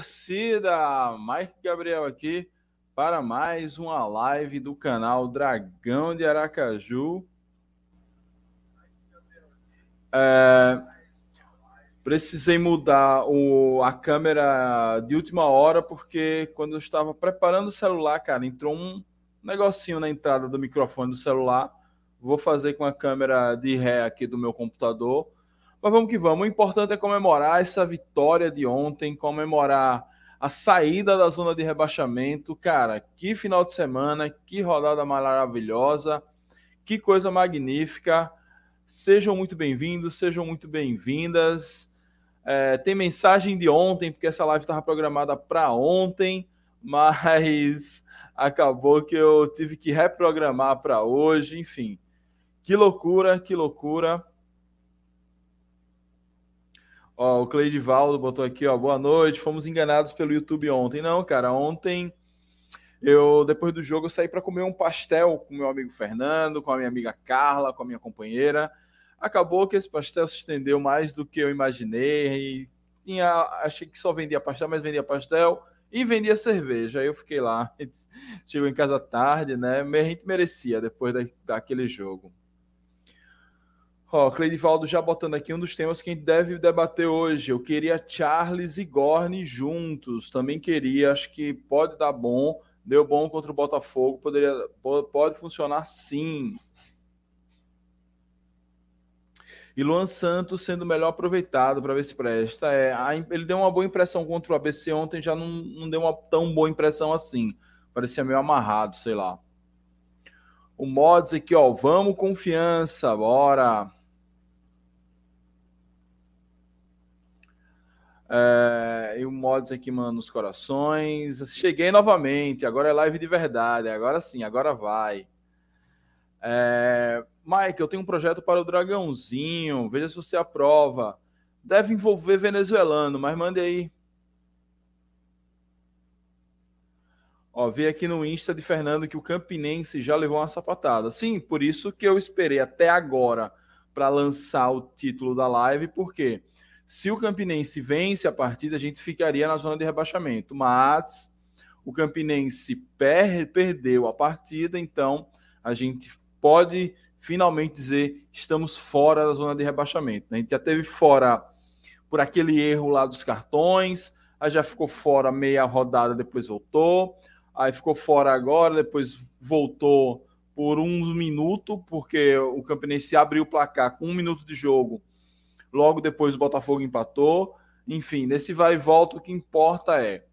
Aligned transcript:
Torcida! 0.00 1.14
Mike 1.18 1.56
Gabriel 1.62 2.06
aqui 2.06 2.48
para 2.94 3.20
mais 3.20 3.76
uma 3.76 4.06
live 4.06 4.58
do 4.58 4.74
canal 4.74 5.28
Dragão 5.28 6.16
de 6.16 6.24
Aracaju. 6.24 7.22
É, 10.10 10.82
precisei 12.02 12.56
mudar 12.56 13.26
o, 13.26 13.82
a 13.82 13.92
câmera 13.92 15.00
de 15.00 15.14
última 15.14 15.44
hora 15.44 15.82
porque 15.82 16.50
quando 16.54 16.72
eu 16.72 16.78
estava 16.78 17.12
preparando 17.12 17.68
o 17.68 17.72
celular, 17.72 18.20
cara, 18.20 18.46
entrou 18.46 18.74
um 18.74 19.04
negocinho 19.44 20.00
na 20.00 20.08
entrada 20.08 20.48
do 20.48 20.58
microfone 20.58 21.10
do 21.10 21.16
celular. 21.16 21.70
Vou 22.18 22.38
fazer 22.38 22.72
com 22.72 22.86
a 22.86 22.92
câmera 22.92 23.54
de 23.54 23.76
ré 23.76 24.02
aqui 24.02 24.26
do 24.26 24.38
meu 24.38 24.54
computador 24.54 25.30
mas 25.82 25.92
vamos 25.92 26.10
que 26.10 26.18
vamos. 26.18 26.44
O 26.44 26.48
importante 26.48 26.92
é 26.92 26.96
comemorar 26.96 27.60
essa 27.60 27.86
vitória 27.86 28.50
de 28.50 28.66
ontem, 28.66 29.16
comemorar 29.16 30.06
a 30.38 30.48
saída 30.48 31.16
da 31.16 31.28
zona 31.30 31.54
de 31.54 31.62
rebaixamento. 31.62 32.54
Cara, 32.54 33.04
que 33.16 33.34
final 33.34 33.64
de 33.64 33.72
semana, 33.72 34.30
que 34.30 34.60
rodada 34.60 35.04
maravilhosa, 35.04 36.22
que 36.84 36.98
coisa 36.98 37.30
magnífica. 37.30 38.30
Sejam 38.86 39.34
muito 39.34 39.56
bem-vindos, 39.56 40.18
sejam 40.18 40.44
muito 40.44 40.68
bem-vindas. 40.68 41.90
É, 42.44 42.76
tem 42.76 42.94
mensagem 42.94 43.56
de 43.56 43.68
ontem, 43.68 44.10
porque 44.10 44.26
essa 44.26 44.44
live 44.44 44.62
estava 44.62 44.82
programada 44.82 45.36
para 45.36 45.72
ontem, 45.72 46.48
mas 46.82 48.04
acabou 48.36 49.02
que 49.02 49.14
eu 49.14 49.50
tive 49.52 49.76
que 49.76 49.92
reprogramar 49.92 50.80
para 50.82 51.02
hoje. 51.02 51.58
Enfim, 51.58 51.98
que 52.62 52.76
loucura, 52.76 53.38
que 53.38 53.54
loucura. 53.54 54.24
Ó, 57.22 57.42
o 57.42 57.46
Cleidivaldo 57.46 58.18
botou 58.18 58.42
aqui, 58.42 58.66
ó, 58.66 58.78
boa 58.78 58.98
noite. 58.98 59.38
Fomos 59.38 59.66
enganados 59.66 60.10
pelo 60.10 60.32
YouTube 60.32 60.70
ontem. 60.70 61.02
Não, 61.02 61.22
cara, 61.22 61.52
ontem 61.52 62.10
eu 63.02 63.44
depois 63.44 63.74
do 63.74 63.82
jogo 63.82 64.06
eu 64.06 64.10
saí 64.10 64.26
para 64.26 64.40
comer 64.40 64.62
um 64.62 64.72
pastel 64.72 65.36
com 65.40 65.52
meu 65.54 65.68
amigo 65.68 65.90
Fernando, 65.90 66.62
com 66.62 66.72
a 66.72 66.78
minha 66.78 66.88
amiga 66.88 67.12
Carla, 67.12 67.74
com 67.74 67.82
a 67.82 67.86
minha 67.86 67.98
companheira. 67.98 68.72
Acabou 69.20 69.68
que 69.68 69.76
esse 69.76 69.86
pastel 69.86 70.26
se 70.26 70.36
estendeu 70.36 70.80
mais 70.80 71.14
do 71.14 71.26
que 71.26 71.40
eu 71.40 71.50
imaginei. 71.50 72.70
Tinha, 73.04 73.30
achei 73.64 73.86
que 73.86 73.98
só 73.98 74.14
vendia 74.14 74.40
pastel, 74.40 74.70
mas 74.70 74.80
vendia 74.80 75.02
pastel 75.02 75.62
e 75.92 76.06
vendia 76.06 76.38
cerveja. 76.38 77.00
Aí 77.00 77.06
eu 77.06 77.12
fiquei 77.12 77.38
lá, 77.38 77.70
chegou 78.48 78.66
em 78.66 78.72
casa 78.72 78.98
tarde, 78.98 79.58
né? 79.58 79.82
A 79.82 80.04
gente 80.04 80.26
merecia 80.26 80.80
depois 80.80 81.12
da, 81.12 81.20
daquele 81.44 81.86
jogo. 81.86 82.32
Ó, 84.12 84.28
Cleidivaldo 84.28 84.88
já 84.88 85.00
botando 85.00 85.34
aqui 85.34 85.54
um 85.54 85.58
dos 85.58 85.76
temas 85.76 86.02
que 86.02 86.10
a 86.10 86.12
gente 86.12 86.24
deve 86.24 86.58
debater 86.58 87.06
hoje. 87.06 87.52
Eu 87.52 87.60
queria 87.60 88.04
Charles 88.08 88.76
e 88.76 88.84
Gorne 88.84 89.44
juntos. 89.44 90.30
Também 90.30 90.58
queria, 90.58 91.12
acho 91.12 91.32
que 91.32 91.54
pode 91.54 91.96
dar 91.96 92.12
bom. 92.12 92.60
Deu 92.84 93.06
bom 93.06 93.30
contra 93.30 93.52
o 93.52 93.54
Botafogo, 93.54 94.18
poderia, 94.18 94.52
pode 95.12 95.38
funcionar 95.38 95.84
sim. 95.84 96.56
E 99.76 99.84
Luan 99.84 100.06
Santos 100.06 100.62
sendo 100.62 100.84
melhor 100.84 101.08
aproveitado 101.08 101.80
para 101.80 101.94
ver 101.94 102.02
se 102.02 102.14
presta. 102.14 102.72
É, 102.72 102.92
ele 103.30 103.44
deu 103.44 103.58
uma 103.58 103.70
boa 103.70 103.84
impressão 103.84 104.24
contra 104.24 104.52
o 104.52 104.56
ABC 104.56 104.92
ontem, 104.92 105.22
já 105.22 105.36
não, 105.36 105.46
não 105.46 105.88
deu 105.88 106.00
uma 106.00 106.12
tão 106.12 106.52
boa 106.52 106.68
impressão 106.68 107.12
assim. 107.12 107.56
Parecia 107.94 108.24
meio 108.24 108.38
amarrado, 108.38 108.96
sei 108.96 109.14
lá. 109.14 109.38
O 110.76 110.84
Mods 110.84 111.32
aqui, 111.32 111.54
ó. 111.54 111.70
Vamos 111.72 112.16
confiança, 112.16 113.14
bora. 113.16 113.99
É, 118.32 119.16
e 119.18 119.26
o 119.26 119.32
Mods 119.32 119.72
aqui, 119.72 119.90
mano, 119.90 120.12
nos 120.12 120.30
corações. 120.30 121.42
Cheguei 121.50 121.90
novamente, 121.90 122.64
agora 122.64 122.88
é 122.88 122.92
live 122.92 123.18
de 123.18 123.26
verdade. 123.26 123.88
Agora 123.88 124.20
sim, 124.20 124.44
agora 124.44 124.72
vai. 124.72 125.26
É, 126.40 127.26
Mike, 127.44 127.80
eu 127.80 127.88
tenho 127.88 128.02
um 128.02 128.06
projeto 128.06 128.40
para 128.40 128.60
o 128.60 128.64
Dragãozinho. 128.64 129.90
Veja 129.90 130.08
se 130.08 130.14
você 130.14 130.36
aprova. 130.36 131.18
Deve 131.62 131.92
envolver 131.92 132.36
venezuelano, 132.38 133.18
mas 133.18 133.36
mande 133.36 133.58
aí. 133.58 133.90
Ó, 137.52 137.68
vi 137.68 137.88
aqui 137.88 138.06
no 138.06 138.24
Insta 138.24 138.54
de 138.54 138.62
Fernando 138.62 139.08
que 139.08 139.16
o 139.16 139.22
Campinense 139.22 140.00
já 140.00 140.14
levou 140.14 140.38
uma 140.38 140.46
sapatada. 140.46 141.10
Sim, 141.10 141.40
por 141.40 141.64
isso 141.64 141.90
que 141.90 142.06
eu 142.06 142.16
esperei 142.16 142.60
até 142.60 142.88
agora 142.88 143.52
para 143.92 144.08
lançar 144.08 144.70
o 144.70 144.82
título 144.82 145.34
da 145.34 145.48
live, 145.48 145.88
porque 145.88 146.38
quê? 146.38 146.44
Se 146.92 147.08
o 147.08 147.16
Campinense 147.16 147.80
vence 147.80 148.26
a 148.26 148.32
partida, 148.32 148.74
a 148.74 148.78
gente 148.78 149.00
ficaria 149.00 149.46
na 149.46 149.56
zona 149.56 149.76
de 149.76 149.84
rebaixamento. 149.84 150.56
Mas 150.56 151.32
o 151.84 151.92
Campinense 151.92 152.84
per 152.98 153.46
perdeu 153.52 154.08
a 154.08 154.12
partida, 154.12 154.76
então 154.76 155.28
a 155.62 155.72
gente 155.72 156.10
pode 156.40 156.92
finalmente 157.20 157.74
dizer 157.74 158.26
estamos 158.32 158.76
fora 158.76 159.24
da 159.24 159.32
zona 159.34 159.54
de 159.54 159.62
rebaixamento. 159.62 160.34
A 160.34 160.36
gente 160.36 160.50
já 160.50 160.58
teve 160.58 160.82
fora 160.82 161.40
por 162.10 162.18
aquele 162.20 162.60
erro 162.60 162.88
lá 162.88 163.06
dos 163.06 163.22
cartões, 163.22 164.12
aí 164.40 164.50
já 164.50 164.64
ficou 164.64 164.88
fora 164.88 165.30
meia 165.30 165.64
rodada, 165.66 166.12
depois 166.12 166.48
voltou, 166.48 167.16
aí 167.54 167.72
ficou 167.72 167.94
fora 167.94 168.32
agora, 168.32 168.74
depois 168.74 169.24
voltou 169.40 170.26
por 170.56 170.80
um 170.80 171.14
minuto, 171.14 171.78
porque 171.86 172.36
o 172.36 172.64
Campinense 172.64 173.14
abriu 173.14 173.44
o 173.44 173.46
placar 173.46 173.96
com 173.96 174.08
um 174.08 174.14
minuto 174.14 174.44
de 174.44 174.54
jogo 174.54 175.00
Logo 175.72 176.00
depois 176.00 176.34
o 176.34 176.38
Botafogo 176.38 176.80
empatou. 176.80 177.56
Enfim, 177.86 178.26
nesse 178.26 178.52
vai 178.52 178.74
e 178.74 178.78
volta, 178.78 179.16
o 179.16 179.20
que 179.20 179.32
importa 179.32 180.02
é. 180.02 180.26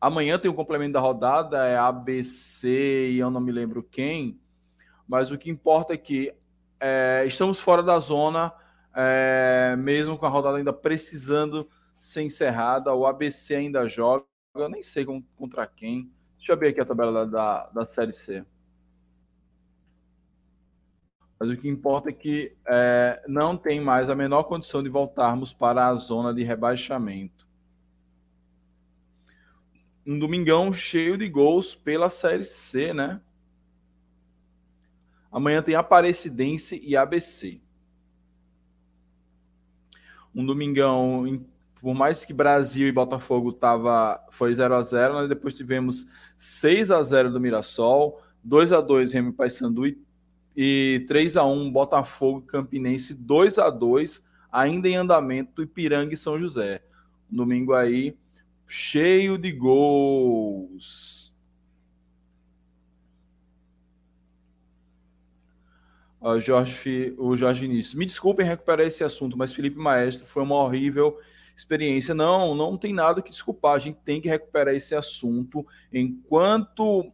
Amanhã 0.00 0.38
tem 0.38 0.50
o 0.50 0.54
complemento 0.54 0.94
da 0.94 1.00
rodada, 1.00 1.66
é 1.66 1.76
ABC 1.76 3.10
e 3.10 3.18
eu 3.18 3.30
não 3.30 3.40
me 3.40 3.52
lembro 3.52 3.82
quem. 3.82 4.40
Mas 5.06 5.30
o 5.30 5.38
que 5.38 5.50
importa 5.50 5.94
é 5.94 5.96
que 5.96 6.34
é, 6.80 7.24
estamos 7.26 7.60
fora 7.60 7.82
da 7.82 7.98
zona, 8.00 8.52
é, 8.94 9.76
mesmo 9.78 10.18
com 10.18 10.26
a 10.26 10.28
rodada 10.28 10.58
ainda 10.58 10.72
precisando 10.72 11.68
ser 11.94 12.22
encerrada. 12.22 12.92
O 12.92 13.06
ABC 13.06 13.54
ainda 13.54 13.88
joga, 13.88 14.24
eu 14.56 14.68
nem 14.68 14.82
sei 14.82 15.06
contra 15.36 15.66
quem. 15.66 16.10
Deixa 16.36 16.52
eu 16.52 16.58
ver 16.58 16.70
aqui 16.70 16.80
a 16.80 16.84
tabela 16.84 17.24
da, 17.24 17.68
da 17.68 17.86
Série 17.86 18.12
C. 18.12 18.44
Mas 21.42 21.50
o 21.50 21.56
que 21.56 21.68
importa 21.68 22.08
é 22.08 22.12
que 22.12 22.54
é, 22.64 23.20
não 23.26 23.56
tem 23.56 23.80
mais 23.80 24.08
a 24.08 24.14
menor 24.14 24.44
condição 24.44 24.80
de 24.80 24.88
voltarmos 24.88 25.52
para 25.52 25.88
a 25.88 25.94
zona 25.96 26.32
de 26.32 26.44
rebaixamento. 26.44 27.48
Um 30.06 30.16
domingão 30.16 30.72
cheio 30.72 31.18
de 31.18 31.28
gols 31.28 31.74
pela 31.74 32.08
Série 32.08 32.44
C, 32.44 32.94
né? 32.94 33.20
Amanhã 35.32 35.60
tem 35.60 35.74
Aparecidense 35.74 36.80
e 36.86 36.96
ABC. 36.96 37.60
Um 40.32 40.46
domingão, 40.46 41.44
por 41.80 41.92
mais 41.92 42.24
que 42.24 42.32
Brasil 42.32 42.86
e 42.86 42.92
Botafogo 42.92 43.52
tava, 43.52 44.24
foi 44.30 44.54
0 44.54 44.76
a 44.76 44.82
0 44.84 45.14
nós 45.14 45.28
depois 45.28 45.56
tivemos 45.56 46.06
6 46.38 46.92
a 46.92 47.02
0 47.02 47.32
do 47.32 47.40
Mirassol, 47.40 48.22
2 48.44 48.72
a 48.72 48.80
2 48.80 49.12
Remy 49.12 49.32
Paysandu 49.32 49.88
e 49.88 50.11
e 50.56 51.04
3 51.08 51.36
a 51.36 51.44
1 51.44 51.70
Botafogo 51.70 52.42
Campinense 52.42 53.14
2 53.14 53.58
a 53.58 53.70
2 53.70 54.22
ainda 54.50 54.88
em 54.88 54.96
andamento 54.96 55.52
do 55.56 55.62
Ipiranga 55.62 56.12
e 56.12 56.16
São 56.16 56.38
José. 56.38 56.82
Domingo 57.28 57.72
aí 57.72 58.16
cheio 58.66 59.38
de 59.38 59.52
gols. 59.52 61.34
O 66.20 66.38
Jorge, 66.38 67.14
o 67.18 67.36
Jorge 67.36 67.60
Vinícius. 67.62 67.94
Me 67.94 68.06
desculpem 68.06 68.46
recuperar 68.46 68.86
esse 68.86 69.02
assunto, 69.02 69.36
mas 69.36 69.52
Felipe 69.52 69.76
Maestro 69.76 70.26
foi 70.26 70.42
uma 70.42 70.54
horrível 70.54 71.18
experiência. 71.56 72.14
Não, 72.14 72.54
não 72.54 72.78
tem 72.78 72.92
nada 72.92 73.20
que 73.20 73.30
desculpar. 73.30 73.74
A 73.74 73.78
gente 73.78 73.98
tem 74.04 74.20
que 74.20 74.28
recuperar 74.28 74.74
esse 74.74 74.94
assunto. 74.94 75.66
Enquanto 75.92 77.12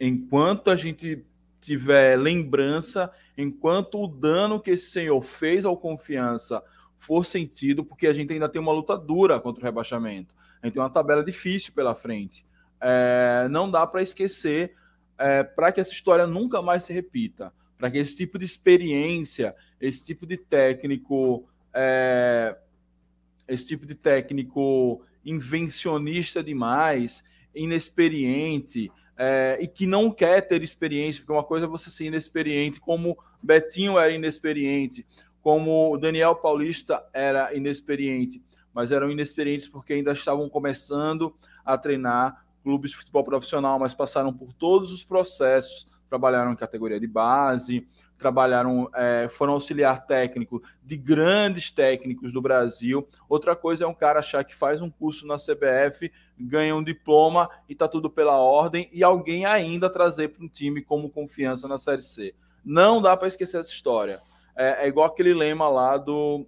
enquanto 0.00 0.70
a 0.70 0.76
gente 0.76 1.24
tiver 1.60 2.16
lembrança, 2.16 3.10
enquanto 3.36 4.02
o 4.02 4.06
dano 4.06 4.60
que 4.60 4.70
esse 4.70 4.90
senhor 4.90 5.22
fez 5.22 5.64
ao 5.64 5.76
confiança 5.76 6.62
for 6.96 7.24
sentido, 7.24 7.84
porque 7.84 8.06
a 8.06 8.12
gente 8.12 8.32
ainda 8.32 8.48
tem 8.48 8.60
uma 8.60 8.72
luta 8.72 8.96
dura 8.96 9.40
contra 9.40 9.62
o 9.62 9.64
rebaixamento. 9.64 10.34
A 10.62 10.66
gente 10.66 10.74
tem 10.74 10.82
uma 10.82 10.90
tabela 10.90 11.24
difícil 11.24 11.72
pela 11.72 11.94
frente. 11.94 12.44
É, 12.80 13.48
não 13.50 13.70
dá 13.70 13.86
para 13.86 14.02
esquecer 14.02 14.74
é, 15.18 15.42
para 15.42 15.70
que 15.70 15.80
essa 15.80 15.92
história 15.92 16.26
nunca 16.26 16.62
mais 16.62 16.84
se 16.84 16.92
repita, 16.92 17.52
para 17.78 17.90
que 17.90 17.98
esse 17.98 18.16
tipo 18.16 18.38
de 18.38 18.44
experiência, 18.44 19.54
esse 19.80 20.04
tipo 20.04 20.26
de 20.26 20.36
técnico, 20.36 21.46
é, 21.74 22.56
esse 23.48 23.68
tipo 23.68 23.86
de 23.86 23.94
técnico 23.94 25.02
invencionista 25.24 26.42
demais, 26.42 27.24
inexperiente, 27.54 28.90
é, 29.22 29.58
e 29.60 29.68
que 29.68 29.86
não 29.86 30.10
quer 30.10 30.40
ter 30.40 30.62
experiência, 30.62 31.20
porque 31.20 31.32
uma 31.32 31.44
coisa 31.44 31.66
é 31.66 31.68
você 31.68 31.90
ser 31.90 32.06
inexperiente, 32.06 32.80
como 32.80 33.18
Betinho 33.42 33.98
era 33.98 34.10
inexperiente, 34.10 35.06
como 35.42 35.98
Daniel 35.98 36.34
Paulista 36.34 37.06
era 37.12 37.54
inexperiente, 37.54 38.42
mas 38.72 38.90
eram 38.90 39.10
inexperientes 39.10 39.68
porque 39.68 39.92
ainda 39.92 40.12
estavam 40.12 40.48
começando 40.48 41.36
a 41.62 41.76
treinar 41.76 42.46
clubes 42.62 42.92
de 42.92 42.96
futebol 42.96 43.22
profissional, 43.22 43.78
mas 43.78 43.92
passaram 43.92 44.32
por 44.32 44.54
todos 44.54 44.90
os 44.90 45.04
processos, 45.04 45.86
trabalharam 46.10 46.52
em 46.52 46.56
categoria 46.56 46.98
de 46.98 47.06
base, 47.06 47.86
trabalharam, 48.18 48.90
é, 48.92 49.28
foram 49.30 49.52
auxiliar 49.52 50.04
técnico 50.04 50.60
de 50.82 50.96
grandes 50.96 51.70
técnicos 51.70 52.32
do 52.32 52.42
Brasil. 52.42 53.06
Outra 53.28 53.54
coisa 53.54 53.84
é 53.84 53.86
um 53.86 53.94
cara 53.94 54.18
achar 54.18 54.42
que 54.44 54.54
faz 54.54 54.82
um 54.82 54.90
curso 54.90 55.24
na 55.24 55.36
CBF, 55.36 56.12
ganha 56.36 56.74
um 56.74 56.82
diploma 56.82 57.48
e 57.68 57.76
tá 57.76 57.86
tudo 57.86 58.10
pela 58.10 58.36
ordem, 58.38 58.90
e 58.92 59.04
alguém 59.04 59.46
ainda 59.46 59.88
trazer 59.88 60.28
para 60.28 60.44
um 60.44 60.48
time 60.48 60.82
como 60.82 61.08
confiança 61.08 61.68
na 61.68 61.78
Série 61.78 62.02
C. 62.02 62.34
Não 62.64 63.00
dá 63.00 63.16
para 63.16 63.28
esquecer 63.28 63.60
essa 63.60 63.72
história. 63.72 64.18
É, 64.56 64.84
é, 64.84 64.88
igual 64.88 65.06
aquele 65.06 65.32
lema 65.32 65.68
lá 65.68 65.96
do, 65.96 66.44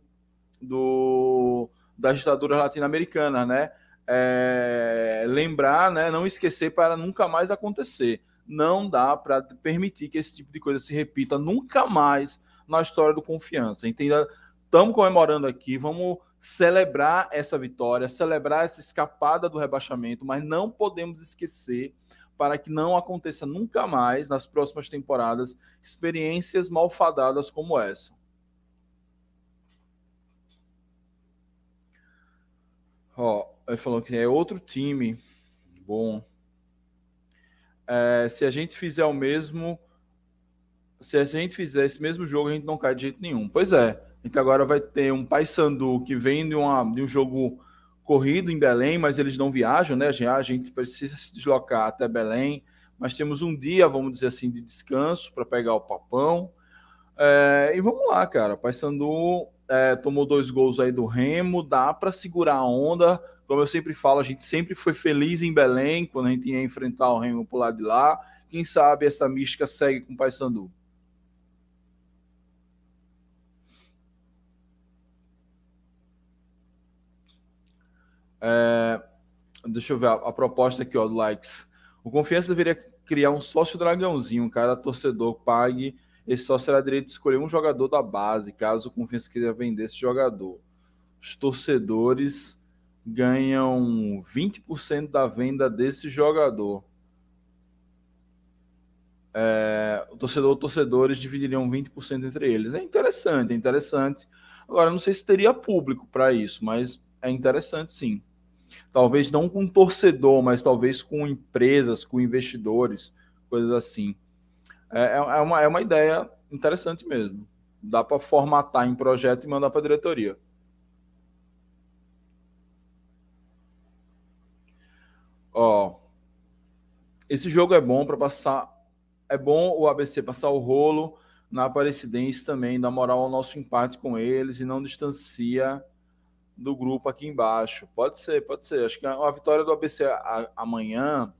do 0.60 1.70
da 1.96 2.12
ditadura 2.12 2.56
latino-americana, 2.56 3.46
né? 3.46 3.70
É, 4.08 5.24
lembrar, 5.28 5.90
né? 5.92 6.10
Não 6.10 6.26
esquecer 6.26 6.74
para 6.74 6.96
nunca 6.96 7.28
mais 7.28 7.52
acontecer 7.52 8.20
não 8.46 8.88
dá 8.88 9.16
para 9.16 9.42
permitir 9.42 10.08
que 10.08 10.18
esse 10.18 10.36
tipo 10.36 10.52
de 10.52 10.60
coisa 10.60 10.80
se 10.80 10.92
repita 10.92 11.38
nunca 11.38 11.86
mais 11.86 12.42
na 12.66 12.80
história 12.80 13.14
do 13.14 13.22
confiança. 13.22 13.88
Entenda? 13.88 14.28
Estamos 14.64 14.94
comemorando 14.94 15.46
aqui, 15.46 15.76
vamos 15.76 16.18
celebrar 16.38 17.28
essa 17.30 17.56
vitória, 17.58 18.08
celebrar 18.08 18.64
essa 18.64 18.80
escapada 18.80 19.48
do 19.48 19.58
rebaixamento, 19.58 20.24
mas 20.24 20.42
não 20.42 20.70
podemos 20.70 21.20
esquecer 21.20 21.94
para 22.36 22.58
que 22.58 22.70
não 22.70 22.96
aconteça 22.96 23.46
nunca 23.46 23.86
mais 23.86 24.28
nas 24.28 24.46
próximas 24.46 24.88
temporadas 24.88 25.56
experiências 25.80 26.68
malfadadas 26.68 27.50
como 27.50 27.78
essa. 27.78 28.12
Ó, 33.16 33.46
ele 33.68 33.76
falou 33.76 34.02
que 34.02 34.16
é 34.16 34.26
outro 34.26 34.58
time. 34.58 35.16
Bom, 35.86 36.24
é, 37.86 38.28
se 38.28 38.44
a 38.44 38.50
gente 38.50 38.76
fizer 38.76 39.04
o 39.04 39.12
mesmo. 39.12 39.78
Se 41.00 41.16
a 41.16 41.24
gente 41.24 41.54
fizer 41.54 41.84
esse 41.84 42.00
mesmo 42.00 42.26
jogo, 42.26 42.48
a 42.48 42.52
gente 42.52 42.64
não 42.64 42.78
cai 42.78 42.94
de 42.94 43.02
jeito 43.02 43.20
nenhum. 43.20 43.48
Pois 43.48 43.72
é. 43.72 44.00
A 44.22 44.26
gente 44.26 44.38
agora 44.38 44.64
vai 44.64 44.80
ter 44.80 45.12
um 45.12 45.26
Paysandu 45.26 46.04
que 46.04 46.14
vem 46.14 46.48
de, 46.48 46.54
uma, 46.54 46.84
de 46.84 47.02
um 47.02 47.08
jogo 47.08 47.58
corrido 48.04 48.52
em 48.52 48.58
Belém, 48.58 48.96
mas 48.96 49.18
eles 49.18 49.36
não 49.36 49.50
viajam, 49.50 49.96
né? 49.96 50.08
A 50.08 50.42
gente 50.42 50.70
precisa 50.70 51.16
se 51.16 51.34
deslocar 51.34 51.88
até 51.88 52.06
Belém, 52.06 52.62
mas 52.96 53.14
temos 53.14 53.42
um 53.42 53.56
dia, 53.56 53.88
vamos 53.88 54.12
dizer 54.12 54.28
assim, 54.28 54.48
de 54.48 54.60
descanso 54.60 55.34
para 55.34 55.44
pegar 55.44 55.74
o 55.74 55.80
papão. 55.80 56.52
É, 57.18 57.72
e 57.74 57.80
vamos 57.80 58.06
lá, 58.08 58.24
cara. 58.26 58.56
Paysandu 58.56 59.48
é, 59.72 59.96
tomou 59.96 60.26
dois 60.26 60.50
gols 60.50 60.78
aí 60.78 60.92
do 60.92 61.06
Remo, 61.06 61.62
dá 61.62 61.94
para 61.94 62.12
segurar 62.12 62.56
a 62.56 62.64
onda. 62.66 63.18
Como 63.46 63.58
eu 63.58 63.66
sempre 63.66 63.94
falo, 63.94 64.20
a 64.20 64.22
gente 64.22 64.42
sempre 64.42 64.74
foi 64.74 64.92
feliz 64.92 65.40
em 65.40 65.50
Belém 65.50 66.04
quando 66.04 66.26
a 66.26 66.30
gente 66.30 66.50
ia 66.50 66.62
enfrentar 66.62 67.10
o 67.10 67.18
Remo 67.18 67.46
por 67.46 67.56
lado 67.56 67.78
de 67.78 67.82
lá. 67.82 68.20
Quem 68.50 68.64
sabe 68.64 69.06
essa 69.06 69.26
mística 69.30 69.66
segue 69.66 70.02
com 70.02 70.12
o 70.12 70.16
Paysandu. 70.16 70.70
É, 78.42 79.02
deixa 79.68 79.94
eu 79.94 79.98
ver 79.98 80.08
a, 80.08 80.12
a, 80.12 80.32
proposta 80.34 80.82
aqui, 80.82 80.98
ó, 80.98 81.08
do 81.08 81.14
likes. 81.14 81.66
O 82.04 82.10
Confiança 82.10 82.48
deveria 82.48 82.74
criar 83.06 83.30
um 83.30 83.40
sócio 83.40 83.78
dragãozinho, 83.78 84.50
cada 84.50 84.76
torcedor 84.76 85.36
pague 85.36 85.96
esse 86.26 86.44
só 86.44 86.56
será 86.58 86.80
direito 86.80 87.06
de 87.06 87.12
escolher 87.12 87.38
um 87.38 87.48
jogador 87.48 87.88
da 87.88 88.02
base, 88.02 88.52
caso 88.52 88.88
o 88.88 88.92
Confiança 88.92 89.30
queira 89.30 89.52
vender 89.52 89.84
esse 89.84 89.98
jogador. 89.98 90.60
Os 91.20 91.34
torcedores 91.36 92.62
ganham 93.06 94.24
20% 94.32 95.10
da 95.10 95.26
venda 95.26 95.68
desse 95.68 96.08
jogador. 96.08 96.84
É, 99.34 100.06
o 100.10 100.16
torcedor, 100.16 100.56
torcedores 100.56 101.18
dividiriam 101.18 101.68
20% 101.70 102.24
entre 102.24 102.52
eles. 102.52 102.74
É 102.74 102.82
interessante, 102.82 103.52
é 103.52 103.56
interessante. 103.56 104.28
Agora, 104.68 104.90
não 104.90 104.98
sei 104.98 105.14
se 105.14 105.24
teria 105.24 105.52
público 105.52 106.06
para 106.06 106.32
isso, 106.32 106.64
mas 106.64 107.04
é 107.20 107.30
interessante 107.30 107.92
sim. 107.92 108.22
Talvez 108.92 109.30
não 109.30 109.48
com 109.48 109.66
torcedor, 109.66 110.42
mas 110.42 110.62
talvez 110.62 111.02
com 111.02 111.26
empresas, 111.26 112.04
com 112.04 112.20
investidores, 112.20 113.14
coisas 113.48 113.70
assim. 113.72 114.14
É, 114.92 115.02
é, 115.02 115.16
é, 115.16 115.40
uma, 115.40 115.60
é 115.62 115.66
uma 115.66 115.80
ideia 115.80 116.30
interessante 116.50 117.06
mesmo. 117.06 117.48
Dá 117.82 118.04
para 118.04 118.18
formatar 118.18 118.86
em 118.86 118.94
projeto 118.94 119.44
e 119.44 119.48
mandar 119.48 119.70
para 119.70 119.80
a 119.80 119.82
diretoria. 119.82 120.38
Ó, 125.52 125.98
esse 127.28 127.50
jogo 127.50 127.74
é 127.74 127.80
bom 127.80 128.04
para 128.04 128.16
passar. 128.16 128.70
É 129.28 129.38
bom 129.38 129.74
o 129.78 129.88
ABC 129.88 130.22
passar 130.22 130.50
o 130.50 130.58
rolo 130.58 131.16
na 131.50 131.64
Aparecidense 131.64 132.44
também, 132.46 132.80
dar 132.80 132.90
moral 132.90 133.20
ao 133.20 133.30
nosso 133.30 133.58
empate 133.58 133.98
com 133.98 134.18
eles 134.18 134.60
e 134.60 134.64
não 134.64 134.82
distancia 134.82 135.82
do 136.56 136.76
grupo 136.76 137.08
aqui 137.08 137.26
embaixo. 137.26 137.88
Pode 137.94 138.18
ser, 138.18 138.46
pode 138.46 138.66
ser. 138.66 138.84
Acho 138.84 139.00
que 139.00 139.06
a 139.06 139.30
vitória 139.30 139.64
do 139.64 139.72
ABC 139.72 140.04
amanhã 140.56 141.32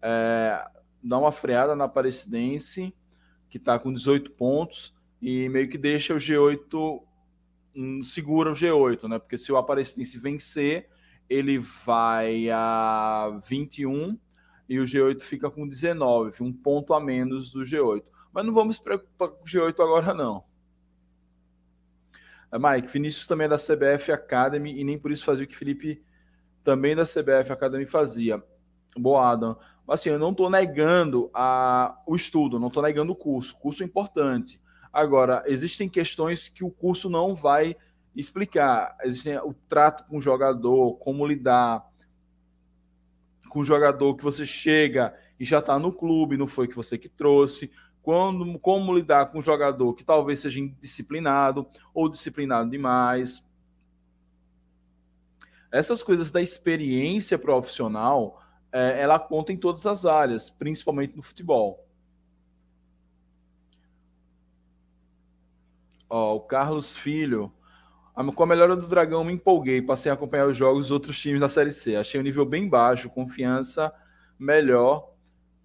é, 0.00 0.66
dá 1.02 1.18
uma 1.18 1.32
freada 1.32 1.74
na 1.74 1.84
Aparecidense, 1.84 2.94
que 3.50 3.58
está 3.58 3.78
com 3.78 3.92
18 3.92 4.30
pontos, 4.32 4.94
e 5.20 5.48
meio 5.48 5.68
que 5.68 5.78
deixa 5.78 6.14
o 6.14 6.18
G8, 6.18 7.02
um, 7.76 8.02
segura 8.02 8.50
o 8.50 8.54
G8, 8.54 9.08
né? 9.08 9.18
Porque 9.18 9.38
se 9.38 9.52
o 9.52 9.56
Aparecidense 9.56 10.18
vencer, 10.18 10.88
ele 11.28 11.58
vai 11.58 12.50
a 12.50 13.38
21 13.48 14.18
e 14.68 14.78
o 14.78 14.84
G8 14.84 15.20
fica 15.22 15.50
com 15.50 15.66
19, 15.66 16.42
um 16.42 16.52
ponto 16.52 16.94
a 16.94 17.00
menos 17.00 17.52
do 17.52 17.60
G8. 17.60 18.04
Mas 18.32 18.44
não 18.44 18.54
vamos 18.54 18.76
se 18.76 18.82
preocupar 18.82 19.28
com 19.28 19.42
o 19.42 19.46
G8 19.46 19.80
agora, 19.80 20.14
não. 20.14 20.44
É, 22.50 22.58
Mike, 22.58 22.92
Vinícius 22.92 23.26
também 23.26 23.46
é 23.46 23.48
da 23.48 23.56
CBF 23.56 24.12
Academy 24.12 24.78
e 24.78 24.84
nem 24.84 24.98
por 24.98 25.10
isso 25.10 25.24
fazia 25.24 25.44
o 25.44 25.48
que 25.48 25.56
Felipe 25.56 26.02
também 26.62 26.94
da 26.94 27.04
CBF 27.04 27.50
Academy 27.52 27.86
fazia. 27.86 28.42
Boa, 28.96 29.30
Adam. 29.30 29.56
Assim, 29.88 30.10
eu 30.10 30.18
não 30.18 30.30
estou 30.30 30.48
negando 30.48 31.30
a, 31.34 32.00
o 32.06 32.14
estudo, 32.14 32.58
não 32.58 32.68
estou 32.68 32.82
negando 32.82 33.12
o 33.12 33.16
curso. 33.16 33.54
O 33.56 33.60
curso 33.60 33.82
é 33.82 33.86
importante. 33.86 34.60
Agora, 34.92 35.42
existem 35.46 35.88
questões 35.88 36.48
que 36.48 36.64
o 36.64 36.70
curso 36.70 37.08
não 37.08 37.34
vai 37.34 37.76
explicar. 38.14 38.96
Existem 39.02 39.38
o 39.38 39.54
trato 39.68 40.04
com 40.04 40.18
o 40.18 40.20
jogador, 40.20 40.96
como 40.96 41.26
lidar 41.26 41.90
com 43.48 43.60
o 43.60 43.64
jogador 43.64 44.16
que 44.16 44.24
você 44.24 44.46
chega 44.46 45.14
e 45.38 45.44
já 45.44 45.58
está 45.58 45.78
no 45.78 45.92
clube, 45.92 46.38
não 46.38 46.46
foi 46.46 46.66
que 46.66 46.74
você 46.74 46.96
que 46.96 47.08
trouxe. 47.08 47.70
Quando, 48.02 48.58
como 48.58 48.94
lidar 48.94 49.26
com 49.26 49.40
um 49.40 49.42
jogador 49.42 49.92
que 49.92 50.02
talvez 50.02 50.40
seja 50.40 50.58
indisciplinado 50.58 51.66
ou 51.92 52.08
disciplinado 52.08 52.70
demais. 52.70 53.46
Essas 55.70 56.02
coisas 56.02 56.30
da 56.30 56.40
experiência 56.40 57.38
profissional 57.38 58.40
é, 58.72 59.00
ela 59.00 59.18
conta 59.18 59.52
em 59.52 59.56
todas 59.56 59.86
as 59.86 60.06
áreas, 60.06 60.48
principalmente 60.48 61.14
no 61.14 61.22
futebol. 61.22 61.86
Ó, 66.08 66.36
o 66.36 66.40
Carlos 66.40 66.96
Filho. 66.96 67.52
Com 68.34 68.42
a 68.42 68.46
melhora 68.46 68.76
do 68.76 68.86
Dragão, 68.86 69.24
me 69.24 69.32
empolguei. 69.32 69.80
Passei 69.80 70.10
a 70.10 70.14
acompanhar 70.14 70.46
os 70.46 70.56
jogos 70.56 70.82
dos 70.82 70.90
outros 70.90 71.18
times 71.18 71.40
da 71.40 71.48
Série 71.48 71.72
C. 71.72 71.96
Achei 71.96 72.20
o 72.20 72.22
nível 72.22 72.44
bem 72.44 72.68
baixo, 72.68 73.08
confiança 73.08 73.92
melhor 74.38 75.12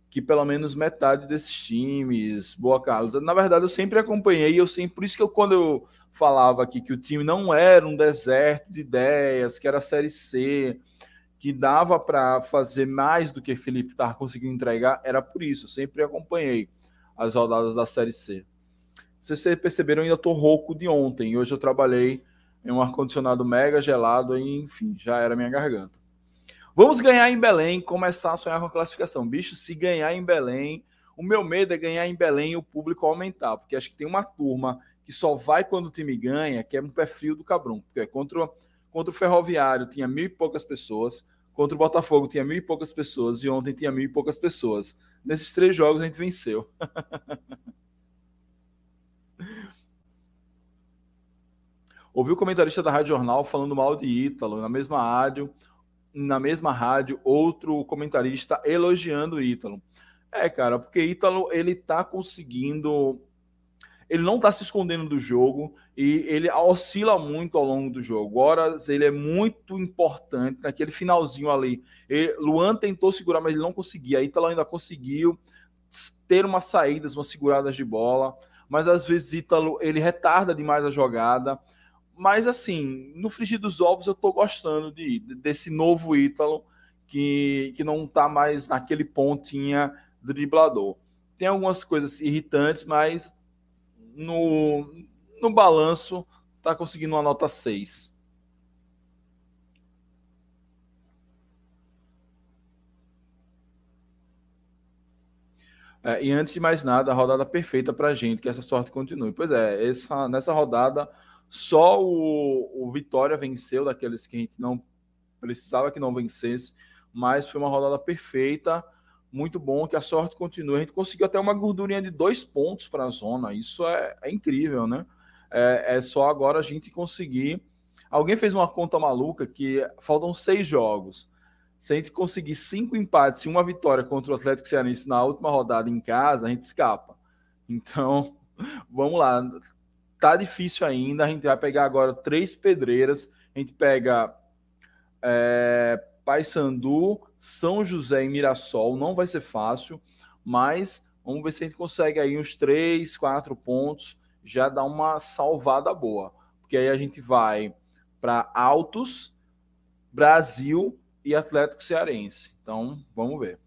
que 0.09 0.21
pelo 0.21 0.45
menos 0.45 0.73
metade 0.73 1.27
desses 1.27 1.53
times, 1.53 2.55
boa 2.55 2.81
Carlos. 2.81 3.13
Na 3.21 3.33
verdade, 3.33 3.65
eu 3.65 3.69
sempre 3.69 3.99
acompanhei, 3.99 4.59
eu 4.59 4.65
sempre, 4.65 4.95
por 4.95 5.03
isso 5.03 5.17
que 5.17 5.21
eu, 5.21 5.29
quando 5.29 5.53
eu 5.53 5.87
falava 6.13 6.63
aqui 6.63 6.81
que 6.81 6.93
o 6.93 6.97
time 6.97 7.23
não 7.23 7.53
era 7.53 7.85
um 7.85 7.95
deserto 7.95 8.71
de 8.71 8.81
ideias, 8.81 9.59
que 9.59 9.67
era 9.67 9.79
a 9.79 9.81
Série 9.81 10.09
C, 10.09 10.79
que 11.39 11.53
dava 11.53 11.99
para 11.99 12.41
fazer 12.41 12.85
mais 12.85 13.31
do 13.31 13.41
que 13.41 13.55
Felipe 13.55 13.91
estava 13.91 14.13
conseguindo 14.13 14.53
entregar, 14.53 15.01
era 15.03 15.21
por 15.21 15.43
isso. 15.43 15.65
Eu 15.65 15.69
sempre 15.69 16.03
acompanhei 16.03 16.69
as 17.15 17.35
rodadas 17.35 17.75
da 17.75 17.85
Série 17.85 18.11
C. 18.11 18.45
Se 19.19 19.35
vocês 19.35 19.55
perceberam, 19.55 20.01
eu 20.01 20.05
ainda 20.05 20.15
estou 20.15 20.33
rouco 20.33 20.73
de 20.73 20.87
ontem. 20.87 21.37
Hoje 21.37 21.51
eu 21.51 21.57
trabalhei 21.57 22.23
em 22.63 22.71
um 22.71 22.81
ar-condicionado 22.81 23.45
mega 23.45 23.81
gelado 23.81 24.37
e, 24.37 24.61
enfim, 24.63 24.95
já 24.97 25.19
era 25.19 25.35
minha 25.35 25.49
garganta. 25.49 25.97
Vamos 26.75 27.01
ganhar 27.01 27.29
em 27.29 27.39
Belém, 27.39 27.81
começar 27.81 28.33
a 28.33 28.37
sonhar 28.37 28.59
com 28.59 28.67
a 28.67 28.69
classificação. 28.69 29.27
Bicho, 29.27 29.55
se 29.55 29.73
ganhar 29.73 30.13
em 30.13 30.23
Belém, 30.23 30.83
o 31.15 31.23
meu 31.23 31.43
medo 31.43 31.73
é 31.73 31.77
ganhar 31.77 32.07
em 32.07 32.15
Belém 32.15 32.51
e 32.51 32.55
o 32.55 32.61
público 32.61 33.05
aumentar, 33.05 33.57
porque 33.57 33.75
acho 33.75 33.89
que 33.89 33.95
tem 33.95 34.05
uma 34.05 34.23
turma 34.23 34.79
que 35.03 35.11
só 35.11 35.33
vai 35.33 35.63
quando 35.63 35.87
o 35.87 35.89
time 35.89 36.15
ganha, 36.15 36.63
que 36.63 36.77
é 36.77 36.81
um 36.81 36.89
pé 36.89 37.07
frio 37.07 37.35
do 37.35 37.43
cabrão. 37.43 37.81
Porque 37.81 38.05
contra, 38.05 38.47
contra 38.97 39.11
o 39.11 39.13
Ferroviário 39.13 39.85
tinha 39.85 40.07
mil 40.07 40.25
e 40.25 40.29
poucas 40.29 40.63
pessoas, 40.63 41.23
contra 41.53 41.75
o 41.75 41.77
Botafogo 41.77 42.27
tinha 42.27 42.43
mil 42.43 42.57
e 42.57 42.61
poucas 42.61 42.91
pessoas, 42.91 43.43
e 43.43 43.49
ontem 43.49 43.71
tinha 43.71 43.91
mil 43.91 44.05
e 44.05 44.07
poucas 44.07 44.39
pessoas. 44.39 44.97
Nesses 45.23 45.53
três 45.53 45.75
jogos 45.75 46.01
a 46.01 46.05
gente 46.05 46.17
venceu. 46.17 46.67
Ouvi 52.11 52.31
o 52.31 52.35
comentarista 52.35 52.81
da 52.81 52.89
Rádio 52.89 53.09
Jornal 53.09 53.45
falando 53.45 53.75
mal 53.75 53.95
de 53.95 54.07
Ítalo 54.07 54.59
na 54.59 54.67
mesma 54.67 54.99
rádio 54.99 55.53
na 56.11 56.39
mesma 56.39 56.71
rádio 56.71 57.19
outro 57.23 57.85
comentarista 57.85 58.59
elogiando 58.65 59.39
Ítalo. 59.39 59.79
É, 60.31 60.49
cara, 60.49 60.79
porque 60.79 61.05
Ítalo 61.05 61.49
ele 61.51 61.75
tá 61.75 62.03
conseguindo. 62.03 63.21
Ele 64.09 64.23
não 64.23 64.39
tá 64.39 64.51
se 64.51 64.63
escondendo 64.63 65.07
do 65.07 65.19
jogo 65.19 65.73
e 65.95 66.25
ele 66.27 66.49
oscila 66.49 67.19
muito 67.19 67.57
ao 67.57 67.65
longo 67.65 67.91
do 67.91 68.01
jogo. 68.01 68.39
Horas 68.39 68.87
ele 68.87 69.03
é 69.03 69.11
muito 69.11 69.77
importante 69.77 70.61
naquele 70.61 70.91
finalzinho 70.91 71.51
ali. 71.51 71.83
Ele, 72.07 72.33
Luan 72.39 72.75
tentou 72.75 73.11
segurar, 73.11 73.41
mas 73.41 73.53
ele 73.53 73.61
não 73.61 73.73
conseguia. 73.73 74.23
Ítalo 74.23 74.47
ainda 74.47 74.63
conseguiu 74.63 75.37
ter 76.27 76.45
umas 76.45 76.65
saídas, 76.65 77.15
umas 77.15 77.27
seguradas 77.27 77.75
de 77.75 77.83
bola, 77.83 78.37
mas 78.69 78.87
às 78.87 79.05
vezes 79.05 79.33
Ítalo 79.33 79.77
ele 79.81 79.99
retarda 79.99 80.55
demais 80.55 80.85
a 80.85 80.91
jogada. 80.91 81.59
Mas, 82.17 82.47
assim, 82.47 83.13
no 83.15 83.29
frigir 83.29 83.59
dos 83.59 83.79
ovos, 83.79 84.07
eu 84.07 84.15
tô 84.15 84.33
gostando 84.33 84.91
de, 84.91 85.19
desse 85.19 85.69
novo 85.69 86.15
Ítalo 86.15 86.65
que, 87.05 87.73
que 87.77 87.83
não 87.83 88.07
tá 88.07 88.27
mais 88.27 88.67
naquele 88.67 89.05
pontinha 89.05 89.93
driblador. 90.21 90.97
Tem 91.37 91.47
algumas 91.47 91.83
coisas 91.83 92.19
irritantes, 92.19 92.83
mas 92.83 93.33
no, 94.17 94.91
no 95.41 95.53
balanço 95.53 96.25
tá 96.61 96.75
conseguindo 96.75 97.15
uma 97.15 97.21
nota 97.21 97.47
6. 97.47 98.15
É, 106.03 106.23
e 106.23 106.31
antes 106.31 106.53
de 106.53 106.59
mais 106.59 106.83
nada, 106.83 107.11
a 107.11 107.13
rodada 107.13 107.45
perfeita 107.45 107.93
para 107.93 108.09
a 108.09 108.13
gente, 108.15 108.41
que 108.41 108.49
essa 108.49 108.61
sorte 108.61 108.91
continue. 108.91 109.31
Pois 109.31 109.51
é, 109.51 109.85
essa, 109.85 110.27
nessa 110.27 110.53
rodada 110.53 111.09
só 111.49 112.01
o, 112.01 112.87
o 112.87 112.91
Vitória 112.91 113.37
venceu 113.37 113.85
daqueles 113.85 114.25
que 114.25 114.35
a 114.37 114.39
gente 114.39 114.59
não 114.59 114.81
precisava 115.39 115.91
que 115.91 115.99
não 115.99 116.13
vencesse, 116.13 116.73
mas 117.13 117.47
foi 117.47 117.59
uma 117.61 117.69
rodada 117.69 117.99
perfeita. 117.99 118.83
Muito 119.31 119.59
bom 119.59 119.87
que 119.87 119.95
a 119.95 120.01
sorte 120.01 120.35
continue. 120.35 120.77
A 120.77 120.79
gente 120.79 120.93
conseguiu 120.93 121.25
até 121.25 121.39
uma 121.39 121.53
gordurinha 121.53 122.01
de 122.01 122.09
dois 122.09 122.43
pontos 122.43 122.87
para 122.87 123.05
a 123.05 123.09
zona. 123.09 123.53
Isso 123.53 123.85
é, 123.85 124.15
é 124.23 124.31
incrível, 124.31 124.87
né? 124.87 125.05
É, 125.51 125.95
é, 125.95 126.01
só 126.01 126.29
agora 126.29 126.59
a 126.59 126.63
gente 126.63 126.89
conseguir. 126.89 127.61
Alguém 128.09 128.37
fez 128.37 128.53
uma 128.53 128.67
conta 128.67 128.97
maluca 128.97 129.45
que 129.45 129.85
faltam 129.99 130.33
seis 130.33 130.65
jogos. 130.65 131.29
Se 131.79 131.93
a 131.93 131.95
gente 131.95 132.11
conseguir 132.11 132.55
cinco 132.55 132.95
empates 132.95 133.43
e 133.43 133.49
uma 133.49 133.63
vitória 133.63 134.03
contra 134.03 134.31
o 134.31 134.35
Atlético 134.35 134.67
Cearense 134.67 135.07
na 135.07 135.23
última 135.23 135.51
rodada 135.51 135.89
em 135.89 135.99
casa, 135.99 136.47
a 136.47 136.49
gente 136.49 136.63
escapa. 136.63 137.15
Então, 137.69 138.35
vamos 138.89 139.19
lá 139.19 139.43
tá 140.19 140.35
difícil 140.35 140.85
ainda. 140.85 141.25
A 141.25 141.27
gente 141.27 141.43
vai 141.43 141.57
pegar 141.57 141.85
agora 141.85 142.13
três 142.13 142.55
pedreiras. 142.55 143.31
A 143.55 143.59
gente 143.59 143.73
pega 143.73 144.35
é, 145.21 146.01
Paysandu, 146.25 147.19
São 147.37 147.83
José 147.83 148.23
e 148.23 148.29
Mirassol. 148.29 148.97
Não 148.97 149.15
vai 149.15 149.27
ser 149.27 149.41
fácil, 149.41 150.01
mas 150.43 151.03
vamos 151.23 151.43
ver 151.43 151.51
se 151.51 151.63
a 151.63 151.67
gente 151.67 151.77
consegue 151.77 152.19
aí 152.19 152.37
uns 152.37 152.55
três, 152.55 153.17
quatro 153.17 153.55
pontos. 153.55 154.17
Já 154.43 154.69
dá 154.69 154.83
uma 154.83 155.19
salvada 155.19 155.93
boa. 155.93 156.33
Porque 156.61 156.77
aí 156.77 156.89
a 156.89 156.97
gente 156.97 157.21
vai 157.21 157.73
para 158.19 158.51
Altos, 158.53 159.35
Brasil 160.11 160.99
e 161.23 161.35
Atlético 161.35 161.83
Cearense. 161.83 162.55
Então, 162.61 162.99
vamos 163.15 163.39
ver. 163.39 163.59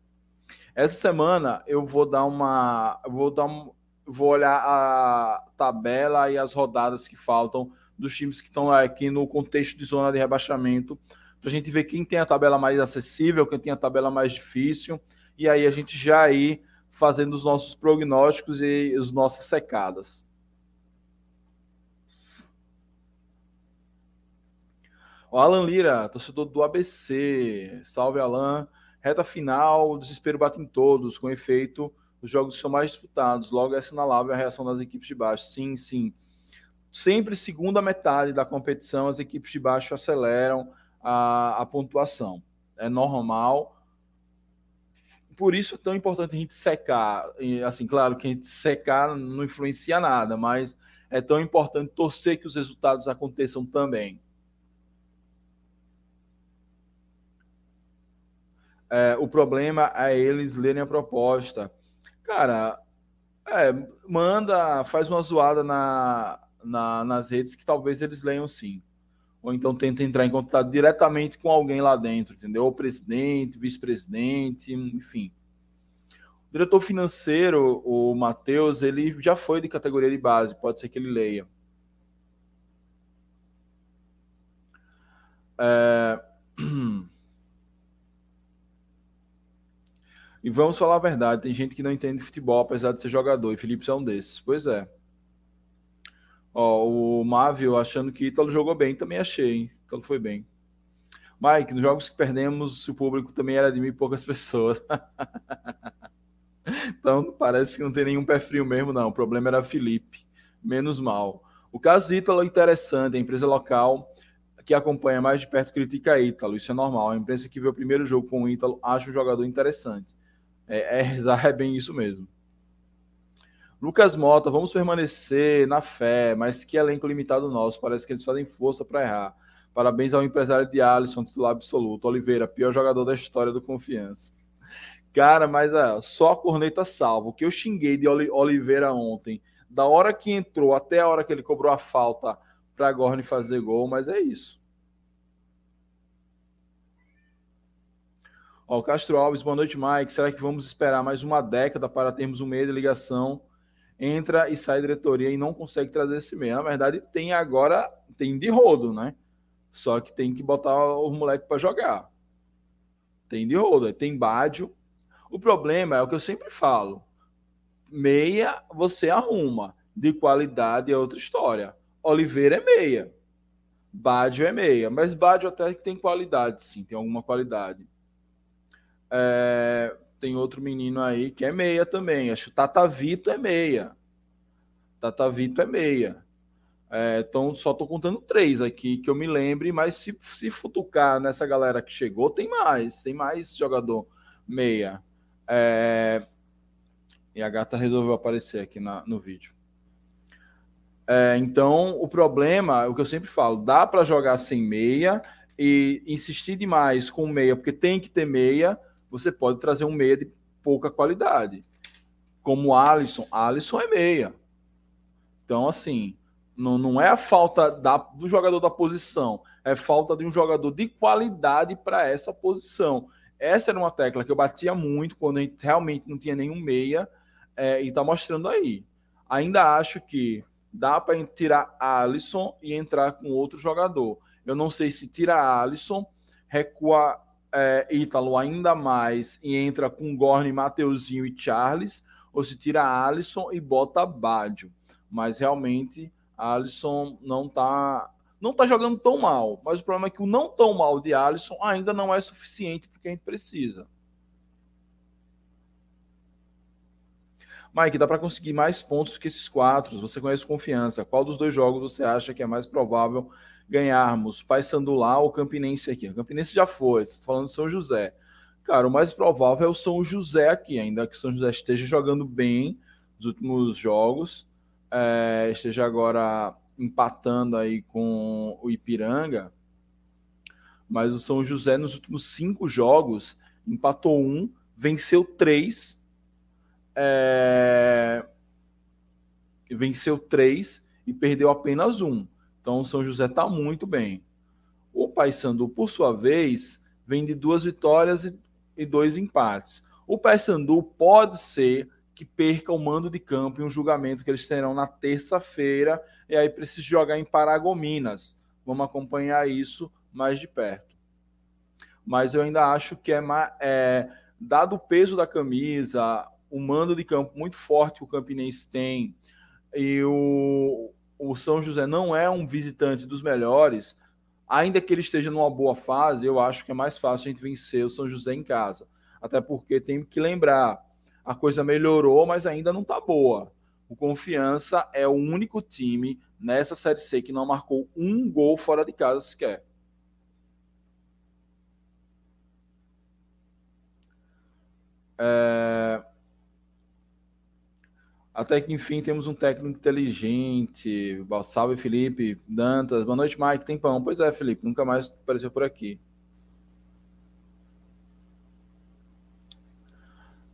Essa 0.74 0.94
semana 0.94 1.62
eu 1.66 1.86
vou 1.86 2.06
dar 2.06 2.24
uma. 2.24 3.00
vou 3.08 3.30
dar 3.30 3.44
um, 3.44 3.72
vou 4.06 4.28
olhar 4.28 4.56
a 4.56 5.44
tabela 5.56 6.30
e 6.30 6.38
as 6.38 6.52
rodadas 6.52 7.06
que 7.06 7.16
faltam 7.16 7.70
dos 7.98 8.16
times 8.16 8.40
que 8.40 8.48
estão 8.48 8.72
aqui 8.72 9.10
no 9.10 9.26
contexto 9.26 9.78
de 9.78 9.84
zona 9.84 10.10
de 10.10 10.18
rebaixamento, 10.18 10.98
para 11.40 11.48
a 11.48 11.50
gente 11.50 11.70
ver 11.70 11.84
quem 11.84 12.04
tem 12.04 12.18
a 12.18 12.26
tabela 12.26 12.58
mais 12.58 12.78
acessível, 12.78 13.46
quem 13.46 13.58
tem 13.58 13.72
a 13.72 13.76
tabela 13.76 14.10
mais 14.10 14.32
difícil, 14.32 15.00
e 15.36 15.48
aí 15.48 15.66
a 15.66 15.70
gente 15.70 15.96
já 15.96 16.30
ir 16.30 16.62
fazendo 16.90 17.34
os 17.34 17.44
nossos 17.44 17.74
prognósticos 17.74 18.60
e 18.60 18.94
as 18.98 19.10
nossas 19.10 19.46
secadas. 19.46 20.24
O 25.30 25.38
Alan 25.38 25.64
Lira, 25.64 26.08
torcedor 26.08 26.46
do 26.46 26.62
ABC. 26.62 27.80
Salve, 27.84 28.18
Alan. 28.18 28.68
Reta 29.00 29.22
final, 29.22 29.92
o 29.92 29.98
desespero 29.98 30.36
bate 30.36 30.60
em 30.60 30.66
todos, 30.66 31.16
com 31.16 31.30
efeito 31.30 31.90
os 32.22 32.30
jogos 32.30 32.58
são 32.58 32.70
mais 32.70 32.90
disputados. 32.90 33.50
Logo, 33.50 33.74
é 33.74 33.78
assinalável 33.78 34.32
a 34.32 34.36
reação 34.36 34.64
das 34.64 34.80
equipes 34.80 35.08
de 35.08 35.14
baixo. 35.14 35.46
Sim, 35.46 35.76
sim. 35.76 36.12
Sempre 36.92 37.36
segunda 37.36 37.80
metade 37.80 38.32
da 38.32 38.44
competição, 38.44 39.08
as 39.08 39.18
equipes 39.18 39.52
de 39.52 39.60
baixo 39.60 39.94
aceleram 39.94 40.72
a, 41.02 41.60
a 41.60 41.66
pontuação. 41.66 42.42
É 42.76 42.88
normal. 42.88 43.76
Por 45.36 45.54
isso 45.54 45.74
é 45.74 45.78
tão 45.78 45.94
importante 45.94 46.34
a 46.34 46.38
gente 46.38 46.54
secar. 46.54 47.24
E, 47.38 47.62
assim, 47.62 47.86
claro 47.86 48.16
que 48.16 48.26
a 48.26 48.30
gente 48.30 48.46
secar 48.46 49.16
não 49.16 49.44
influencia 49.44 49.98
nada, 49.98 50.36
mas 50.36 50.76
é 51.10 51.20
tão 51.20 51.40
importante 51.40 51.92
torcer 51.94 52.38
que 52.38 52.46
os 52.46 52.54
resultados 52.54 53.08
aconteçam 53.08 53.64
também. 53.64 54.20
É, 58.90 59.16
o 59.18 59.28
problema 59.28 59.92
é 59.94 60.18
eles 60.18 60.56
lerem 60.56 60.82
a 60.82 60.86
proposta. 60.86 61.72
Cara, 62.24 62.80
é, 63.46 63.72
manda, 64.08 64.84
faz 64.84 65.08
uma 65.08 65.22
zoada 65.22 65.62
na, 65.62 66.40
na, 66.62 67.04
nas 67.04 67.30
redes 67.30 67.54
que 67.54 67.64
talvez 67.64 68.02
eles 68.02 68.22
leiam 68.22 68.46
sim. 68.46 68.82
Ou 69.42 69.54
então 69.54 69.74
tenta 69.74 70.02
entrar 70.02 70.26
em 70.26 70.30
contato 70.30 70.70
diretamente 70.70 71.38
com 71.38 71.48
alguém 71.50 71.80
lá 71.80 71.96
dentro, 71.96 72.34
entendeu? 72.34 72.66
O 72.66 72.72
presidente, 72.72 73.58
vice-presidente, 73.58 74.74
enfim. 74.74 75.32
O 76.48 76.52
diretor 76.52 76.80
financeiro, 76.80 77.80
o 77.84 78.14
Matheus, 78.14 78.82
ele 78.82 79.16
já 79.20 79.34
foi 79.34 79.60
de 79.60 79.68
categoria 79.68 80.10
de 80.10 80.18
base, 80.18 80.54
pode 80.54 80.80
ser 80.80 80.88
que 80.88 80.98
ele 80.98 81.10
leia. 81.10 81.46
É... 85.58 86.20
E 90.42 90.48
vamos 90.48 90.78
falar 90.78 90.96
a 90.96 90.98
verdade, 90.98 91.42
tem 91.42 91.52
gente 91.52 91.74
que 91.74 91.82
não 91.82 91.92
entende 91.92 92.22
futebol, 92.22 92.60
apesar 92.60 92.92
de 92.92 93.02
ser 93.02 93.10
jogador, 93.10 93.52
e 93.52 93.58
Felipe 93.58 93.88
é 93.90 93.94
um 93.94 94.02
desses. 94.02 94.40
Pois 94.40 94.66
é. 94.66 94.88
Ó, 96.52 96.88
o 96.88 97.24
Mávio 97.24 97.76
achando 97.76 98.12
que 98.12 98.26
Ítalo 98.26 98.50
jogou 98.50 98.74
bem, 98.74 98.94
também 98.94 99.18
achei, 99.18 99.52
hein? 99.52 99.70
Ítalo 99.86 100.02
foi 100.02 100.18
bem. 100.18 100.46
Mike, 101.40 101.72
nos 101.72 101.82
jogos 101.82 102.08
que 102.10 102.16
perdemos, 102.16 102.86
o 102.88 102.94
público 102.94 103.32
também 103.32 103.56
era 103.56 103.72
de 103.72 103.80
mil 103.80 103.90
e 103.90 103.92
poucas 103.92 104.22
pessoas. 104.24 104.84
então 106.88 107.32
parece 107.32 107.76
que 107.76 107.82
não 107.82 107.92
tem 107.92 108.04
nenhum 108.04 108.24
pé 108.24 108.38
frio 108.38 108.64
mesmo, 108.66 108.92
não. 108.92 109.08
O 109.08 109.12
problema 109.12 109.48
era 109.48 109.62
Felipe. 109.62 110.26
Menos 110.62 111.00
mal. 111.00 111.42
O 111.72 111.78
caso 111.80 112.12
Ítalo 112.12 112.42
é 112.42 112.44
interessante, 112.44 113.16
a 113.16 113.20
empresa 113.20 113.46
local 113.46 114.12
que 114.64 114.74
acompanha 114.74 115.20
mais 115.20 115.40
de 115.40 115.48
perto 115.48 115.72
critica 115.72 116.20
Ítalo, 116.20 116.56
isso 116.56 116.70
é 116.70 116.74
normal. 116.74 117.10
A 117.10 117.16
imprensa 117.16 117.48
que 117.48 117.58
vê 117.58 117.68
o 117.68 117.74
primeiro 117.74 118.04
jogo 118.04 118.28
com 118.28 118.42
o 118.42 118.48
Ítalo 118.48 118.78
acha 118.82 119.08
um 119.08 119.12
jogador 119.12 119.44
interessante. 119.44 120.14
É, 120.68 121.00
é, 121.00 121.18
é 121.48 121.52
bem 121.52 121.74
isso 121.74 121.94
mesmo. 121.94 122.28
Lucas 123.80 124.14
Mota, 124.14 124.50
vamos 124.50 124.72
permanecer 124.72 125.66
na 125.66 125.80
fé, 125.80 126.34
mas 126.34 126.64
que 126.64 126.76
elenco 126.76 127.06
limitado 127.06 127.50
nosso. 127.50 127.80
Parece 127.80 128.06
que 128.06 128.12
eles 128.12 128.22
fazem 128.22 128.44
força 128.44 128.84
para 128.84 129.02
errar. 129.02 129.36
Parabéns 129.72 130.12
ao 130.12 130.22
empresário 130.22 130.70
de 130.70 130.82
Alisson, 130.82 131.24
titular 131.24 131.52
absoluto. 131.52 132.06
Oliveira, 132.06 132.46
pior 132.46 132.72
jogador 132.72 133.06
da 133.06 133.14
história 133.14 133.52
do 133.52 133.62
Confiança. 133.62 134.34
Cara, 135.14 135.48
mas 135.48 135.72
é, 135.72 136.00
só 136.02 136.32
a 136.32 136.36
corneta 136.36 136.84
salva. 136.84 137.28
O 137.28 137.32
que 137.32 137.44
eu 137.44 137.50
xinguei 137.50 137.96
de 137.96 138.06
Oliveira 138.06 138.92
ontem, 138.92 139.40
da 139.68 139.86
hora 139.86 140.12
que 140.12 140.30
entrou 140.30 140.74
até 140.74 141.00
a 141.00 141.08
hora 141.08 141.24
que 141.24 141.32
ele 141.32 141.42
cobrou 141.42 141.72
a 141.72 141.78
falta 141.78 142.36
para 142.76 142.92
Gorne 142.92 143.22
fazer 143.22 143.60
gol, 143.60 143.88
mas 143.88 144.08
é 144.08 144.20
isso. 144.20 144.60
Ó, 148.68 148.82
Castro 148.82 149.16
Alves, 149.16 149.42
boa 149.42 149.56
noite, 149.56 149.78
Mike. 149.78 150.12
Será 150.12 150.30
que 150.30 150.40
vamos 150.40 150.66
esperar 150.66 151.02
mais 151.02 151.22
uma 151.22 151.40
década 151.40 151.88
para 151.88 152.12
termos 152.12 152.40
um 152.40 152.46
meio 152.46 152.66
de 152.66 152.72
ligação? 152.72 153.40
Entra 154.02 154.48
e 154.48 154.56
sai 154.56 154.80
diretoria 154.80 155.30
e 155.30 155.36
não 155.36 155.52
consegue 155.52 155.90
trazer 155.90 156.16
esse 156.16 156.34
meio. 156.34 156.56
Na 156.56 156.62
verdade, 156.62 157.02
tem 157.12 157.34
agora, 157.34 157.86
tem 158.16 158.38
de 158.38 158.48
rodo, 158.48 158.94
né? 158.94 159.14
Só 159.70 160.00
que 160.00 160.10
tem 160.10 160.34
que 160.34 160.42
botar 160.42 160.74
o 160.96 161.10
moleque 161.10 161.46
para 161.46 161.58
jogar. 161.58 162.10
Tem 163.28 163.46
de 163.46 163.54
rodo, 163.54 163.92
tem 163.92 164.16
Bádio. 164.16 164.74
O 165.30 165.38
problema 165.38 165.96
é 165.96 166.02
o 166.02 166.08
que 166.08 166.14
eu 166.14 166.20
sempre 166.20 166.50
falo. 166.50 167.04
Meia 167.90 168.62
você 168.74 169.10
arruma. 169.10 169.76
De 169.94 170.14
qualidade 170.14 170.90
é 170.90 170.96
outra 170.96 171.18
história. 171.18 171.76
Oliveira 172.02 172.56
é 172.56 172.64
meia. 172.64 173.14
Bádio 173.92 174.46
é 174.46 174.52
meia. 174.52 174.88
Mas 174.88 175.12
Bádio 175.12 175.48
até 175.48 175.74
que 175.74 175.84
tem 175.84 175.94
qualidade, 175.94 176.62
sim. 176.62 176.82
Tem 176.82 176.96
alguma 176.96 177.22
qualidade. 177.22 177.86
É, 179.10 179.94
tem 180.20 180.36
outro 180.36 180.60
menino 180.60 181.00
aí 181.00 181.30
que 181.30 181.44
é 181.44 181.50
meia 181.50 181.86
também. 181.86 182.30
Acho 182.30 182.50
que 182.50 182.54
Tata 182.54 182.86
Vito 182.86 183.30
é 183.30 183.38
meia. 183.38 183.96
Tata 185.00 185.28
Vito 185.30 185.62
é 185.62 185.66
meia. 185.66 186.24
É, 186.90 187.24
então, 187.26 187.54
só 187.54 187.70
estou 187.70 187.86
contando 187.86 188.20
três 188.20 188.60
aqui 188.60 188.98
que 188.98 189.08
eu 189.08 189.14
me 189.14 189.26
lembre, 189.26 189.72
mas 189.72 189.94
se, 189.94 190.16
se 190.20 190.50
futucar 190.50 191.20
nessa 191.20 191.46
galera 191.46 191.80
que 191.80 191.92
chegou, 191.92 192.28
tem 192.28 192.48
mais. 192.48 193.02
Tem 193.02 193.14
mais 193.14 193.56
jogador 193.56 194.06
meia. 194.46 195.02
É, 195.48 196.20
e 197.34 197.42
a 197.42 197.48
gata 197.48 197.76
resolveu 197.76 198.12
aparecer 198.12 198.60
aqui 198.60 198.78
na, 198.78 199.02
no 199.06 199.18
vídeo. 199.18 199.54
É, 201.06 201.36
então, 201.38 201.98
o 202.00 202.06
problema, 202.06 202.86
o 202.86 202.94
que 202.94 203.00
eu 203.00 203.06
sempre 203.06 203.28
falo, 203.28 203.56
dá 203.56 203.86
para 203.86 204.04
jogar 204.04 204.36
sem 204.36 204.62
meia 204.62 205.22
e 205.58 206.02
insistir 206.06 206.56
demais 206.56 207.10
com 207.10 207.26
meia, 207.26 207.56
porque 207.56 207.72
tem 207.72 207.98
que 207.98 208.08
ter 208.08 208.26
meia, 208.26 208.78
você 209.10 209.32
pode 209.32 209.60
trazer 209.60 209.84
um 209.84 209.92
meia 209.92 210.16
de 210.16 210.30
pouca 210.62 210.90
qualidade. 210.90 211.62
Como 212.42 212.74
Alisson. 212.74 213.26
Alisson 213.30 213.80
é 213.80 213.86
meia. 213.88 214.34
Então, 215.44 215.68
assim, 215.68 216.16
não, 216.56 216.76
não 216.76 217.00
é 217.00 217.08
a 217.08 217.16
falta 217.16 217.70
da, 217.70 217.96
do 217.96 218.28
jogador 218.28 218.60
da 218.60 218.70
posição, 218.70 219.42
é 219.64 219.74
falta 219.74 220.14
de 220.16 220.26
um 220.26 220.30
jogador 220.30 220.70
de 220.70 220.88
qualidade 220.88 221.74
para 221.74 222.06
essa 222.06 222.32
posição. 222.32 223.08
Essa 223.38 223.70
era 223.70 223.78
uma 223.78 223.90
tecla 223.90 224.22
que 224.22 224.30
eu 224.30 224.36
batia 224.36 224.74
muito 224.74 225.16
quando 225.16 225.38
a 225.38 225.40
gente 225.40 225.64
realmente 225.64 226.06
não 226.06 226.18
tinha 226.18 226.36
nenhum 226.36 226.60
meia 226.60 227.08
é, 227.56 227.82
e 227.82 227.88
está 227.88 228.04
mostrando 228.04 228.46
aí. 228.48 228.84
Ainda 229.28 229.74
acho 229.76 230.00
que 230.02 230.44
dá 230.70 231.00
para 231.00 231.24
tirar 231.24 231.74
Alisson 231.80 232.56
e 232.62 232.74
entrar 232.74 233.12
com 233.12 233.30
outro 233.30 233.58
jogador. 233.58 234.18
Eu 234.44 234.54
não 234.54 234.70
sei 234.70 234.90
se 234.90 235.08
tira 235.08 235.60
Alisson, 235.62 236.06
recua 236.46 237.18
é, 237.52 237.86
Ítalo 237.90 238.36
ainda 238.36 238.74
mais 238.74 239.40
e 239.42 239.56
entra 239.56 239.90
com 239.90 240.16
Gorne, 240.16 240.52
Mateuzinho 240.52 241.26
e 241.26 241.34
Charles, 241.36 242.04
ou 242.32 242.44
se 242.44 242.56
tira 242.56 242.84
Alisson 242.84 243.50
e 243.52 243.60
bota 243.60 244.06
Bádio. 244.06 244.72
Mas 245.10 245.38
realmente 245.38 246.12
Alisson 246.36 247.18
não 247.20 247.46
está 247.46 248.10
não 248.40 248.54
tá 248.54 248.66
jogando 248.66 248.96
tão 248.98 249.18
mal, 249.18 249.60
mas 249.62 249.80
o 249.80 249.84
problema 249.84 250.06
é 250.06 250.10
que 250.10 250.22
o 250.22 250.26
não 250.26 250.48
tão 250.48 250.72
mal 250.72 250.98
de 250.98 251.12
Alisson 251.12 251.58
ainda 251.62 251.92
não 251.92 252.14
é 252.14 252.18
suficiente 252.18 252.88
porque 252.88 253.08
a 253.08 253.10
gente 253.10 253.20
precisa. 253.20 253.86
Mike, 257.72 257.98
dá 257.98 258.06
para 258.06 258.18
conseguir 258.18 258.52
mais 258.52 258.82
pontos 258.82 259.16
que 259.16 259.28
esses 259.28 259.48
quatro. 259.48 259.96
Você 259.98 260.20
conhece 260.20 260.44
confiança. 260.44 261.04
Qual 261.04 261.24
dos 261.24 261.38
dois 261.38 261.54
jogos 261.54 261.92
você 261.92 262.02
acha 262.02 262.34
que 262.34 262.42
é 262.42 262.46
mais 262.46 262.66
provável 262.66 263.30
ganharmos 263.70 264.42
Paysandu 264.42 264.94
lá 264.94 265.18
ou 265.18 265.30
Campinense 265.30 265.90
aqui. 265.90 266.08
O 266.08 266.14
Campinense 266.14 266.52
já 266.52 266.66
foi, 266.66 267.04
você 267.04 267.12
está 267.12 267.26
falando 267.26 267.46
de 267.46 267.52
São 267.52 267.70
José. 267.70 268.12
Cara, 268.64 268.86
o 268.86 268.90
mais 268.90 269.12
provável 269.12 269.66
é 269.66 269.70
o 269.70 269.74
São 269.74 270.02
José 270.02 270.48
aqui, 270.48 270.78
ainda 270.78 271.06
que 271.06 271.16
o 271.16 271.18
São 271.18 271.32
José 271.32 271.50
esteja 271.50 271.86
jogando 271.86 272.24
bem 272.24 272.78
nos 273.16 273.26
últimos 273.26 273.76
jogos, 273.76 274.48
é, 274.90 275.48
esteja 275.52 275.86
agora 275.86 276.54
empatando 276.76 277.56
aí 277.56 277.82
com 277.82 278.58
o 278.60 278.70
Ipiranga, 278.70 279.52
mas 280.88 281.12
o 281.12 281.18
São 281.18 281.44
José 281.44 281.78
nos 281.78 281.94
últimos 281.94 282.24
cinco 282.24 282.68
jogos 282.68 283.38
empatou 283.66 284.20
um, 284.20 284.52
venceu 284.76 285.22
três, 285.22 286.02
é, 286.96 288.26
venceu 289.70 290.18
três 290.18 290.84
e 291.06 291.12
perdeu 291.12 291.50
apenas 291.50 292.00
um. 292.00 292.26
Então 292.60 292.80
o 292.80 292.84
São 292.84 293.02
José 293.02 293.26
está 293.26 293.48
muito 293.48 293.86
bem. 293.86 294.22
O 294.92 295.08
Paysandu, 295.08 295.68
por 295.68 295.88
sua 295.88 296.12
vez, 296.12 296.82
vem 297.06 297.24
de 297.24 297.34
duas 297.34 297.64
vitórias 297.64 298.32
e 298.76 298.86
dois 298.86 299.16
empates. 299.16 299.86
O 300.06 300.18
Paysandu 300.18 300.82
pode 300.82 301.38
ser 301.38 301.88
que 302.14 302.24
perca 302.24 302.72
o 302.72 302.78
mando 302.78 303.08
de 303.08 303.18
campo 303.18 303.60
em 303.60 303.64
um 303.64 303.70
julgamento 303.70 304.22
que 304.22 304.30
eles 304.30 304.46
terão 304.46 304.74
na 304.74 304.86
terça-feira 304.86 306.02
e 306.28 306.36
aí 306.36 306.50
precisa 306.50 306.86
jogar 306.86 307.18
em 307.18 307.24
Paragominas. 307.24 308.36
Vamos 308.66 308.84
acompanhar 308.84 309.48
isso 309.48 309.90
mais 310.12 310.38
de 310.38 310.46
perto. 310.46 310.96
Mas 312.04 312.34
eu 312.34 312.42
ainda 312.42 312.72
acho 312.72 312.96
que 312.96 313.12
é, 313.12 313.22
é 313.60 314.10
dado 314.38 314.76
o 314.76 314.78
peso 314.78 315.16
da 315.16 315.26
camisa, 315.26 316.28
o 316.50 316.60
mando 316.60 316.94
de 316.94 317.04
campo 317.04 317.38
muito 317.38 317.56
forte 317.56 317.98
que 317.98 318.04
o 318.04 318.08
Campinense 318.08 318.68
tem 318.68 319.14
e 319.74 320.02
o, 320.02 320.92
o 321.20 321.34
São 321.34 321.60
José 321.60 321.86
não 321.86 322.16
é 322.16 322.30
um 322.30 322.46
visitante 322.46 323.06
dos 323.06 323.20
melhores, 323.20 323.96
ainda 324.48 324.80
que 324.80 324.94
ele 324.94 325.02
esteja 325.02 325.30
numa 325.30 325.50
boa 325.50 325.74
fase, 325.74 326.24
eu 326.24 326.40
acho 326.40 326.64
que 326.64 326.70
é 326.70 326.74
mais 326.74 326.96
fácil 326.96 327.28
a 327.28 327.30
gente 327.30 327.42
vencer 327.42 327.84
o 327.84 327.90
São 327.90 328.08
José 328.08 328.32
em 328.32 328.42
casa. 328.42 328.88
Até 329.20 329.40
porque 329.40 329.80
tem 329.80 330.02
que 330.02 330.18
lembrar, 330.18 330.82
a 331.22 331.34
coisa 331.34 331.62
melhorou, 331.62 332.24
mas 332.24 332.46
ainda 332.46 332.72
não 332.72 332.80
está 332.80 332.98
boa. 332.98 333.52
O 333.86 333.94
Confiança 333.94 334.88
é 334.94 335.06
o 335.06 335.12
único 335.12 335.60
time 335.60 336.18
nessa 336.40 336.74
Série 336.74 337.00
C 337.00 337.20
que 337.20 337.32
não 337.32 337.44
marcou 337.44 337.86
um 337.94 338.30
gol 338.30 338.56
fora 338.56 338.82
de 338.82 338.92
casa 338.92 339.20
sequer. 339.20 339.62
É... 345.18 346.02
Até 348.40 348.58
que 348.58 348.72
enfim 348.72 349.02
temos 349.02 349.26
um 349.26 349.34
técnico 349.34 349.68
inteligente. 349.68 351.22
Salve 351.44 351.76
Felipe 351.76 352.40
Dantas. 352.48 353.04
Boa 353.04 353.14
noite, 353.14 353.38
Mike. 353.38 353.66
Tem 353.66 353.76
pão? 353.76 354.02
Pois 354.02 354.18
é, 354.18 354.32
Felipe. 354.32 354.64
Nunca 354.64 354.82
mais 354.82 355.08
apareceu 355.10 355.50
por 355.50 355.62
aqui. 355.62 356.00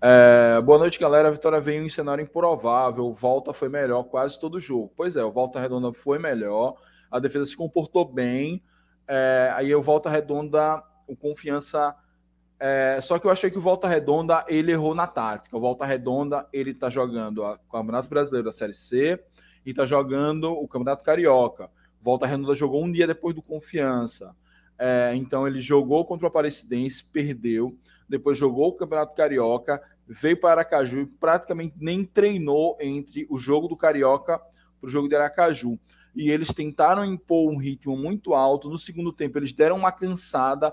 É, 0.01 0.61
boa 0.63 0.79
noite, 0.79 0.99
galera. 0.99 1.29
A 1.29 1.31
vitória 1.31 1.61
veio 1.61 1.85
em 1.85 1.89
cenário 1.89 2.25
improvável. 2.25 3.13
Volta 3.13 3.53
foi 3.53 3.69
melhor 3.69 4.03
quase 4.03 4.41
todo 4.41 4.57
o 4.57 4.61
jogo. 4.61 4.93
Pois 4.97 5.15
é, 5.15 5.23
o 5.23 5.31
Volta 5.31 5.61
Redonda 5.61 5.93
foi 5.93 6.19
melhor. 6.19 6.75
A 7.09 7.21
defesa 7.21 7.45
se 7.45 7.57
comportou 7.57 8.05
bem. 8.05 8.65
É, 9.07 9.53
aí 9.55 9.73
o 9.73 9.81
Volta 9.81 10.11
Redonda, 10.11 10.83
o 11.07 11.15
confiança 11.15 11.95
é, 12.59 12.99
só 13.03 13.19
que 13.19 13.27
eu 13.27 13.31
achei 13.31 13.51
que 13.51 13.59
o 13.59 13.63
Volta 13.63 13.87
Redonda 13.87 14.45
ele 14.49 14.73
errou 14.73 14.95
na 14.95 15.07
tática. 15.07 15.57
O 15.57 15.61
Volta 15.61 15.85
Redonda 15.85 16.49
ele 16.53 16.71
está 16.71 16.89
jogando 16.89 17.43
o 17.43 17.59
Campeonato 17.71 18.09
Brasileiro 18.09 18.47
da 18.47 18.53
Série 18.53 18.73
C 18.73 19.23
e 19.65 19.71
está 19.71 19.85
jogando 19.85 20.53
o 20.53 20.67
Campeonato 20.67 21.05
Carioca. 21.05 21.71
Volta 22.01 22.27
Redonda 22.27 22.55
jogou 22.55 22.83
um 22.83 22.91
dia 22.91 23.07
depois 23.07 23.35
do 23.35 23.43
Confiança. 23.43 24.35
É, 24.79 25.13
então 25.15 25.47
ele 25.47 25.61
jogou 25.61 26.05
contra 26.05 26.27
o 26.27 26.29
Aparecidense, 26.29 27.05
perdeu. 27.05 27.77
Depois 28.09 28.39
jogou 28.39 28.69
o 28.69 28.77
Campeonato 28.77 29.15
Carioca, 29.15 29.83
veio 30.07 30.39
para 30.39 30.61
Aracaju 30.61 31.01
e 31.01 31.07
praticamente 31.07 31.75
nem 31.79 32.05
treinou 32.05 32.77
entre 32.81 33.27
o 33.29 33.39
jogo 33.39 33.69
do 33.69 33.77
Carioca 33.77 34.39
para 34.39 34.87
o 34.87 34.91
jogo 34.91 35.09
de 35.09 35.17
Aracaju. 35.17 35.79
E 36.15 36.31
eles 36.31 36.49
tentaram 36.49 37.05
impor 37.05 37.53
um 37.53 37.59
ritmo 37.59 37.97
muito 37.97 38.33
alto. 38.35 38.71
No 38.71 38.79
segundo 38.79 39.13
tempo, 39.13 39.39
eles 39.39 39.53
deram 39.53 39.77
uma 39.77 39.93
cansada 39.93 40.73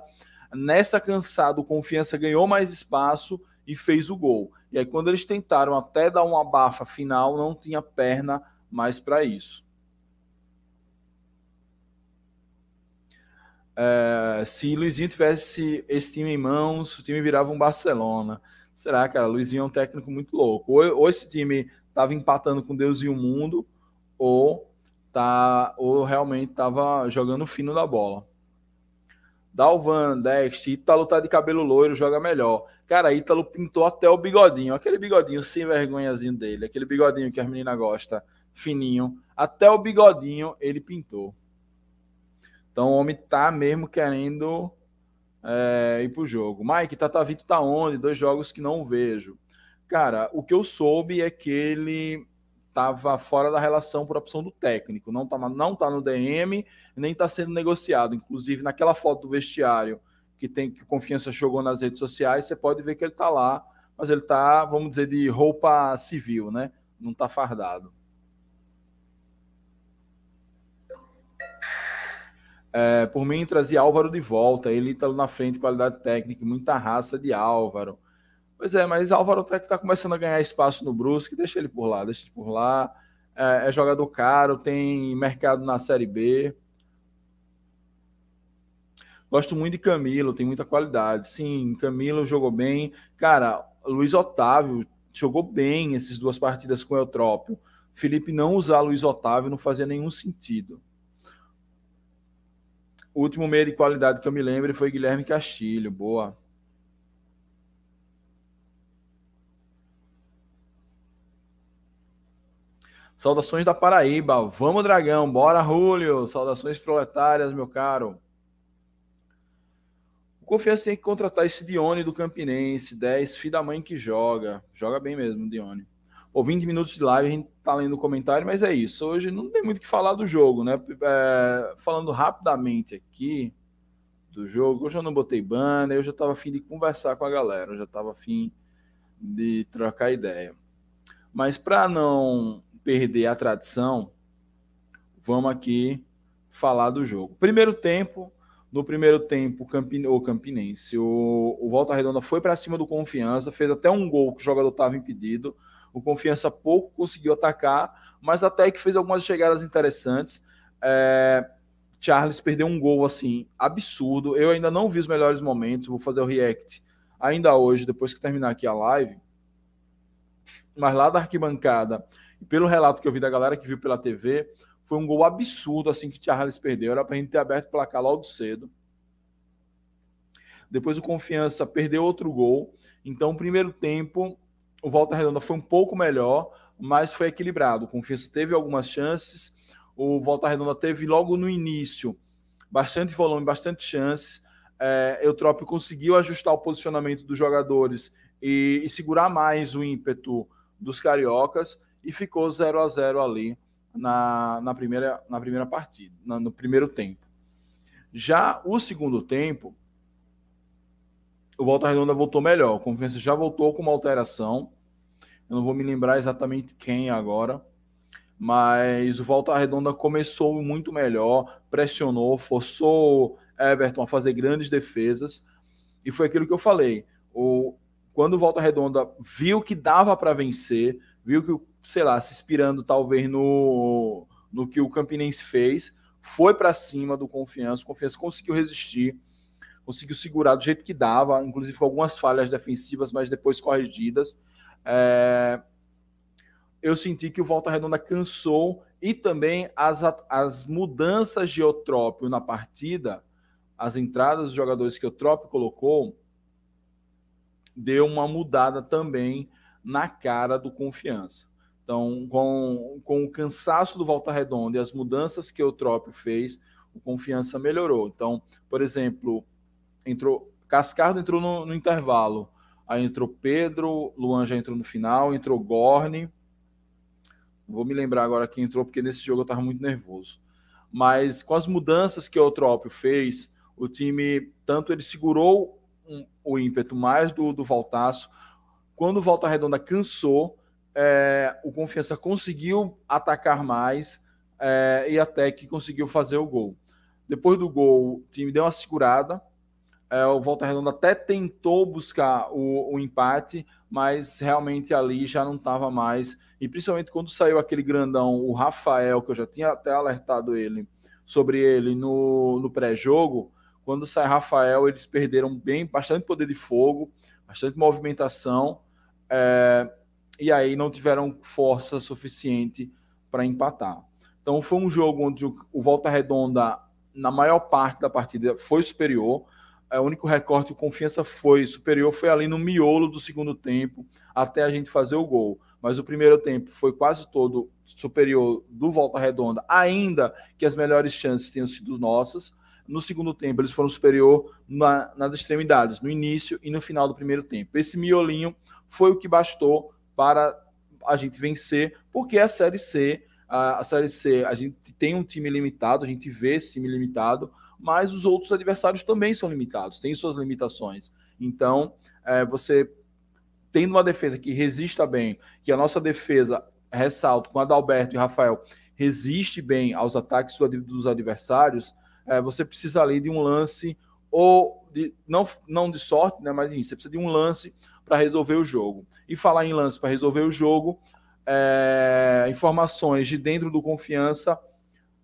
Nessa 0.54 1.00
cansada, 1.00 1.60
o 1.60 1.64
Confiança 1.64 2.18
ganhou 2.18 2.46
mais 2.48 2.72
espaço 2.72 3.42
e 3.66 3.76
fez 3.76 4.10
o 4.10 4.18
gol. 4.18 4.52
E 4.72 4.78
aí, 4.78 4.86
quando 4.86 5.10
eles 5.10 5.26
tentaram 5.26 5.78
até 5.78 6.10
dar 6.10 6.24
uma 6.24 6.44
bafa 6.44 6.86
final, 6.86 7.38
não 7.38 7.56
tinha 7.56 7.82
perna 7.82 8.42
mais 8.70 9.00
para 9.00 9.24
isso. 9.24 9.66
É, 13.76 14.44
se 14.46 14.76
Luizinho 14.76 15.10
tivesse 15.10 15.84
esse 15.88 16.14
time 16.14 16.32
em 16.32 16.38
mãos, 16.38 16.98
o 16.98 17.04
time 17.04 17.22
virava 17.22 17.52
um 17.52 17.58
Barcelona. 17.58 18.42
Será, 18.74 19.08
cara? 19.08 19.28
Luizinho 19.28 19.62
é 19.62 19.66
um 19.66 19.70
técnico 19.70 20.12
muito 20.12 20.36
louco. 20.36 20.74
Ou, 20.74 20.98
ou 20.98 21.10
esse 21.10 21.28
time 21.28 21.70
estava 21.88 22.14
empatando 22.14 22.64
com 22.64 22.76
Deus 22.76 23.02
e 23.02 23.10
o 23.10 23.16
mundo, 23.16 23.66
ou, 24.18 24.72
tá, 25.12 25.74
ou 25.78 26.04
realmente 26.04 26.52
estava 26.52 27.10
jogando 27.10 27.46
fino 27.46 27.74
da 27.74 27.86
bola. 27.86 28.28
Dalvan, 29.54 30.20
Dex, 30.20 30.66
Ítalo 30.66 31.06
tá 31.06 31.20
de 31.20 31.30
cabelo 31.30 31.62
loiro, 31.62 31.94
joga 31.94 32.20
melhor. 32.20 32.66
Cara, 32.88 33.14
Ítalo 33.14 33.46
pintou 33.46 33.86
até 33.86 34.10
o 34.10 34.18
bigodinho, 34.18 34.74
aquele 34.74 34.98
bigodinho 34.98 35.44
sem 35.44 35.66
vergonhazinho 35.66 36.34
dele, 36.34 36.66
aquele 36.66 36.86
bigodinho 36.86 37.32
que 37.32 37.40
as 37.40 37.48
meninas 37.48 37.78
gostam, 37.78 38.20
fininho. 38.52 39.16
Até 39.38 39.70
o 39.70 39.78
bigodinho 39.78 40.56
ele 40.60 40.82
pintou. 40.82 41.36
Então 42.72 42.88
o 42.90 42.94
homem 42.94 43.16
tá 43.16 43.52
mesmo 43.52 43.88
querendo 43.88 44.72
é, 45.44 46.02
ir 46.04 46.10
pro 46.10 46.26
jogo. 46.26 46.64
Mike, 46.66 46.96
Tatavito 46.96 47.46
tá 47.46 47.60
onde? 47.60 48.00
Dois 48.00 48.18
jogos 48.18 48.52
que 48.52 48.60
não 48.60 48.84
vejo. 48.84 49.38
Cara, 49.88 50.30
o 50.34 50.42
que 50.42 50.56
eu 50.56 50.64
soube 50.64 51.22
é 51.22 51.30
que 51.30 51.52
ele 51.52 52.26
estava 52.74 53.20
fora 53.20 53.52
da 53.52 53.60
relação 53.60 54.04
por 54.04 54.18
opção 54.18 54.42
do 54.44 54.50
técnico. 54.50 55.12
Não 55.12 55.24
está 55.24 55.38
não 55.38 55.76
tá 55.76 55.90
no 55.92 56.02
DM, 56.02 56.66
nem 56.96 57.12
está 57.12 57.28
sendo 57.28 57.54
negociado. 57.54 58.16
Inclusive, 58.16 58.64
naquela 58.64 58.96
foto 58.96 59.22
do 59.22 59.30
vestiário 59.30 60.02
que 60.40 60.50
tem 60.50 60.72
que 60.72 60.84
Confiança 60.84 61.32
jogou 61.32 61.62
nas 61.62 61.82
redes 61.82 62.00
sociais, 62.00 62.46
você 62.46 62.56
pode 62.56 62.82
ver 62.82 62.96
que 62.96 63.04
ele 63.04 63.14
está 63.14 63.30
lá, 63.30 63.64
mas 63.96 64.10
ele 64.10 64.22
está, 64.22 64.66
vamos 64.66 64.90
dizer, 64.90 65.08
de 65.08 65.30
roupa 65.30 65.96
civil, 65.96 66.52
né? 66.52 66.72
Não 67.00 67.12
está 67.12 67.30
fardado. 67.30 67.94
É, 72.74 73.06
por 73.06 73.24
mim, 73.24 73.46
trazia 73.46 73.82
Álvaro 73.82 74.10
de 74.10 74.20
volta. 74.20 74.72
Ele 74.72 74.92
está 74.92 75.08
na 75.14 75.28
frente, 75.28 75.60
qualidade 75.60 76.02
técnica, 76.02 76.44
muita 76.44 76.76
raça 76.76 77.20
de 77.20 77.32
Álvaro. 77.32 78.00
Pois 78.64 78.76
é, 78.76 78.86
mas 78.86 79.12
Álvaro 79.12 79.42
até 79.42 79.60
que 79.60 79.66
está 79.66 79.78
começando 79.78 80.14
a 80.14 80.18
ganhar 80.18 80.40
espaço 80.40 80.86
no 80.86 80.94
Brusque, 80.94 81.36
deixa 81.36 81.60
ele 81.60 81.68
por 81.68 81.86
lá, 81.86 82.06
deixa 82.06 82.24
ele 82.24 82.32
por 82.32 82.48
lá. 82.48 82.96
É, 83.36 83.68
é, 83.68 83.72
jogador 83.74 84.08
caro, 84.08 84.58
tem 84.58 85.14
mercado 85.18 85.66
na 85.66 85.78
Série 85.78 86.06
B. 86.06 86.56
Gosto 89.30 89.54
muito 89.54 89.74
de 89.74 89.80
Camilo, 89.80 90.34
tem 90.34 90.46
muita 90.46 90.64
qualidade. 90.64 91.28
Sim, 91.28 91.76
Camilo 91.78 92.26
jogou 92.26 92.50
bem. 92.50 92.94
Cara, 93.18 93.70
Luiz 93.86 94.14
Otávio 94.14 94.88
jogou 95.12 95.44
bem 95.44 95.98
essas 95.98 96.18
duas 96.18 96.40
partidas 96.40 96.86
com 96.86 96.96
o 96.96 97.00
Eutrópio. 97.00 97.60
Felipe 97.94 98.32
não 98.32 98.56
usar 98.56 98.80
Luiz 98.80 99.04
Otávio 99.04 99.50
não 99.50 99.58
fazia 99.58 99.86
nenhum 99.86 100.10
sentido. 100.10 100.82
O 103.14 103.24
último 103.24 103.46
meio 103.46 103.66
de 103.66 103.74
qualidade 103.74 104.22
que 104.22 104.28
eu 104.30 104.32
me 104.32 104.42
lembro 104.42 104.74
foi 104.74 104.90
Guilherme 104.90 105.26
Castilho. 105.26 105.92
Boa. 105.92 106.42
Saudações 113.24 113.64
da 113.64 113.74
Paraíba. 113.74 114.50
Vamos, 114.50 114.84
Dragão. 114.84 115.32
Bora, 115.32 115.64
Julio. 115.64 116.28
Saudações 116.28 116.78
proletárias, 116.78 117.54
meu 117.54 117.66
caro. 117.66 118.20
O 120.42 120.46
Confiança 120.46 120.84
tem 120.84 120.98
que 120.98 121.02
contratar 121.02 121.46
esse 121.46 121.66
Dione 121.66 122.04
do 122.04 122.12
Campinense. 122.12 123.00
10, 123.00 123.38
filho 123.38 123.54
da 123.54 123.64
mãe 123.64 123.82
que 123.82 123.96
joga. 123.96 124.62
Joga 124.74 125.00
bem 125.00 125.16
mesmo, 125.16 125.50
Dione. 125.50 125.88
Ou 126.34 126.44
20 126.44 126.66
minutos 126.66 126.96
de 126.96 127.02
live, 127.02 127.30
a 127.30 127.32
gente 127.32 127.48
tá 127.64 127.74
lendo 127.74 127.94
o 127.94 127.98
comentário, 127.98 128.46
mas 128.46 128.62
é 128.62 128.74
isso. 128.74 129.08
Hoje 129.08 129.32
não 129.32 129.50
tem 129.50 129.64
muito 129.64 129.78
o 129.78 129.82
que 129.82 129.88
falar 129.88 130.16
do 130.16 130.26
jogo, 130.26 130.66
né? 130.66 130.74
É, 131.02 131.76
falando 131.78 132.12
rapidamente 132.12 132.94
aqui 132.94 133.54
do 134.34 134.46
jogo, 134.46 134.86
hoje 134.86 134.98
eu 134.98 135.04
não 135.04 135.14
botei 135.14 135.42
banner, 135.42 135.98
eu 135.98 136.04
já 136.04 136.12
tava 136.12 136.34
afim 136.34 136.52
de 136.52 136.60
conversar 136.60 137.16
com 137.16 137.24
a 137.24 137.30
galera, 137.30 137.72
eu 137.72 137.78
já 137.78 137.88
tava 137.88 138.12
afim 138.12 138.52
de 139.18 139.66
trocar 139.72 140.12
ideia. 140.12 140.54
Mas 141.34 141.58
para 141.58 141.88
não 141.88 142.62
perder 142.84 143.28
a 143.28 143.36
tradição, 143.36 144.12
vamos 145.22 145.52
aqui 145.52 146.04
falar 146.50 146.90
do 146.90 147.06
jogo. 147.06 147.36
Primeiro 147.40 147.74
tempo, 147.74 148.32
no 148.72 148.84
primeiro 148.84 149.20
tempo, 149.20 149.68
o 150.10 150.22
Campinense, 150.22 150.98
o, 150.98 151.58
o 151.62 151.70
Volta 151.70 151.94
Redonda 151.94 152.22
foi 152.22 152.42
para 152.42 152.56
cima 152.56 152.78
do 152.78 152.88
Confiança, 152.88 153.52
fez 153.52 153.70
até 153.70 153.90
um 153.90 154.10
gol 154.10 154.34
que 154.34 154.42
o 154.42 154.44
jogador 154.44 154.70
estava 154.70 154.98
impedido. 154.98 155.56
O 155.94 156.02
Confiança 156.02 156.50
pouco 156.50 156.92
conseguiu 156.96 157.34
atacar, 157.34 158.18
mas 158.20 158.44
até 158.44 158.72
que 158.72 158.80
fez 158.80 158.96
algumas 158.96 159.24
chegadas 159.24 159.62
interessantes. 159.62 160.44
É, 160.82 161.48
Charles 162.00 162.42
perdeu 162.42 162.66
um 162.66 162.80
gol 162.80 163.06
assim 163.06 163.48
absurdo. 163.58 164.36
Eu 164.36 164.50
ainda 164.50 164.72
não 164.72 164.90
vi 164.90 165.00
os 165.00 165.08
melhores 165.08 165.40
momentos, 165.40 165.88
vou 165.88 166.00
fazer 166.00 166.22
o 166.22 166.26
react 166.26 166.84
ainda 167.20 167.56
hoje, 167.56 167.86
depois 167.86 168.14
que 168.14 168.20
terminar 168.20 168.50
aqui 168.50 168.68
a 168.68 168.74
live. 168.74 169.18
Mas 170.76 170.94
lá 170.94 171.10
da 171.10 171.20
arquibancada, 171.20 172.06
pelo 172.50 172.68
relato 172.68 173.02
que 173.02 173.08
eu 173.08 173.12
vi 173.12 173.20
da 173.20 173.30
galera 173.30 173.58
que 173.58 173.68
viu 173.68 173.80
pela 173.80 173.98
TV, 173.98 174.50
foi 174.84 174.98
um 174.98 175.08
gol 175.08 175.24
absurdo 175.24 175.90
assim 175.90 176.10
que 176.10 176.24
Charles 176.24 176.58
perdeu. 176.58 176.92
Era 176.92 177.06
para 177.06 177.16
a 177.16 177.20
gente 177.20 177.30
ter 177.30 177.38
aberto 177.38 177.68
o 177.68 177.72
placar 177.72 178.02
logo 178.02 178.24
cedo. 178.24 178.70
Depois 180.70 180.98
o 180.98 181.02
Confiança 181.02 181.66
perdeu 181.66 182.04
outro 182.04 182.32
gol. 182.32 182.74
Então, 183.06 183.32
o 183.32 183.38
primeiro 183.38 183.72
tempo, 183.72 184.38
o 184.82 184.90
Volta 184.90 185.16
Redonda 185.16 185.40
foi 185.40 185.56
um 185.56 185.62
pouco 185.62 185.96
melhor, 185.96 186.52
mas 186.80 187.14
foi 187.14 187.28
equilibrado. 187.28 187.86
O 187.86 187.88
Confiança 187.88 188.30
teve 188.32 188.54
algumas 188.54 188.90
chances. 188.90 189.54
O 189.96 190.20
Volta 190.20 190.48
Redonda 190.48 190.76
teve 190.76 191.06
logo 191.06 191.38
no 191.38 191.50
início 191.50 192.18
bastante 192.70 193.14
volume, 193.14 193.46
bastante 193.46 193.84
chances. 193.84 194.44
É, 194.80 195.20
Eutrópio 195.22 195.66
conseguiu 195.66 196.16
ajustar 196.18 196.54
o 196.54 196.58
posicionamento 196.58 197.24
dos 197.24 197.38
jogadores 197.38 198.14
e, 198.42 198.82
e 198.84 198.90
segurar 198.90 199.30
mais 199.30 199.76
o 199.76 199.84
ímpeto 199.84 200.48
dos 200.80 201.00
cariocas 201.00 201.80
e 202.04 202.12
ficou 202.12 202.50
0 202.50 202.80
a 202.80 202.88
0 202.88 203.22
ali 203.22 203.58
na, 203.94 204.60
na, 204.62 204.74
primeira, 204.74 205.24
na 205.30 205.40
primeira 205.40 205.66
partida, 205.66 206.16
na, 206.26 206.40
no 206.40 206.52
primeiro 206.52 206.88
tempo. 206.88 207.26
Já 208.12 208.62
o 208.64 208.80
segundo 208.80 209.22
tempo, 209.22 209.76
o 211.58 211.66
Volta 211.66 211.88
Redonda 211.88 212.14
voltou 212.14 212.42
melhor. 212.42 212.76
O 212.76 212.80
Confiança 212.80 213.20
já 213.20 213.34
voltou 213.34 213.74
com 213.74 213.82
uma 213.82 213.92
alteração. 213.92 214.72
Eu 215.50 215.58
não 215.58 215.64
vou 215.64 215.74
me 215.74 215.84
lembrar 215.84 216.18
exatamente 216.18 216.76
quem 216.76 217.10
agora, 217.10 217.64
mas 218.38 219.20
o 219.20 219.24
Volta 219.24 219.58
Redonda 219.58 219.94
começou 219.94 220.62
muito 220.62 220.92
melhor, 220.92 221.62
pressionou, 221.70 222.38
forçou 222.38 223.38
Everton 223.60 224.04
a 224.04 224.08
fazer 224.08 224.34
grandes 224.34 224.70
defesas. 224.70 225.46
E 226.06 226.12
foi 226.12 226.28
aquilo 226.28 226.46
que 226.46 226.54
eu 226.54 226.58
falei. 226.58 227.06
O, 227.34 227.76
quando 228.14 228.34
o 228.34 228.40
Volta 228.40 228.62
Redonda 228.62 229.10
viu 229.20 229.62
que 229.62 229.76
dava 229.76 230.16
para 230.18 230.34
vencer, 230.34 231.00
viu 231.26 231.44
que 231.44 231.52
o 231.52 231.60
sei 231.84 232.04
lá, 232.04 232.20
se 232.20 232.34
inspirando 232.34 232.84
talvez 232.84 233.30
no, 233.30 234.26
no 234.52 234.68
que 234.68 234.82
o 234.82 234.90
Campinense 234.90 235.44
fez, 235.44 236.00
foi 236.22 236.54
para 236.54 236.74
cima 236.74 237.18
do 237.18 237.28
Confiança, 237.28 237.84
o 237.84 237.86
Confiança 237.86 238.18
conseguiu 238.18 238.56
resistir, 238.56 239.20
conseguiu 239.86 240.16
segurar 240.16 240.56
do 240.56 240.64
jeito 240.64 240.84
que 240.84 240.94
dava, 240.94 241.44
inclusive 241.44 241.78
com 241.78 241.86
algumas 241.86 242.18
falhas 242.18 242.50
defensivas, 242.50 243.12
mas 243.12 243.30
depois 243.30 243.60
corrigidas. 243.60 244.40
É... 244.86 245.62
Eu 246.82 246.96
senti 246.96 247.30
que 247.30 247.42
o 247.42 247.46
Volta 247.46 247.70
Redonda 247.70 248.00
cansou 248.00 248.84
e 249.02 249.14
também 249.14 249.70
as, 249.76 250.02
as 250.30 250.66
mudanças 250.66 251.50
de 251.50 251.62
Eutrópio 251.62 252.30
na 252.30 252.42
partida, 252.42 253.24
as 253.78 253.96
entradas 253.96 254.48
dos 254.48 254.56
jogadores 254.56 254.98
que 254.98 255.06
o 255.06 255.08
Eutrópio 255.08 255.50
colocou, 255.50 256.18
deu 257.76 258.06
uma 258.06 258.28
mudada 258.28 258.82
também 258.82 259.50
na 259.84 260.08
cara 260.08 260.58
do 260.58 260.72
Confiança. 260.72 261.53
Então, 261.84 262.26
com, 262.30 263.02
com 263.04 263.26
o 263.26 263.30
cansaço 263.30 263.98
do 263.98 264.06
Volta 264.06 264.32
Redonda 264.32 264.78
e 264.78 264.82
as 264.82 264.94
mudanças 264.94 265.52
que 265.52 265.62
o 265.62 265.72
Trópio 265.72 266.14
fez, 266.14 266.60
o 266.94 267.00
confiança 267.00 267.60
melhorou. 267.60 268.08
Então, 268.08 268.42
por 268.70 268.82
exemplo, 268.82 269.44
entrou 270.06 270.54
Cascardo 270.74 271.20
entrou 271.20 271.40
no, 271.40 271.68
no, 271.68 271.76
intervalo, 271.76 272.50
aí 272.88 273.04
entrou 273.04 273.28
Pedro, 273.28 274.12
Luan 274.18 274.44
já 274.44 274.56
entrou 274.56 274.76
no 274.76 274.84
final, 274.84 275.32
entrou 275.32 275.60
Gorne. 275.60 276.28
Vou 277.68 277.86
me 277.86 277.94
lembrar 277.94 278.24
agora 278.24 278.48
quem 278.48 278.64
entrou, 278.64 278.84
porque 278.84 279.00
nesse 279.00 279.20
jogo 279.20 279.42
eu 279.42 279.44
estava 279.44 279.62
muito 279.62 279.84
nervoso. 279.84 280.42
Mas 280.92 281.44
com 281.44 281.54
as 281.54 281.68
mudanças 281.68 282.28
que 282.28 282.40
o 282.40 282.50
Trópio 282.50 282.90
fez, 282.90 283.54
o 283.78 283.88
time, 283.88 284.52
tanto 284.66 284.92
ele 284.92 285.04
segurou 285.04 285.80
um, 286.08 286.26
o 286.44 286.58
ímpeto 286.58 286.96
mais 286.96 287.32
do, 287.32 287.54
do 287.54 287.64
Voltaço, 287.64 288.32
quando 288.96 289.18
o 289.18 289.22
Volta 289.22 289.48
Redonda 289.48 289.78
cansou, 289.78 290.58
é, 290.96 291.60
o 291.64 291.72
Confiança 291.72 292.16
conseguiu 292.16 292.98
atacar 293.08 293.64
mais 293.64 294.24
é, 294.60 295.06
e 295.10 295.20
até 295.20 295.52
que 295.52 295.68
conseguiu 295.68 296.08
fazer 296.08 296.38
o 296.38 296.46
gol. 296.46 296.76
Depois 297.28 297.58
do 297.58 297.70
gol, 297.70 298.16
o 298.16 298.24
time 298.30 298.52
deu 298.52 298.64
uma 298.64 298.72
segurada. 298.72 299.42
É, 300.10 300.26
o 300.26 300.40
Volta 300.40 300.66
Redonda 300.66 300.92
até 300.92 301.16
tentou 301.16 301.86
buscar 301.86 302.52
o, 302.52 302.94
o, 302.94 303.00
empate, 303.00 303.66
mas 303.90 304.40
realmente 304.40 304.94
ali 304.94 305.26
já 305.26 305.44
não 305.44 305.56
estava 305.56 305.90
mais. 305.90 306.38
E 306.62 306.68
principalmente 306.68 307.12
quando 307.12 307.30
saiu 307.30 307.58
aquele 307.58 307.82
grandão, 307.82 308.36
o 308.36 308.54
Rafael, 308.54 309.22
que 309.22 309.32
eu 309.32 309.36
já 309.36 309.48
tinha 309.48 309.70
até 309.70 309.92
alertado 309.92 310.56
ele 310.56 310.88
sobre 311.26 311.60
ele 311.60 311.96
no, 311.96 312.60
no 312.60 312.70
pré-jogo. 312.70 313.52
Quando 313.84 314.06
sai 314.06 314.28
Rafael, 314.28 314.88
eles 314.88 315.06
perderam 315.06 315.54
bem, 315.58 315.86
bastante 315.86 316.26
poder 316.26 316.48
de 316.48 316.54
fogo, 316.54 317.12
bastante 317.48 317.78
movimentação. 317.78 318.82
É, 319.30 319.92
e 320.40 320.52
aí 320.52 320.76
não 320.76 320.90
tiveram 320.90 321.38
força 321.42 322.00
suficiente 322.00 322.92
para 323.30 323.46
empatar. 323.46 324.04
Então 324.42 324.62
foi 324.62 324.80
um 324.80 324.90
jogo 324.90 325.28
onde 325.28 325.46
o 325.46 325.82
Volta 325.82 326.10
Redonda 326.10 326.80
na 327.14 327.32
maior 327.32 327.60
parte 327.60 328.02
da 328.02 328.10
partida 328.10 328.58
foi 328.58 328.82
superior. 328.82 329.46
É, 329.90 330.00
o 330.00 330.04
único 330.04 330.28
recorte 330.28 330.74
de 330.74 330.80
confiança 330.80 331.24
foi 331.24 331.66
superior, 331.68 332.12
foi 332.12 332.28
ali 332.28 332.48
no 332.48 332.58
miolo 332.58 333.08
do 333.08 333.20
segundo 333.20 333.54
tempo, 333.54 334.06
até 334.34 334.64
a 334.64 334.70
gente 334.70 334.90
fazer 334.90 335.16
o 335.16 335.26
gol. 335.26 335.60
Mas 335.82 336.00
o 336.00 336.04
primeiro 336.04 336.38
tempo 336.38 336.72
foi 336.72 336.92
quase 336.92 337.32
todo 337.32 337.70
superior 337.86 338.64
do 338.68 338.92
Volta 338.92 339.20
Redonda, 339.20 339.64
ainda 339.68 340.34
que 340.58 340.66
as 340.66 340.76
melhores 340.76 341.14
chances 341.14 341.52
tenham 341.52 341.68
sido 341.68 341.98
nossas. 341.98 342.54
No 342.88 343.00
segundo 343.00 343.34
tempo, 343.34 343.62
eles 343.62 343.72
foram 343.72 343.88
superior 343.88 344.52
na, 344.68 345.14
nas 345.16 345.34
extremidades, 345.36 346.02
no 346.02 346.10
início 346.10 346.60
e 346.62 346.70
no 346.70 346.82
final 346.82 347.08
do 347.08 347.16
primeiro 347.16 347.44
tempo. 347.44 347.78
Esse 347.78 347.98
miolinho 347.98 348.54
foi 348.90 349.12
o 349.12 349.18
que 349.18 349.28
bastou 349.28 349.94
para 350.16 350.58
a 351.06 351.16
gente 351.16 351.40
vencer, 351.40 351.98
porque 352.12 352.40
a 352.40 352.48
Série 352.48 352.80
C, 352.80 353.24
a, 353.48 353.78
a 353.78 353.84
Série 353.84 354.10
C, 354.10 354.46
a 354.46 354.54
gente 354.54 354.94
tem 354.98 355.16
um 355.16 355.24
time 355.24 355.50
limitado, 355.50 356.04
a 356.04 356.08
gente 356.08 356.30
vê 356.30 356.56
esse 356.56 356.74
time 356.74 356.88
limitado, 356.88 357.52
mas 357.80 358.14
os 358.14 358.26
outros 358.26 358.52
adversários 358.52 359.04
também 359.04 359.34
são 359.34 359.50
limitados, 359.50 360.00
têm 360.00 360.16
suas 360.16 360.38
limitações. 360.38 361.12
Então, 361.40 361.96
é, 362.26 362.46
você 362.46 362.90
tendo 363.72 363.92
uma 363.92 364.04
defesa 364.04 364.38
que 364.38 364.54
resista 364.54 365.06
bem, 365.06 365.40
que 365.64 365.72
a 365.72 365.78
nossa 365.78 366.00
defesa, 366.00 366.64
ressalto, 366.92 367.50
com 367.50 367.60
Adalberto 367.60 368.16
e 368.16 368.20
Rafael, 368.20 368.64
resiste 368.96 369.62
bem 369.62 369.94
aos 369.94 370.16
ataques 370.16 370.56
dos 370.60 371.08
adversários, 371.08 371.94
é, 372.26 372.40
você 372.40 372.64
precisa 372.64 373.02
ali 373.02 373.20
de 373.20 373.30
um 373.30 373.42
lance, 373.42 373.98
ou 374.32 374.88
de, 374.94 375.14
não, 375.28 375.48
não 375.68 375.90
de 375.90 376.00
sorte, 376.00 376.42
né, 376.42 376.52
mas 376.52 376.70
você 376.70 376.96
precisa 376.96 377.12
de 377.12 377.18
um 377.18 377.28
lance 377.28 377.76
para 378.06 378.18
resolver 378.18 378.56
o 378.56 378.64
jogo. 378.64 379.06
E 379.28 379.36
falar 379.36 379.66
em 379.66 379.74
lance 379.74 380.00
para 380.00 380.10
resolver 380.10 380.42
o 380.42 380.52
jogo, 380.52 381.00
é, 381.46 382.46
informações 382.50 383.28
de 383.28 383.38
dentro 383.38 383.70
do 383.70 383.82
Confiança 383.82 384.60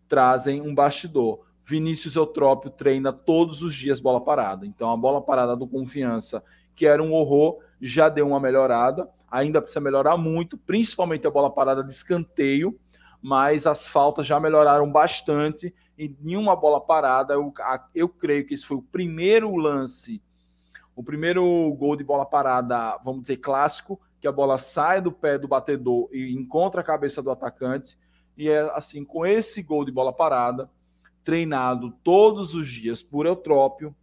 trazem 0.07 0.61
um 0.61 0.73
bastidor. 0.73 1.45
Vinícius 1.63 2.15
Eutrópio 2.15 2.71
treina 2.71 3.13
todos 3.13 3.61
os 3.61 3.75
dias 3.75 3.99
bola 3.99 4.19
parada. 4.19 4.65
Então 4.65 4.91
a 4.91 4.97
bola 4.97 5.21
parada 5.21 5.55
do 5.55 5.67
Confiança, 5.67 6.43
que 6.75 6.85
era 6.85 7.01
um 7.01 7.13
horror, 7.13 7.59
já 7.79 8.09
deu 8.09 8.27
uma 8.27 8.39
melhorada. 8.39 9.07
Ainda 9.29 9.61
precisa 9.61 9.79
melhorar 9.79 10.17
muito, 10.17 10.57
principalmente 10.57 11.27
a 11.27 11.31
bola 11.31 11.51
parada 11.51 11.83
de 11.83 11.93
escanteio, 11.93 12.79
mas 13.21 13.67
as 13.67 13.87
faltas 13.87 14.25
já 14.25 14.39
melhoraram 14.39 14.91
bastante. 14.91 15.73
E 15.95 16.15
nenhuma 16.19 16.55
bola 16.55 16.81
parada, 16.81 17.35
eu, 17.35 17.53
eu 17.93 18.09
creio 18.09 18.47
que 18.47 18.55
esse 18.55 18.65
foi 18.65 18.77
o 18.77 18.81
primeiro 18.81 19.55
lance, 19.55 20.19
o 20.99 21.03
primeiro 21.03 21.73
gol 21.75 21.95
de 21.95 22.03
bola 22.03 22.25
parada, 22.25 22.97
vamos 23.01 23.21
dizer, 23.21 23.37
clássico, 23.37 23.97
que 24.19 24.27
a 24.27 24.33
bola 24.33 24.57
sai 24.57 24.99
do 24.99 25.13
pé 25.13 25.37
do 25.37 25.47
batedor 25.47 26.09
e 26.11 26.33
encontra 26.33 26.81
a 26.81 26.83
cabeça 26.83 27.23
do 27.23 27.31
atacante. 27.31 27.97
E 28.35 28.49
é 28.49 28.59
assim, 28.75 29.05
com 29.05 29.25
esse 29.25 29.63
gol 29.63 29.85
de 29.85 29.93
bola 29.93 30.11
parada, 30.11 30.69
treinado 31.23 31.91
todos 32.03 32.53
os 32.53 32.67
dias 32.67 33.01
por 33.01 33.25
Eutrópio, 33.25 33.95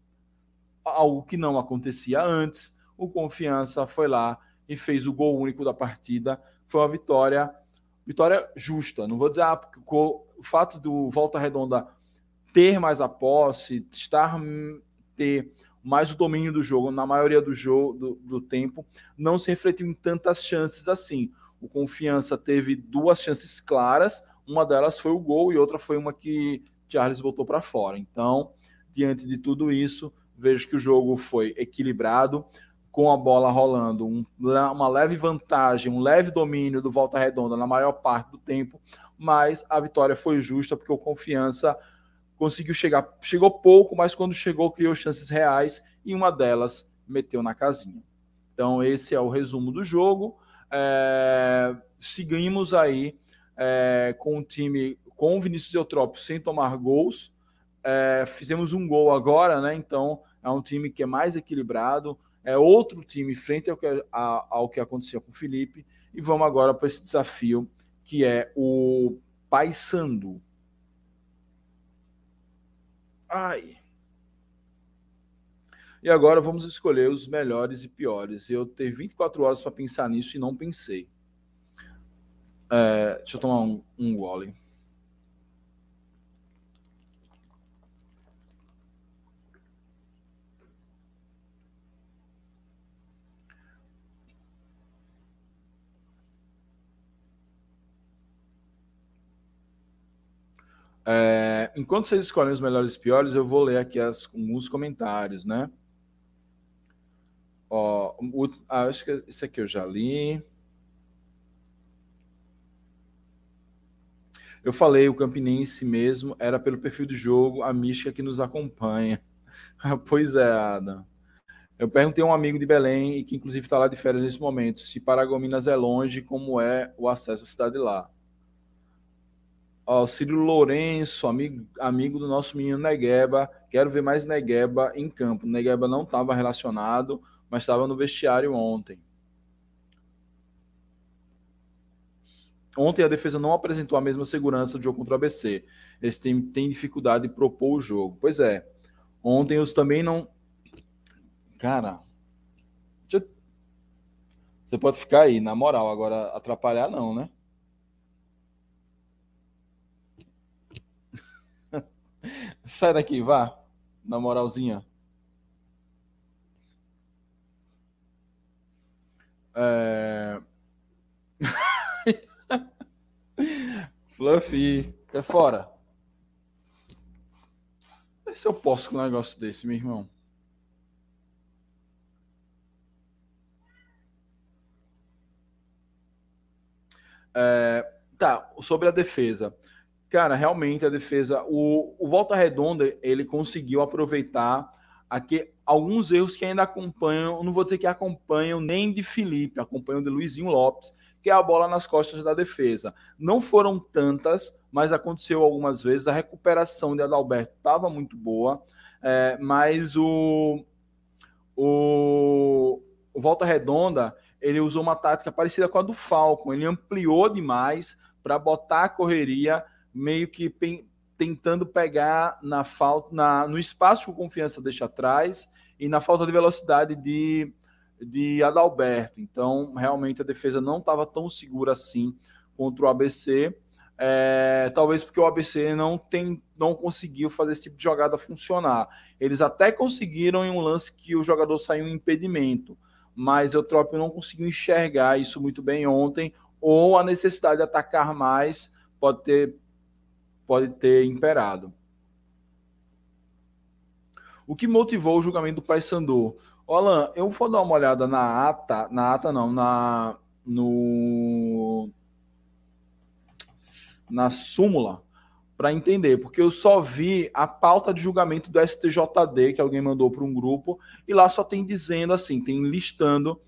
algo 0.83 1.23
que 1.23 1.37
não 1.37 1.59
acontecia 1.59 2.23
antes. 2.23 2.75
O 2.97 3.11
Confiança 3.11 3.87
foi 3.87 4.09
lá 4.09 4.39
e 4.67 4.75
fez 4.75 5.07
o 5.07 5.13
gol 5.13 5.39
único 5.39 5.67
da 5.67 5.75
partida. 5.75 6.43
Foi 6.67 6.81
uma 6.81 6.89
vitória, 6.89 7.55
vitória 8.07 8.51
justa. 8.57 9.07
Não 9.07 9.19
vou 9.19 9.29
dizer 9.29 9.43
ah, 9.43 9.55
porque 9.55 9.81
o 9.87 10.43
fato 10.43 10.81
do 10.81 11.11
Volta 11.11 11.39
Redonda 11.39 11.89
ter 12.55 12.79
mais 12.81 13.03
a 13.03 13.09
posse, 13.09 13.87
estar 13.93 14.41
ter 15.15 15.53
mais 15.87 16.11
o 16.11 16.17
domínio 16.17 16.53
do 16.53 16.65
jogo 16.65 16.91
na 16.91 17.07
maioria 17.07 17.41
do 17.41 17.53
jogo 17.53 17.93
do, 17.97 18.15
do 18.17 18.41
tempo, 18.41 18.85
não 19.17 19.39
se 19.39 19.49
refletiu 19.49 19.87
em 19.87 19.95
tantas 19.95 20.45
chances 20.45 20.89
assim. 20.89 21.31
O 21.61 21.69
Confiança 21.69 22.37
teve 22.37 22.75
duas 22.75 23.23
chances 23.23 23.61
claras, 23.61 24.27
uma 24.45 24.67
delas 24.67 24.99
foi 24.99 25.13
o 25.13 25.21
gol 25.21 25.53
e 25.53 25.57
outra 25.57 25.79
foi 25.79 25.97
uma 25.97 26.13
que 26.13 26.65
Charles 26.89 27.21
voltou 27.21 27.47
para 27.47 27.61
fora. 27.61 27.97
Então, 27.97 28.51
diante 28.91 29.25
de 29.29 29.39
tudo 29.39 29.71
isso, 29.71 30.13
vejo 30.37 30.69
que 30.69 30.75
o 30.75 30.81
jogo 30.81 31.17
foi 31.17 31.55
equilibrado, 31.57 32.45
com 32.91 33.13
a 33.13 33.17
bola 33.17 33.49
rolando, 33.51 34.07
um, 34.07 34.25
uma 34.41 34.89
leve 34.89 35.17
vantagem, 35.17 35.93
um 35.93 36.01
leve 36.01 36.33
domínio 36.33 36.83
do 36.83 36.91
Volta 36.91 37.17
Redonda 37.17 37.57
na 37.57 37.67
maior 37.67 37.93
parte 37.93 38.33
do 38.33 38.39
tempo, 38.39 38.81
mas 39.17 39.65
a 39.71 39.79
vitória 39.79 40.17
foi 40.17 40.41
justa 40.41 40.77
porque 40.77 40.93
o 40.93 40.99
Confiança 40.99 41.79
conseguiu 42.37 42.75
chegar, 42.75 43.17
chegou 43.21 43.51
pouco, 43.51 43.97
mas 43.97 44.15
quando 44.15 44.35
chegou 44.35 44.71
criou 44.71 44.95
chances 44.95 45.29
reais 45.31 45.83
e 46.05 46.15
uma 46.15 46.31
delas 46.31 46.91
meteu 47.09 47.43
na 47.43 47.55
casinha. 47.55 48.03
Então 48.53 48.83
esse 48.83 49.15
é 49.15 49.21
o 49.21 49.29
resumo 49.29 49.71
do 49.71 49.83
jogo. 49.83 50.37
É, 50.71 51.77
seguimos 51.99 52.75
aí 52.75 53.19
é, 53.57 54.15
com 54.19 54.39
o 54.39 54.43
time 54.43 54.99
com 55.17 55.37
o 55.37 55.41
Vinícius 55.41 55.73
Eutrópio 55.73 56.21
sem 56.21 56.39
tomar 56.39 56.77
gols. 56.77 57.33
É, 57.83 58.25
fizemos 58.27 58.73
um 58.73 58.87
gol 58.87 59.13
agora, 59.13 59.61
né? 59.61 59.75
Então 59.75 60.21
é 60.43 60.51
um 60.51 60.61
time 60.61 60.91
que 60.91 61.03
é 61.03 61.07
mais 61.07 61.37
equilibrado, 61.37 62.19
é 62.45 62.57
outro 62.57 63.03
time 63.03 63.35
frente 63.35 63.71
ao 63.71 63.77
que, 63.77 63.87
a, 64.13 64.47
ao 64.51 64.69
que 64.69 64.79
aconteceu 64.79 65.21
com 65.21 65.31
o 65.31 65.35
Felipe. 65.35 65.87
E 66.15 66.21
vamos 66.21 66.47
agora 66.47 66.75
para 66.75 66.87
esse 66.87 67.03
desafio 67.03 67.69
que 68.05 68.25
é 68.25 68.53
o 68.55 69.19
Paysandu. 69.51 70.41
Ai. 73.29 73.79
E 76.03 76.11
agora 76.11 76.41
vamos 76.41 76.65
escolher 76.65 77.11
os 77.11 77.27
melhores 77.27 77.83
e 77.83 77.89
piores. 77.89 78.49
Eu 78.49 78.65
tenho 78.65 78.95
24 78.95 79.43
horas 79.43 79.63
para 79.63 79.73
pensar 79.73 80.09
nisso 80.09 80.37
e 80.37 80.41
não 80.41 80.55
pensei. 80.55 81.09
É, 82.71 83.17
deixa 83.17 83.37
eu 83.37 83.41
tomar 83.41 83.61
um, 83.61 83.83
um 83.99 84.17
gole. 84.17 84.55
É, 101.09 101.71
enquanto 101.77 102.09
vocês 102.09 102.25
escolhem 102.25 102.53
os 102.53 102.61
melhores 102.61 102.97
e 102.97 102.99
piores, 102.99 103.35
eu 103.35 103.47
vou 103.47 103.63
ler 103.63 103.79
aqui 103.79 104.01
as, 104.01 104.29
alguns 104.35 104.69
comentários, 104.69 105.45
né? 105.45 105.71
Ó, 107.71 108.17
o, 108.21 108.49
ah, 108.69 108.83
acho 108.83 109.05
que 109.05 109.23
esse 109.29 109.45
aqui 109.45 109.61
eu 109.61 109.69
já 109.69 109.87
li. 109.87 110.43
Eu 114.65 114.73
falei, 114.73 115.09
o 115.09 115.15
Campinense 115.15 115.85
mesmo 115.85 116.35
era 116.41 116.59
pelo 116.59 116.79
perfil 116.79 117.07
do 117.07 117.15
jogo, 117.15 117.63
a 117.63 117.73
mística 117.73 118.13
que 118.13 118.23
nos 118.23 118.41
acompanha. 118.41 119.23
pois 120.09 120.35
é, 120.35 120.51
Adam. 120.51 121.07
Eu 121.79 121.89
perguntei 121.89 122.25
a 122.25 122.27
um 122.27 122.33
amigo 122.33 122.59
de 122.59 122.67
Belém, 122.67 123.19
e 123.19 123.25
que 123.25 123.37
inclusive 123.37 123.65
está 123.65 123.79
lá 123.79 123.87
de 123.87 123.95
férias 123.95 124.25
nesse 124.25 124.41
momento, 124.41 124.81
se 124.81 124.99
Paragominas 124.99 125.69
é 125.69 125.77
longe, 125.77 126.23
como 126.23 126.61
é 126.61 126.93
o 126.97 127.09
acesso 127.09 127.45
à 127.45 127.47
cidade 127.47 127.79
lá. 127.79 128.11
Ó, 129.87 130.05
Ciro 130.05 130.43
Lourenço, 130.43 131.29
amigo, 131.29 131.65
amigo 131.79 132.19
do 132.19 132.27
nosso 132.27 132.57
menino 132.57 132.77
Negueba. 132.77 133.49
Quero 133.71 133.89
ver 133.89 134.03
mais 134.03 134.25
Negueba 134.25 134.93
em 134.97 135.09
campo. 135.09 135.47
Negueba 135.47 135.87
não 135.87 136.03
estava 136.03 136.35
relacionado, 136.35 137.23
mas 137.49 137.63
estava 137.63 137.87
no 137.87 137.97
vestiário 137.97 138.53
ontem. 138.53 138.99
Ontem 142.77 143.05
a 143.05 143.09
defesa 143.09 143.39
não 143.39 143.53
apresentou 143.53 143.97
a 143.97 144.01
mesma 144.01 144.25
segurança 144.25 144.77
do 144.77 144.83
jogo 144.83 144.99
contra 144.99 145.15
o 145.15 145.17
ABC. 145.17 145.65
Esse 146.03 146.21
time 146.21 146.43
tem 146.43 146.69
dificuldade 146.69 147.29
de 147.29 147.35
propor 147.35 147.77
o 147.77 147.81
jogo. 147.81 148.19
Pois 148.21 148.41
é. 148.41 148.69
Ontem 149.23 149.59
os 149.59 149.73
também 149.73 150.03
não. 150.03 150.29
Cara. 151.59 152.01
Você 154.67 154.77
pode 154.77 154.99
ficar 154.99 155.23
aí, 155.23 155.41
na 155.41 155.55
moral. 155.55 155.89
Agora, 155.89 156.27
atrapalhar 156.37 156.91
não, 156.91 157.15
né? 157.15 157.31
Sai 162.65 162.93
daqui, 162.93 163.21
vá. 163.21 163.59
Na 164.05 164.21
moralzinha. 164.21 164.85
É... 169.55 170.41
Fluffy, 174.09 174.95
é 175.13 175.23
fora. 175.23 175.69
Se 178.35 178.47
eu 178.47 178.55
posso 178.55 178.91
com 178.91 178.97
um 178.97 179.03
negócio 179.03 179.39
desse, 179.41 179.67
meu 179.67 179.77
irmão. 179.77 180.09
É, 187.35 187.83
tá, 188.19 188.51
sobre 188.61 188.89
a 188.89 188.91
defesa. 188.91 189.55
Cara, 190.09 190.37
realmente 190.37 190.87
a 190.87 190.89
defesa, 190.89 191.45
o, 191.49 191.95
o 191.99 192.09
Volta 192.09 192.37
Redonda, 192.37 192.97
ele 193.03 193.25
conseguiu 193.25 193.81
aproveitar 193.81 194.71
aqui 195.11 195.51
alguns 195.65 196.13
erros 196.13 196.37
que 196.37 196.45
ainda 196.45 196.63
acompanham, 196.63 197.43
não 197.43 197.53
vou 197.53 197.65
dizer 197.65 197.79
que 197.79 197.87
acompanham 197.87 198.61
nem 198.61 198.93
de 198.93 199.03
Felipe, 199.03 199.61
acompanham 199.61 200.03
de 200.03 200.09
Luizinho 200.09 200.49
Lopes, 200.49 200.95
que 201.21 201.31
é 201.31 201.33
a 201.33 201.43
bola 201.43 201.67
nas 201.67 201.89
costas 201.89 202.23
da 202.23 202.35
defesa. 202.35 202.95
Não 203.19 203.41
foram 203.41 203.81
tantas, 203.81 204.57
mas 204.71 204.93
aconteceu 204.93 205.43
algumas 205.43 205.83
vezes. 205.83 206.07
A 206.07 206.13
recuperação 206.13 206.95
de 206.95 207.03
Adalberto 207.03 207.55
estava 207.57 207.91
muito 207.91 208.17
boa, 208.17 208.63
é, 209.03 209.37
mas 209.41 209.97
o, 209.97 210.65
o, 211.57 212.81
o 213.13 213.21
Volta 213.21 213.45
Redonda 213.45 214.15
ele 214.41 214.61
usou 214.61 214.83
uma 214.83 214.95
tática 214.95 215.33
parecida 215.33 215.69
com 215.69 215.79
a 215.79 215.83
do 215.83 215.93
Falcon. 215.93 216.55
Ele 216.55 216.65
ampliou 216.65 217.29
demais 217.29 217.99
para 218.23 218.39
botar 218.39 218.85
a 218.85 218.89
correria 218.89 219.65
meio 219.97 220.29
que 220.29 220.55
tentando 221.17 221.65
pegar 221.65 222.39
na 222.43 222.63
falta 222.65 223.15
na, 223.15 223.49
no 223.49 223.59
espaço 223.59 224.05
que 224.05 224.11
o 224.11 224.15
confiança 224.15 224.61
deixa 224.61 224.85
atrás 224.85 225.51
e 225.81 225.89
na 225.89 226.03
falta 226.03 226.27
de 226.27 226.33
velocidade 226.33 226.95
de, 226.95 227.53
de 227.99 228.43
Adalberto. 228.43 229.19
Então, 229.19 229.75
realmente 229.75 230.21
a 230.21 230.25
defesa 230.25 230.61
não 230.61 230.79
estava 230.79 231.07
tão 231.07 231.31
segura 231.31 231.73
assim 231.73 232.15
contra 232.55 232.85
o 232.85 232.89
ABC. 232.89 233.57
É, 233.99 234.71
talvez 234.75 235.03
porque 235.03 235.19
o 235.19 235.25
ABC 235.25 235.75
não 235.75 235.97
tem, 235.97 236.43
não 236.59 236.75
conseguiu 236.75 237.31
fazer 237.31 237.53
esse 237.53 237.63
tipo 237.63 237.79
de 237.79 237.83
jogada 237.83 238.19
funcionar. 238.19 238.87
Eles 239.19 239.41
até 239.41 239.73
conseguiram 239.73 240.45
em 240.45 240.51
um 240.51 240.61
lance 240.61 240.93
que 240.95 241.17
o 241.17 241.25
jogador 241.25 241.57
saiu 241.57 241.89
em 241.89 241.95
impedimento, 241.95 242.77
mas 243.15 243.55
o 243.55 243.59
Eutrópio 243.59 243.99
não 243.99 244.11
conseguiu 244.11 244.47
enxergar 244.47 245.19
isso 245.19 245.41
muito 245.41 245.63
bem 245.63 245.87
ontem, 245.87 246.35
ou 246.61 246.99
a 246.99 247.03
necessidade 247.03 247.57
de 247.57 247.63
atacar 247.63 248.15
mais 248.15 248.75
pode 249.01 249.23
ter 249.23 249.57
pode 250.47 250.69
ter 250.69 251.05
imperado. 251.05 251.73
O 254.47 254.55
que 254.55 254.67
motivou 254.67 255.19
o 255.19 255.23
julgamento 255.23 255.61
do 255.61 255.67
Paysandu? 255.67 256.35
Alan, 256.69 257.11
eu 257.15 257.29
vou 257.31 257.49
dar 257.49 257.63
uma 257.63 257.75
olhada 257.75 258.07
na 258.07 258.49
ata, 258.49 258.89
na 258.91 259.15
ata 259.15 259.33
não, 259.33 259.53
na 259.53 260.17
no 260.45 261.91
na 264.09 264.31
súmula 264.31 265.03
para 265.57 265.73
entender, 265.73 266.19
porque 266.19 266.41
eu 266.41 266.51
só 266.51 266.81
vi 266.81 267.31
a 267.33 267.49
pauta 267.49 267.93
de 267.93 268.01
julgamento 268.01 268.51
do 268.51 268.61
STJD 268.61 269.55
que 269.55 269.61
alguém 269.61 269.81
mandou 269.81 270.11
para 270.11 270.23
um 270.23 270.33
grupo 270.33 270.79
e 271.09 271.15
lá 271.15 271.29
só 271.29 271.43
tem 271.43 271.65
dizendo 271.65 272.13
assim, 272.13 272.45
tem 272.45 272.63
listando 272.63 273.41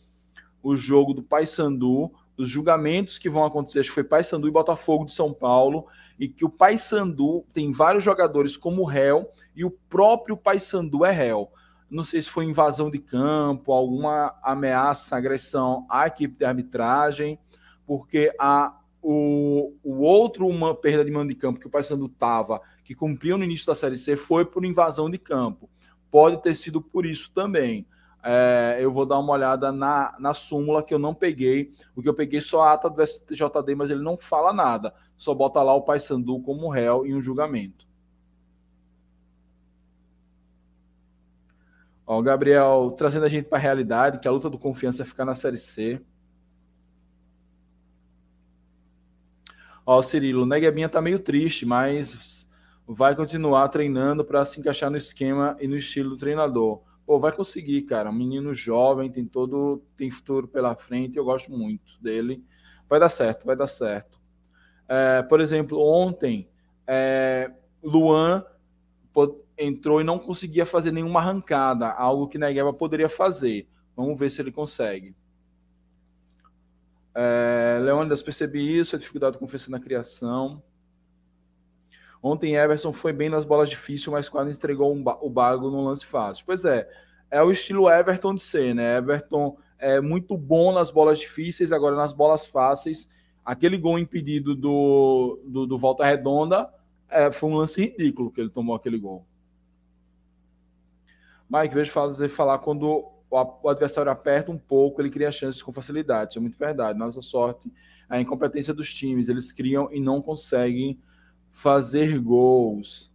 o 0.62 0.74
jogo 0.74 1.12
do 1.12 1.22
Paysandu, 1.22 2.10
os 2.38 2.48
julgamentos 2.48 3.18
que 3.18 3.28
vão 3.28 3.44
acontecer, 3.44 3.80
acho 3.80 3.88
que 3.88 3.94
foi 3.94 4.04
Paysandu 4.04 4.46
e 4.46 4.52
Botafogo 4.52 5.04
de 5.04 5.12
São 5.12 5.34
Paulo 5.34 5.86
e 6.18 6.28
que 6.28 6.44
o 6.44 6.48
Paysandu 6.48 7.44
tem 7.52 7.72
vários 7.72 8.04
jogadores 8.04 8.56
como 8.56 8.84
réu 8.84 9.28
e 9.56 9.64
o 9.64 9.70
próprio 9.70 10.36
Paysandu 10.36 11.04
é 11.04 11.10
réu. 11.10 11.50
Não 11.90 12.04
sei 12.04 12.22
se 12.22 12.28
foi 12.28 12.44
invasão 12.44 12.90
de 12.90 12.98
campo, 12.98 13.72
alguma 13.72 14.38
ameaça, 14.42 15.16
agressão 15.16 15.84
à 15.90 16.06
equipe 16.06 16.38
de 16.38 16.44
arbitragem, 16.44 17.38
porque 17.84 18.32
a, 18.38 18.78
o, 19.02 19.74
o 19.82 20.02
outro, 20.02 20.46
uma 20.46 20.74
perda 20.74 21.04
de 21.04 21.10
mando 21.10 21.32
de 21.32 21.34
campo 21.34 21.58
que 21.58 21.66
o 21.66 21.70
Paysandu 21.70 22.06
estava, 22.06 22.60
que 22.84 22.94
cumpriu 22.94 23.36
no 23.36 23.44
início 23.44 23.66
da 23.66 23.74
Série 23.74 23.96
C, 23.96 24.16
foi 24.16 24.44
por 24.44 24.64
invasão 24.64 25.10
de 25.10 25.18
campo. 25.18 25.68
Pode 26.10 26.40
ter 26.42 26.54
sido 26.54 26.80
por 26.80 27.04
isso 27.04 27.32
também. 27.32 27.86
É, 28.22 28.78
eu 28.80 28.92
vou 28.92 29.06
dar 29.06 29.18
uma 29.18 29.32
olhada 29.32 29.70
na, 29.70 30.16
na 30.18 30.34
súmula 30.34 30.82
que 30.82 30.92
eu 30.92 30.98
não 30.98 31.14
peguei. 31.14 31.70
O 31.94 32.02
que 32.02 32.08
eu 32.08 32.14
peguei 32.14 32.40
só 32.40 32.62
a 32.62 32.72
ata 32.72 32.90
do 32.90 33.04
STJD, 33.04 33.74
mas 33.76 33.90
ele 33.90 34.02
não 34.02 34.16
fala 34.16 34.52
nada. 34.52 34.92
Só 35.16 35.34
bota 35.34 35.62
lá 35.62 35.74
o 35.74 35.82
Paysandu 35.82 36.40
como 36.40 36.68
réu 36.68 37.06
em 37.06 37.14
um 37.14 37.22
julgamento. 37.22 37.86
Ó, 42.06 42.18
o 42.18 42.22
Gabriel 42.22 42.90
trazendo 42.96 43.26
a 43.26 43.28
gente 43.28 43.46
para 43.46 43.58
a 43.58 43.60
realidade, 43.60 44.18
que 44.18 44.26
a 44.26 44.30
luta 44.30 44.48
do 44.48 44.58
confiança 44.58 45.02
é 45.02 45.06
ficar 45.06 45.24
na 45.24 45.34
Série 45.34 45.58
C. 45.58 46.00
Ó, 49.84 49.98
o 49.98 50.02
Cirilo, 50.02 50.42
o 50.42 50.46
Neguebinha 50.46 50.88
tá 50.88 51.00
meio 51.00 51.18
triste, 51.18 51.64
mas 51.64 52.50
vai 52.86 53.14
continuar 53.14 53.68
treinando 53.68 54.24
para 54.24 54.44
se 54.46 54.58
encaixar 54.58 54.90
no 54.90 54.96
esquema 54.96 55.56
e 55.60 55.68
no 55.68 55.76
estilo 55.76 56.10
do 56.10 56.16
treinador. 56.16 56.82
Pô, 57.08 57.18
vai 57.18 57.32
conseguir, 57.32 57.80
cara. 57.84 58.10
Um 58.10 58.12
menino 58.12 58.52
jovem, 58.52 59.10
tem 59.10 59.24
todo, 59.24 59.82
tem 59.96 60.10
futuro 60.10 60.46
pela 60.46 60.76
frente. 60.76 61.16
Eu 61.16 61.24
gosto 61.24 61.50
muito 61.50 61.98
dele. 62.02 62.44
Vai 62.86 63.00
dar 63.00 63.08
certo, 63.08 63.46
vai 63.46 63.56
dar 63.56 63.66
certo. 63.66 64.20
É, 64.86 65.22
por 65.22 65.40
exemplo, 65.40 65.80
ontem, 65.80 66.50
é, 66.86 67.50
Luan 67.82 68.44
entrou 69.56 70.02
e 70.02 70.04
não 70.04 70.18
conseguia 70.18 70.66
fazer 70.66 70.92
nenhuma 70.92 71.20
arrancada, 71.20 71.88
algo 71.92 72.28
que 72.28 72.36
Negueba 72.36 72.74
poderia 72.74 73.08
fazer. 73.08 73.66
Vamos 73.96 74.18
ver 74.18 74.28
se 74.28 74.42
ele 74.42 74.52
consegue. 74.52 75.16
É, 77.14 77.78
Leônidas, 77.80 78.22
percebi 78.22 78.78
isso, 78.78 78.94
a 78.94 78.98
dificuldade 78.98 79.38
com 79.38 79.46
confiança 79.46 79.70
na 79.70 79.80
criação. 79.80 80.62
Ontem 82.22 82.56
Everson 82.56 82.92
foi 82.92 83.12
bem 83.12 83.28
nas 83.28 83.44
bolas 83.44 83.70
difíceis, 83.70 84.08
mas 84.08 84.28
quase 84.28 84.50
entregou 84.50 84.92
um 84.92 85.04
o 85.20 85.30
bago 85.30 85.70
no 85.70 85.84
lance 85.84 86.04
fácil. 86.04 86.44
Pois 86.44 86.64
é, 86.64 86.88
é 87.30 87.42
o 87.42 87.50
estilo 87.50 87.88
Everton 87.90 88.34
de 88.34 88.42
ser, 88.42 88.74
né? 88.74 88.98
Everton 88.98 89.56
é 89.78 90.00
muito 90.00 90.36
bom 90.36 90.72
nas 90.72 90.90
bolas 90.90 91.20
difíceis, 91.20 91.72
agora 91.72 91.94
nas 91.94 92.12
bolas 92.12 92.44
fáceis. 92.44 93.08
Aquele 93.44 93.78
gol 93.78 93.98
impedido 93.98 94.54
do, 94.54 95.40
do, 95.46 95.66
do 95.66 95.78
Volta 95.78 96.04
Redonda 96.04 96.68
é, 97.08 97.30
foi 97.30 97.48
um 97.48 97.56
lance 97.56 97.80
ridículo 97.80 98.30
que 98.30 98.40
ele 98.40 98.50
tomou 98.50 98.74
aquele 98.74 98.98
gol. 98.98 99.24
Mike, 101.48 101.74
vejo 101.74 101.90
fazer 101.90 102.28
falar 102.28 102.58
quando 102.58 103.10
o 103.30 103.68
adversário 103.68 104.10
aperta 104.10 104.50
um 104.50 104.58
pouco, 104.58 105.00
ele 105.00 105.10
cria 105.10 105.30
chances 105.30 105.62
com 105.62 105.72
facilidade. 105.72 106.30
Isso 106.30 106.38
é 106.38 106.42
muito 106.42 106.58
verdade. 106.58 106.98
Nossa 106.98 107.22
sorte, 107.22 107.72
a 108.08 108.20
incompetência 108.20 108.74
dos 108.74 108.92
times. 108.92 109.28
Eles 109.28 109.52
criam 109.52 109.88
e 109.92 110.00
não 110.00 110.20
conseguem 110.20 110.98
fazer 111.58 112.20
gols. 112.20 113.12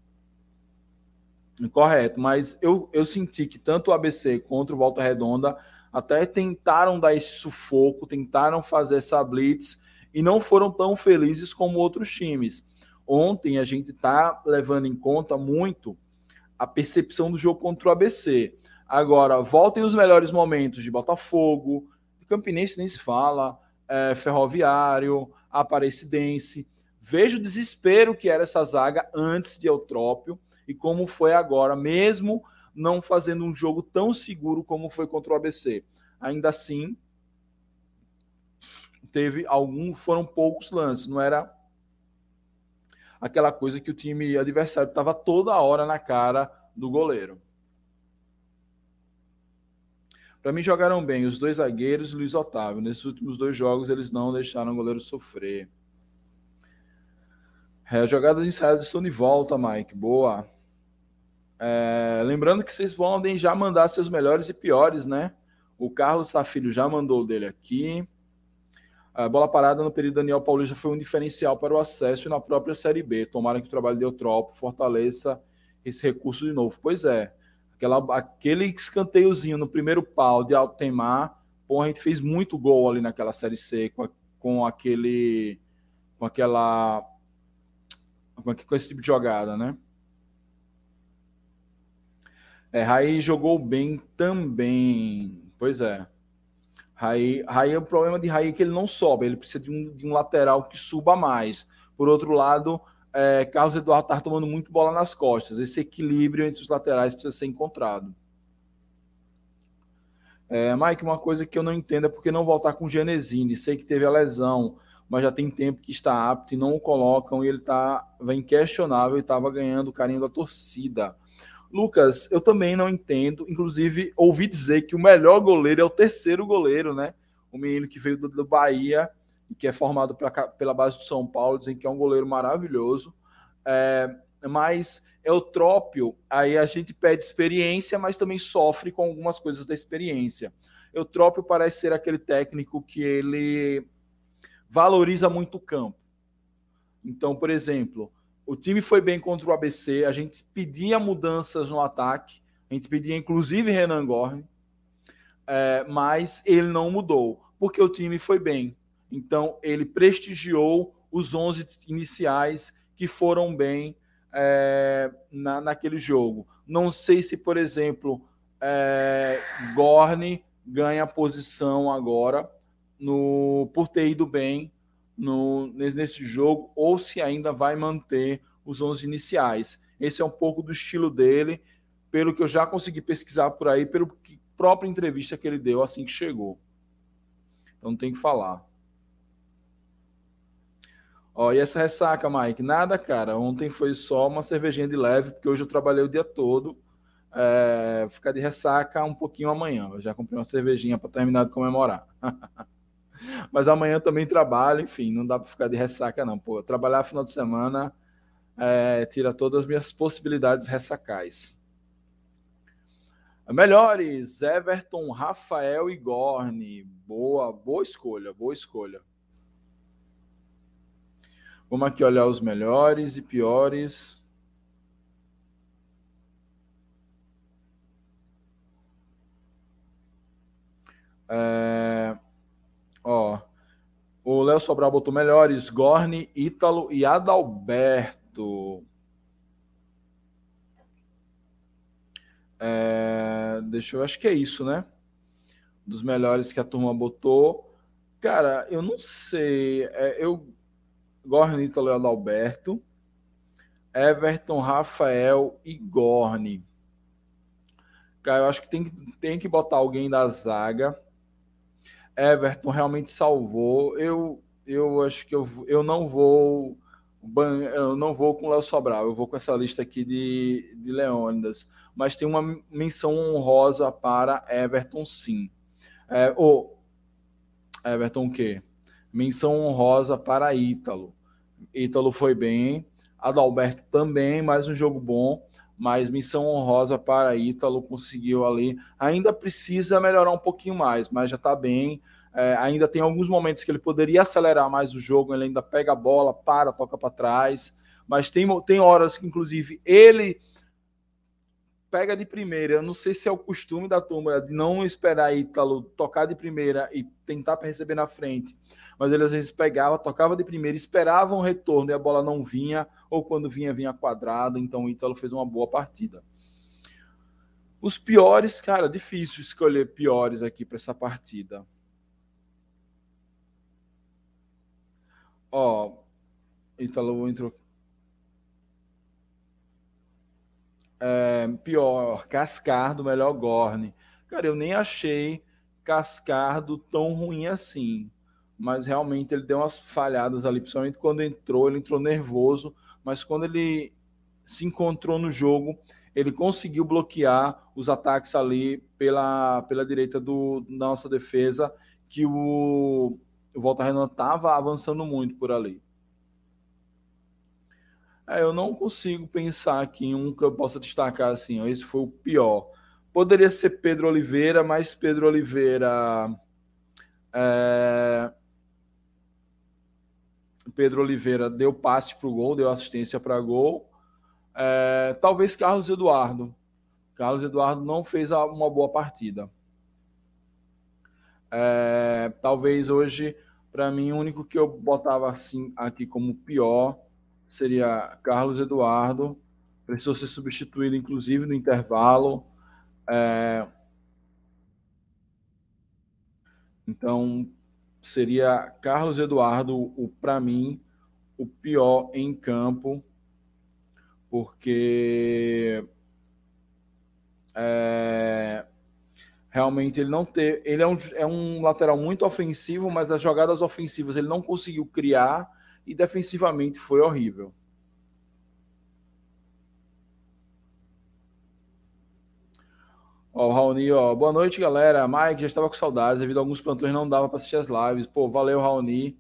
Correto, 1.72 2.20
mas 2.20 2.58
eu, 2.62 2.90
eu 2.92 3.06
senti 3.06 3.48
que 3.48 3.58
tanto 3.58 3.90
o 3.90 3.94
ABC 3.94 4.38
quanto 4.40 4.74
o 4.74 4.76
Volta 4.78 5.02
Redonda 5.02 5.58
até 5.94 6.26
tentaram 6.26 7.00
dar 7.00 7.16
esse 7.16 7.40
sufoco, 7.40 8.06
tentaram 8.06 8.62
fazer 8.62 8.98
essa 8.98 9.24
blitz 9.24 9.82
e 10.14 10.22
não 10.22 10.42
foram 10.42 10.70
tão 10.70 10.94
felizes 10.94 11.54
como 11.54 11.80
outros 11.80 12.12
times. 12.12 12.66
Ontem 13.08 13.60
a 13.60 13.64
gente 13.64 13.92
está 13.92 14.42
levando 14.46 14.88
em 14.88 14.96
conta 14.96 15.38
muito 15.38 15.98
a 16.60 16.68
percepção 16.68 17.32
do 17.32 17.38
jogo 17.38 17.62
contra 17.62 17.88
o 17.88 17.92
ABC. 17.94 18.58
Agora, 18.86 19.42
voltem 19.42 19.84
os 19.84 19.96
melhores 19.96 20.34
momentos 20.34 20.84
de 20.84 20.92
Botafogo, 20.92 21.90
Campinense 22.28 22.78
nem 22.78 22.90
se 22.90 23.00
fala, 23.00 23.58
é, 23.88 24.14
Ferroviário, 24.16 25.32
Aparecidense. 25.50 26.68
Veja 27.06 27.36
o 27.36 27.42
desespero 27.42 28.16
que 28.16 28.30
era 28.30 28.44
essa 28.44 28.64
zaga 28.64 29.10
antes 29.14 29.58
de 29.58 29.68
Eutrópio 29.68 30.40
e 30.66 30.74
como 30.74 31.06
foi 31.06 31.34
agora, 31.34 31.76
mesmo 31.76 32.42
não 32.74 33.02
fazendo 33.02 33.44
um 33.44 33.54
jogo 33.54 33.84
tão 33.84 34.14
seguro 34.14 34.64
como 34.64 34.90
foi 34.90 35.06
contra 35.06 35.34
o 35.34 35.36
ABC. 35.36 35.84
Ainda 36.18 36.48
assim, 36.48 36.96
teve 39.12 39.46
algum, 39.48 39.94
foram 39.94 40.26
poucos 40.26 40.72
lances, 40.72 41.06
não 41.06 41.20
era 41.20 41.54
aquela 43.20 43.52
coisa 43.52 43.82
que 43.82 43.92
o 43.92 43.94
time 43.94 44.38
adversário 44.38 44.88
estava 44.88 45.14
toda 45.14 45.60
hora 45.60 45.86
na 45.86 46.00
cara 46.00 46.50
do 46.74 46.90
goleiro. 46.90 47.38
Para 50.42 50.54
mim, 50.54 50.62
jogaram 50.62 51.06
bem 51.06 51.26
os 51.26 51.38
dois 51.38 51.58
zagueiros 51.58 52.14
e 52.14 52.16
Luiz 52.16 52.34
Otávio. 52.34 52.82
Nesses 52.82 53.04
últimos 53.04 53.38
dois 53.38 53.58
jogos, 53.58 53.90
eles 53.90 54.10
não 54.10 54.32
deixaram 54.32 54.72
o 54.72 54.76
goleiro 54.76 55.02
sofrer. 55.02 55.70
É, 57.94 58.08
jogadas 58.08 58.44
ensaiadas 58.44 58.86
estão 58.86 59.04
de 59.04 59.12
volta, 59.12 59.56
Mike. 59.56 59.94
Boa. 59.94 60.48
É, 61.60 62.24
lembrando 62.26 62.64
que 62.64 62.74
vocês 62.74 62.92
podem 62.92 63.38
já 63.38 63.54
mandar 63.54 63.88
seus 63.88 64.10
melhores 64.10 64.50
e 64.50 64.54
piores, 64.56 65.06
né? 65.06 65.32
O 65.78 65.92
Carlos 65.92 66.30
Safilho 66.30 66.72
já 66.72 66.90
mandou 66.90 67.24
dele 67.24 67.46
aqui. 67.46 68.04
A 69.14 69.30
bola 69.30 69.48
parada 69.48 69.84
no 69.84 69.92
período 69.92 70.16
Daniel 70.16 70.42
Paulista 70.42 70.76
foi 70.76 70.90
um 70.90 70.98
diferencial 70.98 71.56
para 71.56 71.72
o 71.72 71.78
acesso 71.78 72.28
e 72.28 72.32
na 72.32 72.40
própria 72.40 72.74
Série 72.74 73.04
B. 73.04 73.28
Tomara 73.28 73.62
que 73.62 73.68
o 73.68 73.70
trabalho 73.70 74.00
de 74.00 74.04
Eutropo 74.04 74.56
fortaleça 74.56 75.40
esse 75.86 76.02
recurso 76.02 76.48
de 76.48 76.52
novo. 76.52 76.80
Pois 76.82 77.06
é, 77.06 77.32
aquela, 77.76 78.04
aquele 78.18 78.66
escanteiozinho 78.66 79.56
no 79.56 79.68
primeiro 79.68 80.02
pau 80.02 80.44
de 80.44 80.56
Altemar, 80.56 81.40
pô, 81.68 81.80
a 81.80 81.86
gente 81.86 82.02
fez 82.02 82.20
muito 82.20 82.58
gol 82.58 82.90
ali 82.90 83.02
naquela 83.02 83.32
Série 83.32 83.56
C 83.56 83.90
com, 83.90 84.06
a, 84.06 84.10
com 84.40 84.66
aquele. 84.66 85.62
com 86.18 86.26
aquela 86.26 87.13
com 88.44 88.76
esse 88.76 88.90
tipo 88.90 89.02
de 89.02 89.08
jogada, 89.08 89.58
né? 89.58 89.78
É, 92.72 92.82
Raí 92.82 93.22
jogou 93.22 93.60
bem 93.60 94.02
também. 94.18 95.40
Pois 95.60 95.80
é. 95.80 96.08
Raí, 96.96 97.44
Raí, 97.48 97.78
o 97.78 97.82
problema 97.82 98.20
de 98.20 98.28
Raí 98.28 98.50
é 98.50 98.52
que 98.52 98.64
ele 98.64 98.72
não 98.72 98.88
sobe, 98.88 99.26
ele 99.26 99.38
precisa 99.38 99.60
de 99.60 99.70
um, 99.70 99.96
de 99.96 100.08
um 100.08 100.14
lateral 100.14 100.64
que 100.64 100.78
suba 100.78 101.16
mais. 101.16 101.68
Por 101.96 102.10
outro 102.10 102.32
lado, 102.32 102.82
é, 103.14 103.46
Carlos 103.46 103.76
Eduardo 103.76 104.08
está 104.08 104.20
tomando 104.20 104.48
muito 104.48 104.72
bola 104.72 104.92
nas 104.92 105.14
costas. 105.14 105.60
Esse 105.60 105.82
equilíbrio 105.82 106.46
entre 106.46 106.62
os 106.62 106.68
laterais 106.68 107.14
precisa 107.14 107.36
ser 107.36 107.46
encontrado. 107.46 108.14
É, 110.50 110.76
Mike, 110.76 111.04
uma 111.04 111.18
coisa 111.18 111.46
que 111.46 111.58
eu 111.58 111.64
não 111.64 111.74
entendo 111.74 112.06
é 112.06 112.10
porque 112.10 112.32
não 112.32 112.46
voltar 112.46 112.74
com 112.74 112.90
Genesini. 112.90 113.56
Sei 113.56 113.78
que 113.78 113.86
teve 113.86 114.06
a 114.06 114.10
lesão, 114.10 114.78
mas 115.10 115.24
já 115.24 115.32
tem 115.32 115.50
tempo 115.50 115.82
que 115.82 115.92
está 115.92 116.30
apto 116.30 116.54
e 116.54 116.58
não 116.58 116.74
o 116.74 116.80
colocam 116.80 117.44
e 117.44 117.48
ele 117.48 117.60
tá 117.60 118.08
vem 118.22 118.42
questionável 118.42 119.18
e 119.18 119.22
estava 119.22 119.52
ganhando 119.52 119.90
o 119.90 119.94
carinho 119.94 120.22
da 120.22 120.30
torcida. 120.30 121.16
Lucas, 121.72 122.32
eu 122.32 122.40
também 122.40 122.76
não 122.76 122.88
entendo. 122.88 123.46
Inclusive, 123.50 124.14
ouvi 124.16 124.46
dizer 124.46 124.84
que 124.84 124.96
o 124.96 125.00
melhor 125.00 125.40
goleiro 125.40 125.82
é 125.82 125.84
o 125.84 125.90
terceiro 125.90 126.46
goleiro, 126.46 126.94
né? 126.94 127.16
O 127.52 127.58
menino 127.58 127.88
que 127.88 128.00
veio 128.00 128.18
do, 128.18 128.30
do 128.30 128.46
Bahia 128.46 129.10
e 129.50 129.56
que 129.56 129.68
é 129.68 129.72
formado 129.72 130.16
pra, 130.16 130.30
pela 130.48 130.74
base 130.74 130.98
do 130.98 131.04
São 131.04 131.26
Paulo, 131.26 131.58
dizem 131.58 131.76
que 131.76 131.88
é 131.88 131.90
um 131.90 131.98
goleiro 131.98 132.28
maravilhoso. 132.28 133.14
É, 133.66 134.16
mas 134.48 135.04
Eutrópio, 135.24 136.16
aí 136.30 136.58
a 136.58 136.66
gente 136.66 136.94
pede 136.94 137.24
experiência, 137.24 137.98
mas 137.98 138.18
também 138.18 138.38
sofre 138.38 138.92
com 138.92 139.04
algumas 139.04 139.40
coisas 139.40 139.66
da 139.66 139.74
experiência. 139.74 140.54
Eutrópio 140.94 141.42
parece 141.42 141.80
ser 141.80 141.94
aquele 141.94 142.20
técnico 142.20 142.84
que 142.84 143.02
ele 143.02 143.88
valoriza 144.74 145.30
muito 145.30 145.58
o 145.58 145.60
campo. 145.60 145.96
Então, 147.06 147.36
por 147.36 147.52
exemplo, 147.52 148.12
o 148.44 148.56
time 148.56 148.82
foi 148.82 149.02
bem 149.02 149.20
contra 149.20 149.48
o 149.48 149.54
ABC, 149.54 150.04
a 150.04 150.12
gente 150.12 150.44
pedia 150.46 150.98
mudanças 150.98 151.70
no 151.70 151.80
ataque, 151.80 152.42
a 152.72 152.74
gente 152.74 152.90
pedia 152.90 153.16
inclusive 153.16 153.70
Renan 153.70 154.04
Gorne, 154.04 154.44
é, 155.46 155.86
mas 155.88 156.42
ele 156.44 156.70
não 156.70 156.90
mudou, 156.90 157.40
porque 157.60 157.80
o 157.80 157.88
time 157.88 158.18
foi 158.18 158.40
bem. 158.40 158.76
Então, 159.12 159.60
ele 159.62 159.86
prestigiou 159.86 160.96
os 161.12 161.36
11 161.36 161.68
iniciais 161.88 162.74
que 162.96 163.06
foram 163.06 163.56
bem 163.56 163.96
é, 164.34 165.14
na, 165.32 165.62
naquele 165.62 166.00
jogo. 166.00 166.48
Não 166.66 166.90
sei 166.90 167.22
se, 167.22 167.38
por 167.38 167.58
exemplo, 167.58 168.28
é, 168.60 169.40
Gorne 169.76 170.44
ganha 170.66 171.06
posição 171.06 171.92
agora 171.92 172.50
no 173.04 173.70
por 173.74 173.90
ter 173.90 174.08
ido 174.08 174.26
bem 174.26 174.72
no, 175.18 175.68
nesse 175.74 176.24
jogo 176.24 176.72
ou 176.74 176.98
se 176.98 177.22
ainda 177.22 177.52
vai 177.52 177.76
manter 177.76 178.42
os 178.66 178.82
11 178.82 179.06
iniciais. 179.06 179.80
Esse 180.00 180.22
é 180.22 180.26
um 180.26 180.30
pouco 180.30 180.64
do 180.64 180.72
estilo 180.72 181.10
dele, 181.10 181.62
pelo 182.10 182.34
que 182.34 182.42
eu 182.42 182.48
já 182.48 182.66
consegui 182.66 183.02
pesquisar 183.02 183.52
por 183.52 183.68
aí, 183.68 183.86
pelo 183.86 184.08
que 184.08 184.40
própria 184.56 184.88
entrevista 184.88 185.38
que 185.38 185.46
ele 185.46 185.60
deu 185.60 185.84
assim 185.84 186.06
que 186.06 186.12
chegou. 186.12 186.58
Então 187.78 187.96
tem 187.96 188.14
que 188.14 188.20
falar. 188.20 188.66
Ó, 191.36 191.52
e 191.52 191.58
essa 191.58 191.80
ressaca, 191.80 192.30
Mike? 192.30 192.62
Nada, 192.64 192.98
cara. 192.98 193.38
Ontem 193.38 193.70
foi 193.70 193.94
só 193.94 194.28
uma 194.28 194.44
cervejinha 194.44 194.88
de 194.88 194.96
leve, 194.96 195.32
porque 195.32 195.50
hoje 195.50 195.64
eu 195.64 195.68
trabalhei 195.68 196.04
o 196.04 196.08
dia 196.08 196.24
todo. 196.24 196.78
É, 197.36 198.08
ficar 198.10 198.32
de 198.32 198.40
ressaca 198.40 199.04
um 199.04 199.16
pouquinho 199.16 199.50
amanhã. 199.50 199.90
Eu 199.92 200.00
já 200.00 200.14
comprei 200.14 200.38
uma 200.38 200.46
cervejinha 200.46 200.98
para 200.98 201.10
terminar 201.10 201.46
de 201.46 201.52
comemorar. 201.52 202.08
Mas 203.52 203.68
amanhã 203.68 204.00
também 204.00 204.26
trabalho, 204.26 204.82
enfim, 204.82 205.12
não 205.12 205.26
dá 205.26 205.40
para 205.40 205.48
ficar 205.48 205.68
de 205.68 205.78
ressaca, 205.78 206.26
não. 206.26 206.38
Pô, 206.38 206.62
trabalhar 206.62 207.04
final 207.04 207.24
de 207.24 207.32
semana 207.32 207.94
é, 208.58 209.06
tira 209.06 209.34
todas 209.34 209.62
as 209.62 209.66
minhas 209.66 209.92
possibilidades 209.92 210.68
ressacais. 210.68 211.60
Melhores, 213.50 214.42
Everton, 214.42 215.12
Rafael 215.12 215.90
e 215.90 215.98
Gorne. 215.98 216.84
Boa, 217.06 217.52
boa 217.52 217.84
escolha, 217.84 218.34
boa 218.34 218.54
escolha. 218.54 219.02
Vamos 221.70 221.88
aqui 221.88 222.04
olhar 222.04 222.26
os 222.26 222.40
melhores 222.40 223.18
e 223.18 223.22
piores. 223.22 224.24
É, 231.28 232.18
ó, 233.04 233.40
o 234.24 234.42
Léo 234.42 234.60
Sobral 234.60 234.92
botou 234.92 235.14
melhores, 235.14 235.70
Gorne, 235.70 236.30
Ítalo 236.36 236.92
e 236.92 237.06
Adalberto. 237.06 238.84
É, 242.60 243.62
deixa 243.64 243.98
eu, 243.98 244.04
acho 244.04 244.20
que 244.20 244.28
é 244.28 244.34
isso, 244.34 244.64
né? 244.64 244.86
Dos 245.86 246.02
melhores 246.02 246.54
que 246.54 246.60
a 246.60 246.64
turma 246.64 246.94
botou. 246.94 247.76
Cara, 248.22 248.66
eu 248.70 248.82
não 248.82 248.98
sei. 248.98 249.84
É, 249.84 250.24
eu 250.24 250.48
Gorni, 251.26 251.64
Ítalo 251.64 251.90
Alberto, 251.90 252.82
Everton, 253.94 254.60
Rafael 254.60 255.60
e 255.64 255.76
Gorni. 255.78 256.66
Cara, 258.22 258.44
eu 258.44 258.50
acho 258.50 258.62
que 258.62 258.70
tem, 258.70 258.86
tem 259.20 259.38
que 259.38 259.48
botar 259.48 259.78
alguém 259.78 260.10
da 260.10 260.28
zaga. 260.30 260.98
Everton 262.18 262.70
realmente 262.70 263.10
salvou. 263.12 263.98
Eu, 263.98 264.42
eu 264.66 265.02
acho 265.02 265.26
que 265.28 265.36
eu, 265.36 265.48
eu 265.68 265.84
não 265.84 266.08
vou 266.08 266.78
eu 267.74 267.96
não 267.96 268.14
vou 268.14 268.36
com 268.36 268.50
Léo 268.50 268.62
Sobral, 268.62 269.06
eu 269.06 269.16
vou 269.16 269.26
com 269.26 269.38
essa 269.38 269.56
lista 269.56 269.82
aqui 269.82 270.04
de, 270.04 270.76
de 270.78 270.92
Leônidas. 270.92 271.70
Mas 271.96 272.16
tem 272.18 272.28
uma 272.28 272.42
menção 272.70 273.16
honrosa 273.18 273.92
para 273.92 274.44
Everton, 274.50 275.06
sim. 275.06 275.50
É, 276.10 276.34
o 276.36 276.74
Everton 277.86 278.26
o 278.26 278.32
quê? 278.32 278.62
Menção 279.12 279.56
honrosa 279.62 280.18
para 280.18 280.54
Ítalo. 280.54 281.14
Ítalo 281.74 282.12
foi 282.12 282.36
bem, 282.36 282.86
Adalberto 283.18 283.84
também, 283.90 284.42
mais 284.42 284.68
um 284.68 284.74
jogo 284.74 285.00
bom, 285.00 285.48
mas 285.84 286.10
missão 286.10 286.46
honrosa 286.46 286.98
para 286.98 287.36
Ítalo, 287.36 287.82
conseguiu 287.82 288.46
ali. 288.46 288.78
Ainda 288.98 289.34
precisa 289.34 290.00
melhorar 290.00 290.32
um 290.32 290.38
pouquinho 290.38 290.76
mais, 290.76 291.10
mas 291.10 291.30
já 291.30 291.36
está 291.36 291.54
bem. 291.54 292.02
É, 292.34 292.56
ainda 292.56 292.88
tem 292.88 293.02
alguns 293.02 293.28
momentos 293.28 293.66
que 293.66 293.70
ele 293.70 293.80
poderia 293.80 294.22
acelerar 294.22 294.70
mais 294.70 294.94
o 294.94 295.00
jogo, 295.02 295.34
ele 295.34 295.44
ainda 295.44 295.62
pega 295.62 295.92
a 295.92 295.96
bola, 295.96 296.34
para, 296.34 296.72
toca 296.72 296.98
para 296.98 297.10
trás. 297.10 297.78
Mas 298.08 298.30
tem, 298.30 298.48
tem 298.62 298.80
horas 298.80 299.18
que, 299.18 299.28
inclusive, 299.28 299.82
ele 299.84 300.40
pega 301.94 302.18
de 302.18 302.26
primeira. 302.26 302.74
Eu 302.74 302.82
não 302.82 302.92
sei 302.92 303.14
se 303.14 303.30
é 303.30 303.32
o 303.32 303.38
costume 303.38 303.88
da 303.88 304.02
turma 304.02 304.42
de 304.42 304.52
não 304.52 304.84
esperar 304.84 305.32
Ítalo 305.38 305.84
tocar 305.84 306.26
de 306.26 306.34
primeira 306.34 306.90
e 306.92 307.04
tentar 307.24 307.60
receber 307.62 307.94
na 307.94 308.08
frente. 308.08 308.58
Mas 308.98 309.12
ele 309.12 309.24
às 309.24 309.32
vezes 309.32 309.52
pegava, 309.52 310.00
tocava 310.00 310.36
de 310.36 310.44
primeira, 310.44 310.76
esperava 310.76 311.36
um 311.36 311.42
retorno 311.42 311.92
e 311.92 311.94
a 311.94 312.00
bola 312.00 312.24
não 312.24 312.44
vinha, 312.44 312.88
ou 313.12 313.24
quando 313.24 313.48
vinha, 313.48 313.72
vinha 313.72 313.94
quadrada. 313.94 314.58
Então 314.58 314.86
o 314.86 314.90
Ítalo 314.90 315.14
fez 315.14 315.32
uma 315.32 315.46
boa 315.46 315.68
partida. 315.68 316.24
Os 317.80 318.00
piores, 318.00 318.60
cara, 318.60 318.90
difícil 318.90 319.42
escolher 319.42 319.94
piores 319.94 320.42
aqui 320.42 320.66
para 320.66 320.78
essa 320.78 320.96
partida. 320.96 321.64
Ó, 325.52 325.94
Ítalo 326.80 327.30
entrou 327.30 327.54
é, 331.06 331.48
pior, 331.66 332.26
Cascardo, 332.30 333.04
melhor 333.04 333.34
Gorne. 333.34 333.94
Cara, 334.28 334.48
eu 334.48 334.56
nem 334.56 334.74
achei 334.74 335.44
Cascardo 335.84 336.78
tão 336.78 337.14
ruim 337.14 337.46
assim. 337.46 338.10
Mas 338.58 338.86
realmente 338.86 339.34
ele 339.34 339.44
deu 339.44 339.58
umas 339.58 339.78
falhadas 339.78 340.46
ali, 340.46 340.62
principalmente 340.62 340.98
quando 340.98 341.22
entrou, 341.22 341.68
ele 341.68 341.80
entrou 341.80 342.00
nervoso, 342.00 342.74
mas 343.04 343.22
quando 343.22 343.44
ele 343.44 343.92
se 344.46 344.66
encontrou 344.66 345.20
no 345.20 345.30
jogo, 345.30 345.78
ele 346.16 346.32
conseguiu 346.32 346.86
bloquear 346.86 347.70
os 347.76 347.90
ataques 347.90 348.34
ali 348.34 348.78
pela, 348.98 349.62
pela 349.64 349.86
direita 349.86 350.22
do, 350.22 350.62
da 350.70 350.88
nossa 350.88 351.10
defesa, 351.10 351.74
que 352.08 352.26
o, 352.26 353.20
o 353.54 353.60
Volta 353.62 353.84
Renan 353.84 354.06
estava 354.06 354.56
avançando 354.56 355.06
muito 355.06 355.36
por 355.36 355.52
ali. 355.52 355.83
É, 358.28 358.42
eu 358.42 358.54
não 358.54 358.74
consigo 358.74 359.28
pensar 359.28 359.82
aqui 359.82 360.06
em 360.06 360.16
um 360.16 360.34
que 360.34 360.44
eu 360.44 360.52
possa 360.54 360.80
destacar 360.80 361.32
assim, 361.32 361.60
ó, 361.62 361.68
esse 361.68 361.84
foi 361.84 362.02
o 362.02 362.08
pior. 362.08 362.70
Poderia 363.12 363.50
ser 363.50 363.82
Pedro 363.82 364.08
Oliveira, 364.08 364.64
mas 364.64 364.96
Pedro 364.96 365.28
Oliveira. 365.28 366.34
É... 367.34 368.32
Pedro 370.74 371.02
Oliveira 371.02 371.50
deu 371.50 371.74
passe 371.74 372.16
para 372.16 372.28
o 372.28 372.34
gol, 372.34 372.56
deu 372.56 372.70
assistência 372.72 373.20
para 373.20 373.40
gol. 373.40 373.90
É... 374.56 375.14
Talvez 375.22 375.56
Carlos 375.56 375.90
Eduardo. 375.90 376.56
Carlos 377.14 377.44
Eduardo 377.44 377.84
não 377.84 378.04
fez 378.04 378.32
uma 378.32 378.70
boa 378.70 378.90
partida. 378.90 379.50
É... 381.52 382.34
Talvez 382.42 382.90
hoje, 382.90 383.36
para 383.70 383.92
mim, 383.92 384.12
o 384.14 384.18
único 384.18 384.46
que 384.46 384.58
eu 384.58 384.68
botava 384.68 385.30
assim 385.30 385.74
aqui 385.76 386.08
como 386.08 386.34
pior 386.34 387.03
seria 387.54 388.18
Carlos 388.24 388.60
Eduardo, 388.60 389.40
precisou 389.86 390.16
ser 390.16 390.26
substituído, 390.26 390.96
inclusive, 390.96 391.46
no 391.46 391.54
intervalo. 391.54 392.44
É... 393.08 393.68
Então, 396.88 397.48
seria 398.02 398.74
Carlos 398.82 399.20
Eduardo, 399.20 399.76
o 399.78 400.12
para 400.20 400.40
mim, 400.40 400.82
o 401.38 401.46
pior 401.46 402.10
em 402.12 402.34
campo, 402.34 403.04
porque 404.32 405.88
é... 407.54 408.66
Realmente 409.52 410.02
ele 410.02 410.10
não 410.10 410.26
ter. 410.26 410.64
Ele 410.66 410.82
é 410.82 410.88
um, 410.88 410.98
é 411.14 411.26
um 411.28 411.62
lateral 411.62 411.96
muito 411.96 412.26
ofensivo, 412.26 412.90
mas 412.90 413.12
as 413.12 413.22
jogadas 413.22 413.62
ofensivas 413.62 414.18
ele 414.18 414.28
não 414.28 414.42
conseguiu 414.42 414.84
criar 414.88 415.48
e 415.86 415.94
defensivamente 415.94 416.80
foi 416.80 417.02
horrível. 417.02 417.54
Ó, 423.34 423.50
o 423.50 423.52
Raoni, 423.52 423.92
ó, 423.92 424.14
boa 424.14 424.32
noite, 424.32 424.62
galera. 424.62 425.08
Mike, 425.08 425.42
já 425.42 425.48
estava 425.48 425.68
com 425.68 425.76
saudades, 425.76 426.20
devido 426.22 426.38
a 426.38 426.42
alguns 426.42 426.62
plantões 426.62 426.94
não 426.94 427.10
dava 427.10 427.28
para 427.28 427.38
assistir 427.38 427.56
as 427.56 427.68
lives. 427.68 428.06
Pô, 428.06 428.30
valeu, 428.30 428.60
Raoni. 428.60 429.18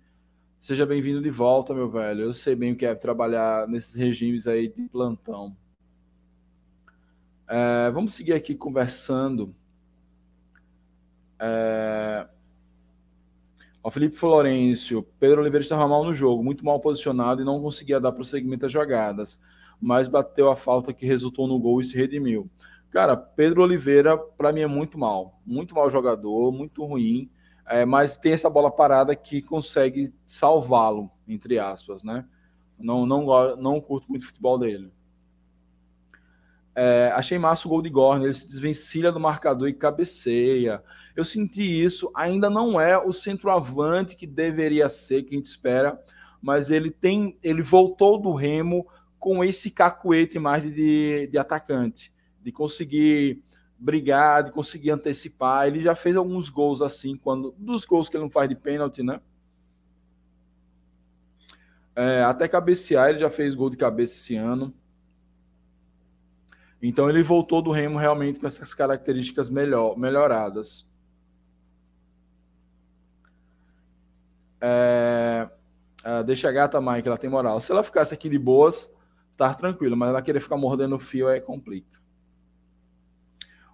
Seja 0.59 0.85
bem-vindo 0.85 1.21
de 1.21 1.29
volta, 1.29 1.73
meu 1.73 1.89
velho. 1.89 2.21
Eu 2.21 2.33
sei 2.33 2.55
bem 2.55 2.73
o 2.73 2.75
que 2.75 2.85
é 2.85 2.93
trabalhar 2.95 3.67
nesses 3.67 3.95
regimes 3.95 4.47
aí 4.47 4.67
de 4.67 4.87
plantão. 4.87 5.57
É, 7.47 7.91
vamos 7.91 8.13
seguir 8.13 8.33
aqui 8.33 8.55
conversando. 8.55 9.53
É... 11.39 12.27
O 13.83 13.91
Felipe 13.91 14.15
Florencio, 14.15 15.03
Pedro 15.19 15.41
Oliveira 15.41 15.61
estava 15.61 15.85
mal 15.85 16.05
no 16.05 16.13
jogo, 16.13 16.41
muito 16.41 16.63
mal 16.63 16.79
posicionado 16.79 17.41
e 17.41 17.45
não 17.45 17.61
conseguia 17.61 17.99
dar 17.99 18.13
prosseguimento 18.13 18.65
às 18.65 18.71
jogadas, 18.71 19.37
mas 19.79 20.07
bateu 20.07 20.49
a 20.49 20.55
falta 20.55 20.93
que 20.93 21.05
resultou 21.05 21.49
no 21.49 21.59
gol 21.59 21.81
e 21.81 21.83
se 21.83 21.97
redimiu. 21.97 22.49
Cara, 22.89 23.17
Pedro 23.17 23.61
Oliveira, 23.61 24.17
para 24.17 24.53
mim, 24.53 24.61
é 24.61 24.67
muito 24.67 24.97
mal. 24.97 25.41
Muito 25.45 25.75
mal 25.75 25.89
jogador, 25.89 26.53
muito 26.53 26.85
ruim. 26.85 27.29
É, 27.67 27.85
mas 27.85 28.15
tem 28.15 28.31
essa 28.31 28.49
bola 28.49 28.71
parada 28.71 29.15
que 29.17 29.41
consegue 29.41 30.13
salvá-lo, 30.25 31.11
entre 31.27 31.59
aspas, 31.59 32.03
né? 32.03 32.25
Não, 32.79 33.05
não, 33.05 33.55
não 33.57 33.81
curto 33.81 34.07
muito 34.09 34.23
o 34.23 34.27
futebol 34.27 34.57
dele. 34.57 34.93
É, 36.75 37.11
achei 37.13 37.37
massa 37.37 37.67
o 37.67 37.69
gol 37.69 37.81
de 37.81 37.89
Gorne, 37.89 38.25
ele 38.25 38.33
se 38.33 38.47
desvencilha 38.47 39.11
do 39.11 39.19
marcador 39.19 39.67
e 39.67 39.73
cabeceia. 39.73 40.83
Eu 41.15 41.23
senti 41.23 41.63
isso, 41.63 42.11
ainda 42.15 42.49
não 42.49 42.81
é 42.81 42.97
o 42.97 43.13
centroavante 43.13 44.15
que 44.15 44.25
deveria 44.25 44.89
ser, 44.89 45.23
que 45.23 45.35
a 45.35 45.37
gente 45.37 45.45
espera, 45.45 46.01
mas 46.41 46.71
ele 46.71 46.89
tem, 46.89 47.37
ele 47.43 47.61
voltou 47.61 48.19
do 48.19 48.33
Remo 48.33 48.87
com 49.19 49.43
esse 49.43 49.69
cacuete 49.69 50.39
mais 50.39 50.63
de, 50.63 51.27
de 51.27 51.37
atacante 51.37 52.11
de 52.43 52.51
conseguir 52.51 53.41
brigar, 53.79 54.43
de 54.43 54.51
conseguir 54.51 54.91
antecipar. 54.91 55.67
Ele 55.67 55.81
já 55.81 55.95
fez 55.95 56.15
alguns 56.15 56.49
gols 56.49 56.81
assim, 56.81 57.15
quando 57.15 57.55
dos 57.57 57.85
gols 57.85 58.09
que 58.09 58.17
ele 58.17 58.23
não 58.23 58.29
faz 58.29 58.49
de 58.49 58.55
pênalti, 58.55 59.01
né? 59.01 59.21
É, 61.95 62.23
até 62.23 62.47
cabecear, 62.47 63.09
ele 63.09 63.19
já 63.19 63.29
fez 63.29 63.55
gol 63.55 63.69
de 63.69 63.77
cabeça 63.77 64.13
esse 64.13 64.35
ano. 64.35 64.73
Então 66.85 67.09
ele 67.09 67.23
voltou 67.23 67.61
do 67.61 67.71
Remo 67.71 67.97
realmente 67.97 68.41
com 68.41 68.45
essas 68.45 68.73
características 68.73 69.49
melhor, 69.49 69.97
melhoradas. 69.97 70.85
É, 74.59 75.49
é, 76.03 76.23
deixa 76.23 76.49
a 76.49 76.51
gata 76.51 76.81
Mike, 76.81 77.07
ela 77.07 77.17
tem 77.17 77.29
moral. 77.29 77.61
Se 77.61 77.71
ela 77.71 77.83
ficasse 77.83 78.13
aqui 78.13 78.27
de 78.27 78.37
boas, 78.37 78.91
tá 79.37 79.53
tranquilo, 79.53 79.95
mas 79.95 80.09
ela 80.09 80.21
querer 80.21 80.41
ficar 80.41 80.57
mordendo 80.57 80.95
o 80.95 80.99
fio 80.99 81.29
é 81.29 81.39
complica. 81.39 82.03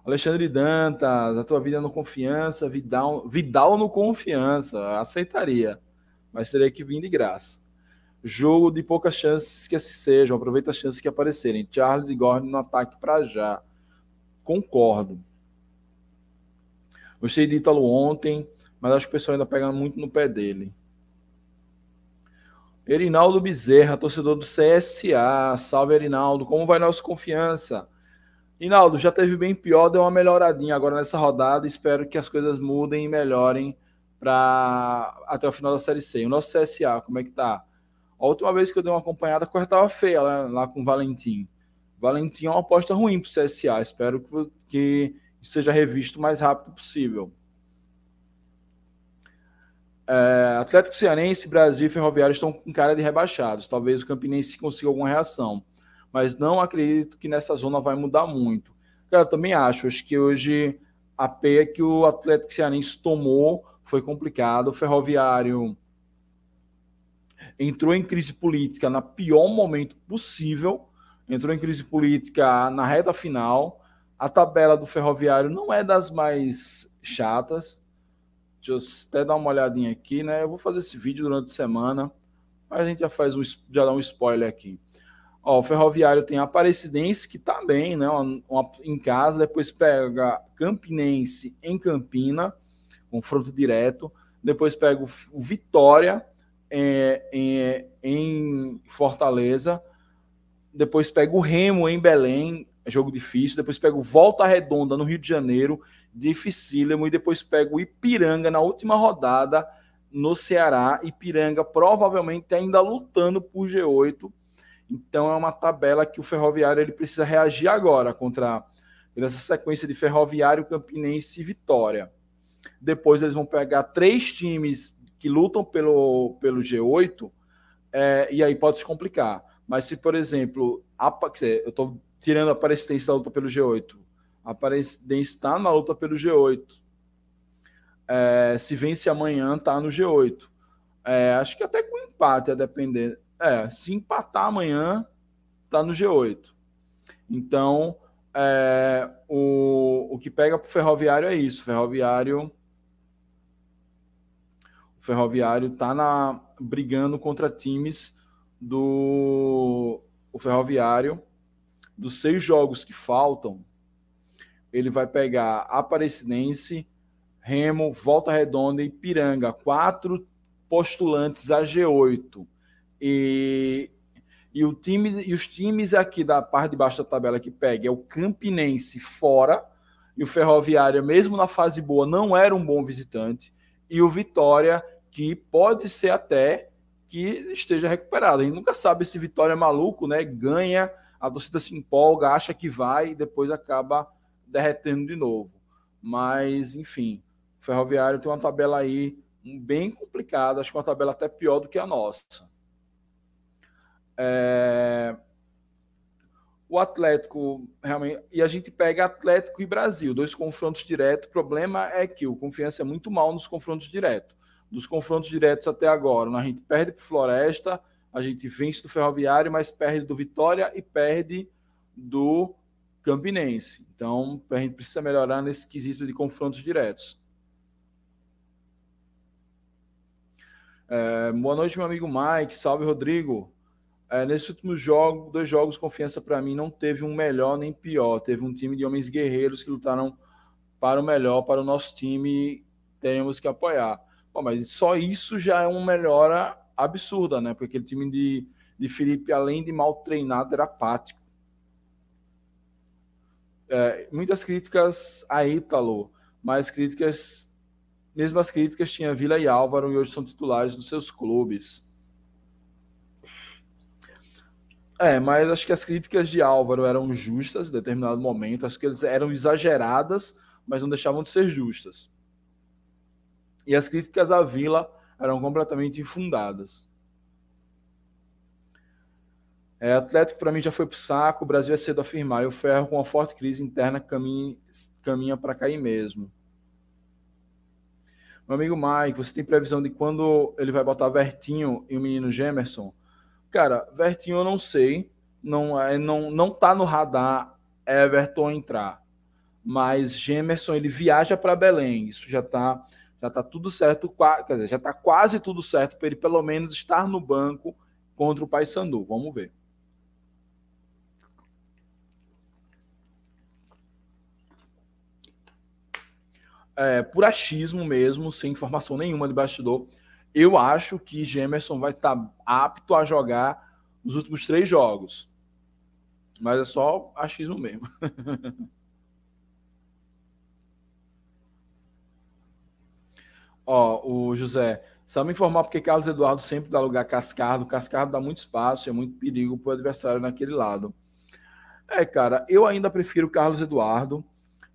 Alexandre 0.06 0.48
Dantas, 0.48 1.36
a 1.36 1.42
tua 1.42 1.60
vida 1.60 1.80
no 1.80 1.90
confiança, 1.90 2.68
Vidal, 2.68 3.28
Vidal 3.28 3.76
no 3.76 3.90
confiança, 3.90 4.98
aceitaria, 4.98 5.80
mas 6.32 6.50
teria 6.50 6.70
que 6.70 6.84
vir 6.84 7.00
de 7.00 7.08
graça. 7.08 7.59
Jogo 8.22 8.70
de 8.70 8.82
poucas 8.82 9.14
chances 9.14 9.66
que 9.66 9.76
assim 9.76 9.92
sejam, 9.92 10.36
aproveita 10.36 10.70
as 10.70 10.76
chances 10.76 11.00
que 11.00 11.08
aparecerem. 11.08 11.66
Charles 11.70 12.10
e 12.10 12.14
Gordon 12.14 12.48
no 12.48 12.58
ataque 12.58 13.00
para 13.00 13.24
já. 13.24 13.62
Concordo. 14.44 15.18
Gostei 17.20 17.46
de 17.46 17.56
Ítalo 17.56 17.84
ontem, 17.84 18.48
mas 18.80 18.92
acho 18.92 19.06
que 19.06 19.10
o 19.10 19.12
pessoal 19.12 19.34
ainda 19.34 19.46
pega 19.46 19.70
muito 19.72 19.98
no 19.98 20.08
pé 20.08 20.28
dele. 20.28 20.72
Erinaldo 22.86 23.40
Bezerra, 23.40 23.96
torcedor 23.96 24.34
do 24.34 24.44
CSA. 24.44 25.56
Salve, 25.56 25.94
Erinaldo. 25.94 26.44
Como 26.44 26.66
vai 26.66 26.78
nossa 26.78 27.02
confiança? 27.02 27.88
Inaldo, 28.58 28.98
já 28.98 29.12
teve 29.12 29.36
bem 29.36 29.54
pior, 29.54 29.88
deu 29.88 30.02
uma 30.02 30.10
melhoradinha 30.10 30.74
agora 30.74 30.96
nessa 30.96 31.16
rodada. 31.16 31.66
Espero 31.66 32.08
que 32.08 32.18
as 32.18 32.28
coisas 32.28 32.58
mudem 32.58 33.04
e 33.04 33.08
melhorem 33.08 33.78
para 34.18 35.18
até 35.26 35.48
o 35.48 35.52
final 35.52 35.72
da 35.72 35.78
Série 35.78 36.02
C. 36.02 36.26
O 36.26 36.28
nosso 36.28 36.58
CSA, 36.58 37.00
como 37.00 37.18
é 37.18 37.24
que 37.24 37.30
tá? 37.30 37.64
A 38.20 38.26
última 38.26 38.52
vez 38.52 38.70
que 38.70 38.78
eu 38.78 38.82
dei 38.82 38.92
uma 38.92 38.98
acompanhada, 38.98 39.44
a 39.44 39.48
coisa 39.48 39.64
estava 39.64 39.88
feia 39.88 40.20
lá, 40.20 40.40
lá, 40.46 40.68
com 40.68 40.82
o 40.82 40.84
Valentim. 40.84 41.48
Valentim 41.98 42.46
é 42.46 42.50
uma 42.50 42.60
aposta 42.60 42.94
ruim 42.94 43.18
para 43.18 43.28
o 43.28 43.30
CSA. 43.30 43.80
Espero 43.80 44.20
que, 44.20 44.50
que 44.68 45.16
seja 45.42 45.72
revisto 45.72 46.18
o 46.18 46.22
mais 46.22 46.40
rápido 46.40 46.74
possível. 46.74 47.32
É, 50.06 50.56
Atlético 50.60 50.94
Cearense, 50.94 51.48
Brasil 51.48 51.86
e 51.86 51.90
Ferroviário 51.90 52.32
estão 52.32 52.52
com 52.52 52.72
cara 52.72 52.94
de 52.94 53.02
rebaixados. 53.02 53.66
Talvez 53.66 54.02
o 54.02 54.06
Campinense 54.06 54.58
consiga 54.58 54.88
alguma 54.88 55.08
reação 55.08 55.64
mas 56.12 56.36
não 56.36 56.60
acredito 56.60 57.18
que 57.18 57.28
nessa 57.28 57.54
zona 57.54 57.80
vai 57.80 57.94
mudar 57.94 58.26
muito. 58.26 58.72
Cara, 59.10 59.24
também 59.24 59.52
acho, 59.52 59.86
acho 59.86 60.04
que 60.04 60.18
hoje 60.18 60.78
a 61.16 61.28
peia 61.28 61.66
que 61.66 61.82
o 61.82 62.06
Atlético 62.06 62.52
Cearense 62.52 63.00
tomou 63.00 63.64
foi 63.84 64.02
complicado, 64.02 64.68
o 64.68 64.72
Ferroviário 64.72 65.76
entrou 67.60 67.94
em 67.94 68.02
crise 68.02 68.32
política 68.32 68.88
na 68.88 69.02
pior 69.02 69.46
momento 69.48 69.94
possível, 70.08 70.88
entrou 71.28 71.54
em 71.54 71.58
crise 71.58 71.84
política 71.84 72.70
na 72.70 72.86
reta 72.86 73.12
final. 73.12 73.84
A 74.18 74.30
tabela 74.30 74.78
do 74.78 74.86
Ferroviário 74.86 75.50
não 75.50 75.70
é 75.70 75.84
das 75.84 76.10
mais 76.10 76.90
chatas. 77.02 77.78
Deixa 78.62 78.72
eu 78.72 78.78
até 79.08 79.24
dar 79.26 79.36
uma 79.36 79.50
olhadinha 79.50 79.90
aqui, 79.90 80.22
né? 80.22 80.42
Eu 80.42 80.48
vou 80.48 80.58
fazer 80.58 80.78
esse 80.78 80.96
vídeo 80.96 81.24
durante 81.24 81.50
a 81.50 81.54
semana, 81.54 82.10
mas 82.68 82.80
a 82.80 82.84
gente 82.86 83.00
já 83.00 83.10
faz 83.10 83.36
um, 83.36 83.42
já 83.42 83.84
dá 83.84 83.92
um 83.92 84.00
spoiler 84.00 84.48
aqui. 84.48 84.80
Ó, 85.42 85.58
o 85.58 85.62
Ferroviário 85.62 86.22
tem 86.22 86.38
a 86.38 86.44
Aparecidense, 86.44 87.28
que 87.28 87.38
tá 87.38 87.64
bem, 87.64 87.94
né? 87.94 88.08
Uma, 88.08 88.42
uma, 88.48 88.72
em 88.82 88.98
casa, 88.98 89.38
depois 89.38 89.70
pega 89.70 90.42
Campinense 90.56 91.56
em 91.62 91.78
Campina, 91.78 92.54
confronto 93.10 93.52
direto. 93.52 94.10
Depois 94.42 94.74
pega 94.74 95.02
o, 95.02 95.08
o 95.32 95.40
Vitória 95.40 96.24
é, 96.70 97.28
em, 97.32 97.86
em 98.02 98.82
Fortaleza. 98.86 99.82
Depois 100.72 101.10
pega 101.10 101.34
o 101.34 101.40
Remo 101.40 101.88
em 101.88 101.98
Belém, 101.98 102.66
jogo 102.86 103.10
difícil. 103.10 103.56
Depois 103.56 103.78
pega 103.78 103.96
o 103.96 104.02
Volta 104.02 104.46
Redonda 104.46 104.96
no 104.96 105.04
Rio 105.04 105.18
de 105.18 105.28
Janeiro, 105.28 105.80
dificílimo. 106.14 107.06
E 107.06 107.10
depois 107.10 107.42
pega 107.42 107.74
o 107.74 107.80
Ipiranga 107.80 108.50
na 108.50 108.60
última 108.60 108.94
rodada 108.94 109.66
no 110.10 110.34
Ceará. 110.34 111.00
Ipiranga 111.02 111.64
provavelmente 111.64 112.54
ainda 112.54 112.80
lutando 112.80 113.40
por 113.42 113.68
G8 113.68 114.30
então 114.90 115.30
é 115.30 115.36
uma 115.36 115.52
tabela 115.52 116.04
que 116.04 116.18
o 116.18 116.22
Ferroviário 116.22 116.82
ele 116.82 116.90
precisa 116.90 117.24
reagir 117.24 117.68
agora 117.68 118.12
contra 118.12 118.64
essa 119.16 119.38
sequência 119.38 119.86
de 119.86 119.94
Ferroviário, 119.94 120.64
Campinense 120.64 121.40
e 121.40 121.44
Vitória. 121.44 122.10
Depois 122.80 123.22
eles 123.22 123.34
vão 123.34 123.46
pegar 123.46 123.84
três 123.84 124.32
times 124.32 124.99
que 125.20 125.28
lutam 125.28 125.62
pelo, 125.62 126.38
pelo 126.40 126.60
G8 126.60 127.30
é, 127.92 128.28
e 128.32 128.42
aí 128.42 128.56
pode 128.56 128.78
se 128.78 128.84
complicar. 128.84 129.44
Mas 129.68 129.84
se, 129.84 129.98
por 129.98 130.14
exemplo, 130.14 130.82
a, 130.98 131.16
eu 131.64 131.68
estou 131.68 132.00
tirando 132.18 132.48
a 132.48 132.52
Aparecidense 132.52 133.06
da 133.06 133.14
luta 133.14 133.30
pelo 133.30 133.46
G8, 133.46 133.96
a 134.44 134.50
Aparecidense 134.50 135.30
está 135.30 135.58
na 135.58 135.70
luta 135.70 135.94
pelo 135.94 136.16
G8. 136.16 136.80
É, 138.08 138.56
se 138.58 138.74
vence 138.74 139.08
amanhã, 139.10 139.54
está 139.54 139.78
no 139.78 139.88
G8. 139.88 140.48
É, 141.04 141.34
acho 141.34 141.56
que 141.56 141.62
até 141.62 141.82
com 141.82 141.98
empate, 141.98 142.50
a 142.50 142.54
depender. 142.54 143.20
É, 143.38 143.68
se 143.68 143.94
empatar 143.94 144.46
amanhã, 144.46 145.06
tá 145.68 145.82
no 145.82 145.92
G8. 145.92 146.52
Então, 147.28 147.96
é, 148.34 149.08
o, 149.28 150.08
o 150.14 150.18
que 150.18 150.30
pega 150.30 150.58
para 150.58 150.66
o 150.66 150.70
Ferroviário 150.70 151.28
é 151.28 151.34
isso. 151.34 151.62
Ferroviário. 151.62 152.50
Ferroviário 155.00 155.70
tá 155.70 155.94
na, 155.94 156.40
brigando 156.60 157.18
contra 157.18 157.48
times 157.48 158.14
do 158.60 160.00
o 160.32 160.38
Ferroviário. 160.38 161.20
Dos 161.96 162.20
seis 162.20 162.42
jogos 162.42 162.84
que 162.84 162.92
faltam, 162.92 163.64
ele 164.72 164.88
vai 164.88 165.06
pegar 165.06 165.60
Aparecidense, 165.62 166.86
Remo, 167.40 167.92
Volta 167.92 168.30
Redonda 168.30 168.82
e 168.82 168.88
Piranga. 168.88 169.52
Quatro 169.52 170.26
postulantes 170.68 171.50
a 171.50 171.62
G8. 171.62 172.46
E, 173.00 173.90
e, 174.54 174.64
o 174.64 174.72
time, 174.72 175.22
e 175.26 175.34
os 175.34 175.46
times 175.46 175.94
aqui 175.94 176.22
da 176.22 176.40
parte 176.40 176.72
de 176.72 176.76
baixo 176.76 177.02
da 177.02 177.08
tabela 177.08 177.40
que 177.40 177.50
pega 177.50 177.88
é 177.88 177.90
o 177.90 177.96
Campinense 177.96 179.00
fora, 179.00 179.64
e 180.16 180.22
o 180.22 180.26
Ferroviária, 180.26 181.00
mesmo 181.00 181.36
na 181.36 181.46
fase 181.46 181.80
boa, 181.80 182.06
não 182.06 182.36
era 182.36 182.54
um 182.54 182.64
bom 182.64 182.84
visitante, 182.84 183.52
e 183.90 184.00
o 184.00 184.08
Vitória, 184.08 184.82
que 185.10 185.34
pode 185.34 185.88
ser 185.88 186.10
até 186.10 186.70
que 187.08 187.52
esteja 187.52 187.88
recuperado. 187.88 188.40
A 188.40 188.44
gente 188.44 188.54
nunca 188.54 188.72
sabe 188.72 189.04
se 189.04 189.18
Vitória 189.18 189.52
é 189.52 189.56
maluco, 189.56 190.06
né? 190.06 190.22
Ganha, 190.22 190.92
a 191.18 191.28
torcida 191.28 191.58
se 191.58 191.76
empolga, 191.76 192.30
acha 192.30 192.54
que 192.54 192.70
vai 192.70 193.10
e 193.10 193.14
depois 193.16 193.50
acaba 193.50 194.08
derretendo 194.46 195.08
de 195.08 195.16
novo. 195.16 195.50
Mas, 196.00 196.76
enfim, 196.76 197.20
o 197.60 197.64
Ferroviário 197.64 198.20
tem 198.20 198.30
uma 198.30 198.38
tabela 198.38 198.78
aí 198.78 199.18
bem 199.44 199.90
complicada, 199.90 200.60
acho 200.60 200.70
que 200.70 200.78
uma 200.78 200.84
tabela 200.84 201.10
até 201.10 201.28
pior 201.28 201.58
do 201.58 201.68
que 201.68 201.78
a 201.78 201.86
nossa. 201.86 202.48
É... 204.16 205.16
O 206.70 206.78
Atlético, 206.78 207.68
realmente. 207.82 208.22
E 208.32 208.40
a 208.40 208.46
gente 208.46 208.70
pega 208.70 209.06
Atlético 209.06 209.60
e 209.60 209.66
Brasil, 209.66 210.14
dois 210.14 210.36
confrontos 210.36 210.84
diretos. 210.84 211.28
O 211.28 211.32
problema 211.32 211.90
é 211.92 212.06
que 212.06 212.28
o 212.28 212.36
Confiança 212.36 212.82
é 212.82 212.84
muito 212.84 213.10
mal 213.10 213.32
nos 213.32 213.48
confrontos 213.48 213.88
diretos. 213.88 214.36
Dos 214.70 214.86
confrontos 214.86 215.28
diretos 215.28 215.66
até 215.66 215.88
agora, 215.88 216.30
a 216.30 216.44
gente 216.44 216.62
perde 216.62 216.92
para 216.92 217.02
Floresta, 217.02 217.80
a 218.12 218.22
gente 218.22 218.48
vence 218.48 218.84
do 218.84 218.88
Ferroviário, 218.88 219.50
mas 219.50 219.72
perde 219.72 220.06
do 220.06 220.14
Vitória 220.14 220.70
e 220.72 220.80
perde 220.80 221.50
do 221.96 222.54
Campinense. 223.02 223.84
Então, 223.92 224.40
a 224.48 224.58
gente 224.58 224.76
precisa 224.76 225.02
melhorar 225.02 225.42
nesse 225.42 225.66
quesito 225.66 226.06
de 226.06 226.12
confrontos 226.12 226.62
diretos. 226.62 227.20
É, 230.88 231.32
boa 231.32 231.56
noite, 231.56 231.76
meu 231.76 231.86
amigo 231.86 232.06
Mike. 232.06 232.54
Salve, 232.56 232.84
Rodrigo. 232.84 233.52
É, 234.10 234.26
nesse 234.26 234.50
último 234.50 234.76
jogo, 234.76 235.30
dois 235.30 235.48
jogos, 235.48 235.78
confiança 235.78 236.20
para 236.20 236.42
mim 236.42 236.56
não 236.56 236.68
teve 236.68 237.04
um 237.04 237.14
melhor 237.14 237.56
nem 237.56 237.72
pior. 237.72 238.18
Teve 238.18 238.44
um 238.44 238.52
time 238.52 238.76
de 238.76 238.84
homens 238.84 239.08
guerreiros 239.08 239.62
que 239.62 239.70
lutaram 239.70 240.18
para 240.80 241.00
o 241.00 241.04
melhor, 241.04 241.42
para 241.42 241.60
o 241.60 241.64
nosso 241.64 241.94
time. 241.94 242.66
Teremos 243.00 243.38
que 243.38 243.46
apoiar. 243.46 244.00
Bom, 244.34 244.42
mas 244.42 244.68
só 244.70 244.96
isso 244.96 245.38
já 245.38 245.62
é 245.62 245.66
uma 245.68 245.84
melhora 245.86 246.60
absurda, 246.76 247.40
né? 247.40 247.54
Porque 247.54 247.66
aquele 247.66 247.84
time 247.84 248.10
de, 248.10 248.48
de 248.76 248.88
Felipe, 248.88 249.32
além 249.32 249.62
de 249.62 249.70
mal 249.70 250.02
treinado, 250.02 250.54
era 250.54 250.64
apático. 250.64 251.20
É, 253.68 254.08
muitas 254.10 254.42
críticas 254.42 255.24
a 255.28 255.46
Ítalo, 255.46 256.10
mas 256.42 256.68
críticas, 256.68 257.48
mesmo 258.16 258.40
as 258.40 258.50
críticas 258.50 258.90
tinha 258.92 259.14
Vila 259.14 259.38
e 259.38 259.46
Álvaro 259.46 259.92
e 259.92 259.96
hoje 259.96 260.10
são 260.10 260.24
titulares 260.24 260.74
dos 260.74 260.88
seus 260.88 261.12
clubes. 261.12 261.88
É, 265.00 265.18
mas 265.18 265.48
acho 265.48 265.64
que 265.64 265.72
as 265.72 265.82
críticas 265.82 266.28
de 266.28 266.42
Álvaro 266.42 266.84
eram 266.84 267.14
justas 267.14 267.68
em 267.68 267.72
determinado 267.72 268.20
momento, 268.20 268.66
acho 268.66 268.78
que 268.78 268.84
eles 268.84 269.02
eram 269.02 269.32
exageradas, 269.32 270.36
mas 270.66 270.82
não 270.82 270.90
deixavam 270.90 271.22
de 271.22 271.30
ser 271.30 271.48
justas. 271.48 272.10
E 273.66 273.74
as 273.74 273.88
críticas 273.88 274.30
à 274.30 274.42
Vila 274.42 274.94
eram 275.18 275.40
completamente 275.40 276.02
infundadas. 276.02 276.86
É, 279.80 279.94
Atlético 279.94 280.38
para 280.38 280.52
mim 280.52 280.60
já 280.60 280.70
foi 280.70 280.86
para 280.86 280.94
o 280.94 280.98
saco, 280.98 281.44
o 281.44 281.48
Brasil 281.48 281.72
é 281.72 281.78
cedo 281.78 282.02
afirmar, 282.02 282.42
e 282.42 282.46
o 282.46 282.50
Ferro 282.50 282.86
com 282.88 282.96
uma 282.96 283.04
forte 283.04 283.34
crise 283.34 283.62
interna 283.62 284.00
caminha, 284.00 284.54
caminha 285.00 285.34
para 285.34 285.54
cair 285.54 285.80
mesmo. 285.80 286.30
Meu 288.46 288.56
amigo 288.56 288.76
Mike, 288.76 289.16
você 289.16 289.32
tem 289.32 289.44
previsão 289.44 289.80
de 289.80 289.88
quando 289.88 290.54
ele 290.58 290.70
vai 290.70 290.84
botar 290.84 291.08
Vertinho 291.08 291.86
e 291.88 291.96
o 291.96 292.00
menino 292.02 292.30
Gemerson? 292.30 292.92
Cara, 293.50 293.88
Vertinho 293.94 294.38
eu 294.38 294.44
não 294.44 294.56
sei, 294.56 295.10
não 295.42 295.80
é, 295.80 295.98
não 295.98 296.30
não 296.30 296.50
tá 296.50 296.74
no 296.74 296.84
radar 296.84 297.58
Everton 297.86 298.50
entrar. 298.50 299.02
Mas 299.64 300.16
Gemerson 300.16 300.74
ele 300.74 300.88
viaja 300.88 301.36
para 301.36 301.56
Belém, 301.56 302.08
isso 302.08 302.30
já 302.30 302.42
tá 302.42 302.84
já 303.22 303.28
tá 303.28 303.42
tudo 303.42 303.70
certo, 303.70 304.08
quer 304.46 304.54
dizer, 304.54 304.66
já 304.68 304.78
tá 304.78 304.94
quase 304.94 305.38
tudo 305.38 305.62
certo 305.62 305.98
para 305.98 306.06
ele 306.06 306.16
pelo 306.16 306.42
menos 306.42 306.72
estar 306.74 307.06
no 307.06 307.20
banco 307.20 307.76
contra 308.16 308.44
o 308.44 308.48
Paysandu. 308.48 309.04
Vamos 309.04 309.34
ver. 309.34 309.52
É, 316.76 317.02
por 317.02 317.24
achismo 317.24 317.84
mesmo, 317.84 318.32
sem 318.32 318.52
informação 318.52 318.96
nenhuma 318.96 319.28
de 319.28 319.34
bastidor, 319.34 319.86
eu 320.34 320.56
acho 320.56 320.98
que 320.98 321.24
Gemerson 321.24 321.78
vai 321.78 321.90
estar 321.92 322.16
tá 322.16 322.30
apto 322.44 322.94
a 322.94 323.04
jogar 323.04 323.70
os 324.04 324.16
últimos 324.16 324.46
três 324.46 324.68
jogos. 324.68 325.28
Mas 326.40 326.58
é 326.60 326.64
só 326.64 327.12
achismo 327.14 327.58
mesmo. 327.58 327.86
Ó, 333.66 334.08
o 334.08 334.34
José, 334.34 334.82
só 335.06 335.22
me 335.22 335.32
informar 335.32 335.62
porque 335.64 335.80
Carlos 335.80 336.06
Eduardo 336.06 336.42
sempre 336.42 336.70
dá 336.70 336.80
lugar 336.80 337.02
a 337.02 337.04
Cascardo. 337.04 337.66
Cascardo 337.66 338.10
dá 338.12 338.20
muito 338.20 338.38
espaço, 338.38 338.88
é 338.88 338.92
muito 338.92 339.18
perigo 339.18 339.56
para 339.58 339.70
o 339.70 339.72
adversário 339.72 340.20
naquele 340.20 340.52
lado. 340.52 340.94
É, 341.88 342.04
cara, 342.04 342.44
eu 342.48 342.66
ainda 342.66 342.90
prefiro 342.90 343.28
Carlos 343.28 343.60
Eduardo. 343.60 344.24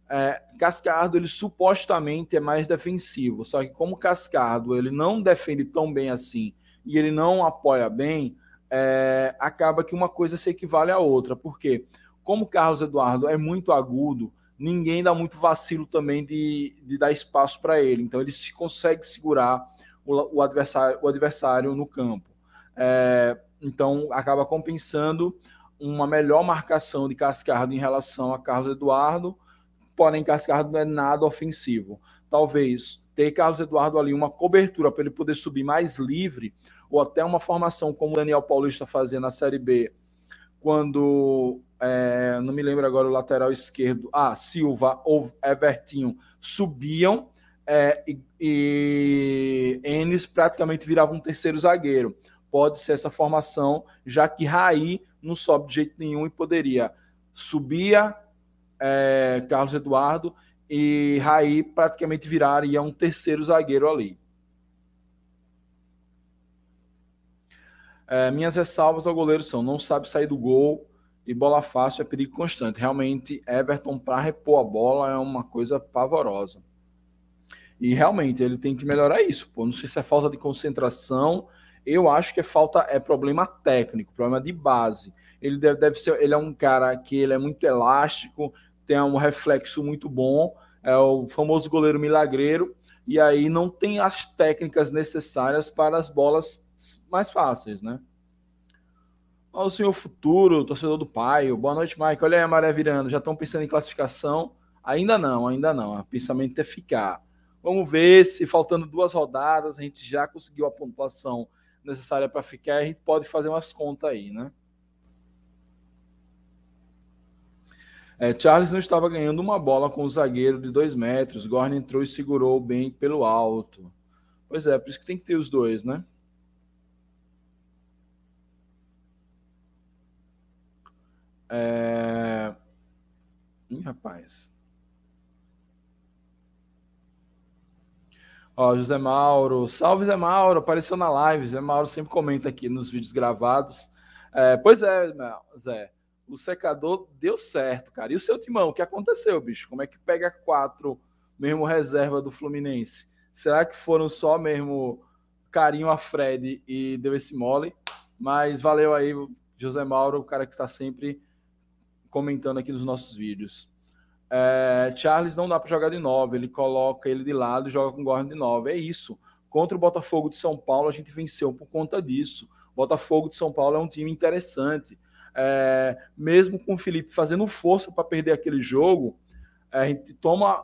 É, 0.10 0.42
Cascardo, 0.60 1.18
ele 1.18 1.28
supostamente 1.28 2.36
é 2.36 2.40
mais 2.40 2.68
defensivo, 2.68 3.44
só 3.44 3.62
que 3.64 3.70
como 3.70 3.98
Cascardo 3.98 4.76
ele 4.76 4.92
não 4.92 5.22
defende 5.22 5.66
tão 5.66 5.92
bem 5.92 6.12
assim 6.12 6.54
e 6.86 6.98
ele 6.98 7.10
não 7.10 7.44
apoia 7.44 7.90
bem, 7.90 8.38
é, 8.70 9.36
acaba 9.40 9.84
que 9.84 9.96
uma 9.96 10.08
coisa 10.08 10.38
se 10.38 10.50
equivale 10.50 10.92
à 10.92 11.00
outra. 11.00 11.36
Porque 11.36 11.86
como 12.24 12.46
Carlos 12.46 12.82
Eduardo 12.82 13.28
é 13.28 13.38
muito 13.38 13.72
agudo, 13.72 14.32
ninguém 14.58 15.04
dá 15.04 15.14
muito 15.14 15.38
vacilo 15.38 15.86
também 15.86 16.24
de, 16.24 16.76
de 16.84 16.98
dar 16.98 17.12
espaço 17.12 17.62
para 17.62 17.82
ele. 17.82 18.04
Então 18.04 18.22
ele 18.22 18.32
se 18.32 18.54
consegue 18.54 19.06
segurar 19.06 19.68
o, 20.06 20.38
o, 20.38 20.42
adversário, 20.42 21.00
o 21.02 21.08
adversário 21.08 21.76
no 21.76 21.88
campo. 21.88 22.30
É, 22.76 23.40
então 23.62 24.10
acaba 24.12 24.46
compensando 24.46 25.38
uma 25.80 26.08
melhor 26.08 26.44
marcação 26.44 27.08
de 27.08 27.16
Cascardo 27.16 27.74
em 27.74 27.80
relação 27.80 28.34
a 28.34 28.40
Carlos 28.40 28.76
Eduardo, 28.76 29.38
porém 29.96 30.24
Cascardo 30.24 30.72
não 30.72 30.80
é 30.80 30.86
nada 30.86 31.26
ofensivo. 31.26 32.00
Talvez 32.30 33.04
ter 33.14 33.32
Carlos 33.32 33.60
Eduardo 33.60 33.98
ali 33.98 34.14
uma 34.14 34.30
cobertura 34.30 34.92
para 34.92 35.02
ele 35.02 35.10
poder 35.10 35.36
subir 35.36 35.64
mais 35.64 35.98
livre, 35.98 36.54
ou 36.90 37.00
até 37.02 37.24
uma 37.24 37.40
formação 37.40 37.94
como 37.94 38.14
o 38.14 38.16
Daniel 38.16 38.42
Paulista 38.42 38.86
fazia 38.86 39.20
na 39.20 39.32
Série 39.32 39.58
B, 39.58 39.94
quando 40.60 41.62
é, 41.80 42.40
não 42.42 42.54
me 42.54 42.62
lembro 42.62 42.86
agora 42.86 43.08
o 43.08 43.12
lateral 43.12 43.52
esquerdo, 43.52 44.10
ah, 44.12 44.36
Silva 44.36 45.02
ou 45.06 45.32
Evertinho 45.44 46.18
subiam 46.40 47.30
é, 47.66 48.04
e, 48.08 48.20
e 48.40 49.80
Enes 49.84 50.26
praticamente 50.26 50.88
virava 50.88 51.14
um 51.14 51.20
terceiro 51.20 51.60
zagueiro. 51.60 52.16
Pode 52.52 52.80
ser 52.80 52.94
essa 52.94 53.10
formação, 53.10 53.86
já 54.06 54.28
que 54.28 54.46
Raí 54.46 55.02
não 55.22 55.36
sobe 55.36 55.68
de 55.68 55.76
jeito 55.76 55.96
nenhum 55.98 56.26
e 56.26 56.30
poderia 56.30 56.92
subia 57.34 58.16
é, 58.80 59.46
Carlos 59.50 59.74
Eduardo 59.74 60.36
e 60.70 61.20
Raí 61.22 61.64
praticamente 61.64 62.28
viraria 62.28 62.82
um 62.82 62.92
terceiro 62.92 63.44
zagueiro 63.44 63.90
ali. 63.90 64.18
É, 68.08 68.30
minhas 68.32 68.56
ressalvas 68.56 69.08
ao 69.08 69.16
goleiro 69.16 69.44
são: 69.44 69.64
não 69.64 69.80
sabe 69.80 70.10
sair 70.10 70.28
do 70.28 70.38
gol, 70.38 70.88
e 71.26 71.34
bola 71.34 71.62
fácil 71.62 72.04
é 72.04 72.06
perigo 72.06 72.36
constante. 72.36 72.80
Realmente, 72.80 73.42
Everton, 73.48 73.98
para 73.98 74.22
repor 74.22 74.60
a 74.60 74.64
bola, 74.64 75.12
é 75.12 75.18
uma 75.18 75.44
coisa 75.44 75.80
pavorosa. 75.80 76.64
E 77.82 77.94
realmente, 77.94 78.44
ele 78.44 78.58
tem 78.58 78.76
que 78.76 78.86
melhorar 78.86 79.22
isso. 79.22 79.52
Pô. 79.54 79.66
Não 79.66 79.74
sei 79.74 79.90
se 79.90 80.00
é 80.00 80.04
falta 80.04 80.30
de 80.30 80.38
concentração. 80.38 81.48
Eu 81.86 82.10
acho 82.10 82.34
que 82.34 82.40
é 82.40 82.44
falta, 82.44 82.86
é 82.90 83.00
problema 83.00 83.46
técnico, 83.46 84.14
problema 84.14 84.40
de 84.40 84.52
base. 84.52 85.14
Ele 85.42 85.58
deve, 85.58 85.80
deve 85.80 86.00
ser, 86.00 86.22
ele 86.22 86.34
é 86.34 86.38
um 86.38 86.54
cara 86.54 86.96
que 86.98 87.18
ele 87.18 87.34
é 87.34 87.38
muito 87.38 87.64
elástico, 87.66 88.54
tem 88.86 89.00
um 89.00 89.18
reflexo 89.18 89.84
muito 89.84 90.10
bom, 90.10 90.56
é 90.84 90.96
o 90.96 91.28
famoso 91.28 91.70
goleiro 91.70 92.00
milagreiro, 92.00 92.76
e 93.08 93.20
aí 93.20 93.50
não 93.50 93.70
tem 93.70 94.00
as 94.00 94.26
técnicas 94.26 94.92
necessárias 94.92 95.70
para 95.70 95.98
as 95.98 96.10
bolas 96.10 96.68
mais 97.10 97.30
fáceis, 97.30 97.82
né? 97.82 98.00
o 99.64 99.70
senhor 99.70 99.94
futuro, 99.94 100.66
torcedor 100.66 100.98
do 100.98 101.06
pai. 101.06 101.52
Boa 101.54 101.74
noite, 101.74 101.96
Mike. 102.00 102.24
Olha 102.24 102.38
aí 102.38 102.44
a 102.44 102.48
maré 102.48 102.74
virando. 102.74 103.10
Já 103.10 103.20
estão 103.20 103.36
pensando 103.36 103.64
em 103.64 103.68
classificação? 103.68 104.54
Ainda 104.84 105.18
não, 105.18 105.48
ainda 105.48 105.74
não. 105.74 105.98
O 105.98 106.04
pensamento 106.04 106.60
é 106.60 106.64
ficar. 106.64 107.24
Vamos 107.64 107.90
ver 107.90 108.26
se 108.26 108.46
faltando 108.46 108.86
duas 108.86 109.14
rodadas 109.14 109.80
a 109.80 109.82
gente 109.82 110.06
já 110.06 110.28
conseguiu 110.28 110.66
a 110.66 110.72
pontuação 110.72 111.48
necessária 111.84 112.28
para 112.28 112.44
ficar. 112.44 112.78
A 112.78 112.86
gente 112.86 113.00
pode 113.04 113.28
fazer 113.28 113.48
umas 113.48 113.72
contas 113.72 114.10
aí, 114.10 114.30
né? 114.30 114.52
É, 118.18 118.34
Charles 118.38 118.72
não 118.72 118.80
estava 118.80 119.10
ganhando 119.10 119.42
uma 119.42 119.60
bola 119.60 119.90
com 119.90 120.04
o 120.04 120.10
zagueiro 120.10 120.62
de 120.62 120.72
dois 120.72 120.96
metros. 120.96 121.46
Gordon 121.46 121.76
entrou 121.76 122.02
e 122.02 122.08
segurou 122.08 122.60
bem 122.60 122.90
pelo 122.92 123.26
alto. 123.26 123.92
Pois 124.48 124.68
é, 124.68 124.78
por 124.80 124.90
isso 124.90 125.00
que 125.00 125.06
tem 125.06 125.18
que 125.18 125.24
ter 125.26 125.36
os 125.36 125.50
dois, 125.50 125.84
né? 125.84 126.04
É... 131.50 132.56
Ih, 133.70 133.82
rapaz. 133.82 134.52
Ó, 138.56 138.76
José 138.76 138.98
Mauro. 138.98 139.68
Salve, 139.68 140.06
José 140.06 140.16
Mauro. 140.16 140.60
Apareceu 140.60 140.96
na 140.96 141.10
live. 141.10 141.46
José 141.46 141.60
Mauro 141.62 141.88
sempre 141.88 142.12
comenta 142.12 142.50
aqui 142.50 142.70
nos 142.70 142.90
vídeos 142.90 143.12
gravados. 143.12 143.90
É, 144.34 144.58
pois 144.58 144.82
é, 144.82 145.14
Zé. 145.58 145.95
O 146.28 146.38
secador 146.38 147.08
deu 147.20 147.38
certo, 147.38 147.92
cara. 147.92 148.12
E 148.12 148.16
o 148.16 148.20
seu 148.20 148.40
timão? 148.40 148.70
O 148.70 148.74
que 148.74 148.82
aconteceu, 148.82 149.40
bicho? 149.40 149.70
Como 149.70 149.82
é 149.82 149.88
que 149.88 150.00
pega 150.00 150.32
quatro 150.32 151.00
mesmo 151.38 151.66
reserva 151.66 152.22
do 152.22 152.32
Fluminense? 152.32 153.08
Será 153.34 153.66
que 153.66 153.76
foram 153.76 154.10
só 154.10 154.38
mesmo 154.38 155.04
carinho 155.52 155.90
a 155.90 155.98
Fred 155.98 156.64
e 156.68 156.98
deu 156.98 157.16
esse 157.16 157.36
mole? 157.36 157.76
Mas 158.20 158.62
valeu 158.62 158.94
aí, 158.94 159.14
José 159.58 159.84
Mauro, 159.84 160.20
o 160.20 160.24
cara 160.24 160.46
que 160.46 160.54
está 160.54 160.68
sempre 160.68 161.22
comentando 162.10 162.60
aqui 162.60 162.72
nos 162.72 162.86
nossos 162.86 163.16
vídeos. 163.16 163.70
É, 164.30 164.94
Charles 164.96 165.36
não 165.36 165.48
dá 165.48 165.60
para 165.60 165.70
jogar 165.70 165.90
de 165.90 166.00
9, 166.00 166.38
ele 166.38 166.48
coloca 166.48 167.10
ele 167.10 167.24
de 167.24 167.34
lado 167.34 167.68
e 167.68 167.72
joga 167.72 167.96
com 167.96 168.04
Gordon 168.04 168.30
de 168.30 168.36
9. 168.36 168.72
É 168.72 168.76
isso. 168.76 169.20
Contra 169.50 169.78
o 169.78 169.80
Botafogo 169.80 170.30
de 170.30 170.36
São 170.36 170.58
Paulo, 170.58 170.88
a 170.88 170.92
gente 170.92 171.12
venceu 171.12 171.54
por 171.54 171.68
conta 171.68 172.02
disso. 172.02 172.50
Botafogo 172.76 173.30
de 173.30 173.36
São 173.36 173.52
Paulo 173.52 173.78
é 173.78 173.80
um 173.80 173.88
time 173.88 174.12
interessante. 174.12 175.00
É, 175.36 175.98
mesmo 176.18 176.58
com 176.58 176.76
o 176.76 176.78
Felipe 176.78 177.12
fazendo 177.12 177.46
força 177.46 177.92
para 177.92 178.04
perder 178.04 178.32
aquele 178.32 178.62
jogo, 178.62 179.20
a 179.72 179.86
gente 179.86 180.14
toma, 180.14 180.64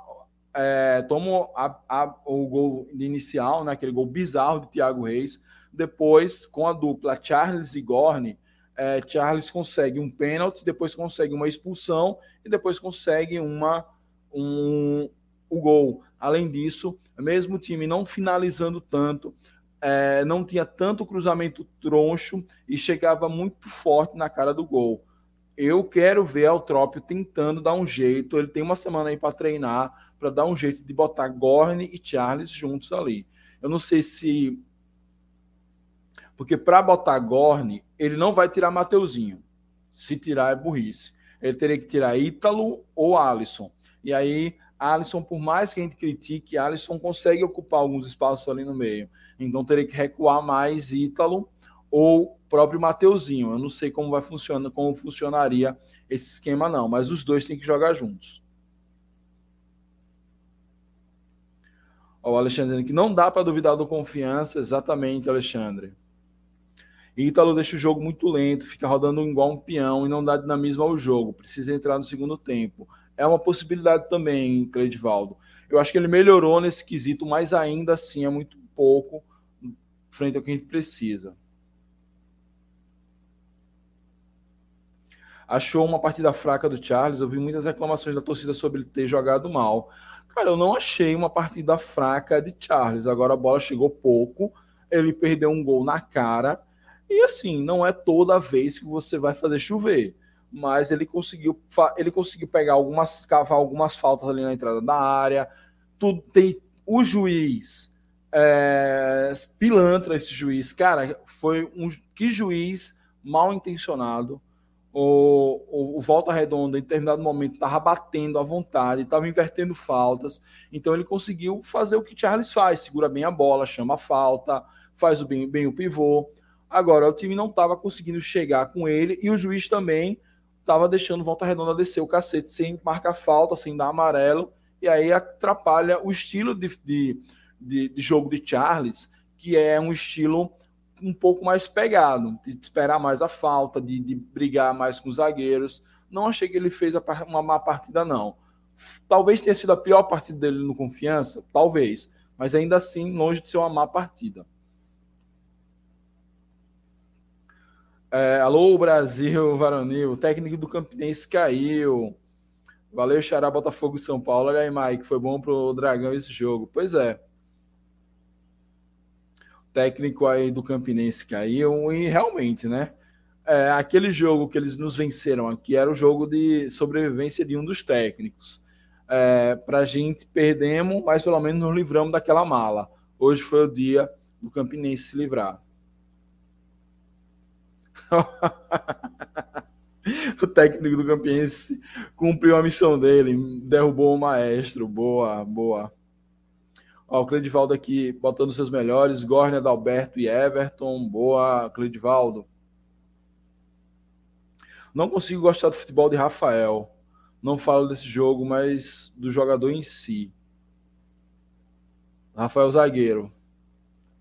é, 0.53 1.01
toma 1.01 1.49
a, 1.55 1.77
a, 1.89 2.15
o 2.25 2.47
gol 2.47 2.87
inicial, 2.93 3.65
né, 3.65 3.73
aquele 3.73 3.91
gol 3.91 4.05
bizarro 4.05 4.61
de 4.61 4.69
Thiago 4.69 5.03
Reis. 5.03 5.43
Depois, 5.73 6.45
com 6.45 6.67
a 6.67 6.73
dupla 6.73 7.19
Charles 7.21 7.75
e 7.75 7.81
Gorne, 7.81 8.37
é, 8.75 9.01
Charles 9.05 9.51
consegue 9.51 9.99
um 9.99 10.09
pênalti, 10.09 10.65
depois 10.65 10.95
consegue 10.95 11.33
uma 11.33 11.47
expulsão 11.47 12.17
e 12.43 12.49
depois 12.49 12.79
consegue 12.79 13.39
uma, 13.39 13.85
um, 14.33 15.09
o 15.49 15.59
gol. 15.59 16.03
Além 16.19 16.49
disso, 16.49 16.97
mesmo 17.17 17.55
o 17.55 17.59
time 17.59 17.85
não 17.85 18.05
finalizando 18.05 18.79
tanto, 18.79 19.35
é, 19.81 20.23
não 20.23 20.45
tinha 20.45 20.65
tanto 20.65 21.05
cruzamento 21.05 21.65
troncho 21.81 22.45
e 22.67 22.77
chegava 22.77 23.27
muito 23.27 23.67
forte 23.67 24.15
na 24.15 24.29
cara 24.29 24.53
do 24.53 24.65
gol. 24.65 25.03
Eu 25.57 25.83
quero 25.83 26.23
ver 26.23 26.45
Altrópio 26.45 27.01
tentando 27.01 27.61
dar 27.61 27.73
um 27.73 27.85
jeito. 27.85 28.37
Ele 28.37 28.47
tem 28.47 28.63
uma 28.63 28.75
semana 28.75 29.09
aí 29.09 29.17
para 29.17 29.33
treinar, 29.33 30.13
para 30.17 30.29
dar 30.29 30.45
um 30.45 30.55
jeito 30.55 30.83
de 30.83 30.93
botar 30.93 31.27
Gorne 31.27 31.89
e 31.91 31.99
Charles 32.01 32.49
juntos 32.49 32.91
ali. 32.93 33.27
Eu 33.61 33.69
não 33.69 33.79
sei 33.79 34.01
se. 34.01 34.59
Porque 36.37 36.57
para 36.57 36.81
botar 36.81 37.19
Gorne, 37.19 37.83
ele 37.99 38.15
não 38.15 38.33
vai 38.33 38.49
tirar 38.49 38.71
Mateuzinho. 38.71 39.43
Se 39.91 40.15
tirar, 40.15 40.51
é 40.51 40.55
burrice. 40.55 41.13
Ele 41.41 41.53
teria 41.53 41.77
que 41.77 41.85
tirar 41.85 42.17
Ítalo 42.17 42.85
ou 42.95 43.17
Alisson. 43.17 43.71
E 44.03 44.13
aí 44.13 44.55
Alisson, 44.81 45.21
por 45.21 45.37
mais 45.37 45.75
que 45.75 45.79
a 45.79 45.83
gente 45.83 45.95
critique, 45.95 46.57
Alisson 46.57 46.97
consegue 46.97 47.43
ocupar 47.43 47.81
alguns 47.81 48.07
espaços 48.07 48.49
ali 48.49 48.65
no 48.65 48.73
meio. 48.73 49.07
Então 49.39 49.63
teria 49.63 49.85
que 49.85 49.95
recuar 49.95 50.41
mais 50.41 50.91
Ítalo 50.91 51.47
ou 51.91 52.39
próprio 52.49 52.81
Mateuzinho. 52.81 53.51
Eu 53.51 53.59
não 53.59 53.69
sei 53.69 53.91
como 53.91 54.09
vai 54.09 54.23
funcionar, 54.23 54.71
como 54.71 54.95
funcionaria 54.95 55.77
esse 56.09 56.31
esquema 56.31 56.67
não, 56.67 56.89
mas 56.89 57.11
os 57.11 57.23
dois 57.23 57.45
têm 57.45 57.59
que 57.59 57.65
jogar 57.65 57.93
juntos. 57.93 58.41
o 62.23 62.35
Alexandre 62.35 62.71
dizendo 62.71 62.87
que 62.87 62.93
não 62.93 63.13
dá 63.13 63.29
para 63.29 63.43
duvidar 63.43 63.75
do 63.75 63.85
confiança, 63.85 64.59
exatamente, 64.59 65.29
Alexandre. 65.29 65.93
Ítalo 67.17 67.53
deixa 67.53 67.75
o 67.75 67.79
jogo 67.79 68.01
muito 68.01 68.29
lento, 68.29 68.65
fica 68.65 68.87
rodando 68.87 69.21
igual 69.21 69.51
um 69.51 69.57
peão 69.57 70.05
e 70.05 70.09
não 70.09 70.23
dá 70.23 70.37
dinamismo 70.37 70.83
ao 70.83 70.97
jogo. 70.97 71.33
Precisa 71.33 71.73
entrar 71.73 71.97
no 71.97 72.03
segundo 72.03 72.37
tempo 72.37 72.87
é 73.21 73.27
uma 73.27 73.37
possibilidade 73.37 74.09
também, 74.09 74.65
Cleidivaldo. 74.65 75.37
Eu 75.69 75.77
acho 75.77 75.91
que 75.91 75.97
ele 75.97 76.07
melhorou 76.07 76.59
nesse 76.59 76.83
quesito, 76.83 77.23
mas 77.23 77.53
ainda 77.53 77.93
assim 77.93 78.25
é 78.25 78.29
muito 78.29 78.57
pouco 78.75 79.23
frente 80.09 80.35
ao 80.35 80.43
que 80.43 80.49
a 80.49 80.53
gente 80.55 80.65
precisa. 80.65 81.37
Achou 85.47 85.85
uma 85.85 85.99
partida 85.99 86.33
fraca 86.33 86.67
do 86.67 86.83
Charles. 86.83 87.21
Ouvi 87.21 87.37
muitas 87.37 87.65
reclamações 87.65 88.15
da 88.15 88.21
torcida 88.21 88.55
sobre 88.55 88.81
ele 88.81 88.89
ter 88.89 89.07
jogado 89.07 89.47
mal. 89.49 89.91
Cara, 90.29 90.49
eu 90.49 90.57
não 90.57 90.75
achei 90.75 91.13
uma 91.13 91.29
partida 91.29 91.77
fraca 91.77 92.41
de 92.41 92.55
Charles. 92.59 93.05
Agora 93.05 93.33
a 93.33 93.37
bola 93.37 93.59
chegou 93.59 93.89
pouco, 93.89 94.51
ele 94.89 95.13
perdeu 95.13 95.51
um 95.51 95.63
gol 95.63 95.83
na 95.83 96.01
cara. 96.01 96.59
E 97.07 97.21
assim, 97.23 97.63
não 97.63 97.85
é 97.85 97.91
toda 97.91 98.39
vez 98.39 98.79
que 98.79 98.85
você 98.85 99.19
vai 99.19 99.35
fazer 99.35 99.59
chover 99.59 100.15
mas 100.51 100.91
ele 100.91 101.05
conseguiu 101.05 101.59
ele 101.97 102.11
conseguiu 102.11 102.47
pegar 102.47 102.73
algumas 102.73 103.25
cavar 103.25 103.57
algumas 103.57 103.95
faltas 103.95 104.27
ali 104.29 104.41
na 104.41 104.53
entrada 104.53 104.81
da 104.81 104.95
área. 104.95 105.47
Tudo 105.97 106.21
tem 106.21 106.61
o 106.85 107.03
juiz 107.03 107.91
é, 108.31 109.33
pilantra 109.59 110.15
esse 110.15 110.33
juiz, 110.33 110.71
cara, 110.71 111.19
foi 111.25 111.69
um 111.75 111.89
que 112.15 112.29
juiz 112.29 112.97
mal 113.23 113.53
intencionado. 113.53 114.41
O, 114.93 115.61
o, 115.69 115.97
o, 115.97 116.01
Volta 116.01 116.33
Redonda, 116.33 116.77
em 116.77 116.81
determinado 116.81 117.23
momento, 117.23 117.53
estava 117.53 117.79
batendo 117.79 118.37
à 118.37 118.43
vontade, 118.43 119.03
estava 119.03 119.27
invertendo 119.27 119.73
faltas. 119.73 120.41
Então 120.71 120.93
ele 120.93 121.05
conseguiu 121.05 121.61
fazer 121.63 121.95
o 121.95 122.01
que 122.01 122.19
Charles 122.19 122.51
faz: 122.51 122.81
segura 122.81 123.07
bem 123.07 123.23
a 123.23 123.31
bola, 123.31 123.65
chama 123.65 123.93
a 123.93 123.97
falta, 123.97 124.63
faz 124.93 125.21
o 125.21 125.27
bem, 125.27 125.49
bem 125.49 125.65
o 125.65 125.73
pivô. 125.73 126.29
Agora, 126.69 127.07
o 127.07 127.13
time 127.13 127.35
não 127.35 127.45
estava 127.45 127.77
conseguindo 127.77 128.19
chegar 128.19 128.65
com 128.71 128.87
ele 128.87 129.17
e 129.21 129.29
o 129.29 129.37
juiz 129.37 129.67
também 129.69 130.19
estava 130.61 130.87
deixando 130.87 131.23
Volta 131.23 131.45
Redonda 131.45 131.75
descer 131.75 132.01
o 132.01 132.07
cacete 132.07 132.49
sem 132.49 132.79
marcar 132.83 133.13
falta, 133.13 133.55
sem 133.55 133.75
dar 133.75 133.87
amarelo, 133.87 134.53
e 134.81 134.87
aí 134.87 135.11
atrapalha 135.11 135.99
o 136.03 136.09
estilo 136.09 136.55
de, 136.55 136.75
de, 136.83 137.21
de, 137.59 137.89
de 137.89 138.01
jogo 138.01 138.29
de 138.29 138.41
Charles, 138.43 139.11
que 139.37 139.57
é 139.57 139.79
um 139.79 139.91
estilo 139.91 140.51
um 141.01 141.13
pouco 141.13 141.43
mais 141.43 141.67
pegado, 141.67 142.39
de 142.45 142.57
esperar 142.61 142.99
mais 142.99 143.21
a 143.21 143.27
falta, 143.27 143.81
de, 143.81 143.99
de 143.99 144.15
brigar 144.15 144.73
mais 144.73 144.99
com 144.99 145.09
os 145.09 145.15
zagueiros. 145.15 145.83
Não 146.09 146.27
achei 146.27 146.47
que 146.47 146.55
ele 146.55 146.69
fez 146.69 146.93
uma 147.27 147.41
má 147.41 147.59
partida, 147.59 148.05
não. 148.05 148.37
Talvez 149.07 149.41
tenha 149.41 149.55
sido 149.55 149.71
a 149.71 149.77
pior 149.77 150.03
partida 150.03 150.37
dele 150.39 150.59
no 150.59 150.75
Confiança, 150.75 151.43
talvez, 151.51 152.13
mas 152.37 152.53
ainda 152.53 152.77
assim 152.77 153.11
longe 153.15 153.41
de 153.41 153.49
ser 153.49 153.57
uma 153.57 153.69
má 153.69 153.87
partida. 153.87 154.45
É, 158.13 158.41
alô, 158.41 158.77
Brasil, 158.77 159.55
Varonil. 159.55 160.11
O 160.11 160.17
técnico 160.17 160.57
do 160.57 160.67
Campinense 160.67 161.25
caiu. 161.25 162.13
Valeu, 162.91 163.21
Xará, 163.21 163.49
Botafogo 163.49 163.95
e 163.95 163.99
São 163.99 164.19
Paulo. 164.19 164.49
Olha 164.49 164.59
aí, 164.59 164.69
Mike. 164.69 165.05
Foi 165.05 165.17
bom 165.17 165.39
pro 165.39 165.71
Dragão 165.71 166.13
esse 166.13 166.31
jogo. 166.33 166.69
Pois 166.73 166.93
é. 166.93 167.21
O 169.69 169.71
técnico 169.71 170.27
aí 170.27 170.51
do 170.51 170.61
Campinense 170.61 171.25
caiu 171.25 171.89
e 171.93 172.07
realmente, 172.09 172.67
né? 172.67 172.93
É, 173.45 173.71
aquele 173.71 174.11
jogo 174.11 174.49
que 174.49 174.57
eles 174.57 174.75
nos 174.75 174.97
venceram 174.97 175.47
aqui 175.47 175.77
era 175.77 175.89
o 175.89 175.95
jogo 175.95 176.27
de 176.27 176.69
sobrevivência 176.69 177.45
de 177.45 177.55
um 177.55 177.63
dos 177.63 177.81
técnicos. 177.81 178.61
É, 179.07 179.55
Para 179.55 179.85
gente, 179.85 180.25
perdemos, 180.27 181.01
mas 181.05 181.21
pelo 181.21 181.39
menos 181.39 181.61
nos 181.61 181.73
livramos 181.73 182.11
daquela 182.11 182.43
mala. 182.43 182.89
Hoje 183.17 183.41
foi 183.41 183.63
o 183.63 183.73
dia 183.73 184.09
do 184.41 184.51
Campinense 184.51 185.03
se 185.03 185.17
livrar. 185.17 185.61
o 190.41 190.47
técnico 190.47 190.97
do 190.97 191.05
Campiense 191.05 191.79
cumpriu 192.15 192.55
a 192.55 192.63
missão 192.63 192.99
dele, 192.99 193.37
derrubou 193.63 194.15
o 194.15 194.19
maestro. 194.19 194.87
Boa, 194.87 195.43
boa. 195.45 195.93
Ó, 197.07 197.21
o 197.21 197.25
Cleidivaldo 197.25 197.73
aqui 197.73 198.11
botando 198.13 198.51
seus 198.51 198.69
melhores. 198.69 199.23
Gornia, 199.23 199.59
Adalberto 199.59 200.19
e 200.19 200.27
Everton. 200.27 201.07
Boa, 201.09 201.69
Cleidivaldo. 201.69 202.45
Não 204.93 205.09
consigo 205.09 205.41
gostar 205.41 205.69
do 205.69 205.75
futebol 205.75 206.09
de 206.09 206.15
Rafael. 206.15 206.91
Não 207.41 207.57
falo 207.57 207.87
desse 207.87 208.07
jogo, 208.07 208.45
mas 208.45 209.13
do 209.15 209.31
jogador 209.31 209.71
em 209.71 209.81
si. 209.81 210.31
Rafael 212.35 212.69
zagueiro. 212.71 213.31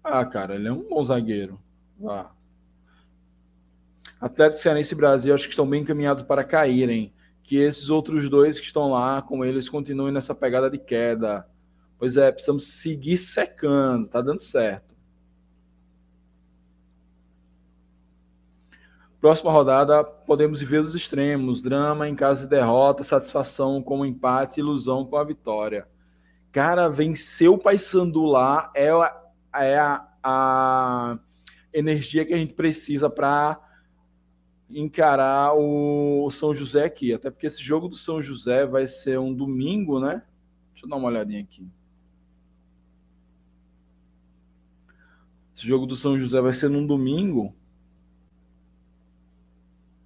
Ah, 0.03 0.24
cara, 0.24 0.55
ele 0.55 0.68
é 0.68 0.72
um 0.72 0.88
bom 0.88 1.03
zagueiro. 1.03 1.61
Ah. 2.09 2.30
Atlético 4.21 4.61
Cearense 4.61 4.93
e 4.93 4.97
Brasil 4.97 5.35
acho 5.35 5.45
que 5.45 5.51
estão 5.51 5.68
bem 5.68 5.83
encaminhados 5.83 6.23
para 6.25 6.45
caírem. 6.45 7.12
Que 7.43 7.57
esses 7.57 7.89
outros 7.89 8.29
dois 8.29 8.61
que 8.61 8.66
estão 8.66 8.91
lá, 8.91 9.23
como 9.23 9.45
eles, 9.45 9.68
continuem 9.68 10.12
nessa 10.12 10.35
pegada 10.35 10.71
de 10.71 10.79
queda. 10.79 11.49
Pois 11.99 12.16
é, 12.16 12.31
precisamos 12.31 12.64
seguir 12.81 13.18
secando, 13.18 14.09
tá 14.09 14.21
dando 14.21 14.41
certo. 14.41 14.95
Próxima 19.21 19.51
rodada, 19.51 20.03
podemos 20.03 20.62
ver 20.62 20.81
os 20.81 20.95
extremos: 20.95 21.61
drama 21.61 22.09
em 22.09 22.14
caso 22.14 22.45
de 22.45 22.51
derrota, 22.51 23.03
satisfação 23.03 23.83
com 23.83 24.01
o 24.01 24.07
empate, 24.07 24.61
ilusão 24.61 25.05
com 25.05 25.16
a 25.16 25.25
vitória. 25.25 25.87
Cara, 26.53 26.89
vencer 26.89 27.49
o 27.49 27.59
Paysandu 27.59 28.25
lá 28.25 28.73
é, 28.75 28.91
a, 28.91 29.23
é 29.55 29.79
a, 29.79 30.09
a 30.23 31.18
energia 31.73 32.25
que 32.25 32.35
a 32.35 32.39
gente 32.39 32.55
precisa 32.55 33.11
para 33.11 33.61
encarar 34.73 35.55
o 35.55 36.31
São 36.31 36.55
José 36.55 36.85
aqui, 36.85 37.12
até 37.12 37.31
porque 37.31 37.47
esse 37.47 37.62
jogo 37.62 37.89
do 37.89 37.97
São 37.97 38.23
José 38.23 38.66
vai 38.66 38.87
ser 38.87 39.18
um 39.18 39.35
domingo, 39.35 40.01
né? 40.01 40.23
Deixa 40.73 40.87
eu 40.87 40.91
dar 40.91 40.97
uma 40.97 41.09
olhadinha 41.09 41.43
aqui. 41.43 41.66
Esse 45.55 45.66
jogo 45.66 45.87
do 45.87 45.97
São 45.97 46.18
José 46.18 46.41
vai 46.41 46.53
ser 46.53 46.71
num 46.71 46.87
domingo. 46.87 47.55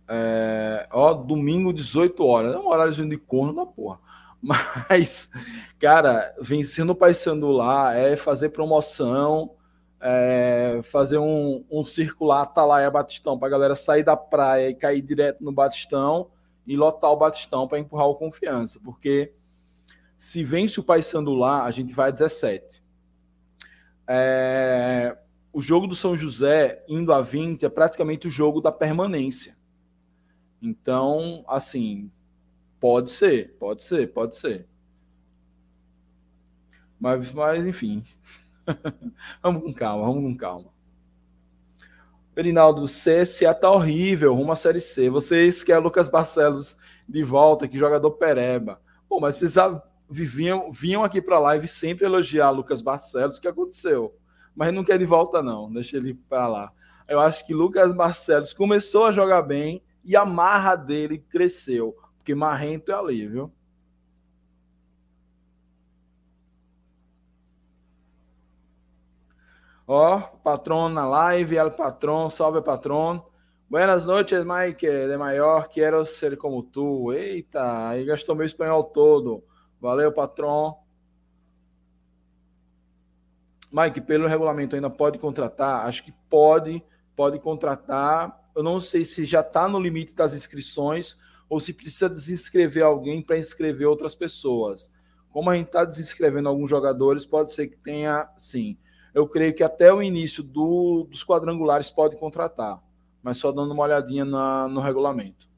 É, 0.09 0.89
ó, 0.91 1.15
domingo, 1.15 1.73
18 1.73 2.25
horas. 2.25 2.55
É 2.55 2.59
um 2.59 2.69
horário 2.69 2.93
de 2.93 3.17
corno 3.19 3.55
da 3.55 3.65
porra. 3.65 4.01
Mas, 4.43 5.31
cara, 5.79 6.35
vencendo 6.41 6.91
o 6.91 6.95
Paysandu 6.95 7.51
lá 7.51 7.95
é 7.95 8.17
fazer 8.17 8.51
promoção, 8.51 9.55
é 10.07 10.83
fazer 10.83 11.17
um, 11.17 11.65
um 11.71 11.83
circular 11.83 12.43
Atalaia 12.43 12.91
Batistão 12.91 13.39
para 13.39 13.49
a 13.49 13.51
galera 13.51 13.75
sair 13.75 14.03
da 14.03 14.15
praia 14.15 14.69
e 14.69 14.75
cair 14.75 15.01
direto 15.01 15.43
no 15.43 15.51
Batistão 15.51 16.31
e 16.67 16.77
lotar 16.77 17.11
o 17.11 17.17
Batistão 17.17 17.67
para 17.67 17.79
empurrar 17.79 18.09
o 18.09 18.15
confiança, 18.15 18.79
porque 18.85 19.33
se 20.19 20.45
vence 20.45 20.79
o 20.79 20.83
Paysandu 20.85 21.33
lá, 21.33 21.65
a 21.65 21.71
gente 21.71 21.95
vai 21.95 22.09
a 22.09 22.13
17. 22.13 22.83
É, 24.07 25.17
o 25.51 25.63
jogo 25.63 25.87
do 25.87 25.97
São 25.97 26.15
José 26.15 26.85
indo 26.87 27.11
a 27.11 27.23
20 27.23 27.65
é 27.65 27.69
praticamente 27.71 28.29
o 28.29 28.31
jogo 28.31 28.61
da 28.61 28.71
permanência. 28.71 29.57
Então, 30.61 31.43
assim, 31.49 32.11
pode 32.79 33.11
ser, 33.11 33.57
pode 33.59 33.83
ser, 33.83 34.13
pode 34.13 34.37
ser. 34.37 34.69
Mas, 37.01 37.33
mas 37.33 37.67
enfim. 37.67 38.03
vamos 39.43 39.63
com 39.63 39.73
calma, 39.73 40.07
vamos 40.07 40.23
com 40.23 40.37
calma. 40.37 40.75
Perinaldo, 42.35 42.85
CSA 42.85 43.55
tá 43.55 43.71
horrível, 43.71 44.35
rumo 44.35 44.51
à 44.51 44.57
Série 44.57 44.81
C. 44.81 45.09
Vocês 45.09 45.63
querem 45.63 45.83
Lucas 45.83 46.09
Barcelos 46.09 46.77
de 47.09 47.23
volta, 47.23 47.69
que 47.69 47.79
jogador 47.79 48.11
pereba. 48.13 48.81
Pô, 49.09 49.21
mas 49.21 49.37
vocês 49.37 49.55
viviam, 50.11 50.73
vinham 50.73 51.05
aqui 51.05 51.23
para 51.23 51.39
live 51.39 51.69
sempre 51.69 52.05
elogiar 52.05 52.51
Lucas 52.51 52.83
Barcelos, 52.83 53.39
o 53.39 53.41
que 53.41 53.47
aconteceu? 53.47 54.17
Mas 54.55 54.73
não 54.73 54.85
quer 54.85 54.99
de 54.99 55.05
volta, 55.05 55.43
não. 55.43 55.73
Deixa 55.73 55.97
ele 55.97 56.15
para 56.15 56.49
lá. 56.49 56.73
Eu 57.09 57.21
acho 57.21 57.47
que 57.47 57.55
Lucas 57.55 57.93
Barcelos 57.93 58.53
começou 58.53 59.05
a 59.05 59.13
jogar 59.13 59.43
bem 59.43 59.83
e 60.05 60.17
a 60.17 60.25
marra 60.25 60.75
dele 60.75 61.19
cresceu. 61.19 61.97
Porque 62.17 62.35
marrento 62.35 62.91
é 62.91 62.95
ali, 62.95 63.29
viu? 63.29 63.53
Ó, 69.87 70.19
patrão 70.43 70.89
na 70.89 71.07
live, 71.07 71.57
el 71.57 71.71
patrão, 71.71 72.31
salve 72.31 72.63
patrão. 72.63 73.27
Buenas 73.69 74.07
noches, 74.07 74.43
Mike, 74.43 74.87
de 74.87 75.17
maior, 75.19 75.69
quero 75.69 76.07
ser 76.07 76.39
como 76.39 76.63
tu. 76.63 77.13
Eita, 77.13 77.89
aí 77.89 78.05
gastou 78.05 78.35
meu 78.35 78.47
espanhol 78.47 78.85
todo. 78.85 79.45
Valeu, 79.79 80.11
patrão. 80.11 80.79
Mike, 83.71 84.01
pelo 84.01 84.27
regulamento 84.27 84.75
ainda 84.75 84.89
pode 84.89 85.19
contratar? 85.19 85.85
Acho 85.87 86.05
que 86.05 86.15
pode, 86.31 86.83
pode 87.15 87.39
contratar. 87.39 88.41
Eu 88.57 88.63
não 88.63 88.81
sei 88.81 89.05
se 89.05 89.27
já 89.27 89.41
está 89.41 89.69
no 89.69 89.79
limite 89.79 90.15
das 90.15 90.33
inscrições 90.33 91.21
ou 91.47 91.61
se 91.61 91.75
precisa 91.75 92.09
desinscrever 92.09 92.85
alguém 92.85 93.21
para 93.21 93.37
inscrever 93.37 93.87
outras 93.87 94.15
pessoas. 94.15 94.91
Como 95.29 95.51
a 95.51 95.57
gente 95.57 95.67
está 95.67 95.85
desinscrevendo 95.85 96.49
alguns 96.49 96.71
jogadores, 96.71 97.27
pode 97.27 97.53
ser 97.53 97.67
que 97.67 97.77
tenha, 97.77 98.31
sim. 98.39 98.79
Eu 99.15 99.29
creio 99.29 99.55
que 99.55 99.63
até 99.63 99.93
o 99.93 100.03
início 100.03 100.43
do, 100.43 101.07
dos 101.09 101.25
quadrangulares 101.25 101.89
pode 101.89 102.17
contratar, 102.17 102.83
mas 103.23 103.39
só 103.39 103.53
dando 103.53 103.73
uma 103.73 103.85
olhadinha 103.85 104.25
na, 104.25 104.67
no 104.67 104.81
regulamento. 104.81 105.49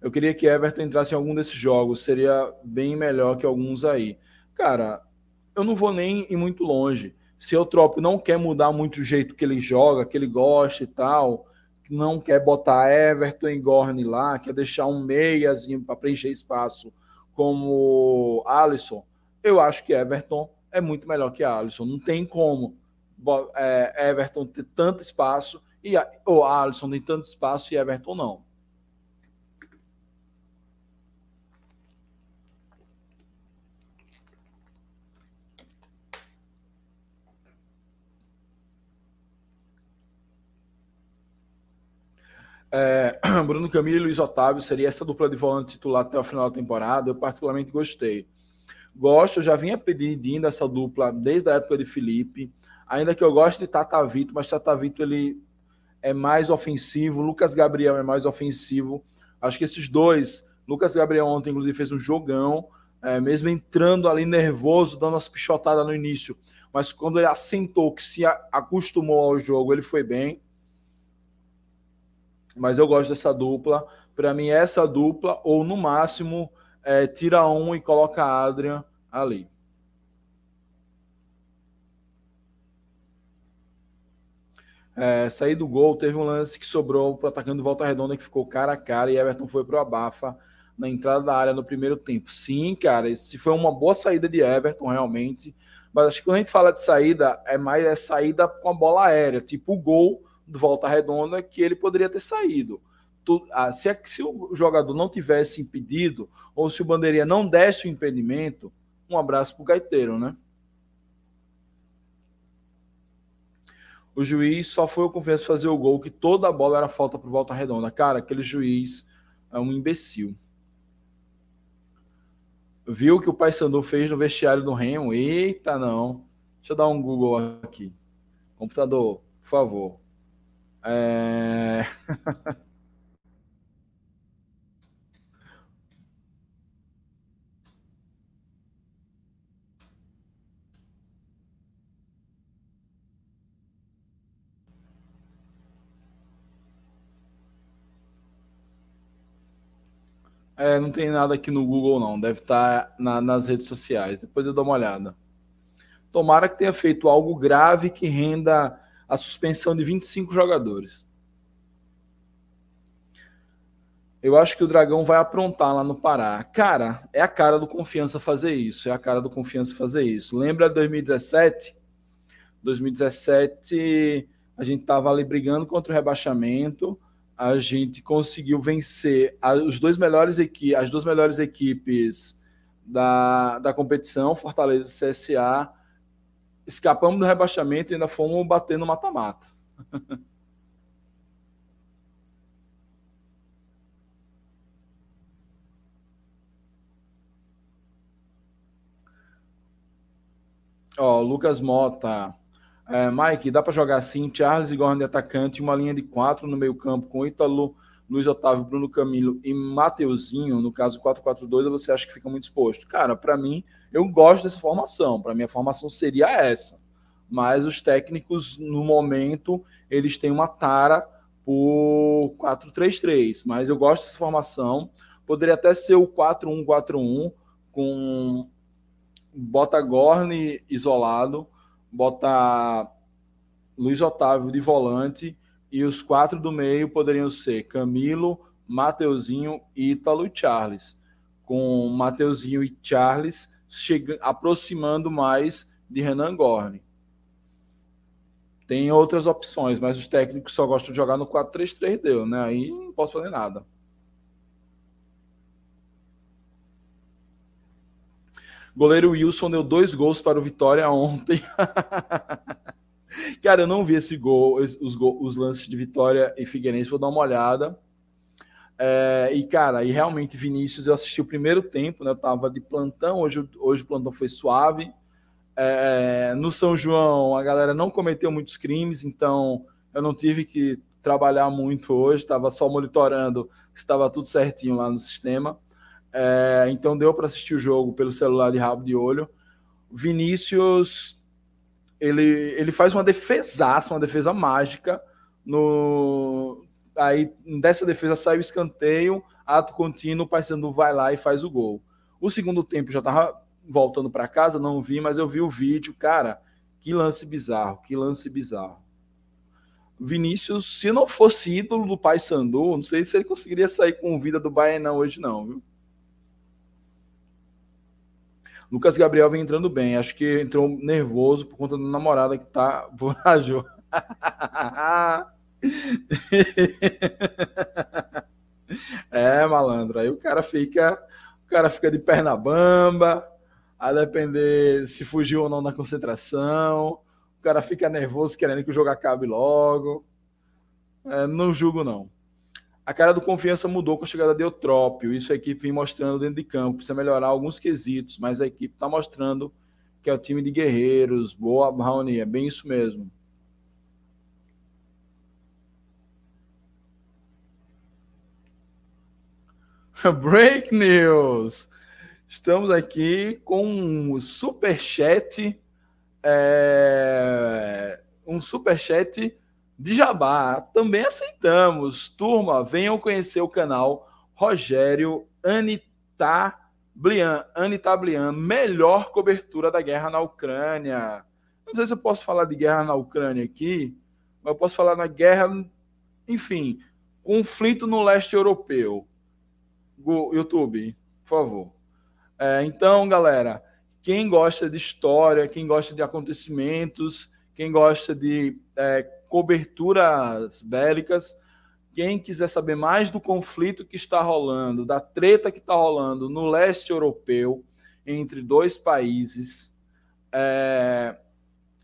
Eu 0.00 0.12
queria 0.12 0.32
que 0.32 0.46
Everton 0.46 0.82
entrasse 0.82 1.12
em 1.12 1.16
algum 1.16 1.34
desses 1.34 1.54
jogos, 1.54 2.02
seria 2.02 2.54
bem 2.62 2.94
melhor 2.94 3.36
que 3.36 3.44
alguns 3.44 3.84
aí. 3.84 4.16
Cara, 4.54 5.02
eu 5.56 5.64
não 5.64 5.74
vou 5.74 5.92
nem 5.92 6.24
ir 6.32 6.36
muito 6.36 6.62
longe. 6.62 7.16
Se 7.36 7.56
o 7.56 7.66
Trop 7.66 8.00
não 8.00 8.16
quer 8.16 8.36
mudar 8.36 8.70
muito 8.70 9.00
o 9.00 9.04
jeito 9.04 9.34
que 9.34 9.44
ele 9.44 9.58
joga, 9.58 10.06
que 10.06 10.16
ele 10.16 10.28
gosta 10.28 10.84
e 10.84 10.86
tal, 10.86 11.46
não 11.90 12.20
quer 12.20 12.44
botar 12.44 12.92
Everton 12.92 13.48
e 13.48 13.58
Gorne 13.58 14.04
lá, 14.04 14.38
quer 14.38 14.52
deixar 14.52 14.86
um 14.86 15.02
meiazinho 15.02 15.82
para 15.82 15.96
preencher 15.96 16.28
espaço 16.28 16.92
como 17.38 18.42
Alisson, 18.44 19.06
eu 19.44 19.60
acho 19.60 19.84
que 19.84 19.92
Everton 19.92 20.52
é 20.72 20.80
muito 20.80 21.06
melhor 21.06 21.30
que 21.30 21.44
Alisson. 21.44 21.84
Não 21.84 21.96
tem 21.96 22.26
como 22.26 22.76
é, 23.54 24.10
Everton 24.10 24.44
ter 24.44 24.64
tanto 24.64 25.04
espaço 25.04 25.62
e 25.84 25.94
ou 26.26 26.44
Alisson 26.44 26.90
tem 26.90 27.00
tanto 27.00 27.26
espaço 27.26 27.72
e 27.72 27.76
Everton 27.76 28.16
não. 28.16 28.42
É, 42.70 43.18
Bruno 43.46 43.68
Camilo 43.68 43.96
e 43.96 44.00
Luiz 44.00 44.18
Otávio 44.18 44.60
seria 44.60 44.88
essa 44.88 45.04
dupla 45.04 45.28
de 45.28 45.36
volante 45.36 45.72
titular 45.72 46.02
até 46.02 46.18
o 46.18 46.24
final 46.24 46.48
da 46.50 46.54
temporada. 46.54 47.10
Eu 47.10 47.14
particularmente 47.14 47.70
gostei. 47.70 48.26
Gosto, 48.94 49.40
já 49.40 49.56
vinha 49.56 49.78
pedindo 49.78 50.46
essa 50.46 50.66
dupla 50.68 51.12
desde 51.12 51.50
a 51.50 51.54
época 51.54 51.78
de 51.78 51.84
Felipe. 51.84 52.52
Ainda 52.86 53.14
que 53.14 53.22
eu 53.22 53.32
goste 53.32 53.60
de 53.60 53.66
Tatavito, 53.66 54.34
mas 54.34 54.48
Tatavito 54.48 55.02
ele 55.02 55.40
é 56.02 56.12
mais 56.12 56.50
ofensivo, 56.50 57.22
Lucas 57.22 57.54
Gabriel 57.54 57.96
é 57.96 58.02
mais 58.02 58.24
ofensivo. 58.24 59.04
Acho 59.40 59.58
que 59.58 59.64
esses 59.64 59.88
dois, 59.88 60.48
Lucas 60.66 60.94
Gabriel 60.94 61.26
ontem 61.26 61.50
inclusive 61.50 61.76
fez 61.76 61.92
um 61.92 61.98
jogão, 61.98 62.68
é, 63.02 63.20
mesmo 63.20 63.48
entrando 63.48 64.08
ali 64.08 64.24
nervoso, 64.24 64.98
dando 64.98 65.16
as 65.16 65.28
pichotadas 65.28 65.86
no 65.86 65.94
início, 65.94 66.36
mas 66.72 66.92
quando 66.92 67.18
ele 67.18 67.26
assentou, 67.26 67.94
que 67.94 68.02
se 68.02 68.26
acostumou 68.26 69.20
ao 69.20 69.38
jogo, 69.38 69.72
ele 69.72 69.82
foi 69.82 70.02
bem 70.02 70.40
mas 72.58 72.78
eu 72.78 72.86
gosto 72.86 73.10
dessa 73.10 73.32
dupla. 73.32 73.86
Para 74.14 74.34
mim, 74.34 74.48
essa 74.48 74.86
dupla, 74.86 75.40
ou 75.44 75.64
no 75.64 75.76
máximo, 75.76 76.50
é, 76.82 77.06
tira 77.06 77.46
um 77.48 77.74
e 77.74 77.80
coloca 77.80 78.22
a 78.22 78.44
Adrian 78.44 78.84
ali. 79.10 79.48
É, 84.96 85.30
sair 85.30 85.54
do 85.54 85.68
gol, 85.68 85.94
teve 85.96 86.16
um 86.16 86.24
lance 86.24 86.58
que 86.58 86.66
sobrou 86.66 87.16
para 87.16 87.26
o 87.26 87.28
atacante 87.28 87.62
volta 87.62 87.86
redonda 87.86 88.16
que 88.16 88.22
ficou 88.22 88.44
cara 88.44 88.72
a 88.72 88.76
cara 88.76 89.12
e 89.12 89.16
Everton 89.16 89.46
foi 89.46 89.64
para 89.64 89.76
o 89.76 89.78
abafa 89.78 90.36
na 90.76 90.88
entrada 90.88 91.24
da 91.24 91.36
área 91.36 91.52
no 91.54 91.62
primeiro 91.62 91.96
tempo. 91.96 92.32
Sim, 92.32 92.74
cara, 92.74 93.14
se 93.16 93.38
foi 93.38 93.52
uma 93.52 93.72
boa 93.72 93.94
saída 93.94 94.28
de 94.28 94.40
Everton 94.40 94.88
realmente, 94.88 95.54
mas 95.92 96.08
acho 96.08 96.18
que 96.18 96.24
quando 96.24 96.36
a 96.36 96.38
gente 96.38 96.50
fala 96.50 96.72
de 96.72 96.80
saída, 96.80 97.40
é 97.46 97.56
mais 97.56 97.84
é 97.84 97.94
saída 97.94 98.48
com 98.48 98.68
a 98.68 98.74
bola 98.74 99.06
aérea, 99.06 99.40
tipo 99.40 99.74
o 99.74 99.78
gol 99.78 100.27
do 100.48 100.58
Volta 100.58 100.88
Redonda 100.88 101.42
que 101.42 101.62
ele 101.62 101.76
poderia 101.76 102.08
ter 102.08 102.20
saído. 102.20 102.80
Ah, 103.52 103.70
se, 103.72 103.94
se 104.04 104.22
o 104.22 104.54
jogador 104.54 104.94
não 104.94 105.08
tivesse 105.08 105.60
impedido, 105.60 106.28
ou 106.54 106.70
se 106.70 106.80
o 106.80 106.84
bandeirinha 106.84 107.26
não 107.26 107.46
desse 107.46 107.86
o 107.86 107.90
impedimento, 107.90 108.72
um 109.08 109.18
abraço 109.18 109.54
para 109.54 109.62
o 109.62 109.66
gaiteiro, 109.66 110.18
né? 110.18 110.34
O 114.14 114.24
juiz 114.24 114.66
só 114.66 114.88
foi 114.88 115.04
o 115.04 115.10
confiança 115.10 115.44
fazer 115.44 115.68
o 115.68 115.78
gol, 115.78 116.00
que 116.00 116.10
toda 116.10 116.48
a 116.48 116.52
bola 116.52 116.78
era 116.78 116.88
falta 116.88 117.18
para 117.18 117.30
Volta 117.30 117.54
Redonda. 117.54 117.90
Cara, 117.90 118.18
aquele 118.18 118.42
juiz 118.42 119.08
é 119.52 119.60
um 119.60 119.70
imbecil. 119.70 120.34
Viu 122.84 123.16
o 123.16 123.20
que 123.20 123.28
o 123.28 123.34
Paysandu 123.34 123.82
fez 123.82 124.10
no 124.10 124.16
vestiário 124.16 124.64
do 124.64 124.72
Remo? 124.72 125.12
Eita, 125.12 125.78
não. 125.78 126.24
Deixa 126.56 126.72
eu 126.72 126.76
dar 126.76 126.88
um 126.88 127.00
Google 127.00 127.60
aqui. 127.62 127.92
Computador, 128.56 129.20
por 129.42 129.48
favor. 129.48 130.00
É... 130.84 131.84
É, 150.58 150.80
não 150.80 150.90
tem 150.90 151.08
nada 151.08 151.34
aqui 151.34 151.52
no 151.52 151.64
Google, 151.64 152.00
não. 152.00 152.20
Deve 152.20 152.40
estar 152.40 152.92
na, 152.98 153.20
nas 153.20 153.46
redes 153.46 153.68
sociais. 153.68 154.20
Depois 154.20 154.44
eu 154.44 154.52
dou 154.52 154.64
uma 154.64 154.74
olhada. 154.74 155.16
Tomara 156.10 156.48
que 156.48 156.58
tenha 156.58 156.72
feito 156.72 157.08
algo 157.08 157.34
grave 157.36 157.90
que 157.90 158.08
renda 158.08 158.78
a 159.08 159.16
suspensão 159.16 159.74
de 159.74 159.82
25 159.84 160.32
jogadores. 160.32 161.06
Eu 164.20 164.36
acho 164.36 164.56
que 164.56 164.64
o 164.64 164.66
Dragão 164.66 165.04
vai 165.04 165.18
aprontar 165.18 165.74
lá 165.74 165.84
no 165.84 165.94
Pará. 165.94 166.42
Cara, 166.42 167.08
é 167.12 167.20
a 167.20 167.28
cara 167.28 167.58
do 167.58 167.68
Confiança 167.68 168.18
fazer 168.18 168.54
isso. 168.54 168.88
É 168.88 168.92
a 168.92 168.98
cara 168.98 169.20
do 169.20 169.30
Confiança 169.30 169.76
fazer 169.76 170.02
isso. 170.02 170.36
Lembra 170.36 170.68
2017? 170.68 171.76
2017 172.62 174.28
a 174.56 174.64
gente 174.64 174.80
estava 174.80 175.08
ali 175.08 175.22
brigando 175.22 175.64
contra 175.64 175.92
o 175.92 175.94
rebaixamento. 175.94 176.98
A 177.36 177.56
gente 177.58 178.02
conseguiu 178.02 178.60
vencer 178.60 179.38
os 179.64 179.78
dois 179.78 179.96
melhores 179.96 180.40
equi 180.40 180.74
as 180.74 180.90
duas 180.90 181.04
melhores 181.04 181.38
equipes 181.38 182.42
da, 182.84 183.60
da 183.60 183.72
competição, 183.72 184.34
Fortaleza 184.34 184.84
e 184.84 185.10
CSA 185.10 185.70
escapamos 186.68 187.18
do 187.18 187.24
rebaixamento 187.24 187.92
e 187.92 187.94
ainda 187.94 188.06
fomos 188.06 188.46
bater 188.46 188.78
no 188.78 188.86
mata-mata. 188.86 189.46
Ó, 200.98 201.20
Lucas 201.22 201.60
Mota. 201.60 202.34
É, 202.88 203.10
Mike, 203.10 203.50
dá 203.50 203.62
para 203.62 203.72
jogar 203.72 203.96
assim, 203.96 204.30
Charles 204.34 204.70
e 204.70 204.76
Gordon 204.76 204.98
de 204.98 205.04
atacante, 205.04 205.62
uma 205.62 205.74
linha 205.74 205.94
de 205.94 206.02
quatro 206.02 206.46
no 206.46 206.56
meio 206.56 206.74
campo 206.74 207.06
com 207.08 207.26
Ítalo, 207.26 207.76
Luiz 208.08 208.26
Otávio, 208.26 208.64
Bruno 208.64 208.88
Camilo 208.88 209.38
e 209.44 209.52
Mateuzinho, 209.52 210.62
no 210.62 210.72
caso 210.72 211.00
4-4-2, 211.00 211.66
ou 211.66 211.70
você 211.70 211.92
acha 211.92 212.06
que 212.06 212.14
fica 212.14 212.28
muito 212.28 212.44
exposto? 212.44 212.86
Cara, 212.88 213.14
para 213.14 213.36
mim, 213.36 213.62
eu 213.92 214.06
gosto 214.08 214.44
dessa 214.44 214.58
formação. 214.58 215.20
Para 215.20 215.34
mim, 215.34 215.42
a 215.42 215.48
formação 215.48 215.90
seria 215.90 216.30
essa. 216.30 216.80
Mas 217.28 217.66
os 217.66 217.82
técnicos, 217.82 218.56
no 218.56 218.82
momento, 218.82 219.62
eles 219.90 220.16
têm 220.16 220.30
uma 220.30 220.48
tara 220.48 221.06
por 221.44 222.34
4-3-3. 222.38 223.42
Mas 223.44 223.68
eu 223.68 223.76
gosto 223.76 224.04
dessa 224.04 224.16
formação. 224.16 224.90
Poderia 225.26 225.54
até 225.54 225.74
ser 225.74 225.96
o 225.96 226.06
4-1-4-1, 226.06 227.30
com 227.70 228.48
bota 229.34 229.80
Gorne 229.82 230.62
isolado, 230.68 231.46
bota 231.92 232.90
Luiz 233.76 234.00
Otávio 234.00 234.50
de 234.50 234.58
volante 234.58 235.36
e 235.70 235.84
os 235.84 236.00
quatro 236.02 236.40
do 236.40 236.50
meio 236.50 236.88
poderiam 236.88 237.28
ser 237.28 237.64
Camilo, 237.64 238.40
Mateuzinho, 238.66 239.60
Ítalo 239.74 240.26
e 240.26 240.30
Charles. 240.32 240.98
Com 241.44 241.88
Mateuzinho 241.88 242.62
e 242.62 242.76
Charles 242.82 243.56
aproximando 244.20 245.10
mais 245.10 245.74
de 245.88 246.00
Renan 246.00 246.34
Gorne. 246.34 246.82
Tem 248.66 248.92
outras 248.92 249.26
opções, 249.26 249.80
mas 249.80 249.96
os 249.96 250.06
técnicos 250.06 250.52
só 250.52 250.66
gostam 250.66 250.92
de 250.92 250.96
jogar 250.96 251.16
no 251.16 251.26
4-3-3 251.26 252.02
deu, 252.02 252.26
né? 252.26 252.42
Aí 252.42 252.68
não 252.68 252.92
posso 252.92 253.14
fazer 253.14 253.30
nada. 253.30 253.64
Goleiro 258.76 259.10
Wilson 259.10 259.50
deu 259.50 259.64
dois 259.64 259.94
gols 259.94 260.20
para 260.20 260.38
o 260.38 260.42
Vitória 260.42 260.88
ontem. 260.90 261.40
Cara, 263.42 263.62
eu 263.62 263.66
não 263.66 263.84
vi 263.84 263.94
esse 263.94 264.16
gol, 264.16 264.56
os, 264.56 264.76
os 264.80 265.36
lances 265.36 265.66
de 265.66 265.76
Vitória 265.76 266.34
e 266.36 266.44
Figueirense, 266.44 266.90
vou 266.90 266.98
dar 266.98 267.08
uma 267.08 267.20
olhada. 267.20 267.78
É, 268.78 269.30
e, 269.32 269.44
cara, 269.44 269.82
e 269.82 269.90
realmente, 269.90 270.36
Vinícius, 270.36 270.86
eu 270.86 270.94
assisti 270.94 271.20
o 271.20 271.24
primeiro 271.24 271.62
tempo, 271.62 272.04
né? 272.04 272.10
Eu 272.10 272.16
tava 272.16 272.48
de 272.48 272.60
plantão, 272.60 273.20
hoje, 273.20 273.46
hoje 273.58 273.82
o 273.82 273.86
plantão 273.86 274.12
foi 274.12 274.28
suave. 274.28 274.92
É, 275.56 276.32
no 276.34 276.52
São 276.52 276.76
João, 276.76 277.36
a 277.36 277.42
galera 277.42 277.74
não 277.74 277.90
cometeu 277.90 278.30
muitos 278.30 278.56
crimes, 278.56 279.02
então 279.02 279.66
eu 279.92 280.00
não 280.00 280.14
tive 280.14 280.44
que 280.44 280.80
trabalhar 281.02 281.50
muito 281.50 281.92
hoje, 281.92 282.22
estava 282.22 282.50
só 282.50 282.68
monitorando 282.68 283.50
se 283.74 283.80
estava 283.80 284.08
tudo 284.08 284.26
certinho 284.26 284.76
lá 284.76 284.88
no 284.88 284.98
sistema. 284.98 285.58
É, 286.12 286.66
então 286.70 286.96
deu 286.96 287.12
para 287.12 287.26
assistir 287.26 287.54
o 287.54 287.58
jogo 287.58 287.92
pelo 287.92 288.12
celular 288.12 288.52
de 288.52 288.58
rabo 288.58 288.84
de 288.84 288.94
olho. 288.94 289.28
Vinícius 289.90 291.17
ele, 292.00 292.22
ele 292.22 292.72
faz 292.72 292.94
uma 292.94 293.04
defesaça, 293.04 293.94
uma 293.94 294.00
defesa 294.00 294.32
mágica. 294.32 295.00
No, 295.44 296.64
aí 296.96 297.32
dessa 297.60 297.86
defesa 297.86 298.16
sai 298.16 298.36
o 298.36 298.40
escanteio, 298.40 299.22
ato 299.46 299.74
contínuo, 299.74 300.26
o 300.26 300.28
Paysandu 300.28 300.72
vai 300.72 300.92
lá 300.92 301.12
e 301.12 301.16
faz 301.16 301.44
o 301.44 301.50
gol. 301.50 301.82
O 302.20 302.30
segundo 302.30 302.62
tempo 302.64 302.92
já 302.92 302.98
estava 302.98 303.40
voltando 303.68 304.10
para 304.10 304.28
casa, 304.28 304.58
não 304.58 304.82
vi, 304.82 305.00
mas 305.00 305.18
eu 305.18 305.28
vi 305.28 305.40
o 305.40 305.48
vídeo, 305.48 305.94
cara, 305.94 306.40
que 306.80 306.92
lance 306.92 307.26
bizarro, 307.26 307.80
que 307.82 307.94
lance 307.96 308.28
bizarro. 308.28 308.82
Vinícius, 310.00 310.78
se 310.78 310.92
não 310.92 311.06
fosse 311.06 311.56
ídolo 311.56 311.86
do 311.86 311.98
Paysandu, 311.98 312.76
não 312.76 312.82
sei 312.82 313.04
se 313.04 313.16
ele 313.16 313.24
conseguiria 313.24 313.68
sair 313.68 313.94
com 314.00 314.20
vida 314.20 314.38
do 314.38 314.50
Bahia 314.50 314.92
hoje 314.92 315.20
não, 315.20 315.46
viu? 315.46 315.62
Lucas 318.70 318.98
Gabriel 318.98 319.30
vem 319.30 319.40
entrando 319.42 319.70
bem. 319.70 319.96
Acho 319.96 320.14
que 320.14 320.40
entrou 320.40 320.68
nervoso 320.68 321.46
por 321.46 321.56
conta 321.56 321.76
da 321.76 321.84
namorada 321.84 322.36
que 322.36 322.46
tá 322.46 322.88
vorajo. 322.94 323.64
é, 329.10 329.46
malandro. 329.46 329.98
Aí 329.98 330.10
o 330.10 330.16
cara 330.16 330.42
fica, 330.42 331.02
o 331.46 331.48
cara 331.48 331.70
fica 331.70 331.90
de 331.90 331.98
perna 331.98 332.36
bamba, 332.36 333.26
a 333.78 333.92
depender 333.92 334.86
se 334.86 335.04
fugiu 335.04 335.42
ou 335.42 335.48
não 335.48 335.62
da 335.62 335.72
concentração. 335.72 337.00
O 337.38 337.42
cara 337.42 337.62
fica 337.62 337.88
nervoso 337.88 338.36
querendo 338.36 338.62
que 338.64 338.70
o 338.70 338.74
jogo 338.74 338.90
acabe 338.90 339.26
logo. 339.26 340.04
É, 341.06 341.26
não 341.26 341.52
julgo 341.52 341.82
não. 341.82 342.10
A 342.88 342.94
cara 342.94 343.12
do 343.12 343.20
confiança 343.20 343.68
mudou 343.68 343.98
com 343.98 344.04
a 344.04 344.08
chegada 344.08 344.34
de 344.34 344.42
Eutrópio. 344.42 345.12
Isso 345.12 345.30
a 345.30 345.36
equipe 345.36 345.60
vem 345.60 345.70
mostrando 345.70 346.18
dentro 346.18 346.36
de 346.36 346.42
campo. 346.42 346.76
Precisa 346.76 346.94
melhorar 346.94 347.26
alguns 347.26 347.58
quesitos, 347.58 348.18
mas 348.18 348.40
a 348.40 348.46
equipe 348.46 348.72
está 348.72 348.88
mostrando 348.88 349.52
que 350.02 350.08
é 350.08 350.12
o 350.14 350.16
time 350.16 350.40
de 350.40 350.50
guerreiros. 350.50 351.34
Boa, 351.34 351.70
Raoni, 351.70 352.18
é 352.18 352.24
bem 352.24 352.46
isso 352.46 352.66
mesmo. 352.66 353.10
Break 360.22 360.74
News! 360.74 361.68
Estamos 362.26 362.70
aqui 362.70 363.38
com 363.44 363.66
um 363.66 364.18
super 364.18 364.80
chat, 364.80 365.60
é, 366.22 368.02
um 368.26 368.40
super 368.40 368.78
chat 368.78 369.36
de 369.78 369.94
Jabá. 369.94 370.60
Também 370.60 371.04
aceitamos. 371.04 372.08
Turma, 372.08 372.64
venham 372.64 372.98
conhecer 372.98 373.40
o 373.40 373.48
canal 373.48 374.08
Rogério 374.34 375.26
Anitablian. 375.44 377.44
Anitablian, 377.54 378.32
melhor 378.32 379.10
cobertura 379.10 379.70
da 379.70 379.80
guerra 379.80 380.10
na 380.10 380.20
Ucrânia. 380.20 381.24
Não 381.66 381.74
sei 381.74 381.86
se 381.86 381.92
eu 381.92 381.98
posso 381.98 382.24
falar 382.24 382.46
de 382.46 382.56
guerra 382.56 382.82
na 382.82 382.94
Ucrânia 382.94 383.44
aqui, 383.44 383.96
mas 384.42 384.52
eu 384.52 384.58
posso 384.58 384.74
falar 384.74 384.96
na 384.96 385.06
guerra, 385.06 385.48
enfim, 386.26 386.80
conflito 387.22 387.86
no 387.86 388.02
leste 388.02 388.34
europeu. 388.34 389.06
YouTube, 390.32 390.96
por 391.24 391.28
favor. 391.28 391.72
É, 392.38 392.62
então, 392.64 393.08
galera, 393.08 393.62
quem 394.00 394.28
gosta 394.28 394.70
de 394.70 394.76
história, 394.76 395.48
quem 395.48 395.66
gosta 395.66 395.94
de 395.94 396.02
acontecimentos, 396.02 397.30
quem 397.54 397.70
gosta 397.70 398.14
de 398.14 398.56
é, 398.76 399.17
coberturas 399.28 400.62
bélicas. 400.62 401.36
Quem 401.94 402.18
quiser 402.18 402.48
saber 402.48 402.76
mais 402.76 403.10
do 403.10 403.20
conflito 403.20 403.84
que 403.84 403.96
está 403.96 404.22
rolando, 404.22 404.84
da 404.84 405.00
treta 405.00 405.50
que 405.50 405.58
está 405.58 405.74
rolando 405.74 406.28
no 406.28 406.46
leste 406.46 406.90
europeu 406.90 407.64
entre 408.06 408.40
dois 408.40 408.78
países, 408.78 409.74
é, 410.32 411.16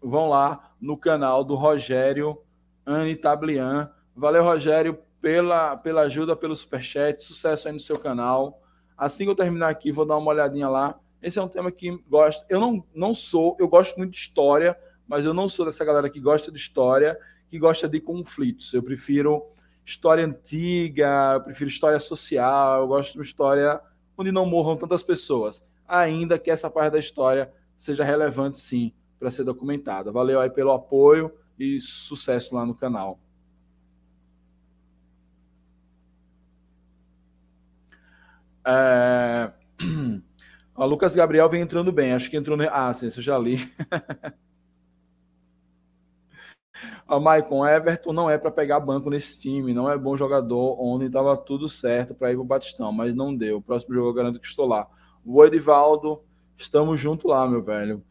vão 0.02 0.28
lá 0.28 0.72
no 0.80 0.96
canal 0.96 1.44
do 1.44 1.54
Rogério 1.54 2.38
Anitablian. 2.86 3.90
Valeu, 4.14 4.44
Rogério, 4.44 4.98
pela, 5.20 5.76
pela 5.76 6.02
ajuda, 6.02 6.36
pelo 6.36 6.54
superchat. 6.54 7.22
Sucesso 7.22 7.66
aí 7.66 7.74
no 7.74 7.80
seu 7.80 7.98
canal. 7.98 8.60
Assim 8.96 9.24
que 9.24 9.30
eu 9.30 9.34
terminar 9.34 9.68
aqui, 9.68 9.90
vou 9.90 10.06
dar 10.06 10.16
uma 10.16 10.30
olhadinha 10.30 10.68
lá. 10.68 10.98
Esse 11.20 11.38
é 11.38 11.42
um 11.42 11.48
tema 11.48 11.72
que 11.72 11.90
gosto. 12.08 12.44
Eu 12.48 12.60
não, 12.60 12.84
não 12.94 13.14
sou, 13.14 13.56
eu 13.58 13.66
gosto 13.66 13.96
muito 13.96 14.12
de 14.12 14.18
história, 14.18 14.78
mas 15.08 15.24
eu 15.24 15.32
não 15.32 15.48
sou 15.48 15.64
dessa 15.64 15.84
galera 15.84 16.10
que 16.10 16.20
gosta 16.20 16.52
de 16.52 16.58
história 16.58 17.18
que 17.48 17.58
gosta 17.58 17.88
de 17.88 18.00
conflitos. 18.00 18.72
Eu 18.72 18.82
prefiro 18.82 19.44
história 19.84 20.24
antiga, 20.24 21.34
eu 21.34 21.40
prefiro 21.42 21.68
história 21.68 22.00
social, 22.00 22.82
eu 22.82 22.88
gosto 22.88 23.12
de 23.12 23.18
uma 23.18 23.24
história 23.24 23.80
onde 24.16 24.32
não 24.32 24.46
morram 24.46 24.76
tantas 24.76 25.02
pessoas, 25.02 25.66
ainda 25.86 26.38
que 26.38 26.50
essa 26.50 26.70
parte 26.70 26.92
da 26.92 26.98
história 26.98 27.52
seja 27.76 28.04
relevante 28.04 28.58
sim 28.58 28.92
para 29.18 29.30
ser 29.30 29.44
documentada. 29.44 30.12
Valeu 30.12 30.40
aí 30.40 30.50
pelo 30.50 30.72
apoio 30.72 31.32
e 31.58 31.80
sucesso 31.80 32.54
lá 32.54 32.64
no 32.64 32.74
canal. 32.74 33.18
É... 38.66 39.52
O 40.76 40.84
Lucas 40.86 41.14
Gabriel 41.14 41.48
vem 41.48 41.62
entrando 41.62 41.92
bem, 41.92 42.12
acho 42.14 42.28
que 42.28 42.36
entrou. 42.36 42.58
Ah, 42.68 42.92
sim, 42.92 43.06
eu 43.06 43.22
já 43.22 43.38
li. 43.38 43.58
A 47.06 47.20
Maicon 47.20 47.66
Everton 47.66 48.12
não 48.12 48.30
é 48.30 48.38
para 48.38 48.50
pegar 48.50 48.80
banco 48.80 49.10
nesse 49.10 49.40
time, 49.40 49.74
não 49.74 49.90
é 49.90 49.96
bom 49.96 50.16
jogador. 50.16 50.80
Ontem 50.80 51.06
estava 51.06 51.36
tudo 51.36 51.68
certo 51.68 52.14
para 52.14 52.30
ir 52.30 52.34
para 52.34 52.42
o 52.42 52.46
Batistão, 52.46 52.90
mas 52.92 53.14
não 53.14 53.34
deu. 53.34 53.58
O 53.58 53.62
próximo 53.62 53.94
jogo 53.94 54.08
eu 54.08 54.14
garanto 54.14 54.40
que 54.40 54.46
estou 54.46 54.66
lá. 54.66 54.88
O 55.24 55.44
Edivaldo, 55.44 56.22
estamos 56.56 57.00
junto 57.00 57.28
lá, 57.28 57.46
meu 57.46 57.62
velho. 57.62 58.02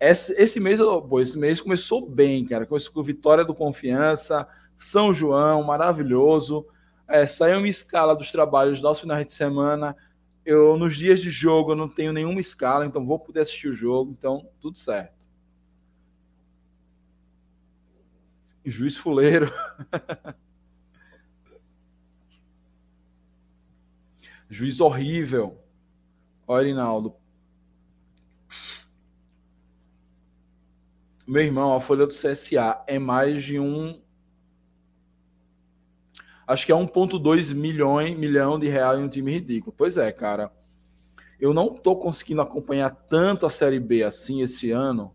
Esse, 0.00 0.32
esse 0.40 0.58
mês, 0.58 0.80
pô, 0.80 1.20
esse 1.20 1.38
mês 1.38 1.60
começou 1.60 2.08
bem, 2.08 2.44
cara. 2.44 2.64
Começou 2.64 2.92
com 2.92 3.02
vitória 3.02 3.44
do 3.44 3.54
Confiança, 3.54 4.48
São 4.76 5.12
João, 5.12 5.62
maravilhoso. 5.62 6.66
É, 7.06 7.26
saiu 7.26 7.58
uma 7.58 7.68
escala 7.68 8.14
dos 8.14 8.32
trabalhos 8.32 8.74
dos 8.74 8.82
nossos 8.82 9.02
finais 9.02 9.26
de 9.26 9.32
semana. 9.32 9.96
Eu, 10.44 10.76
nos 10.76 10.96
dias 10.96 11.20
de 11.20 11.28
jogo, 11.28 11.72
eu 11.72 11.76
não 11.76 11.88
tenho 11.88 12.12
nenhuma 12.12 12.40
escala, 12.40 12.86
então 12.86 13.04
vou 13.04 13.18
poder 13.18 13.40
assistir 13.40 13.68
o 13.68 13.72
jogo, 13.72 14.14
então 14.18 14.48
tudo 14.60 14.78
certo. 14.78 15.19
Juiz 18.70 18.96
Fuleiro. 18.96 19.52
Juiz 24.48 24.80
horrível. 24.80 25.58
Olha, 26.46 26.66
Rinaldo. 26.66 27.14
Meu 31.26 31.42
irmão, 31.42 31.74
a 31.74 31.80
folha 31.80 32.06
do 32.06 32.14
CSA 32.14 32.82
é 32.86 32.98
mais 32.98 33.42
de 33.44 33.58
um. 33.58 34.00
Acho 36.46 36.66
que 36.66 36.72
é 36.72 36.74
1,2 36.74 37.54
milhões 37.54 38.16
milhão 38.16 38.58
de 38.58 38.68
reais 38.68 38.98
em 38.98 39.04
um 39.04 39.08
time 39.08 39.32
ridículo. 39.32 39.74
Pois 39.76 39.96
é, 39.96 40.10
cara. 40.10 40.52
Eu 41.40 41.54
não 41.54 41.72
tô 41.74 41.96
conseguindo 41.96 42.42
acompanhar 42.42 42.90
tanto 42.90 43.46
a 43.46 43.50
Série 43.50 43.80
B 43.80 44.02
assim 44.02 44.42
esse 44.42 44.70
ano, 44.70 45.14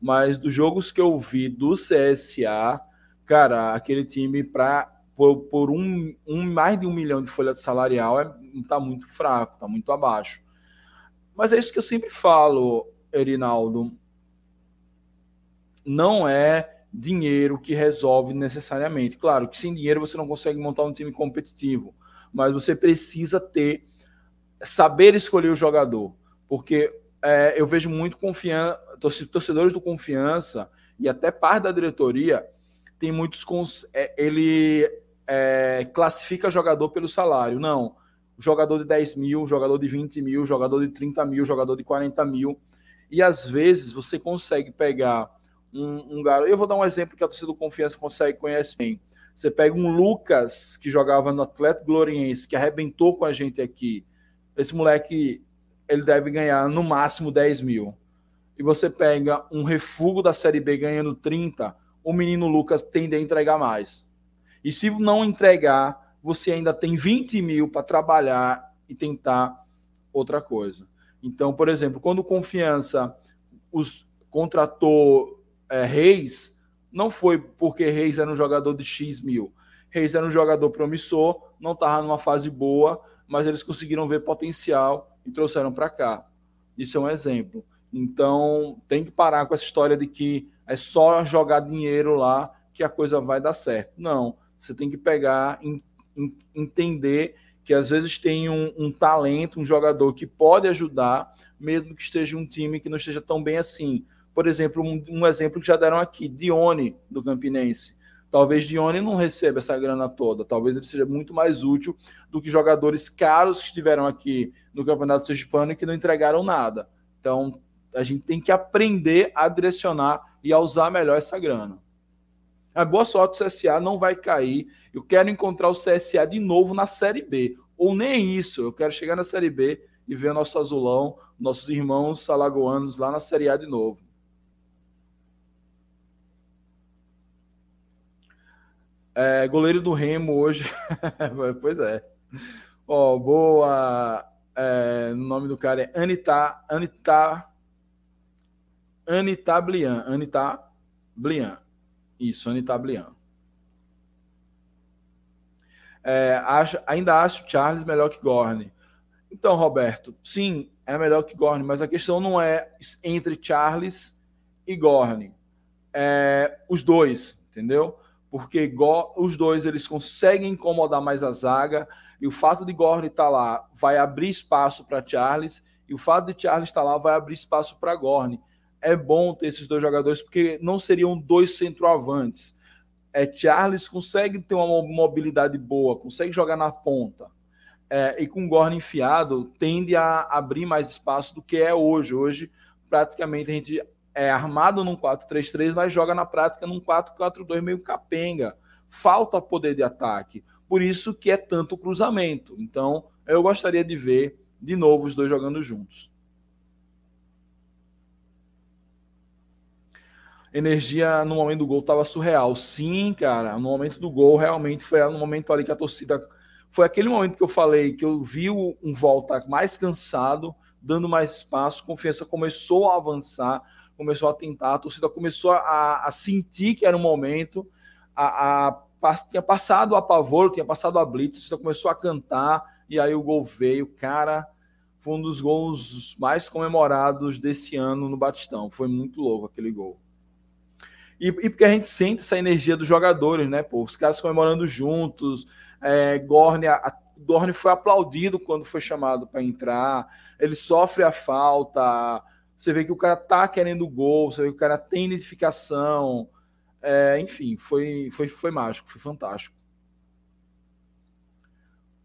mas 0.00 0.38
dos 0.38 0.52
jogos 0.54 0.92
que 0.92 1.00
eu 1.00 1.18
vi 1.18 1.48
do 1.48 1.74
CSA, 1.74 2.80
cara, 3.26 3.74
aquele 3.74 4.04
time 4.04 4.42
para 4.42 4.90
por, 5.16 5.42
por 5.44 5.70
um, 5.70 6.14
um, 6.26 6.52
mais 6.52 6.78
de 6.78 6.86
um 6.86 6.92
milhão 6.92 7.22
de 7.22 7.28
folha 7.28 7.54
salarial 7.54 8.20
é, 8.20 8.34
tá 8.66 8.80
muito 8.80 9.08
fraco, 9.08 9.58
tá 9.58 9.68
muito 9.68 9.92
abaixo. 9.92 10.42
Mas 11.36 11.52
é 11.52 11.58
isso 11.58 11.72
que 11.72 11.78
eu 11.78 11.82
sempre 11.82 12.10
falo, 12.10 12.92
Erinaldo. 13.12 13.96
Não 15.84 16.28
é 16.28 16.82
dinheiro 16.92 17.58
que 17.58 17.74
resolve 17.74 18.32
necessariamente. 18.32 19.16
Claro 19.16 19.48
que 19.48 19.56
sem 19.56 19.74
dinheiro 19.74 20.00
você 20.00 20.16
não 20.16 20.28
consegue 20.28 20.60
montar 20.60 20.84
um 20.84 20.92
time 20.92 21.12
competitivo, 21.12 21.94
mas 22.32 22.52
você 22.52 22.74
precisa 22.74 23.40
ter 23.40 23.84
saber 24.62 25.14
escolher 25.14 25.50
o 25.50 25.56
jogador, 25.56 26.14
porque 26.48 26.90
é, 27.22 27.60
eu 27.60 27.66
vejo 27.66 27.90
muito 27.90 28.16
confiança, 28.16 28.78
torcedores 29.30 29.72
do 29.72 29.80
confiança 29.80 30.70
e 30.98 31.08
até 31.08 31.30
parte 31.30 31.64
da 31.64 31.72
diretoria 31.72 32.46
tem 33.04 33.12
muitos 33.12 33.44
é, 33.92 34.14
ele 34.16 34.90
é, 35.26 35.86
classifica 35.92 36.50
jogador 36.50 36.88
pelo 36.88 37.06
salário. 37.06 37.60
Não. 37.60 37.96
Jogador 38.38 38.78
de 38.78 38.86
10 38.86 39.16
mil, 39.16 39.46
jogador 39.46 39.76
de 39.76 39.86
20 39.86 40.22
mil, 40.22 40.46
jogador 40.46 40.80
de 40.80 40.88
30 40.88 41.22
mil, 41.26 41.44
jogador 41.44 41.76
de 41.76 41.84
40 41.84 42.24
mil. 42.24 42.58
E 43.10 43.22
às 43.22 43.46
vezes 43.46 43.92
você 43.92 44.18
consegue 44.18 44.72
pegar 44.72 45.30
um, 45.70 46.18
um 46.18 46.22
garoto. 46.22 46.50
Eu 46.50 46.56
vou 46.56 46.66
dar 46.66 46.76
um 46.76 46.84
exemplo 46.84 47.14
que 47.14 47.22
a 47.22 47.28
torcida 47.28 47.46
do 47.46 47.54
Confiança 47.54 47.98
consegue 47.98 48.38
conhece 48.38 48.74
bem. 48.74 48.98
Você 49.34 49.50
pega 49.50 49.76
um 49.76 49.94
Lucas 49.94 50.78
que 50.78 50.90
jogava 50.90 51.30
no 51.30 51.42
Atlético 51.42 51.84
Gloriense, 51.84 52.48
que 52.48 52.56
arrebentou 52.56 53.18
com 53.18 53.26
a 53.26 53.34
gente 53.34 53.60
aqui. 53.60 54.02
Esse 54.56 54.74
moleque 54.74 55.44
ele 55.86 56.02
deve 56.02 56.30
ganhar 56.30 56.66
no 56.70 56.82
máximo 56.82 57.30
10 57.30 57.60
mil. 57.60 57.94
E 58.58 58.62
você 58.62 58.88
pega 58.88 59.44
um 59.52 59.62
refúgio 59.62 60.22
da 60.22 60.32
Série 60.32 60.60
B 60.60 60.78
ganhando 60.78 61.14
30, 61.14 61.76
o 62.04 62.12
menino 62.12 62.46
Lucas 62.46 62.82
tende 62.82 63.16
a 63.16 63.20
entregar 63.20 63.58
mais. 63.58 64.08
E 64.62 64.70
se 64.70 64.90
não 64.90 65.24
entregar, 65.24 66.16
você 66.22 66.52
ainda 66.52 66.72
tem 66.72 66.94
20 66.94 67.42
mil 67.42 67.68
para 67.68 67.82
trabalhar 67.82 68.72
e 68.88 68.94
tentar 68.94 69.64
outra 70.12 70.40
coisa. 70.40 70.86
Então, 71.22 71.52
por 71.52 71.68
exemplo, 71.68 71.98
quando 71.98 72.22
Confiança 72.22 73.16
os 73.72 74.06
contratou 74.30 75.42
é, 75.68 75.84
Reis, 75.84 76.60
não 76.92 77.10
foi 77.10 77.38
porque 77.38 77.90
Reis 77.90 78.18
era 78.18 78.30
um 78.30 78.36
jogador 78.36 78.74
de 78.74 78.84
X 78.84 79.20
mil. 79.20 79.52
Reis 79.90 80.14
era 80.14 80.26
um 80.26 80.30
jogador 80.30 80.70
promissor, 80.70 81.52
não 81.58 81.72
estava 81.72 82.02
numa 82.02 82.18
fase 82.18 82.50
boa, 82.50 83.00
mas 83.26 83.46
eles 83.46 83.62
conseguiram 83.62 84.06
ver 84.06 84.20
potencial 84.20 85.16
e 85.24 85.30
trouxeram 85.30 85.72
para 85.72 85.88
cá. 85.88 86.26
Isso 86.76 86.98
é 86.98 87.00
um 87.00 87.08
exemplo. 87.08 87.64
Então, 87.96 88.82
tem 88.88 89.04
que 89.04 89.12
parar 89.12 89.46
com 89.46 89.54
essa 89.54 89.62
história 89.62 89.96
de 89.96 90.08
que 90.08 90.50
é 90.66 90.74
só 90.74 91.24
jogar 91.24 91.60
dinheiro 91.60 92.16
lá 92.16 92.52
que 92.72 92.82
a 92.82 92.88
coisa 92.88 93.20
vai 93.20 93.40
dar 93.40 93.54
certo. 93.54 93.92
Não. 93.96 94.36
Você 94.58 94.74
tem 94.74 94.90
que 94.90 94.96
pegar, 94.96 95.60
entender 96.52 97.36
que 97.64 97.72
às 97.72 97.88
vezes 97.90 98.18
tem 98.18 98.48
um, 98.48 98.74
um, 98.76 98.90
talento, 98.90 99.60
um 99.60 99.64
jogador 99.64 100.12
que 100.12 100.26
pode 100.26 100.66
ajudar, 100.66 101.32
mesmo 101.58 101.94
que 101.94 102.02
esteja 102.02 102.36
um 102.36 102.44
time 102.44 102.80
que 102.80 102.88
não 102.88 102.96
esteja 102.96 103.20
tão 103.20 103.40
bem 103.40 103.58
assim. 103.58 104.04
Por 104.34 104.48
exemplo, 104.48 104.82
um, 104.82 105.04
um 105.08 105.24
exemplo 105.24 105.60
que 105.60 105.66
já 105.66 105.76
deram 105.76 105.98
aqui, 105.98 106.26
Dione, 106.26 106.96
do 107.08 107.22
Campinense. 107.22 107.96
Talvez 108.28 108.66
Dione 108.66 109.00
não 109.00 109.14
receba 109.14 109.60
essa 109.60 109.78
grana 109.78 110.08
toda, 110.08 110.44
talvez 110.44 110.76
ele 110.76 110.84
seja 110.84 111.06
muito 111.06 111.32
mais 111.32 111.62
útil 111.62 111.96
do 112.28 112.42
que 112.42 112.50
jogadores 112.50 113.08
caros 113.08 113.60
que 113.60 113.66
estiveram 113.66 114.04
aqui 114.04 114.52
no 114.74 114.84
Campeonato 114.84 115.28
Sergipano 115.28 115.70
e 115.70 115.76
que 115.76 115.86
não 115.86 115.94
entregaram 115.94 116.42
nada. 116.42 116.88
Então, 117.20 117.60
a 117.94 118.02
gente 118.02 118.22
tem 118.22 118.40
que 118.40 118.52
aprender 118.52 119.30
a 119.34 119.48
direcionar 119.48 120.38
e 120.42 120.52
a 120.52 120.58
usar 120.58 120.90
melhor 120.90 121.16
essa 121.16 121.38
grana. 121.38 121.82
A 122.74 122.84
boa 122.84 123.04
sorte, 123.04 123.40
o 123.40 123.46
CSA 123.46 123.78
não 123.78 123.98
vai 123.98 124.16
cair. 124.16 124.66
Eu 124.92 125.02
quero 125.02 125.30
encontrar 125.30 125.68
o 125.68 125.74
CSA 125.74 126.26
de 126.26 126.40
novo 126.40 126.74
na 126.74 126.86
Série 126.86 127.22
B. 127.22 127.56
Ou 127.76 127.94
nem 127.94 128.36
isso. 128.36 128.62
Eu 128.62 128.72
quero 128.72 128.92
chegar 128.92 129.14
na 129.14 129.22
Série 129.22 129.48
B 129.48 129.80
e 130.08 130.14
ver 130.16 130.34
nosso 130.34 130.58
azulão, 130.58 131.16
nossos 131.38 131.68
irmãos 131.68 132.28
alagoanos 132.28 132.98
lá 132.98 133.12
na 133.12 133.20
Série 133.20 133.48
A 133.48 133.56
de 133.56 133.66
novo. 133.66 134.00
É, 139.14 139.46
goleiro 139.46 139.80
do 139.80 139.92
Remo 139.92 140.36
hoje. 140.36 140.64
pois 141.60 141.78
é. 141.78 142.02
Ó, 142.88 143.16
boa. 143.16 144.28
É, 144.56 145.10
o 145.12 145.16
nome 145.16 145.46
do 145.46 145.56
cara 145.56 145.82
é 145.82 146.02
Anita. 146.02 146.60
Anita. 146.68 147.53
Anita 149.06 149.60
Blian. 149.60 150.04
Anita 150.06 150.58
Blian. 151.14 151.58
Isso, 152.18 152.48
Anitta 152.48 152.76
Blian. 152.78 153.14
É, 156.02 156.42
acho, 156.44 156.78
ainda 156.86 157.22
acho 157.22 157.44
Charles 157.48 157.84
melhor 157.84 158.08
que 158.08 158.20
Gorne. 158.20 158.72
Então, 159.30 159.56
Roberto, 159.56 160.14
sim, 160.22 160.70
é 160.86 160.96
melhor 160.98 161.22
que 161.22 161.34
Gorne, 161.34 161.64
mas 161.64 161.80
a 161.80 161.88
questão 161.88 162.20
não 162.20 162.40
é 162.40 162.70
entre 163.02 163.38
Charles 163.40 164.18
e 164.66 164.76
Gorne. 164.76 165.34
É 165.92 166.60
os 166.68 166.82
dois, 166.82 167.40
entendeu? 167.50 167.98
Porque 168.30 168.74
os 169.16 169.36
dois 169.36 169.64
eles 169.64 169.86
conseguem 169.86 170.52
incomodar 170.52 171.00
mais 171.00 171.22
a 171.22 171.32
zaga 171.32 171.88
e 172.20 172.26
o 172.26 172.30
fato 172.30 172.64
de 172.64 172.72
Gorne 172.72 173.06
estar 173.06 173.24
tá 173.24 173.28
lá 173.30 173.68
vai 173.72 173.96
abrir 173.96 174.28
espaço 174.28 174.84
para 174.84 175.04
Charles 175.04 175.64
e 175.88 175.94
o 175.94 175.98
fato 175.98 176.32
de 176.32 176.42
Charles 176.42 176.68
estar 176.68 176.82
tá 176.82 176.86
lá 176.86 176.98
vai 176.98 177.14
abrir 177.14 177.34
espaço 177.34 177.78
para 177.78 177.94
Gorne 177.94 178.40
é 178.84 178.94
bom 178.94 179.34
ter 179.34 179.46
esses 179.46 179.66
dois 179.66 179.80
jogadores, 179.80 180.20
porque 180.20 180.58
não 180.60 180.78
seriam 180.78 181.18
dois 181.18 181.56
centroavantes. 181.56 182.56
É, 183.12 183.30
Charles 183.32 183.88
consegue 183.88 184.38
ter 184.38 184.54
uma 184.54 184.82
mobilidade 184.82 185.56
boa, 185.56 185.98
consegue 185.98 186.32
jogar 186.32 186.56
na 186.56 186.70
ponta. 186.70 187.30
É, 187.88 188.22
e 188.22 188.26
com 188.26 188.44
o 188.44 188.48
Gorn 188.48 188.76
enfiado, 188.76 189.46
tende 189.58 189.96
a 189.96 190.20
abrir 190.22 190.66
mais 190.66 190.90
espaço 190.90 191.34
do 191.34 191.42
que 191.42 191.56
é 191.56 191.72
hoje. 191.72 192.14
Hoje, 192.14 192.50
praticamente, 192.90 193.50
a 193.50 193.54
gente 193.54 193.82
é 194.14 194.30
armado 194.30 194.84
num 194.84 194.96
4-3-3, 194.96 195.74
mas 195.74 195.92
joga 195.92 196.14
na 196.14 196.26
prática 196.26 196.66
num 196.66 196.80
4-4-2 196.80 197.62
meio 197.62 197.80
capenga. 197.80 198.56
Falta 198.90 199.40
poder 199.40 199.74
de 199.74 199.82
ataque. 199.82 200.44
Por 200.68 200.82
isso 200.82 201.14
que 201.14 201.30
é 201.30 201.36
tanto 201.36 201.78
cruzamento. 201.78 202.54
Então, 202.58 203.06
eu 203.26 203.42
gostaria 203.42 203.82
de 203.82 203.96
ver 203.96 204.38
de 204.60 204.76
novo 204.76 205.06
os 205.06 205.14
dois 205.14 205.28
jogando 205.28 205.62
juntos. 205.62 206.13
Energia 210.54 211.24
no 211.24 211.34
momento 211.34 211.58
do 211.58 211.66
gol 211.66 211.80
estava 211.80 212.04
surreal. 212.04 212.54
Sim, 212.54 213.12
cara, 213.12 213.54
no 213.54 213.68
momento 213.68 213.98
do 213.98 214.08
gol, 214.08 214.36
realmente 214.36 214.84
foi 214.84 215.02
no 215.10 215.18
momento 215.18 215.52
ali 215.52 215.64
que 215.64 215.72
a 215.72 215.76
torcida. 215.76 216.26
Foi 216.70 216.86
aquele 216.86 217.08
momento 217.08 217.36
que 217.36 217.42
eu 217.42 217.48
falei 217.48 217.92
que 217.92 218.04
eu 218.04 218.22
vi 218.22 218.48
um 218.48 218.92
volta 218.92 219.44
mais 219.48 219.76
cansado, 219.76 220.54
dando 220.80 221.08
mais 221.08 221.36
espaço, 221.36 221.84
confiança 221.84 222.24
começou 222.24 222.90
a 222.90 222.96
avançar, 222.96 223.62
começou 223.96 224.28
a 224.28 224.34
tentar, 224.34 224.74
a 224.74 224.78
torcida 224.78 225.08
começou 225.08 225.52
a, 225.52 226.04
a 226.04 226.10
sentir 226.10 226.74
que 226.74 226.86
era 226.86 226.96
um 226.96 227.00
momento, 227.00 227.68
a, 228.14 228.68
a, 228.68 229.14
tinha 229.28 229.42
passado 229.42 229.94
a 229.94 230.02
pavor, 230.02 230.50
tinha 230.50 230.64
passado 230.64 230.98
a 230.98 231.04
blitz, 231.04 231.36
a 231.36 231.40
torcida 231.40 231.58
começou 231.58 231.90
a 231.90 231.94
cantar, 231.94 232.64
e 232.88 232.98
aí 232.98 233.14
o 233.14 233.22
gol 233.22 233.44
veio, 233.44 233.86
cara. 233.86 234.46
Foi 234.98 235.14
um 235.14 235.20
dos 235.20 235.40
gols 235.40 236.16
mais 236.18 236.48
comemorados 236.48 237.38
desse 237.38 237.76
ano 237.76 238.08
no 238.08 238.16
Batistão. 238.16 238.70
Foi 238.70 238.88
muito 238.88 239.20
louco 239.20 239.46
aquele 239.46 239.70
gol. 239.70 240.00
E, 241.20 241.28
e, 241.28 241.50
porque 241.50 241.64
a 241.64 241.70
gente 241.70 241.86
sente 241.86 242.20
essa 242.20 242.38
energia 242.38 242.76
dos 242.76 242.88
jogadores, 242.88 243.48
né? 243.48 243.62
Pô, 243.62 243.82
os 243.82 243.96
caras 243.96 244.20
comemorando 244.20 244.66
juntos. 244.66 245.46
É, 245.80 246.18
Gorne, 246.18 246.66
a, 246.66 246.74
a 246.74 246.96
Gorne 247.16 247.52
foi 247.52 247.72
aplaudido 247.72 248.38
quando 248.38 248.64
foi 248.64 248.80
chamado 248.80 249.26
para 249.26 249.42
entrar. 249.42 250.06
Ele 250.38 250.54
sofre 250.54 251.02
a 251.02 251.12
falta. 251.12 252.22
Você 252.56 252.72
vê 252.72 252.84
que 252.84 252.92
o 252.92 252.96
cara 252.96 253.16
tá 253.16 253.46
querendo 253.46 253.88
gol, 253.88 254.30
você 254.30 254.42
vê 254.42 254.48
que 254.48 254.54
o 254.54 254.58
cara 254.58 254.78
tem 254.78 255.06
identificação. 255.06 256.28
É, 256.82 257.18
enfim, 257.18 257.56
foi, 257.56 258.10
foi, 258.12 258.28
foi 258.28 258.50
mágico, 258.50 258.90
foi 258.90 259.00
fantástico. 259.00 259.56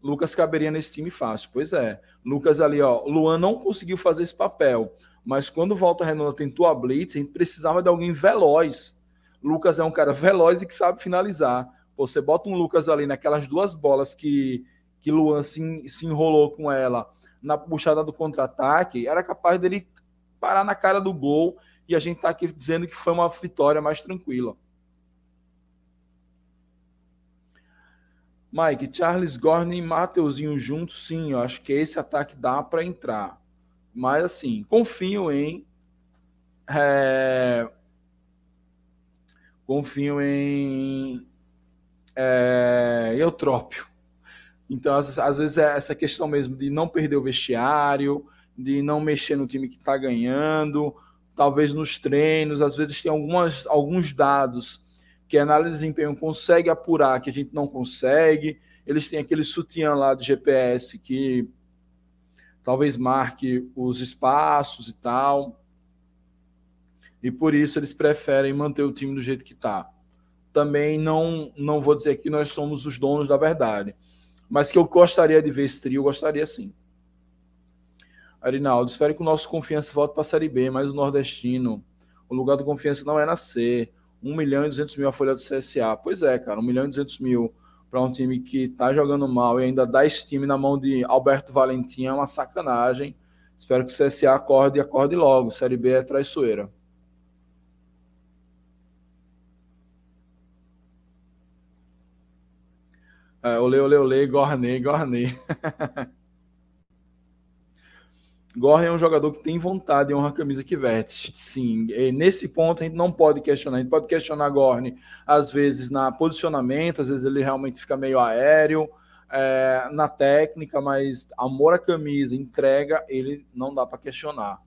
Lucas 0.02 0.34
caberia 0.34 0.70
nesse 0.70 0.94
time 0.94 1.10
fácil. 1.10 1.50
Pois 1.52 1.72
é. 1.72 2.00
Lucas 2.24 2.60
ali, 2.60 2.80
ó. 2.80 3.04
Luan 3.04 3.38
não 3.38 3.56
conseguiu 3.56 3.96
fazer 3.96 4.22
esse 4.22 4.34
papel. 4.34 4.94
Mas 5.24 5.50
quando 5.50 5.76
Volta 5.76 6.04
Renata 6.04 6.34
tentou 6.34 6.66
a 6.66 6.74
Blitz, 6.74 7.14
a 7.14 7.18
gente 7.18 7.32
precisava 7.32 7.82
de 7.82 7.88
alguém 7.88 8.12
veloz 8.12 8.99
Lucas 9.42 9.78
é 9.78 9.84
um 9.84 9.90
cara 9.90 10.12
veloz 10.12 10.62
e 10.62 10.66
que 10.66 10.74
sabe 10.74 11.02
finalizar. 11.02 11.68
Você 11.96 12.20
bota 12.20 12.48
um 12.48 12.56
Lucas 12.56 12.88
ali 12.88 13.06
naquelas 13.06 13.46
duas 13.46 13.74
bolas 13.74 14.14
que, 14.14 14.64
que 15.00 15.10
Luan 15.10 15.42
se, 15.42 15.88
se 15.88 16.06
enrolou 16.06 16.50
com 16.52 16.70
ela 16.70 17.10
na 17.42 17.56
puxada 17.56 18.04
do 18.04 18.12
contra-ataque, 18.12 19.06
era 19.08 19.22
capaz 19.22 19.58
dele 19.58 19.88
parar 20.38 20.64
na 20.64 20.74
cara 20.74 21.00
do 21.00 21.12
gol 21.12 21.58
e 21.88 21.94
a 21.94 21.98
gente 21.98 22.16
está 22.16 22.30
aqui 22.30 22.46
dizendo 22.52 22.86
que 22.86 22.94
foi 22.94 23.12
uma 23.12 23.28
vitória 23.28 23.80
mais 23.80 24.02
tranquila. 24.02 24.56
Mike, 28.52 28.90
Charles 28.92 29.36
Gordon 29.36 29.72
e 29.72 29.82
Mateuzinho 29.82 30.58
juntos, 30.58 31.06
sim, 31.06 31.32
eu 31.32 31.40
acho 31.40 31.62
que 31.62 31.72
esse 31.72 31.98
ataque 31.98 32.34
dá 32.34 32.62
para 32.62 32.84
entrar. 32.84 33.40
Mas 33.94 34.24
assim, 34.24 34.64
confio 34.64 35.30
em. 35.30 35.66
É, 36.68 37.70
confio 39.70 40.20
em 40.20 41.24
é, 42.16 43.14
Eutrópio. 43.16 43.86
Então, 44.68 44.96
às, 44.96 45.16
às, 45.16 45.38
vezes, 45.38 45.58
é 45.58 45.76
essa 45.76 45.94
questão 45.94 46.26
mesmo 46.26 46.56
de 46.56 46.68
não 46.68 46.88
perder 46.88 47.14
o 47.14 47.22
vestiário, 47.22 48.26
de 48.58 48.82
não 48.82 49.00
mexer 49.00 49.36
no 49.36 49.46
time 49.46 49.68
que 49.68 49.76
está 49.76 49.96
ganhando, 49.96 50.92
talvez 51.36 51.72
nos 51.72 51.98
treinos, 51.98 52.62
às 52.62 52.74
vezes 52.74 53.00
tem 53.00 53.12
algumas, 53.12 53.64
alguns 53.68 54.12
dados 54.12 54.82
que 55.28 55.38
a 55.38 55.44
análise 55.44 55.70
de 55.70 55.78
desempenho 55.78 56.16
consegue 56.16 56.68
apurar, 56.68 57.20
que 57.20 57.30
a 57.30 57.32
gente 57.32 57.54
não 57.54 57.68
consegue. 57.68 58.58
Eles 58.84 59.08
têm 59.08 59.20
aquele 59.20 59.44
sutiã 59.44 59.94
lá 59.94 60.16
de 60.16 60.26
GPS 60.26 60.98
que 60.98 61.48
talvez 62.64 62.96
marque 62.96 63.70
os 63.76 64.00
espaços 64.00 64.88
e 64.88 64.94
tal. 64.94 65.59
E 67.22 67.30
por 67.30 67.54
isso 67.54 67.78
eles 67.78 67.92
preferem 67.92 68.52
manter 68.52 68.82
o 68.82 68.92
time 68.92 69.14
do 69.14 69.20
jeito 69.20 69.44
que 69.44 69.52
está. 69.52 69.90
Também 70.52 70.98
não, 70.98 71.52
não 71.56 71.80
vou 71.80 71.94
dizer 71.94 72.16
que 72.16 72.30
nós 72.30 72.50
somos 72.50 72.86
os 72.86 72.98
donos 72.98 73.28
da 73.28 73.36
verdade, 73.36 73.94
mas 74.48 74.72
que 74.72 74.78
eu 74.78 74.84
gostaria 74.84 75.40
de 75.40 75.50
ver 75.50 75.64
esse 75.64 75.80
trio, 75.80 76.02
gostaria 76.02 76.46
sim. 76.46 76.72
Arinaldo, 78.40 78.90
espero 78.90 79.14
que 79.14 79.20
o 79.20 79.24
nosso 79.24 79.48
confiança 79.48 79.92
volte 79.92 80.14
para 80.14 80.22
a 80.22 80.24
Série 80.24 80.48
B, 80.48 80.70
mas 80.70 80.90
o 80.90 80.94
nordestino, 80.94 81.84
o 82.28 82.34
lugar 82.34 82.56
do 82.56 82.64
confiança 82.64 83.04
não 83.04 83.20
é 83.20 83.26
nascer. 83.26 83.92
1 84.22 84.36
milhão 84.36 84.64
e 84.64 84.68
200 84.68 84.96
mil 84.96 85.08
a 85.08 85.12
folha 85.12 85.34
do 85.34 85.40
CSA. 85.40 85.96
Pois 85.96 86.22
é, 86.22 86.38
cara, 86.38 86.60
1 86.60 86.62
milhão 86.62 86.84
e 86.84 86.88
200 86.88 87.18
mil 87.20 87.54
para 87.90 88.00
um 88.00 88.10
time 88.10 88.40
que 88.40 88.64
está 88.64 88.94
jogando 88.94 89.26
mal 89.26 89.60
e 89.60 89.64
ainda 89.64 89.86
dá 89.86 90.06
esse 90.06 90.26
time 90.26 90.46
na 90.46 90.56
mão 90.56 90.78
de 90.78 91.04
Alberto 91.04 91.52
Valentim 91.52 92.06
é 92.06 92.12
uma 92.12 92.26
sacanagem. 92.26 93.16
Espero 93.58 93.84
que 93.84 93.92
o 93.92 93.96
CSA 93.96 94.32
acorde 94.32 94.78
e 94.78 94.80
acorde 94.80 95.16
logo. 95.16 95.50
Série 95.50 95.76
B 95.76 95.90
é 95.90 96.02
traiçoeira. 96.02 96.70
É, 103.42 103.58
olê, 103.58 103.80
olê, 103.80 103.96
olê, 103.96 104.26
Gornei. 104.26 104.80
Gorren 108.54 108.86
é 108.88 108.92
um 108.92 108.98
jogador 108.98 109.32
que 109.32 109.42
tem 109.42 109.58
vontade 109.58 110.12
e 110.12 110.14
honra 110.14 110.28
a 110.28 110.32
camisa 110.32 110.62
que 110.62 110.76
veste. 110.76 111.34
Sim, 111.34 111.86
e 111.90 112.12
nesse 112.12 112.48
ponto 112.48 112.82
a 112.82 112.84
gente 112.84 112.96
não 112.96 113.10
pode 113.10 113.40
questionar. 113.40 113.78
A 113.78 113.80
gente 113.80 113.88
pode 113.90 114.06
questionar 114.06 114.48
Gorne, 114.50 114.98
às 115.26 115.50
vezes, 115.50 115.90
na 115.90 116.12
posicionamento, 116.12 117.00
às 117.00 117.08
vezes 117.08 117.24
ele 117.24 117.42
realmente 117.42 117.80
fica 117.80 117.96
meio 117.96 118.20
aéreo, 118.20 118.90
é, 119.30 119.88
na 119.92 120.08
técnica, 120.08 120.80
mas 120.80 121.28
amor 121.38 121.72
à 121.72 121.78
camisa, 121.78 122.36
entrega, 122.36 123.04
ele 123.08 123.46
não 123.54 123.74
dá 123.74 123.86
para 123.86 123.96
questionar. 123.98 124.60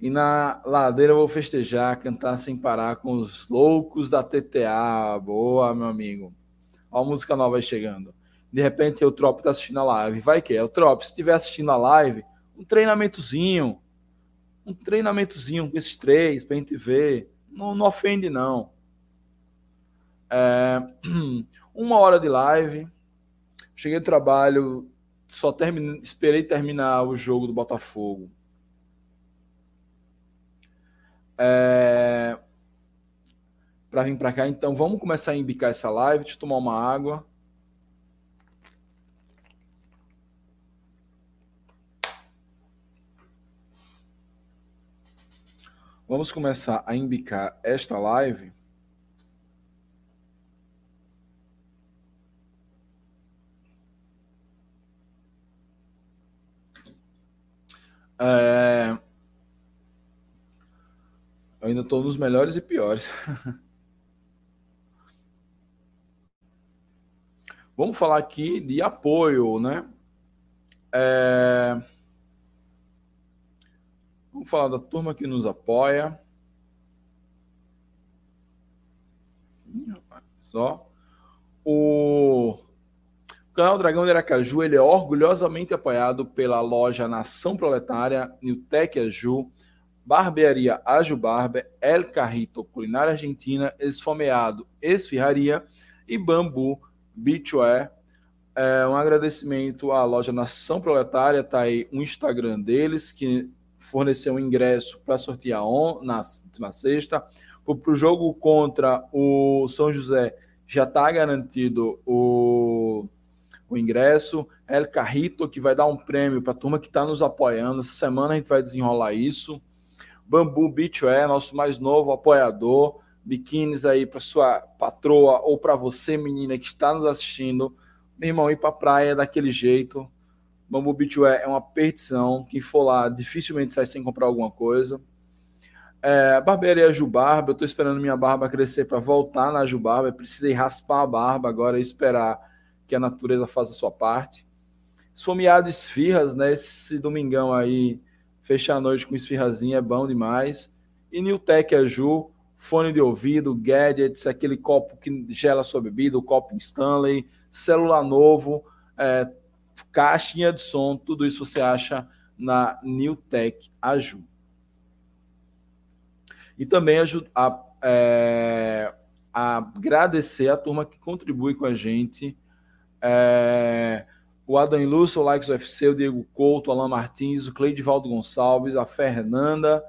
E 0.00 0.10
na 0.10 0.60
ladeira 0.64 1.12
eu 1.12 1.16
vou 1.16 1.28
festejar, 1.28 1.98
cantar 1.98 2.38
sem 2.38 2.56
parar 2.56 2.96
com 2.96 3.16
os 3.16 3.48
loucos 3.48 4.10
da 4.10 4.22
TTA. 4.22 5.18
Boa, 5.22 5.74
meu 5.74 5.86
amigo. 5.86 6.34
Olha 6.90 7.06
a 7.06 7.08
música 7.08 7.34
nova 7.34 7.56
aí 7.56 7.62
chegando 7.62 8.14
de 8.56 8.62
repente 8.62 9.04
o 9.04 9.12
Trop 9.12 9.38
está 9.38 9.50
assistindo 9.50 9.80
a 9.80 9.84
live. 9.84 10.20
Vai 10.20 10.40
que 10.40 10.54
é. 10.54 10.62
O 10.62 10.68
Trop, 10.68 11.02
se 11.02 11.10
estiver 11.10 11.34
assistindo 11.34 11.70
a 11.70 11.76
live, 11.76 12.24
um 12.56 12.64
treinamentozinho. 12.64 13.82
Um 14.64 14.72
treinamentozinho 14.72 15.70
com 15.70 15.76
esses 15.76 15.94
três 15.94 16.42
para 16.42 16.56
a 16.56 16.58
gente 16.58 16.74
ver. 16.74 17.30
Não, 17.50 17.74
não 17.74 17.84
ofende, 17.84 18.30
não. 18.30 18.72
É, 20.30 20.78
uma 21.74 21.98
hora 21.98 22.18
de 22.18 22.30
live. 22.30 22.88
Cheguei 23.74 24.00
do 24.00 24.04
trabalho, 24.04 24.90
só 25.28 25.52
termine, 25.52 26.00
esperei 26.00 26.42
terminar 26.42 27.02
o 27.02 27.14
jogo 27.14 27.46
do 27.46 27.52
Botafogo. 27.52 28.30
É, 31.38 32.38
para 33.90 34.02
vir 34.02 34.16
para 34.18 34.32
cá, 34.32 34.46
então 34.48 34.74
vamos 34.74 35.00
começar 35.00 35.32
a 35.32 35.36
embicar 35.36 35.70
essa 35.70 35.90
live. 35.90 36.24
Deixa 36.24 36.36
eu 36.36 36.40
tomar 36.40 36.56
uma 36.58 36.78
água. 36.78 37.26
Vamos 46.08 46.30
começar 46.30 46.84
a 46.86 46.94
embicar 46.94 47.58
esta 47.64 47.98
live. 47.98 48.52
É... 58.18 59.05
Eu 61.60 61.68
ainda 61.68 61.80
estou 61.80 62.02
nos 62.02 62.16
melhores 62.16 62.56
e 62.56 62.60
piores. 62.60 63.10
Vamos 67.76 67.98
falar 67.98 68.16
aqui 68.16 68.58
de 68.58 68.80
apoio, 68.80 69.60
né? 69.60 69.86
É... 70.92 71.78
Vamos 74.32 74.48
falar 74.48 74.68
da 74.68 74.78
turma 74.78 75.14
que 75.14 75.26
nos 75.26 75.44
apoia. 75.44 76.18
Só. 80.40 80.90
O... 81.64 82.52
o 83.50 83.52
canal 83.52 83.76
Dragão 83.76 84.04
de 84.04 84.10
Aracaju 84.10 84.62
ele 84.62 84.76
é 84.76 84.80
orgulhosamente 84.80 85.74
apoiado 85.74 86.24
pela 86.24 86.60
loja 86.60 87.06
Nação 87.06 87.56
Proletária, 87.56 88.34
Newtec 88.40 88.98
Aju, 88.98 89.50
Barbearia 90.06 90.80
Aju 90.84 91.16
Barber, 91.16 91.68
El 91.80 92.12
Carrito 92.12 92.62
Culinária 92.62 93.10
Argentina, 93.10 93.74
Esfomeado 93.80 94.64
Esfirraria 94.80 95.64
e 96.06 96.16
Bambu 96.16 96.80
Beachwear. 97.12 97.92
É, 98.54 98.86
um 98.86 98.94
agradecimento 98.94 99.90
à 99.90 100.04
loja 100.04 100.32
Nação 100.32 100.80
Proletária, 100.80 101.42
tá 101.42 101.62
aí 101.62 101.88
o 101.92 102.00
Instagram 102.00 102.60
deles, 102.60 103.10
que 103.10 103.50
forneceu 103.80 104.34
um 104.34 104.38
ingresso 104.38 105.00
para 105.04 105.18
sortear 105.18 105.66
on, 105.66 106.00
na, 106.04 106.22
na 106.60 106.70
sexta. 106.70 107.20
Para 107.64 107.92
o 107.92 107.96
jogo 107.96 108.32
contra 108.34 109.04
o 109.12 109.66
São 109.68 109.92
José 109.92 110.36
já 110.68 110.84
está 110.84 111.10
garantido 111.10 112.00
o, 112.06 113.08
o 113.68 113.76
ingresso. 113.76 114.46
El 114.68 114.88
Carrito, 114.88 115.48
que 115.48 115.60
vai 115.60 115.74
dar 115.74 115.86
um 115.86 115.96
prêmio 115.96 116.40
para 116.40 116.52
a 116.52 116.56
turma 116.56 116.78
que 116.78 116.86
está 116.86 117.04
nos 117.04 117.22
apoiando. 117.22 117.80
Essa 117.80 117.92
semana 117.92 118.34
a 118.34 118.36
gente 118.36 118.48
vai 118.48 118.62
desenrolar 118.62 119.12
isso. 119.12 119.60
Bambu 120.28 120.70
Beachwear, 120.70 121.28
nosso 121.28 121.56
mais 121.56 121.78
novo 121.78 122.12
apoiador. 122.12 123.00
Biquínis 123.24 123.84
aí 123.84 124.06
para 124.06 124.20
sua 124.20 124.60
patroa 124.60 125.40
ou 125.40 125.58
para 125.58 125.74
você, 125.74 126.16
menina, 126.16 126.58
que 126.58 126.66
está 126.66 126.94
nos 126.94 127.04
assistindo. 127.04 127.74
Meu 128.18 128.28
irmão, 128.28 128.50
ir 128.50 128.56
para 128.56 128.68
a 128.68 128.72
praia 128.72 129.14
daquele 129.16 129.50
jeito 129.50 130.08
Bambu 130.68 130.92
Beachwear 130.92 131.40
é 131.42 131.46
uma 131.46 131.60
perdição. 131.60 132.44
Quem 132.44 132.60
for 132.60 132.82
lá 132.82 133.08
dificilmente 133.08 133.74
sai 133.74 133.86
sem 133.86 134.02
comprar 134.02 134.26
alguma 134.26 134.50
coisa. 134.50 135.00
É, 136.02 136.40
barbearia 136.40 136.92
Jubarba, 136.92 137.50
eu 137.50 137.52
estou 137.52 137.66
esperando 137.66 138.00
minha 138.00 138.16
barba 138.16 138.48
crescer 138.48 138.84
para 138.84 138.98
voltar 138.98 139.52
na 139.52 139.64
Jubarba. 139.64 140.08
Eu 140.08 140.12
precisei 140.12 140.52
raspar 140.52 141.02
a 141.02 141.06
barba 141.06 141.48
agora 141.48 141.78
e 141.78 141.82
esperar 141.82 142.38
que 142.86 142.94
a 142.94 143.00
natureza 143.00 143.46
faça 143.46 143.70
a 143.70 143.74
sua 143.74 143.90
parte. 143.90 144.46
Esfomeado 145.14 145.68
esfirras, 145.68 146.34
né? 146.34 146.52
Esse 146.52 146.98
domingão 146.98 147.52
aí, 147.52 148.00
fechar 148.46 148.76
a 148.76 148.80
noite 148.80 149.04
com 149.04 149.16
esfirrazinha 149.16 149.78
é 149.78 149.82
bom 149.82 150.06
demais. 150.06 150.72
E 151.10 151.20
Newtec 151.20 151.74
Aju, 151.74 152.30
fone 152.56 152.92
de 152.92 153.00
ouvido, 153.00 153.52
gadgets, 153.52 154.24
aquele 154.24 154.56
copo 154.56 154.96
que 154.96 155.26
gela 155.28 155.64
sua 155.64 155.80
bebida, 155.80 156.16
o 156.16 156.22
copo 156.22 156.56
Stanley, 156.56 157.26
celular 157.50 158.04
novo, 158.04 158.64
é, 158.96 159.28
caixinha 159.90 160.52
de 160.52 160.60
som, 160.60 160.96
tudo 160.96 161.26
isso 161.26 161.44
você 161.44 161.60
acha 161.60 162.08
na 162.38 162.78
Newtech 162.84 163.68
Aju. 163.82 164.22
E 166.56 166.64
também 166.64 166.98
a, 167.34 167.64
é, 167.82 168.94
agradecer 169.34 170.50
a 170.50 170.56
turma 170.56 170.86
que 170.86 171.00
contribui 171.00 171.56
com 171.56 171.66
a 171.66 171.74
gente. 171.74 172.38
É, 173.02 174.06
o 174.46 174.56
Adam 174.56 174.84
Lúcio, 174.88 175.20
o 175.20 175.24
Likes 175.24 175.48
UFC, 175.48 175.88
o 175.88 175.94
Diego 175.94 176.24
Couto, 176.32 176.70
o 176.70 176.72
Alan 176.72 176.88
Martins, 176.88 177.48
o 177.48 177.54
Cleidivaldo 177.54 178.08
Gonçalves, 178.08 178.76
a 178.76 178.86
Fernanda, 178.86 179.82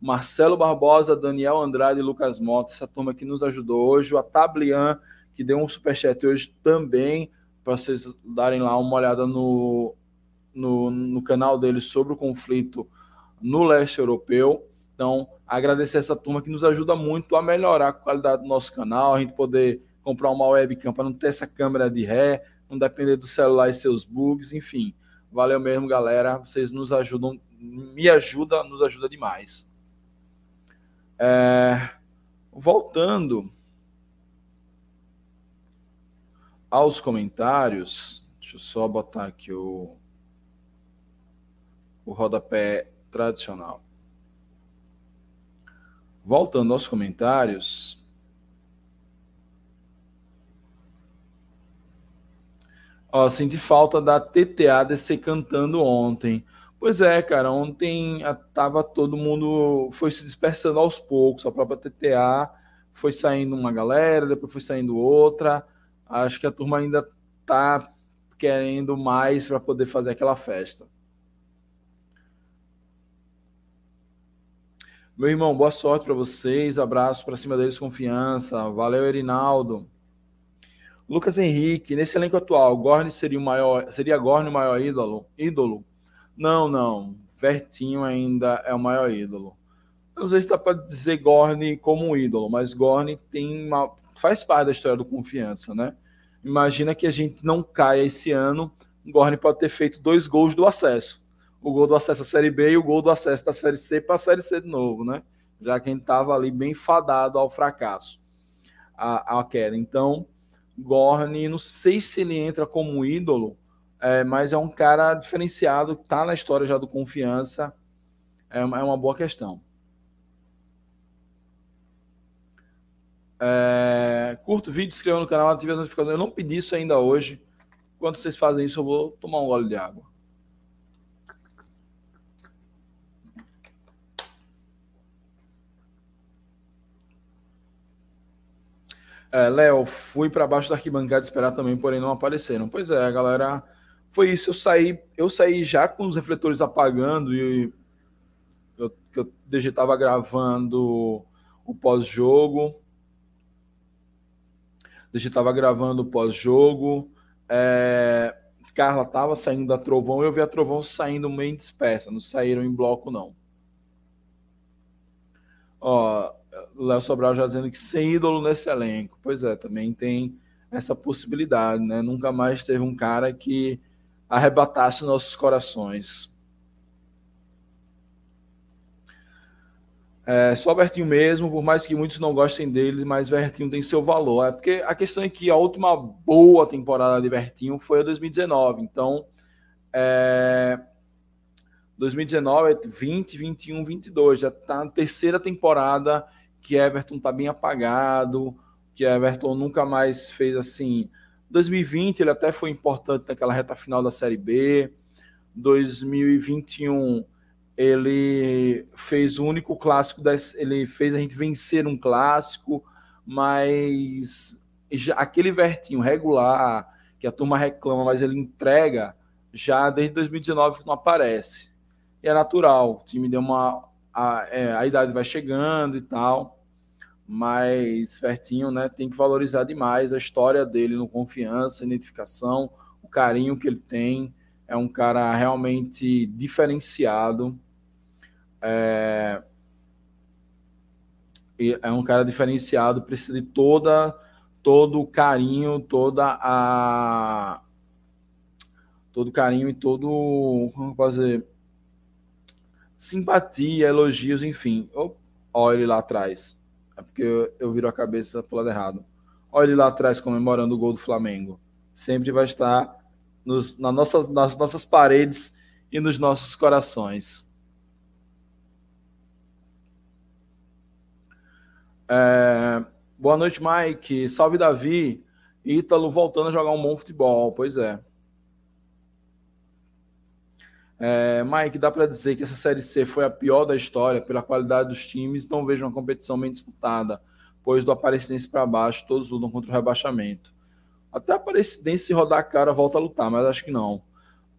Marcelo 0.00 0.56
Barbosa, 0.56 1.16
Daniel 1.16 1.58
Andrade 1.58 2.00
e 2.00 2.02
Lucas 2.02 2.38
Mota, 2.38 2.72
essa 2.72 2.86
turma 2.86 3.14
que 3.14 3.24
nos 3.24 3.42
ajudou 3.42 3.88
hoje, 3.88 4.14
o 4.14 4.22
Tablian, 4.22 4.98
que 5.34 5.42
deu 5.42 5.58
um 5.58 5.68
superchat 5.68 6.26
hoje 6.26 6.54
também, 6.62 7.30
para 7.64 7.76
vocês 7.76 8.12
darem 8.24 8.60
lá 8.60 8.76
uma 8.76 8.96
olhada 8.96 9.26
no, 9.26 9.94
no, 10.54 10.90
no 10.90 11.22
canal 11.22 11.56
dele 11.56 11.80
sobre 11.80 12.12
o 12.12 12.16
conflito 12.16 12.86
no 13.40 13.62
leste 13.64 13.98
europeu. 13.98 14.66
Então, 14.94 15.26
agradecer 15.46 15.98
essa 15.98 16.16
turma 16.16 16.42
que 16.42 16.50
nos 16.50 16.64
ajuda 16.64 16.94
muito 16.94 17.34
a 17.34 17.42
melhorar 17.42 17.88
a 17.88 17.92
qualidade 17.92 18.42
do 18.42 18.48
nosso 18.48 18.74
canal, 18.74 19.14
a 19.14 19.20
gente 19.20 19.32
poder 19.32 19.80
comprar 20.02 20.30
uma 20.30 20.48
webcam 20.48 20.92
para 20.92 21.04
não 21.04 21.12
ter 21.12 21.28
essa 21.28 21.46
câmera 21.46 21.88
de 21.88 22.04
ré, 22.04 22.42
não 22.72 22.78
depender 22.78 23.16
do 23.16 23.26
celular 23.26 23.68
e 23.68 23.74
seus 23.74 24.04
bugs, 24.04 24.52
enfim. 24.52 24.94
Valeu 25.30 25.60
mesmo, 25.60 25.86
galera. 25.86 26.38
Vocês 26.38 26.72
nos 26.72 26.90
ajudam, 26.90 27.38
me 27.58 28.08
ajuda, 28.08 28.64
nos 28.64 28.80
ajuda 28.80 29.08
demais. 29.08 29.70
É, 31.18 31.90
voltando 32.50 33.50
aos 36.70 37.00
comentários, 37.00 38.26
deixa 38.40 38.56
eu 38.56 38.60
só 38.60 38.88
botar 38.88 39.26
aqui 39.26 39.52
o, 39.52 39.92
o 42.06 42.12
rodapé 42.12 42.90
tradicional. 43.10 43.84
Voltando 46.24 46.72
aos 46.72 46.88
comentários. 46.88 48.01
Ó, 53.12 53.28
senti 53.28 53.58
falta 53.58 54.00
da 54.00 54.18
TTA 54.18 54.84
DC 54.84 55.18
cantando 55.18 55.82
ontem. 55.82 56.42
Pois 56.80 57.00
é, 57.02 57.20
cara, 57.22 57.52
ontem 57.52 58.22
tava 58.54 58.82
todo 58.82 59.16
mundo 59.16 59.90
foi 59.92 60.10
se 60.10 60.24
dispersando 60.24 60.78
aos 60.80 60.98
poucos, 60.98 61.44
a 61.44 61.52
própria 61.52 61.76
TTA 61.76 62.50
foi 62.94 63.12
saindo 63.12 63.54
uma 63.54 63.70
galera, 63.70 64.26
depois 64.26 64.50
foi 64.50 64.62
saindo 64.62 64.96
outra. 64.96 65.64
Acho 66.08 66.40
que 66.40 66.46
a 66.46 66.50
turma 66.50 66.78
ainda 66.78 67.06
tá 67.44 67.92
querendo 68.38 68.96
mais 68.96 69.46
para 69.46 69.60
poder 69.60 69.86
fazer 69.86 70.10
aquela 70.10 70.34
festa. 70.34 70.86
Meu 75.16 75.28
irmão, 75.28 75.54
boa 75.54 75.70
sorte 75.70 76.06
para 76.06 76.14
vocês. 76.14 76.78
Abraço 76.78 77.24
para 77.24 77.36
cima 77.36 77.56
deles, 77.56 77.78
confiança. 77.78 78.68
Valeu, 78.70 79.04
Erinaldo. 79.04 79.88
Lucas 81.12 81.36
Henrique, 81.36 81.94
nesse 81.94 82.16
elenco 82.16 82.38
atual, 82.38 82.74
Gorne 82.78 83.10
seria 83.10 83.38
o 83.38 83.42
maior, 83.42 83.92
seria 83.92 84.16
Gorne 84.16 84.48
o 84.48 84.52
maior 84.52 84.80
ídolo? 84.80 85.26
Ídolo? 85.36 85.84
Não, 86.34 86.70
não. 86.70 87.14
Vertinho 87.36 88.02
ainda 88.02 88.62
é 88.64 88.72
o 88.72 88.78
maior 88.78 89.10
ídolo. 89.10 89.54
Eu 90.16 90.22
não 90.22 90.28
sei 90.28 90.40
se 90.40 90.48
dá 90.48 90.56
para 90.56 90.72
dizer 90.72 91.18
Gorne 91.18 91.76
como 91.76 92.06
um 92.06 92.16
ídolo, 92.16 92.48
mas 92.48 92.72
Gorne 92.72 93.20
tem 93.30 93.66
uma, 93.66 93.94
faz 94.16 94.42
parte 94.42 94.64
da 94.64 94.72
história 94.72 94.96
do 94.96 95.04
confiança, 95.04 95.74
né? 95.74 95.94
Imagina 96.42 96.94
que 96.94 97.06
a 97.06 97.10
gente 97.10 97.44
não 97.44 97.62
caia 97.62 98.04
esse 98.04 98.32
ano. 98.32 98.72
Gorne 99.06 99.36
pode 99.36 99.58
ter 99.58 99.68
feito 99.68 100.00
dois 100.00 100.26
gols 100.26 100.54
do 100.54 100.64
acesso 100.64 101.22
o 101.62 101.72
gol 101.72 101.86
do 101.86 101.94
acesso 101.94 102.22
à 102.22 102.24
Série 102.24 102.50
B 102.50 102.70
e 102.70 102.76
o 102.76 102.82
gol 102.82 103.00
do 103.00 103.10
acesso 103.10 103.44
da 103.44 103.52
Série 103.52 103.76
C 103.76 104.00
para 104.00 104.16
a 104.16 104.18
Série 104.18 104.42
C 104.42 104.60
de 104.60 104.66
novo, 104.66 105.04
né? 105.04 105.22
Já 105.60 105.76
gente 105.76 106.00
estava 106.00 106.34
ali 106.34 106.50
bem 106.50 106.74
fadado 106.74 107.38
ao 107.38 107.48
fracasso, 107.48 108.20
a, 108.96 109.38
a 109.38 109.44
queda. 109.44 109.76
Então, 109.76 110.26
Gorni, 110.82 111.48
não 111.48 111.58
sei 111.58 112.00
se 112.00 112.20
ele 112.20 112.36
entra 112.36 112.66
como 112.66 113.04
ídolo, 113.04 113.56
é, 114.00 114.24
mas 114.24 114.52
é 114.52 114.58
um 114.58 114.68
cara 114.68 115.14
diferenciado, 115.14 115.94
tá 115.94 116.24
na 116.24 116.34
história 116.34 116.66
já 116.66 116.76
do 116.76 116.88
Confiança, 116.88 117.74
é 118.50 118.64
uma, 118.64 118.80
é 118.80 118.82
uma 118.82 118.96
boa 118.96 119.14
questão. 119.14 119.62
É, 123.40 124.38
curto 124.44 124.70
o 124.70 124.72
vídeo, 124.72 124.94
inscreva 124.94 125.18
no 125.18 125.26
canal, 125.26 125.48
ative 125.48 125.72
as 125.72 125.78
notificações. 125.78 126.12
Eu 126.12 126.18
não 126.18 126.30
pedi 126.30 126.58
isso 126.58 126.76
ainda 126.76 126.98
hoje. 126.98 127.42
Quando 127.98 128.16
vocês 128.16 128.36
fazem 128.36 128.66
isso, 128.66 128.78
eu 128.78 128.84
vou 128.84 129.10
tomar 129.12 129.40
um 129.40 129.46
gole 129.46 129.68
de 129.68 129.74
água. 129.74 130.11
É, 139.32 139.48
Léo, 139.48 139.86
fui 139.86 140.28
para 140.28 140.46
baixo 140.46 140.68
da 140.68 140.74
arquibancada 140.74 141.24
esperar 141.24 141.52
também, 141.52 141.74
porém 141.76 141.98
não 141.98 142.10
apareceram. 142.10 142.68
Pois 142.68 142.90
é, 142.90 143.10
galera, 143.10 143.62
foi 144.10 144.30
isso. 144.30 144.50
Eu 144.50 144.54
saí, 144.54 145.02
eu 145.16 145.30
saí 145.30 145.64
já 145.64 145.88
com 145.88 146.06
os 146.06 146.16
refletores 146.16 146.60
apagando 146.60 147.34
e 147.34 147.72
eu, 148.76 148.94
eu 149.16 149.32
estava 149.50 149.96
gravando 149.96 151.24
o 151.64 151.74
pós-jogo. 151.74 152.78
estava 155.14 155.50
gravando 155.52 156.02
o 156.02 156.06
pós-jogo. 156.06 157.10
É, 157.48 158.36
Carla 158.74 159.02
estava 159.02 159.34
saindo 159.34 159.66
da 159.66 159.78
Trovão 159.78 160.22
eu 160.22 160.32
vi 160.32 160.40
a 160.42 160.46
Trovão 160.46 160.82
saindo 160.82 161.30
meio 161.30 161.56
dispersa. 161.56 162.10
Não 162.10 162.20
saíram 162.20 162.62
em 162.62 162.70
bloco, 162.70 163.10
não. 163.10 163.34
Ó, 165.80 166.32
Léo 166.76 167.00
Sobral 167.00 167.34
já 167.34 167.46
dizendo 167.46 167.70
que 167.70 167.78
sem 167.78 168.14
ídolo 168.14 168.42
nesse 168.42 168.68
elenco. 168.68 169.18
Pois 169.22 169.44
é, 169.44 169.56
também 169.56 169.92
tem 169.92 170.38
essa 170.70 170.94
possibilidade, 170.94 171.82
né? 171.84 172.00
Nunca 172.00 172.32
mais 172.32 172.64
teve 172.64 172.80
um 172.80 172.94
cara 172.94 173.32
que 173.32 173.80
arrebatasse 174.28 175.04
nossos 175.04 175.36
corações. 175.36 176.32
É, 180.24 180.54
só 180.54 180.72
Bertinho 180.72 181.04
mesmo, 181.04 181.50
por 181.50 181.62
mais 181.62 181.86
que 181.86 181.96
muitos 181.96 182.20
não 182.20 182.32
gostem 182.32 182.70
dele, 182.70 183.04
mas 183.04 183.28
Bertinho 183.28 183.68
tem 183.68 183.82
seu 183.82 184.02
valor. 184.02 184.46
É 184.46 184.52
porque 184.52 184.82
a 184.86 184.94
questão 184.94 185.22
é 185.22 185.28
que 185.28 185.50
a 185.50 185.56
última 185.56 185.96
boa 185.96 186.66
temporada 186.66 187.20
de 187.20 187.28
Bertinho 187.28 187.78
foi 187.78 188.00
a 188.00 188.02
2019. 188.04 188.82
Então, 188.82 189.26
é, 189.92 190.80
2019, 191.98 192.78
20, 192.86 193.36
21, 193.36 193.84
22. 193.84 194.40
Já 194.40 194.48
está 194.48 194.84
na 194.84 194.90
terceira 194.90 195.40
temporada 195.40 196.24
que 196.62 196.76
Everton 196.76 197.16
está 197.16 197.32
bem 197.32 197.48
apagado, 197.48 198.56
que 198.94 199.04
Everton 199.04 199.54
nunca 199.54 199.84
mais 199.84 200.30
fez 200.30 200.56
assim. 200.56 201.10
2020 201.50 202.20
ele 202.20 202.30
até 202.30 202.52
foi 202.52 202.70
importante 202.70 203.26
naquela 203.28 203.52
reta 203.52 203.76
final 203.76 204.02
da 204.02 204.10
Série 204.10 204.36
B. 204.36 204.92
2021 205.54 207.24
ele 207.76 208.86
fez 208.94 209.38
o 209.38 209.44
único 209.44 209.76
clássico, 209.76 210.22
das, 210.22 210.54
ele 210.54 210.86
fez 210.86 211.14
a 211.14 211.18
gente 211.18 211.34
vencer 211.34 211.86
um 211.86 211.96
clássico, 211.96 212.84
mas 213.26 214.62
já, 214.90 215.14
aquele 215.14 215.50
vertinho 215.50 216.00
regular 216.00 216.88
que 217.18 217.26
a 217.26 217.32
turma 217.32 217.56
reclama, 217.56 218.04
mas 218.04 218.22
ele 218.22 218.38
entrega 218.38 219.16
já 219.52 219.90
desde 219.90 220.14
2019 220.14 220.80
que 220.80 220.86
não 220.86 220.94
aparece. 220.94 221.72
E 222.22 222.28
é 222.28 222.34
natural, 222.34 222.92
o 222.92 223.04
time 223.04 223.28
deu 223.28 223.40
uma 223.40 223.88
a, 224.12 224.46
é, 224.50 224.72
a 224.74 224.86
idade 224.86 225.12
vai 225.12 225.24
chegando 225.24 225.96
e 225.96 226.00
tal, 226.00 226.62
mas 227.26 228.18
Vertinho 228.18 228.70
né, 228.70 228.88
tem 228.88 229.08
que 229.08 229.16
valorizar 229.16 229.64
demais 229.64 230.12
a 230.12 230.18
história 230.18 230.66
dele 230.66 230.96
no 230.96 231.08
confiança, 231.08 231.84
identificação, 231.84 232.70
o 233.02 233.08
carinho 233.08 233.58
que 233.58 233.66
ele 233.66 233.80
tem. 233.80 234.34
É 234.66 234.76
um 234.76 234.88
cara 234.88 235.34
realmente 235.34 236.26
diferenciado. 236.26 237.58
É, 238.60 239.42
é 241.58 241.90
um 241.90 242.02
cara 242.02 242.24
diferenciado, 242.24 243.02
precisa 243.02 243.40
de 243.40 243.46
toda 243.46 244.16
todo 244.62 245.00
o 245.00 245.06
carinho, 245.06 245.80
toda 245.80 246.38
a 246.40 247.62
todo 249.12 249.32
carinho 249.32 249.68
e 249.68 249.74
todo 249.74 250.70
como 250.74 250.94
fazer 250.94 251.46
simpatia, 253.02 253.88
elogios, 253.88 254.44
enfim. 254.44 254.88
Olha 255.52 255.76
ele 255.76 255.86
lá 255.86 255.98
atrás. 255.98 256.56
É 256.96 257.02
porque 257.02 257.20
eu, 257.20 257.52
eu 257.58 257.72
viro 257.72 257.88
a 257.88 257.92
cabeça 257.92 258.44
pro 258.44 258.58
lado 258.58 258.68
errado. 258.68 259.04
Olha 259.50 259.66
ele 259.66 259.74
lá 259.74 259.88
atrás 259.88 260.20
comemorando 260.20 260.72
o 260.72 260.78
gol 260.78 260.92
do 260.92 260.98
Flamengo. 261.00 261.58
Sempre 261.92 262.30
vai 262.30 262.44
estar 262.44 262.96
nos, 263.44 263.76
nas, 263.76 263.92
nossas, 263.92 264.28
nas 264.28 264.56
nossas 264.56 264.84
paredes 264.84 265.52
e 265.90 265.98
nos 265.98 266.16
nossos 266.16 266.54
corações. 266.54 267.44
É, 272.08 272.86
boa 273.18 273.36
noite, 273.36 273.60
Mike. 273.60 274.28
Salve, 274.28 274.56
Davi. 274.56 275.24
Ítalo 275.64 276.08
voltando 276.08 276.50
a 276.50 276.52
jogar 276.52 276.70
um 276.70 276.80
bom 276.80 276.96
futebol. 276.96 277.50
Pois 277.50 277.76
é. 277.76 277.98
É, 281.04 281.42
Mike, 281.42 281.78
dá 281.78 281.90
para 281.90 282.06
dizer 282.06 282.36
que 282.36 282.44
essa 282.44 282.54
Série 282.54 282.80
C 282.80 283.04
foi 283.04 283.24
a 283.24 283.30
pior 283.30 283.64
da 283.64 283.74
história 283.74 284.20
pela 284.20 284.40
qualidade 284.40 284.90
dos 284.90 285.04
times. 285.04 285.48
Não 285.48 285.66
vejo 285.66 285.84
uma 285.84 285.90
competição 285.90 286.38
bem 286.38 286.52
disputada, 286.52 287.20
pois 287.64 287.84
do 287.84 287.90
Aparecidense 287.90 288.48
para 288.48 288.64
baixo 288.64 289.04
todos 289.08 289.28
lutam 289.28 289.50
contra 289.50 289.72
o 289.72 289.74
rebaixamento. 289.74 290.54
Até 291.12 291.32
a 291.32 291.36
Aparecidense 291.36 292.06
se 292.06 292.12
rodar 292.12 292.38
a 292.38 292.44
cara 292.44 292.72
volta 292.72 292.98
a 292.98 293.00
lutar, 293.00 293.28
mas 293.28 293.44
acho 293.46 293.64
que 293.64 293.72
não. 293.72 294.00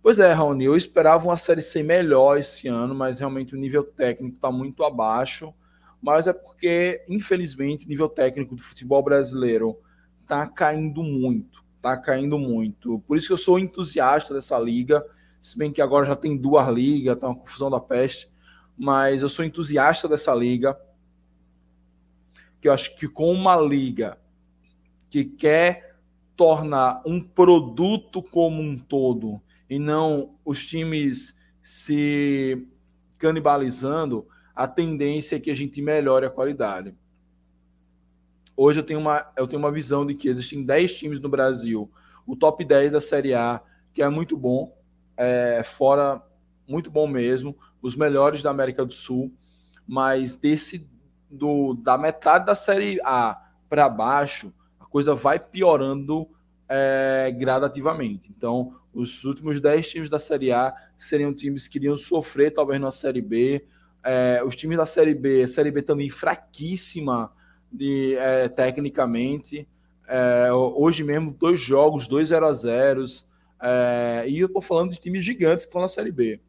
Pois 0.02 0.20
é, 0.20 0.34
Raoni, 0.34 0.66
eu 0.66 0.76
esperava 0.76 1.24
uma 1.24 1.38
Série 1.38 1.62
C 1.62 1.82
melhor 1.82 2.38
esse 2.38 2.68
ano, 2.68 2.94
mas 2.94 3.20
realmente 3.20 3.56
o 3.56 3.58
nível 3.58 3.86
técnico 3.86 4.36
está 4.36 4.52
muito 4.52 4.84
abaixo. 4.84 5.54
Mas 6.02 6.28
é 6.28 6.34
porque, 6.34 7.06
infelizmente, 7.08 7.86
o 7.86 7.90
nível 7.90 8.10
técnico 8.10 8.54
do 8.54 8.62
futebol 8.62 9.02
brasileiro 9.02 9.80
está 10.22 10.46
caindo 10.46 11.04
muito. 11.04 11.64
Está 11.78 11.96
caindo 11.96 12.38
muito. 12.38 13.00
Por 13.08 13.16
isso 13.16 13.28
que 13.28 13.34
eu 13.34 13.38
sou 13.38 13.58
entusiasta 13.58 14.34
dessa 14.34 14.60
liga 14.60 15.06
se 15.44 15.58
bem 15.58 15.74
que 15.74 15.82
agora 15.82 16.06
já 16.06 16.16
tem 16.16 16.38
duas 16.38 16.66
ligas, 16.70 17.18
tá 17.18 17.28
uma 17.28 17.36
confusão 17.36 17.70
da 17.70 17.78
peste, 17.78 18.32
mas 18.78 19.22
eu 19.24 19.28
sou 19.28 19.44
entusiasta 19.44 20.08
dessa 20.08 20.34
liga. 20.34 20.80
Que 22.62 22.70
eu 22.70 22.72
acho 22.72 22.96
que 22.96 23.10
com 23.10 23.30
uma 23.30 23.58
liga 23.58 24.18
que 25.10 25.26
quer 25.26 25.98
tornar 26.38 27.02
um 27.06 27.22
produto 27.22 28.24
como 28.24 28.62
um 28.62 28.78
todo 28.78 29.42
e 29.70 29.78
não 29.78 30.34
os 30.46 30.66
times 30.66 31.38
se 31.62 32.66
canibalizando, 33.18 34.26
a 34.56 34.66
tendência 34.66 35.36
é 35.36 35.42
que 35.42 35.52
a 35.52 35.56
gente 35.56 35.82
melhore 35.82 36.26
a 36.26 36.30
qualidade. 36.30 36.96
Hoje 38.56 38.80
eu 38.80 38.86
tenho 38.86 39.02
uma, 39.02 39.30
eu 39.36 39.46
tenho 39.46 39.62
uma 39.62 39.74
visão 39.74 40.06
de 40.06 40.16
que 40.16 40.30
existem 40.30 40.64
10 40.64 40.98
times 40.98 41.20
no 41.20 41.28
Brasil, 41.28 41.92
o 42.26 42.34
top 42.34 42.64
10 42.64 42.94
da 42.94 43.02
Série 43.02 43.34
A, 43.34 43.62
que 43.94 44.02
é 44.02 44.08
muito 44.08 44.38
bom, 44.38 44.82
é, 45.18 45.62
fora 45.64 46.22
muito 46.68 46.90
bom 46.90 47.08
mesmo, 47.08 47.56
os 47.82 47.96
melhores 47.96 48.42
da 48.42 48.50
América 48.50 48.86
do 48.86 48.94
Sul, 48.94 49.34
mas 49.88 50.36
desse 50.36 50.90
do, 51.30 51.74
da 51.74 51.98
metade 51.98 52.46
da 52.46 52.56
Série 52.56 53.00
A 53.04 53.42
para 53.70 53.90
baixo, 53.90 54.54
a 54.80 54.86
coisa 54.86 55.16
vai 55.16 55.40
piorando 55.40 56.28
é, 56.70 57.32
gradativamente. 57.38 58.32
Então, 58.36 58.72
os 58.94 59.24
últimos 59.24 59.60
10 59.60 59.90
times 59.90 60.10
da 60.10 60.20
Série 60.20 60.52
A 60.52 60.74
seriam 60.98 61.34
times 61.34 61.68
que 61.68 61.78
iriam 61.78 61.98
sofrer, 61.98 62.52
talvez, 62.52 62.80
na 62.80 62.92
Série 62.92 63.22
B. 63.22 63.66
É, 64.04 64.44
os 64.46 64.56
times 64.56 64.78
da 64.78 64.86
Série 64.86 65.16
B, 65.16 65.48
Série 65.48 65.72
B 65.72 65.82
também 65.82 66.10
fraquíssima 66.10 67.32
de, 67.72 68.16
é, 68.16 68.48
tecnicamente. 68.48 69.68
É, 70.08 70.52
hoje 70.54 71.04
mesmo, 71.04 71.32
dois 71.32 71.60
jogos, 71.60 72.08
dois 72.08 72.30
0 72.30 72.46
a 72.46 72.54
0 72.54 73.04
é, 73.64 74.26
E 74.28 74.40
eu 74.40 74.48
estou 74.48 74.62
falando 74.62 74.92
de 74.92 75.00
times 75.00 75.24
gigantes 75.24 75.66
que 75.66 75.70
estão 75.70 75.82
na 75.82 75.88
Série 75.88 76.12
B. 76.12 76.40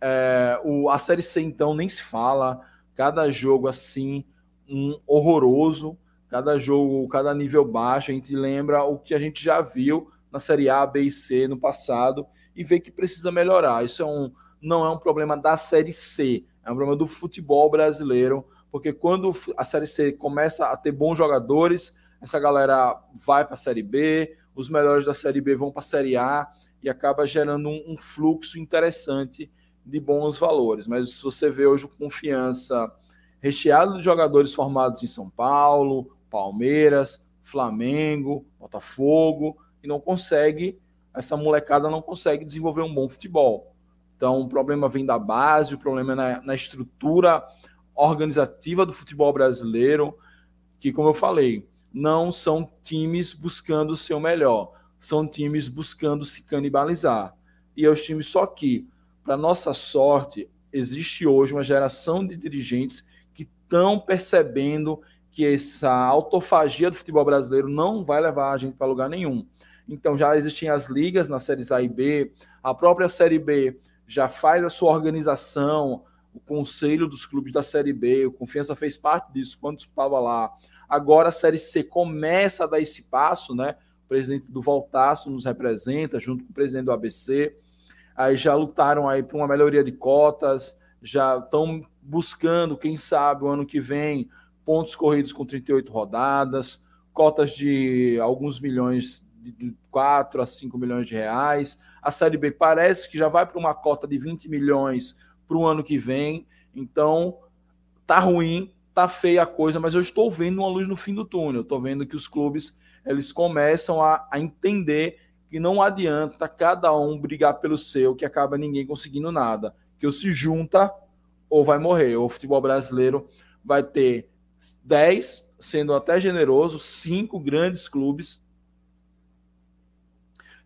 É, 0.00 0.60
o, 0.64 0.90
a 0.90 0.98
Série 0.98 1.22
C, 1.22 1.40
então, 1.40 1.74
nem 1.74 1.88
se 1.88 2.02
fala. 2.02 2.60
Cada 2.94 3.30
jogo 3.30 3.68
assim, 3.68 4.24
um 4.68 5.00
horroroso. 5.06 5.96
Cada 6.28 6.58
jogo, 6.58 7.08
cada 7.08 7.34
nível 7.34 7.64
baixo. 7.64 8.10
A 8.10 8.14
gente 8.14 8.36
lembra 8.36 8.84
o 8.84 8.98
que 8.98 9.14
a 9.14 9.18
gente 9.18 9.42
já 9.42 9.60
viu 9.60 10.10
na 10.30 10.38
Série 10.38 10.68
A, 10.68 10.86
B 10.86 11.02
e 11.02 11.10
C 11.10 11.48
no 11.48 11.58
passado 11.58 12.26
e 12.54 12.64
vê 12.64 12.80
que 12.80 12.90
precisa 12.90 13.30
melhorar. 13.30 13.84
Isso 13.84 14.02
é 14.02 14.06
um, 14.06 14.32
não 14.60 14.84
é 14.84 14.90
um 14.90 14.98
problema 14.98 15.36
da 15.36 15.56
Série 15.56 15.92
C, 15.92 16.44
é 16.64 16.70
um 16.70 16.76
problema 16.76 16.96
do 16.96 17.06
futebol 17.06 17.70
brasileiro, 17.70 18.46
porque 18.70 18.92
quando 18.92 19.34
a 19.56 19.64
Série 19.64 19.86
C 19.86 20.12
começa 20.12 20.66
a 20.66 20.76
ter 20.76 20.92
bons 20.92 21.16
jogadores, 21.16 21.94
essa 22.20 22.38
galera 22.38 22.98
vai 23.14 23.44
para 23.44 23.54
a 23.54 23.58
Série 23.58 23.82
B, 23.82 24.36
os 24.54 24.68
melhores 24.68 25.06
da 25.06 25.14
Série 25.14 25.40
B 25.40 25.56
vão 25.56 25.70
para 25.70 25.80
a 25.80 25.84
Série 25.84 26.16
A 26.16 26.46
e 26.82 26.90
acaba 26.90 27.26
gerando 27.26 27.68
um, 27.68 27.92
um, 27.92 27.96
fluxo 27.96 28.58
interessante 28.58 29.50
de 29.84 30.00
bons 30.00 30.38
valores. 30.38 30.86
Mas 30.86 31.14
se 31.14 31.22
você 31.22 31.50
vê 31.50 31.66
hoje 31.66 31.88
confiança 31.98 32.90
recheado 33.40 33.98
de 33.98 34.04
jogadores 34.04 34.54
formados 34.54 35.02
em 35.02 35.06
São 35.06 35.28
Paulo, 35.28 36.16
Palmeiras, 36.30 37.26
Flamengo, 37.42 38.46
Botafogo, 38.58 39.58
e 39.82 39.88
não 39.88 40.00
consegue, 40.00 40.78
essa 41.14 41.36
molecada 41.36 41.90
não 41.90 42.00
consegue 42.00 42.44
desenvolver 42.44 42.82
um 42.82 42.94
bom 42.94 43.08
futebol. 43.08 43.74
Então, 44.16 44.40
o 44.40 44.48
problema 44.48 44.88
vem 44.88 45.04
da 45.04 45.18
base, 45.18 45.74
o 45.74 45.78
problema 45.78 46.12
é 46.12 46.14
na, 46.14 46.42
na 46.42 46.54
estrutura 46.54 47.44
organizativa 47.94 48.86
do 48.86 48.92
futebol 48.92 49.32
brasileiro, 49.32 50.16
que, 50.78 50.92
como 50.92 51.08
eu 51.08 51.14
falei, 51.14 51.68
não 51.92 52.32
são 52.32 52.70
times 52.82 53.32
buscando 53.32 53.92
o 53.92 53.96
seu 53.96 54.18
melhor, 54.18 54.72
são 54.98 55.26
times 55.26 55.68
buscando 55.68 56.24
se 56.24 56.42
canibalizar. 56.42 57.36
E 57.76 57.84
é 57.84 57.90
os 57.90 58.00
times 58.00 58.26
só 58.26 58.46
que, 58.46 58.88
para 59.24 59.36
nossa 59.36 59.74
sorte, 59.74 60.48
existe 60.72 61.26
hoje 61.26 61.52
uma 61.52 61.62
geração 61.62 62.26
de 62.26 62.36
dirigentes 62.36 63.04
que 63.34 63.42
estão 63.42 63.98
percebendo 63.98 65.00
que 65.30 65.46
essa 65.46 65.90
autofagia 65.90 66.90
do 66.90 66.96
futebol 66.96 67.24
brasileiro 67.24 67.68
não 67.68 68.04
vai 68.04 68.20
levar 68.20 68.52
a 68.52 68.56
gente 68.56 68.76
para 68.76 68.86
lugar 68.86 69.08
nenhum. 69.08 69.46
Então 69.88 70.16
já 70.16 70.36
existem 70.36 70.68
as 70.68 70.88
ligas 70.88 71.28
nas 71.28 71.42
séries 71.42 71.72
A 71.72 71.82
e 71.82 71.88
B, 71.88 72.32
a 72.62 72.74
própria 72.74 73.08
Série 73.08 73.38
B 73.38 73.78
já 74.06 74.28
faz 74.28 74.62
a 74.62 74.68
sua 74.68 74.92
organização, 74.92 76.04
o 76.34 76.40
conselho 76.40 77.08
dos 77.08 77.26
clubes 77.26 77.52
da 77.52 77.62
Série 77.62 77.92
B, 77.92 78.26
o 78.26 78.32
Confiança 78.32 78.76
fez 78.76 78.96
parte 78.96 79.32
disso 79.32 79.58
quando 79.60 79.80
estava 79.80 80.18
lá. 80.18 80.52
Agora 80.92 81.30
a 81.30 81.32
Série 81.32 81.56
C 81.56 81.82
começa 81.82 82.64
a 82.64 82.66
dar 82.66 82.78
esse 82.78 83.04
passo, 83.04 83.54
né? 83.54 83.76
O 84.04 84.08
presidente 84.08 84.52
do 84.52 84.60
Voltaço 84.60 85.30
nos 85.30 85.46
representa, 85.46 86.20
junto 86.20 86.44
com 86.44 86.50
o 86.50 86.52
presidente 86.52 86.84
do 86.84 86.92
ABC. 86.92 87.56
Aí 88.14 88.36
já 88.36 88.54
lutaram 88.54 89.08
aí 89.08 89.22
por 89.22 89.38
uma 89.38 89.48
melhoria 89.48 89.82
de 89.82 89.90
cotas, 89.90 90.78
já 91.00 91.38
estão 91.38 91.82
buscando, 92.02 92.76
quem 92.76 92.94
sabe, 92.94 93.44
o 93.44 93.48
ano 93.48 93.64
que 93.64 93.80
vem, 93.80 94.28
pontos 94.66 94.94
corridos 94.94 95.32
com 95.32 95.46
38 95.46 95.90
rodadas, 95.90 96.82
cotas 97.10 97.52
de 97.52 98.18
alguns 98.20 98.60
milhões 98.60 99.26
de 99.40 99.74
4 99.90 100.42
a 100.42 100.46
5 100.46 100.76
milhões 100.76 101.06
de 101.06 101.14
reais. 101.14 101.80
A 102.02 102.10
Série 102.10 102.36
B 102.36 102.50
parece 102.50 103.08
que 103.08 103.16
já 103.16 103.30
vai 103.30 103.46
para 103.46 103.58
uma 103.58 103.74
cota 103.74 104.06
de 104.06 104.18
20 104.18 104.46
milhões 104.46 105.16
para 105.48 105.56
o 105.56 105.64
ano 105.64 105.82
que 105.82 105.96
vem. 105.96 106.46
Então, 106.74 107.38
tá 108.06 108.18
ruim, 108.18 108.74
tá 108.94 109.08
feia 109.08 109.42
a 109.42 109.46
coisa, 109.46 109.80
mas 109.80 109.94
eu 109.94 110.00
estou 110.00 110.30
vendo 110.30 110.58
uma 110.58 110.68
luz 110.68 110.86
no 110.86 110.96
fim 110.96 111.14
do 111.14 111.24
túnel. 111.24 111.62
Estou 111.62 111.80
vendo 111.80 112.06
que 112.06 112.16
os 112.16 112.28
clubes 112.28 112.78
eles 113.04 113.32
começam 113.32 114.02
a, 114.02 114.28
a 114.30 114.38
entender 114.38 115.18
que 115.50 115.58
não 115.58 115.82
adianta 115.82 116.48
cada 116.48 116.96
um 116.96 117.18
brigar 117.18 117.54
pelo 117.60 117.76
seu, 117.76 118.14
que 118.14 118.24
acaba 118.24 118.56
ninguém 118.56 118.86
conseguindo 118.86 119.32
nada. 119.32 119.74
Que 119.98 120.06
ou 120.06 120.12
se 120.12 120.32
junta 120.32 120.92
ou 121.48 121.64
vai 121.64 121.78
morrer. 121.78 122.16
O 122.16 122.28
futebol 122.28 122.60
brasileiro 122.60 123.28
vai 123.64 123.82
ter 123.82 124.28
10, 124.84 125.52
sendo 125.58 125.94
até 125.94 126.18
generoso, 126.20 126.78
cinco 126.78 127.38
grandes 127.38 127.88
clubes 127.88 128.42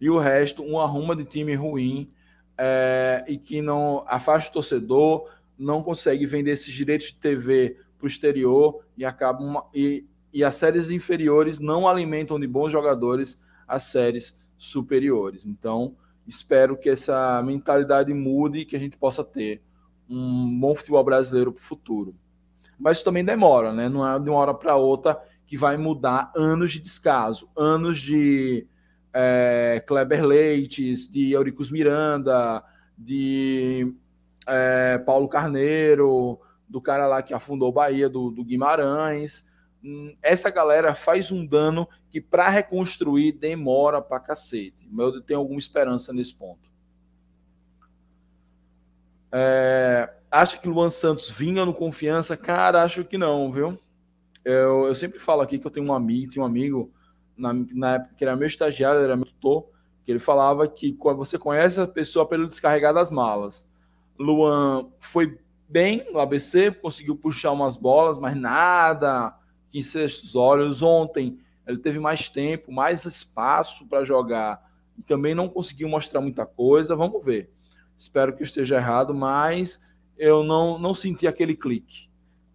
e 0.01 0.11
o 0.11 0.19
resto 0.19 0.63
um 0.63 0.79
arruma 0.79 1.17
de 1.17 1.25
time 1.25 1.55
ruim 1.55 2.11
é, 2.59 3.25
e 3.29 3.39
que 3.39 3.63
não 3.63 4.05
afasta 4.07 4.51
o 4.51 4.53
torcedor, 4.55 5.31
não 5.59 5.83
consegue 5.83 6.27
vender 6.27 6.53
esses 6.53 6.73
direitos 6.73 7.09
de 7.09 7.17
TV 7.17 7.79
para 7.97 8.05
o 8.05 8.09
exterior 8.09 8.85
e 8.97 9.05
acaba 9.05 9.43
uma, 9.43 9.67
e, 9.75 10.07
e 10.33 10.45
as 10.45 10.55
séries 10.55 10.91
inferiores 10.91 11.59
não 11.59 11.89
alimentam 11.89 12.39
de 12.39 12.47
bons 12.47 12.71
jogadores 12.71 13.41
as 13.67 13.85
séries 13.85 14.39
superiores. 14.57 15.47
Então, 15.47 15.97
espero 16.27 16.77
que 16.77 16.89
essa 16.89 17.43
mentalidade 17.43 18.13
mude 18.13 18.61
e 18.61 18.65
que 18.65 18.77
a 18.77 18.79
gente 18.79 18.97
possa 18.97 19.25
ter 19.25 19.63
um 20.09 20.59
bom 20.59 20.75
futebol 20.75 21.03
brasileiro 21.05 21.53
para 21.53 21.61
o 21.61 21.65
futuro. 21.65 22.15
Mas 22.79 23.03
também 23.03 23.25
demora, 23.25 23.73
né? 23.73 23.89
Não 23.89 24.07
é 24.07 24.19
de 24.19 24.29
uma 24.29 24.39
hora 24.39 24.55
para 24.55 24.77
outra 24.77 25.19
que 25.47 25.57
vai 25.57 25.77
mudar 25.77 26.31
anos 26.37 26.73
de 26.73 26.81
descaso, 26.81 27.49
anos 27.57 28.01
de 28.01 28.67
é, 29.13 29.83
Kleber 29.87 30.25
Leites, 30.25 31.09
de 31.09 31.33
Euricus 31.33 31.71
Miranda, 31.71 32.63
de 32.97 33.95
é, 34.47 34.99
Paulo 34.99 35.29
Carneiro, 35.29 36.39
do 36.69 36.81
cara 36.81 37.07
lá 37.07 37.23
que 37.23 37.35
afundou 37.35 37.73
Bahia, 37.73 38.09
do, 38.09 38.31
do 38.31 38.45
Guimarães. 38.45 39.47
Hum, 39.83 40.17
essa 40.23 40.51
galera 40.51 40.95
faz 40.95 41.31
um 41.31 41.47
dano 41.47 41.89
que 42.11 42.21
para 42.21 42.49
reconstruir 42.49 43.33
demora 43.33 44.01
pra 44.01 44.21
cacete. 44.21 44.89
Eu 44.99 45.21
tenho 45.21 45.41
alguma 45.41 45.59
esperança 45.59 46.13
nesse 46.13 46.35
ponto. 46.35 46.71
É, 49.31 50.13
acha 50.31 50.59
que 50.59 50.69
Luan 50.69 50.91
Santos 50.91 51.31
vinha 51.31 51.65
no 51.65 51.75
confiança? 51.75 52.37
Cara, 52.37 52.83
acho 52.83 53.05
que 53.05 53.19
não, 53.19 53.53
viu? 53.53 53.79
Eu, 54.45 54.87
eu 54.87 54.95
sempre 54.95 55.19
falo 55.19 55.43
aqui 55.43 55.59
que 55.59 55.67
eu 55.67 55.71
tenho 55.71 55.87
um 55.87 55.93
amigo, 55.93 56.31
tinha 56.31 56.43
um 56.43 56.47
amigo 56.47 56.91
na, 57.37 57.53
na 57.75 57.95
época 57.97 58.15
que 58.17 58.25
era 58.25 58.37
meu 58.37 58.47
estagiário, 58.47 59.01
era 59.01 59.17
meu 59.17 59.27
tutor, 59.27 59.69
que 60.05 60.13
ele 60.13 60.19
falava 60.19 60.67
que 60.69 60.97
você 61.01 61.39
conhece 61.39 61.81
a 61.81 61.87
pessoa 61.87 62.27
pelo 62.27 62.47
descarregar 62.47 62.95
das 62.95 63.11
malas. 63.11 63.69
Luan 64.19 64.89
foi 64.99 65.39
bem 65.69 66.07
no 66.13 66.19
ABC, 66.19 66.71
conseguiu 66.71 67.17
puxar 67.17 67.53
umas 67.53 67.77
bolas, 67.77 68.19
mas 68.19 68.35
nada 68.35 69.37
que 69.69 69.83
seus 69.83 70.35
olhos. 70.37 70.83
Ontem 70.83 71.39
ele 71.67 71.79
teve 71.79 71.99
mais 71.99 72.29
tempo, 72.29 72.73
mais 72.73 73.05
espaço 73.05 73.87
para 73.87 74.05
jogar 74.05 74.65
e 74.97 75.03
também 75.03 75.35
não 75.35 75.49
conseguiu 75.49 75.89
mostrar 75.89 76.21
muita 76.21 76.47
coisa. 76.47 76.97
Vamos 76.97 77.25
ver. 77.25 77.51
Espero 77.97 78.35
que 78.35 78.43
esteja 78.43 78.77
errado, 78.77 79.15
mas 79.15 79.83
eu 80.17 80.43
não, 80.43 80.79
não 80.79 80.95
senti 80.95 81.27
aquele 81.27 81.57
clique. 81.57 82.09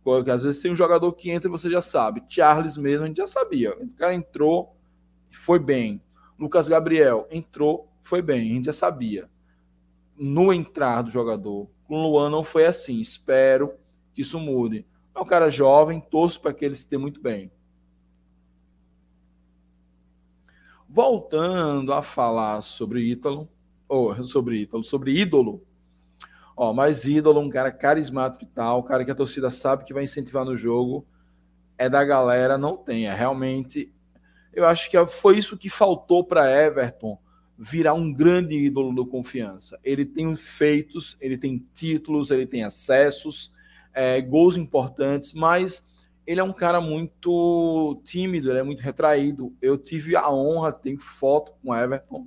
Porque 0.04 0.32
às 0.32 0.44
vezes 0.44 0.60
tem 0.60 0.72
um 0.72 0.76
jogador 0.76 1.12
que 1.14 1.30
entra 1.30 1.48
e 1.48 1.52
você 1.52 1.70
já 1.70 1.82
sabe. 1.82 2.24
Charles 2.28 2.78
mesmo, 2.78 3.06
a 3.06 3.08
gente 3.08 3.18
já 3.18 3.28
sabia. 3.28 3.76
O 3.78 3.94
cara 3.96 4.16
entrou, 4.16 4.76
foi 5.32 5.60
bem. 5.60 6.02
Lucas 6.40 6.68
Gabriel 6.68 7.28
entrou, 7.30 7.88
foi 8.02 8.22
bem. 8.22 8.52
A 8.52 8.54
gente 8.56 8.66
já 8.66 8.74
sabia. 8.74 9.30
No 10.18 10.52
entrar 10.52 11.04
do 11.04 11.12
jogador. 11.12 11.70
Com 11.92 12.06
o 12.06 12.10
Luan 12.10 12.30
não 12.30 12.42
foi 12.42 12.66
assim. 12.66 13.02
Espero 13.02 13.74
que 14.14 14.22
isso 14.22 14.40
mude. 14.40 14.88
É 15.14 15.20
um 15.20 15.26
cara 15.26 15.50
jovem, 15.50 16.00
torço 16.00 16.40
para 16.40 16.54
que 16.54 16.64
ele 16.64 16.74
se 16.74 16.90
dê 16.90 16.98
muito 16.98 17.22
bem. 17.22 17.52
Voltando 20.88 21.92
a 21.92 22.02
falar 22.02 22.62
sobre 22.62 23.02
Ítalo, 23.02 23.50
ou 23.90 24.24
sobre 24.24 24.60
Ítalo, 24.60 24.86
sobre 24.86 25.20
ídolo. 25.20 25.68
Ó, 26.56 26.72
mais 26.72 27.04
ídolo, 27.04 27.42
um 27.42 27.50
cara 27.50 27.74
carismático 27.74 28.46
e 28.46 28.48
tal, 28.48 28.80
um 28.80 28.84
cara 28.84 29.04
que 29.04 29.12
a 29.12 29.16
torcida 29.16 29.50
sabe 29.50 29.84
que 29.84 29.94
vai 29.94 30.06
incentivar 30.06 30.46
no 30.46 30.56
jogo, 30.56 31.06
é 31.78 31.90
da 31.90 32.06
galera, 32.06 32.58
não 32.58 32.78
tem. 32.78 33.08
É 33.08 33.14
realmente. 33.14 33.94
Eu 34.54 34.66
acho 34.66 34.90
que 34.90 35.06
foi 35.08 35.38
isso 35.38 35.58
que 35.58 35.70
faltou 35.70 36.24
para 36.24 36.50
Everton 36.50 37.20
virar 37.64 37.94
um 37.94 38.12
grande 38.12 38.56
ídolo 38.56 38.92
do 38.92 39.06
confiança. 39.06 39.80
Ele 39.84 40.04
tem 40.04 40.36
feitos, 40.36 41.16
ele 41.22 41.38
tem 41.38 41.64
títulos, 41.76 42.32
ele 42.32 42.48
tem 42.48 42.64
acessos, 42.64 43.54
é, 43.94 44.20
gols 44.20 44.58
importantes, 44.58 45.36
mas 45.36 45.88
ele 46.26 46.40
é 46.40 46.44
um 46.44 46.54
cara 46.54 46.82
muito 46.82 48.02
tímido, 48.04 48.50
ele 48.50 48.58
é 48.58 48.64
muito 48.64 48.80
retraído. 48.80 49.56
Eu 49.62 49.78
tive 49.78 50.16
a 50.16 50.28
honra, 50.28 50.74
tenho 50.74 50.98
foto 51.00 51.54
com 51.62 51.76
Everton. 51.76 52.26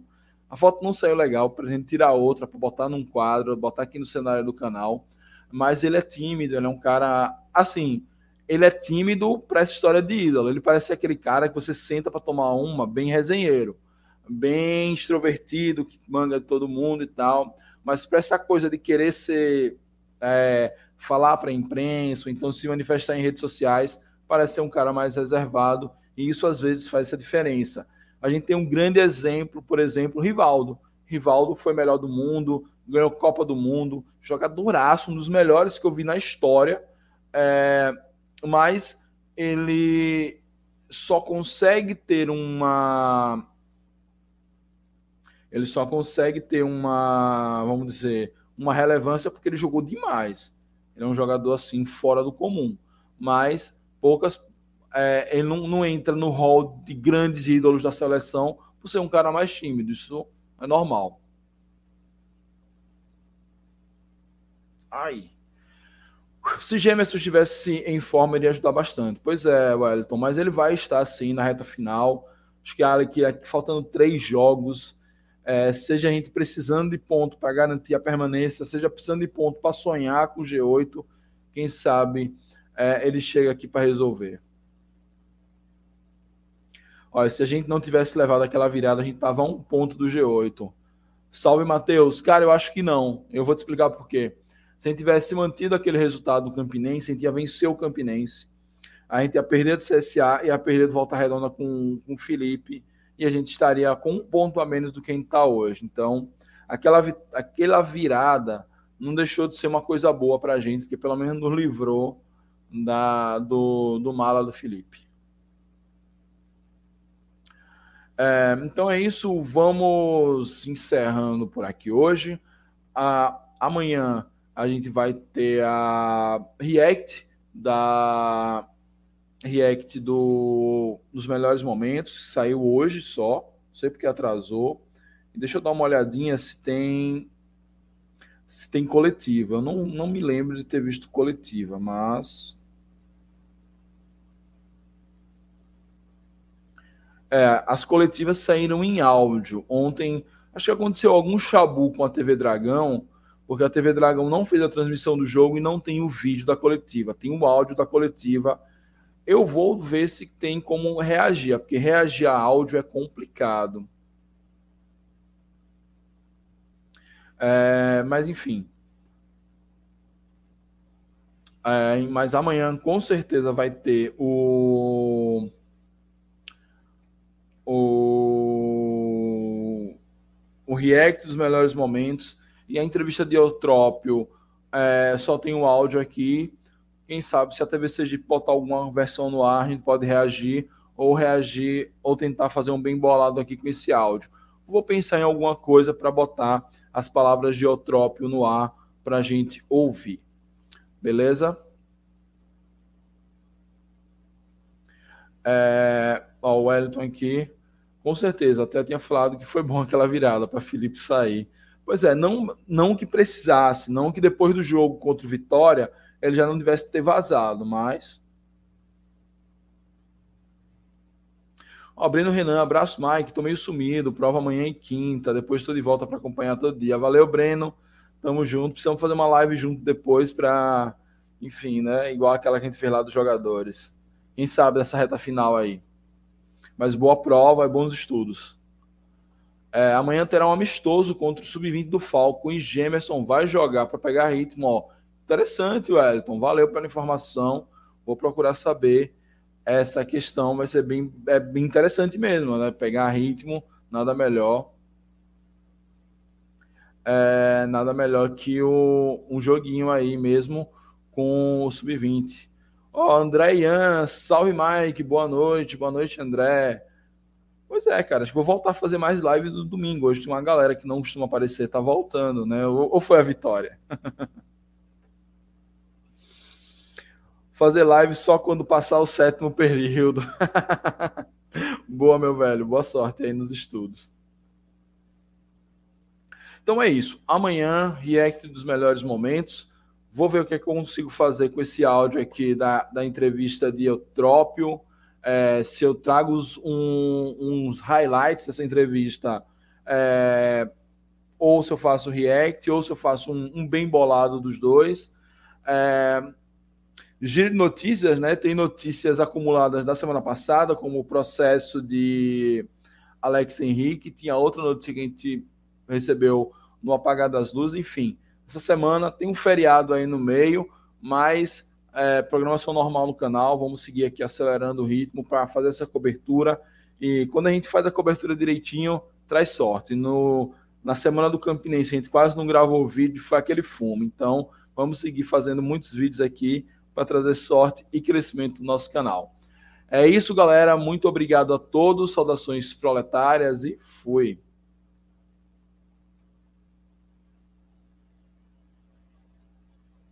A 0.49 0.57
foto 0.57 0.85
não 0.85 0.93
saiu 0.93 1.17
legal, 1.17 1.51
presente 1.51 1.87
tirar 1.87 2.13
outra 2.13 2.47
para 2.47 2.59
botar 2.59 2.89
num 2.89 3.05
quadro, 3.05 3.57
botar 3.57 3.83
aqui 3.83 3.99
no 3.99 4.07
cenário 4.07 4.45
do 4.45 4.53
canal. 4.53 5.05
Mas 5.51 5.83
ele 5.83 5.97
é 5.97 6.03
tímido, 6.03 6.57
ele 6.57 6.67
é 6.67 6.69
um 6.69 6.79
cara 6.79 7.37
assim, 7.53 8.07
ele 8.47 8.65
é 8.65 8.71
tímido 8.71 9.37
para 9.41 9.63
essa 9.63 9.73
história 9.73 10.01
de 10.01 10.15
ídolo. 10.15 10.49
Ele 10.49 10.61
parece 10.61 10.93
aquele 10.93 11.17
cara 11.17 11.49
que 11.49 11.57
você 11.57 11.75
senta 11.75 12.09
para 12.09 12.21
tomar 12.21 12.55
uma, 12.55 12.87
bem 12.87 13.11
resenheiro 13.11 13.77
bem 14.29 14.93
extrovertido, 14.93 15.85
que 15.85 16.01
manga 16.09 16.41
de 16.41 16.47
todo 16.47 16.69
mundo 16.69 17.03
e 17.03 17.07
tal, 17.07 17.57
mas 17.85 18.07
para 18.07 18.19
essa 18.19 18.39
coisa 18.39 18.71
de 18.71 18.79
querer 18.79 19.13
ser 19.13 19.77
é, 20.21 20.75
falar 20.97 21.37
para 21.37 21.51
a 21.51 21.53
imprensa, 21.53 22.31
então 22.31 22.51
se 22.51 22.67
manifestar 22.67 23.17
em 23.17 23.23
redes 23.23 23.41
sociais, 23.41 24.03
parece 24.27 24.55
ser 24.55 24.61
um 24.63 24.71
cara 24.71 24.93
mais 24.93 25.17
reservado, 25.17 25.91
e 26.17 26.29
isso 26.29 26.47
às 26.47 26.61
vezes 26.61 26.89
faz 26.89 27.09
essa 27.09 27.17
diferença. 27.17 27.87
A 28.21 28.31
gente 28.31 28.47
tem 28.47 28.57
um 28.57 28.65
grande 28.65 28.99
exemplo, 28.99 29.63
por 29.63 29.79
exemplo, 29.79 30.23
Rivaldo. 30.23 30.79
Rivaldo 31.05 31.55
foi 31.55 31.75
melhor 31.75 31.99
do 31.99 32.09
mundo, 32.09 32.65
ganhou 32.89 33.11
Copa 33.11 33.45
do 33.45 33.55
Mundo, 33.55 34.05
jogadoraço, 34.21 35.11
um 35.11 35.15
dos 35.15 35.29
melhores 35.29 35.79
que 35.79 35.87
eu 35.87 35.93
vi 35.93 36.05
na 36.05 36.17
história, 36.17 36.83
é, 37.33 37.93
mas 38.43 39.03
ele 39.37 40.41
só 40.89 41.21
consegue 41.21 41.95
ter 41.95 42.31
uma 42.31 43.47
ele 45.55 45.67
só 45.67 45.87
consegue 45.87 46.41
ter 46.41 46.65
uma, 46.65 47.63
vamos 47.65 47.87
dizer, 47.87 48.35
uma 48.59 48.75
relevância 48.75 49.31
porque 49.31 49.49
ele 49.49 49.57
jogou 49.57 49.81
demais. 49.81 50.53
Ele 50.97 51.05
é 51.05 51.09
um 51.09 51.15
jogador 51.15 51.53
assim 51.53 51.87
fora 51.87 52.25
do 52.25 52.33
comum, 52.33 52.77
mas 53.17 53.81
poucas 54.01 54.45
é, 54.93 55.29
ele 55.31 55.47
não, 55.47 55.69
não, 55.69 55.87
entra 55.87 56.17
no 56.17 56.31
hall 56.31 56.83
de 56.85 56.93
grandes 56.93 57.47
ídolos 57.47 57.85
da 57.85 57.93
seleção 57.93 58.59
por 58.81 58.89
ser 58.89 58.99
um 58.99 59.09
cara 59.09 59.31
mais 59.31 59.55
tímido. 59.55 59.93
Isso 59.93 60.27
é 60.61 60.67
normal. 60.67 61.21
Ai. 64.91 65.31
Se 66.61 66.79
Gemerson 66.81 67.17
estivesse 67.17 67.77
em 67.87 68.01
forma, 68.01 68.37
iria 68.39 68.51
ajudar 68.51 68.73
bastante. 68.73 69.21
Pois 69.23 69.47
é, 69.47 69.73
Wellington, 69.73 70.17
mas 70.17 70.37
ele 70.37 70.51
vai 70.51 70.75
estar 70.75 70.99
assim 70.99 71.33
na 71.33 71.45
reta 71.45 71.63
final. 71.63 72.29
Acho 72.61 72.75
que 72.75 72.83
aqui, 72.83 73.23
faltando 73.45 73.85
três 73.85 74.21
jogos 74.21 74.99
é, 75.45 75.73
seja 75.73 76.09
a 76.09 76.13
gente 76.13 76.31
precisando 76.31 76.91
de 76.91 76.99
ponto 76.99 77.37
para 77.37 77.53
garantir 77.53 77.95
a 77.95 78.01
permanência, 78.01 78.65
seja 78.65 78.89
precisando 78.89 79.21
de 79.21 79.29
ponto 79.29 79.61
para 79.61 79.73
sonhar 79.73 80.29
com 80.29 80.41
o 80.41 80.45
G8, 80.45 81.05
quem 81.53 81.69
sabe 81.69 82.35
é, 82.77 83.07
ele 83.07 83.21
chega 83.21 83.51
aqui 83.51 83.69
para 83.69 83.83
resolver. 83.83 84.41
Olha, 87.13 87.31
se 87.31 87.43
a 87.43 87.47
gente 87.47 87.69
não 87.69 87.79
tivesse 87.79 88.19
levado 88.19 88.43
aquela 88.43 88.67
virada, 88.67 89.03
a 89.03 89.05
gente 89.05 89.19
tava 89.19 89.43
a 89.43 89.45
um 89.45 89.63
ponto 89.63 89.97
do 89.97 90.07
G8. 90.07 90.73
Salve, 91.31 91.65
Matheus. 91.65 92.21
Cara, 92.21 92.45
eu 92.45 92.51
acho 92.51 92.73
que 92.73 92.83
não. 92.83 93.25
Eu 93.31 93.45
vou 93.45 93.55
te 93.55 93.59
explicar 93.59 93.91
por 93.91 94.09
quê. 94.09 94.35
Se 94.81 94.89
a 94.89 94.91
gente 94.91 94.99
tivesse 94.99 95.35
mantido 95.35 95.75
aquele 95.75 95.97
resultado 95.97 96.49
do 96.49 96.57
Campinense, 96.57 97.11
a 97.11 97.15
gente 97.15 97.23
ia 97.23 97.31
vencer 97.31 97.69
o 97.69 97.77
Campinense. 97.77 98.49
A 99.09 99.23
gente 99.23 99.35
ia 99.35 99.43
perder 99.43 99.77
do 99.77 99.83
CSA 99.83 100.41
e 100.43 100.47
ia 100.47 100.59
perder 100.59 100.89
do 100.89 100.93
Volta 100.93 101.15
Redonda 101.15 101.49
com, 101.49 102.01
com 102.05 102.15
o 102.15 102.19
Felipe 102.19 102.83
e 103.19 103.25
a 103.25 103.31
gente 103.31 103.51
estaria 103.51 103.95
com 103.97 104.13
um 104.13 104.25
ponto 104.25 104.61
a 104.61 104.67
menos 104.67 104.91
do 104.91 105.01
que 105.01 105.11
a 105.11 105.15
gente 105.15 105.27
está 105.27 105.45
hoje. 105.45 105.85
Então, 105.85 106.29
aquela, 106.69 107.05
aquela 107.33 107.81
virada 107.81 108.67
não 108.99 109.15
deixou 109.15 109.47
de 109.49 109.57
ser 109.57 109.67
uma 109.67 109.83
coisa 109.83 110.13
boa 110.13 110.39
para 110.39 110.55
a 110.55 110.61
gente, 110.61 110.83
porque 110.83 110.97
pelo 110.97 111.17
menos 111.17 111.41
nos 111.41 111.55
livrou 111.55 112.21
da, 112.71 113.39
do, 113.39 113.99
do 113.99 114.13
mala 114.13 114.45
do 114.45 114.53
Felipe. 114.53 115.07
É, 118.17 118.57
então 118.65 118.91
é 118.91 119.01
isso, 119.01 119.43
vamos 119.43 120.67
encerrando 120.67 121.47
por 121.47 121.65
aqui 121.65 121.91
hoje. 121.91 122.41
A, 122.95 123.41
amanhã 123.59 124.27
a 124.55 124.69
gente 124.69 124.89
vai 124.89 125.13
ter 125.13 125.65
a 125.65 126.45
React 126.61 127.29
da 127.53 128.69
react 129.45 130.01
do, 130.01 130.99
dos 131.13 131.27
melhores 131.27 131.63
momentos, 131.63 132.33
saiu 132.33 132.65
hoje 132.65 133.01
só, 133.01 133.53
não 133.69 133.75
sei 133.75 133.91
porque 133.91 134.07
atrasou. 134.07 134.83
Deixa 135.35 135.59
eu 135.59 135.63
dar 135.63 135.73
uma 135.73 135.85
olhadinha 135.85 136.37
se 136.39 136.61
tem 136.61 137.31
se 138.47 138.71
tem 138.71 138.85
coletiva. 138.87 139.57
Eu 139.57 139.63
não, 139.63 139.87
não 139.87 140.07
me 140.07 140.21
lembro 140.21 140.57
de 140.57 140.65
ter 140.65 140.81
visto 140.83 141.09
coletiva, 141.09 141.79
mas 141.79 142.63
É, 147.35 147.65
as 147.67 147.85
coletivas 147.85 148.39
saíram 148.39 148.85
em 148.85 149.01
áudio. 149.01 149.65
Ontem, 149.69 150.25
acho 150.55 150.67
que 150.67 150.71
aconteceu 150.71 151.13
algum 151.13 151.37
chabu 151.37 151.93
com 151.93 152.05
a 152.05 152.09
TV 152.09 152.37
Dragão, 152.37 153.09
porque 153.45 153.65
a 153.65 153.69
TV 153.69 153.93
Dragão 153.93 154.31
não 154.31 154.47
fez 154.47 154.63
a 154.63 154.69
transmissão 154.69 155.19
do 155.19 155.27
jogo 155.27 155.59
e 155.59 155.61
não 155.61 155.81
tem 155.81 156.01
o 156.01 156.09
vídeo 156.09 156.47
da 156.47 156.55
coletiva, 156.55 157.13
tem 157.13 157.37
o 157.37 157.45
áudio 157.45 157.75
da 157.75 157.85
coletiva 157.85 158.61
eu 159.27 159.45
vou 159.45 159.79
ver 159.81 160.09
se 160.09 160.27
tem 160.27 160.61
como 160.61 161.01
reagir, 161.01 161.59
porque 161.59 161.79
reagir 161.79 162.27
a 162.27 162.37
áudio 162.37 162.79
é 162.79 162.83
complicado. 162.83 163.89
É, 167.39 168.03
mas 168.03 168.29
enfim. 168.29 168.69
É, 171.65 172.01
mas 172.03 172.35
amanhã 172.35 172.77
com 172.77 173.01
certeza 173.01 173.53
vai 173.53 173.71
ter 173.71 174.15
o. 174.19 175.49
O, 177.67 177.95
o 180.67 180.75
react 180.75 181.27
dos 181.27 181.35
melhores 181.35 181.73
momentos 181.73 182.39
e 182.69 182.79
a 182.79 182.85
entrevista 182.85 183.25
de 183.25 183.37
Eutrópio 183.37 184.29
é, 184.71 185.17
só 185.17 185.39
tem 185.39 185.55
o 185.55 185.65
áudio 185.65 185.99
aqui 185.99 186.53
quem 187.07 187.21
sabe 187.21 187.55
se 187.55 187.63
a 187.63 187.67
TV 187.67 187.87
botar 188.27 188.53
alguma 188.53 188.91
versão 188.91 189.31
no 189.31 189.43
ar, 189.43 189.67
a 189.67 189.69
gente 189.69 189.83
pode 189.83 190.07
reagir 190.07 190.69
ou 190.97 191.15
reagir 191.15 191.93
ou 192.03 192.17
tentar 192.17 192.51
fazer 192.51 192.71
um 192.71 192.81
bem 192.81 192.99
bolado 192.99 193.41
aqui 193.41 193.57
com 193.57 193.69
esse 193.69 193.93
áudio. 193.93 194.31
Vou 194.67 194.83
pensar 194.83 195.19
em 195.19 195.23
alguma 195.23 195.55
coisa 195.55 195.93
para 195.93 196.11
botar 196.11 196.65
as 196.93 197.09
palavras 197.09 197.57
de 197.57 197.65
no 198.21 198.47
ar 198.47 198.75
para 199.03 199.19
a 199.19 199.23
gente 199.23 199.63
ouvir. 199.69 200.23
Beleza? 201.03 201.59
É, 205.45 206.23
ó, 206.41 206.59
o 206.59 206.65
Wellington 206.65 207.01
aqui, 207.03 207.51
com 208.03 208.15
certeza, 208.15 208.63
até 208.63 208.83
tinha 208.83 208.99
falado 208.99 209.37
que 209.37 209.45
foi 209.45 209.63
bom 209.63 209.83
aquela 209.83 210.09
virada 210.09 210.49
para 210.49 210.61
Felipe 210.61 210.99
sair. 210.99 211.47
Pois 211.85 212.03
é, 212.03 212.15
não, 212.15 212.57
não 212.67 212.97
que 212.97 213.05
precisasse, 213.05 213.93
não 213.93 214.11
que 214.11 214.23
depois 214.23 214.55
do 214.55 214.63
jogo 214.63 214.97
contra 214.97 215.27
o 215.27 215.31
Vitória 215.31 215.93
ele 216.25 216.35
já 216.37 216.47
não 216.47 216.57
tivesse 216.57 216.91
ter 216.91 217.03
vazado, 217.03 217.67
mas. 217.67 218.25
Ó, 221.95 222.09
Breno 222.09 222.31
Renan, 222.31 222.63
abraço, 222.63 222.99
Mike. 223.07 223.31
Tô 223.31 223.43
meio 223.43 223.59
sumido. 223.59 224.11
Prova 224.11 224.39
amanhã 224.39 224.67
e 224.67 224.73
quinta. 224.73 225.35
Depois 225.35 225.61
estou 225.61 225.75
de 225.75 225.83
volta 225.83 226.07
para 226.07 226.17
acompanhar 226.17 226.57
todo 226.57 226.79
dia. 226.79 226.97
Valeu, 226.97 227.27
Breno. 227.27 227.75
Tamo 228.23 228.43
junto. 228.43 228.73
Precisamos 228.73 229.03
fazer 229.03 229.13
uma 229.13 229.27
live 229.27 229.55
junto 229.55 229.83
depois 229.85 230.33
para, 230.33 230.97
enfim, 231.43 231.83
né? 231.83 232.11
Igual 232.11 232.33
aquela 232.33 232.59
que 232.59 232.65
a 232.67 232.71
gente 232.71 232.81
fez 232.81 232.91
lá 232.91 233.03
dos 233.03 233.13
jogadores. 233.13 233.95
Quem 234.35 234.47
sabe 234.47 234.79
nessa 234.79 234.97
reta 234.97 235.19
final 235.19 235.55
aí. 235.55 235.83
Mas 236.75 236.95
boa 236.95 237.21
prova 237.21 237.67
e 237.67 237.69
bons 237.69 237.93
estudos. 237.93 238.59
É, 239.71 239.93
amanhã 239.93 240.25
terá 240.25 240.49
um 240.49 240.53
amistoso 240.53 241.15
contra 241.15 241.45
o 241.45 241.47
sub-20 241.47 241.91
do 241.91 242.01
Falco 242.01 242.51
e 242.51 242.59
Gemerson 242.59 243.27
vai 243.27 243.47
jogar 243.47 243.85
para 243.87 243.99
pegar 243.99 244.31
ritmo. 244.31 244.67
Ó. 244.67 244.94
Interessante, 245.25 245.91
Wellington. 245.91 246.39
Valeu 246.39 246.71
pela 246.71 246.87
informação. 246.87 247.67
Vou 248.05 248.15
procurar 248.15 248.53
saber 248.53 249.15
essa 249.65 250.05
questão. 250.05 250.57
Vai 250.57 250.67
ser 250.67 250.83
bem, 250.83 251.13
é 251.27 251.41
bem 251.41 251.65
interessante 251.65 252.19
mesmo, 252.19 252.59
né? 252.59 252.71
Pegar 252.71 253.09
ritmo, 253.09 253.65
nada 253.91 254.15
melhor. 254.15 254.71
É, 257.07 257.67
nada 257.67 257.93
melhor 257.95 258.35
que 258.35 258.63
o, 258.63 259.25
um 259.31 259.41
joguinho 259.41 259.91
aí 259.91 260.17
mesmo 260.17 260.69
com 261.11 261.65
o 261.65 261.71
Sub-20. 261.71 262.49
Ó, 262.93 263.19
oh, 263.19 263.23
André 263.23 263.55
Ian, 263.57 264.07
salve 264.07 264.53
Mike, 264.53 265.03
boa 265.03 265.27
noite, 265.27 265.77
boa 265.77 265.91
noite, 265.91 266.21
André. 266.21 266.85
Pois 267.67 267.87
é, 267.87 268.03
cara, 268.03 268.23
acho 268.23 268.33
que 268.33 268.37
vou 268.37 268.45
voltar 268.45 268.71
a 268.71 268.75
fazer 268.75 268.99
mais 268.99 269.21
lives 269.21 269.53
no 269.53 269.65
domingo. 269.65 270.07
Hoje 270.07 270.23
tem 270.23 270.33
uma 270.33 270.43
galera 270.43 270.77
que 270.77 270.87
não 270.87 271.01
costuma 271.01 271.27
aparecer, 271.27 271.69
tá 271.69 271.81
voltando, 271.81 272.47
né? 272.47 272.67
Ou, 272.67 272.93
ou 272.93 273.01
foi 273.01 273.19
a 273.19 273.23
vitória? 273.23 273.79
fazer 277.55 277.85
live 277.85 278.15
só 278.17 278.37
quando 278.37 278.65
passar 278.65 278.99
o 278.99 279.07
sétimo 279.07 279.51
período. 279.51 280.21
Boa, 281.89 282.19
meu 282.19 282.37
velho. 282.37 282.67
Boa 282.67 282.83
sorte 282.83 283.23
aí 283.23 283.33
nos 283.33 283.51
estudos. 283.51 284.13
Então 286.63 286.83
é 286.83 286.89
isso. 286.89 287.23
Amanhã, 287.27 287.91
react 288.01 288.49
dos 288.49 288.65
melhores 288.65 289.03
momentos. 289.03 289.73
Vou 290.13 290.29
ver 290.29 290.41
o 290.41 290.45
que, 290.45 290.55
é 290.55 290.57
eu 290.57 290.61
consigo 290.61 291.09
fazer 291.09 291.51
com 291.51 291.61
esse 291.61 291.85
áudio 291.85 292.21
aqui 292.21 292.55
da, 292.55 292.83
da 292.93 293.05
entrevista 293.05 293.71
de 293.71 293.85
Eutrópio. 293.85 294.81
É, 295.23 295.63
se 295.63 295.85
eu 295.85 295.95
trago 295.95 296.33
uns, 296.33 296.59
uns 296.59 297.81
highlights 297.81 298.47
dessa 298.47 298.65
entrevista, 298.65 299.45
é, 299.87 300.69
ou 301.39 301.63
se 301.63 301.73
eu 301.73 301.77
faço 301.77 302.11
react, 302.11 302.69
ou 302.71 302.83
se 302.83 302.91
eu 302.91 302.97
faço 302.97 303.33
um, 303.33 303.51
um 303.55 303.67
bem 303.67 303.89
bolado 303.89 304.41
dos 304.41 304.59
dois. 304.59 305.15
É, 305.65 306.23
giro 307.27 307.51
de 307.51 307.57
notícias, 307.57 308.19
né? 308.19 308.37
Tem 308.37 308.55
notícias 308.55 309.19
acumuladas 309.19 309.85
da 309.85 309.97
semana 309.97 310.21
passada, 310.21 310.75
como 310.77 310.99
o 310.99 311.05
processo 311.05 311.81
de 311.81 312.69
Alex 313.21 313.61
Henrique. 313.61 314.11
Tinha 314.11 314.37
outra 314.37 314.63
notícia 314.63 314.93
que 314.93 315.01
a 315.01 315.05
gente 315.05 315.47
recebeu 315.89 316.53
no 316.83 316.93
apagar 316.93 317.31
das 317.31 317.55
luzes, 317.55 317.81
enfim. 317.81 318.19
Essa 318.47 318.61
semana 318.61 319.11
tem 319.11 319.27
um 319.27 319.35
feriado 319.35 319.95
aí 319.95 320.07
no 320.07 320.19
meio, 320.19 320.69
mas 321.01 321.73
é, 321.95 322.21
programação 322.21 322.75
normal 322.75 323.07
no 323.07 323.15
canal. 323.15 323.59
Vamos 323.59 323.83
seguir 323.83 324.05
aqui 324.05 324.23
acelerando 324.23 324.83
o 324.83 324.87
ritmo 324.87 325.25
para 325.25 325.47
fazer 325.47 325.69
essa 325.69 325.87
cobertura. 325.87 326.61
E 327.01 327.27
quando 327.33 327.47
a 327.47 327.51
gente 327.51 327.67
faz 327.69 327.87
a 327.87 327.91
cobertura 327.91 328.37
direitinho, 328.37 329.01
traz 329.27 329.49
sorte. 329.49 329.95
No, 329.95 330.53
na 330.83 330.95
semana 330.95 331.31
do 331.31 331.39
Campinense, 331.39 331.95
a 331.95 331.99
gente 331.99 332.11
quase 332.11 332.37
não 332.37 332.47
gravou 332.47 332.85
o 332.85 332.89
vídeo, 332.89 333.23
foi 333.23 333.39
aquele 333.39 333.63
fumo. 333.63 334.05
Então, 334.05 334.51
vamos 334.77 334.99
seguir 334.99 335.23
fazendo 335.23 335.63
muitos 335.63 335.95
vídeos 335.95 336.21
aqui 336.21 336.67
para 336.95 337.05
trazer 337.05 337.35
sorte 337.35 337.85
e 337.93 338.01
crescimento 338.01 338.61
no 338.61 338.67
nosso 338.67 338.93
canal. 338.93 339.35
É 339.91 340.07
isso, 340.07 340.35
galera. 340.35 340.77
Muito 340.77 341.09
obrigado 341.09 341.53
a 341.53 341.59
todos. 341.59 342.13
Saudações 342.13 342.73
proletárias 342.73 343.65
e 343.65 343.77
fui. 343.81 344.41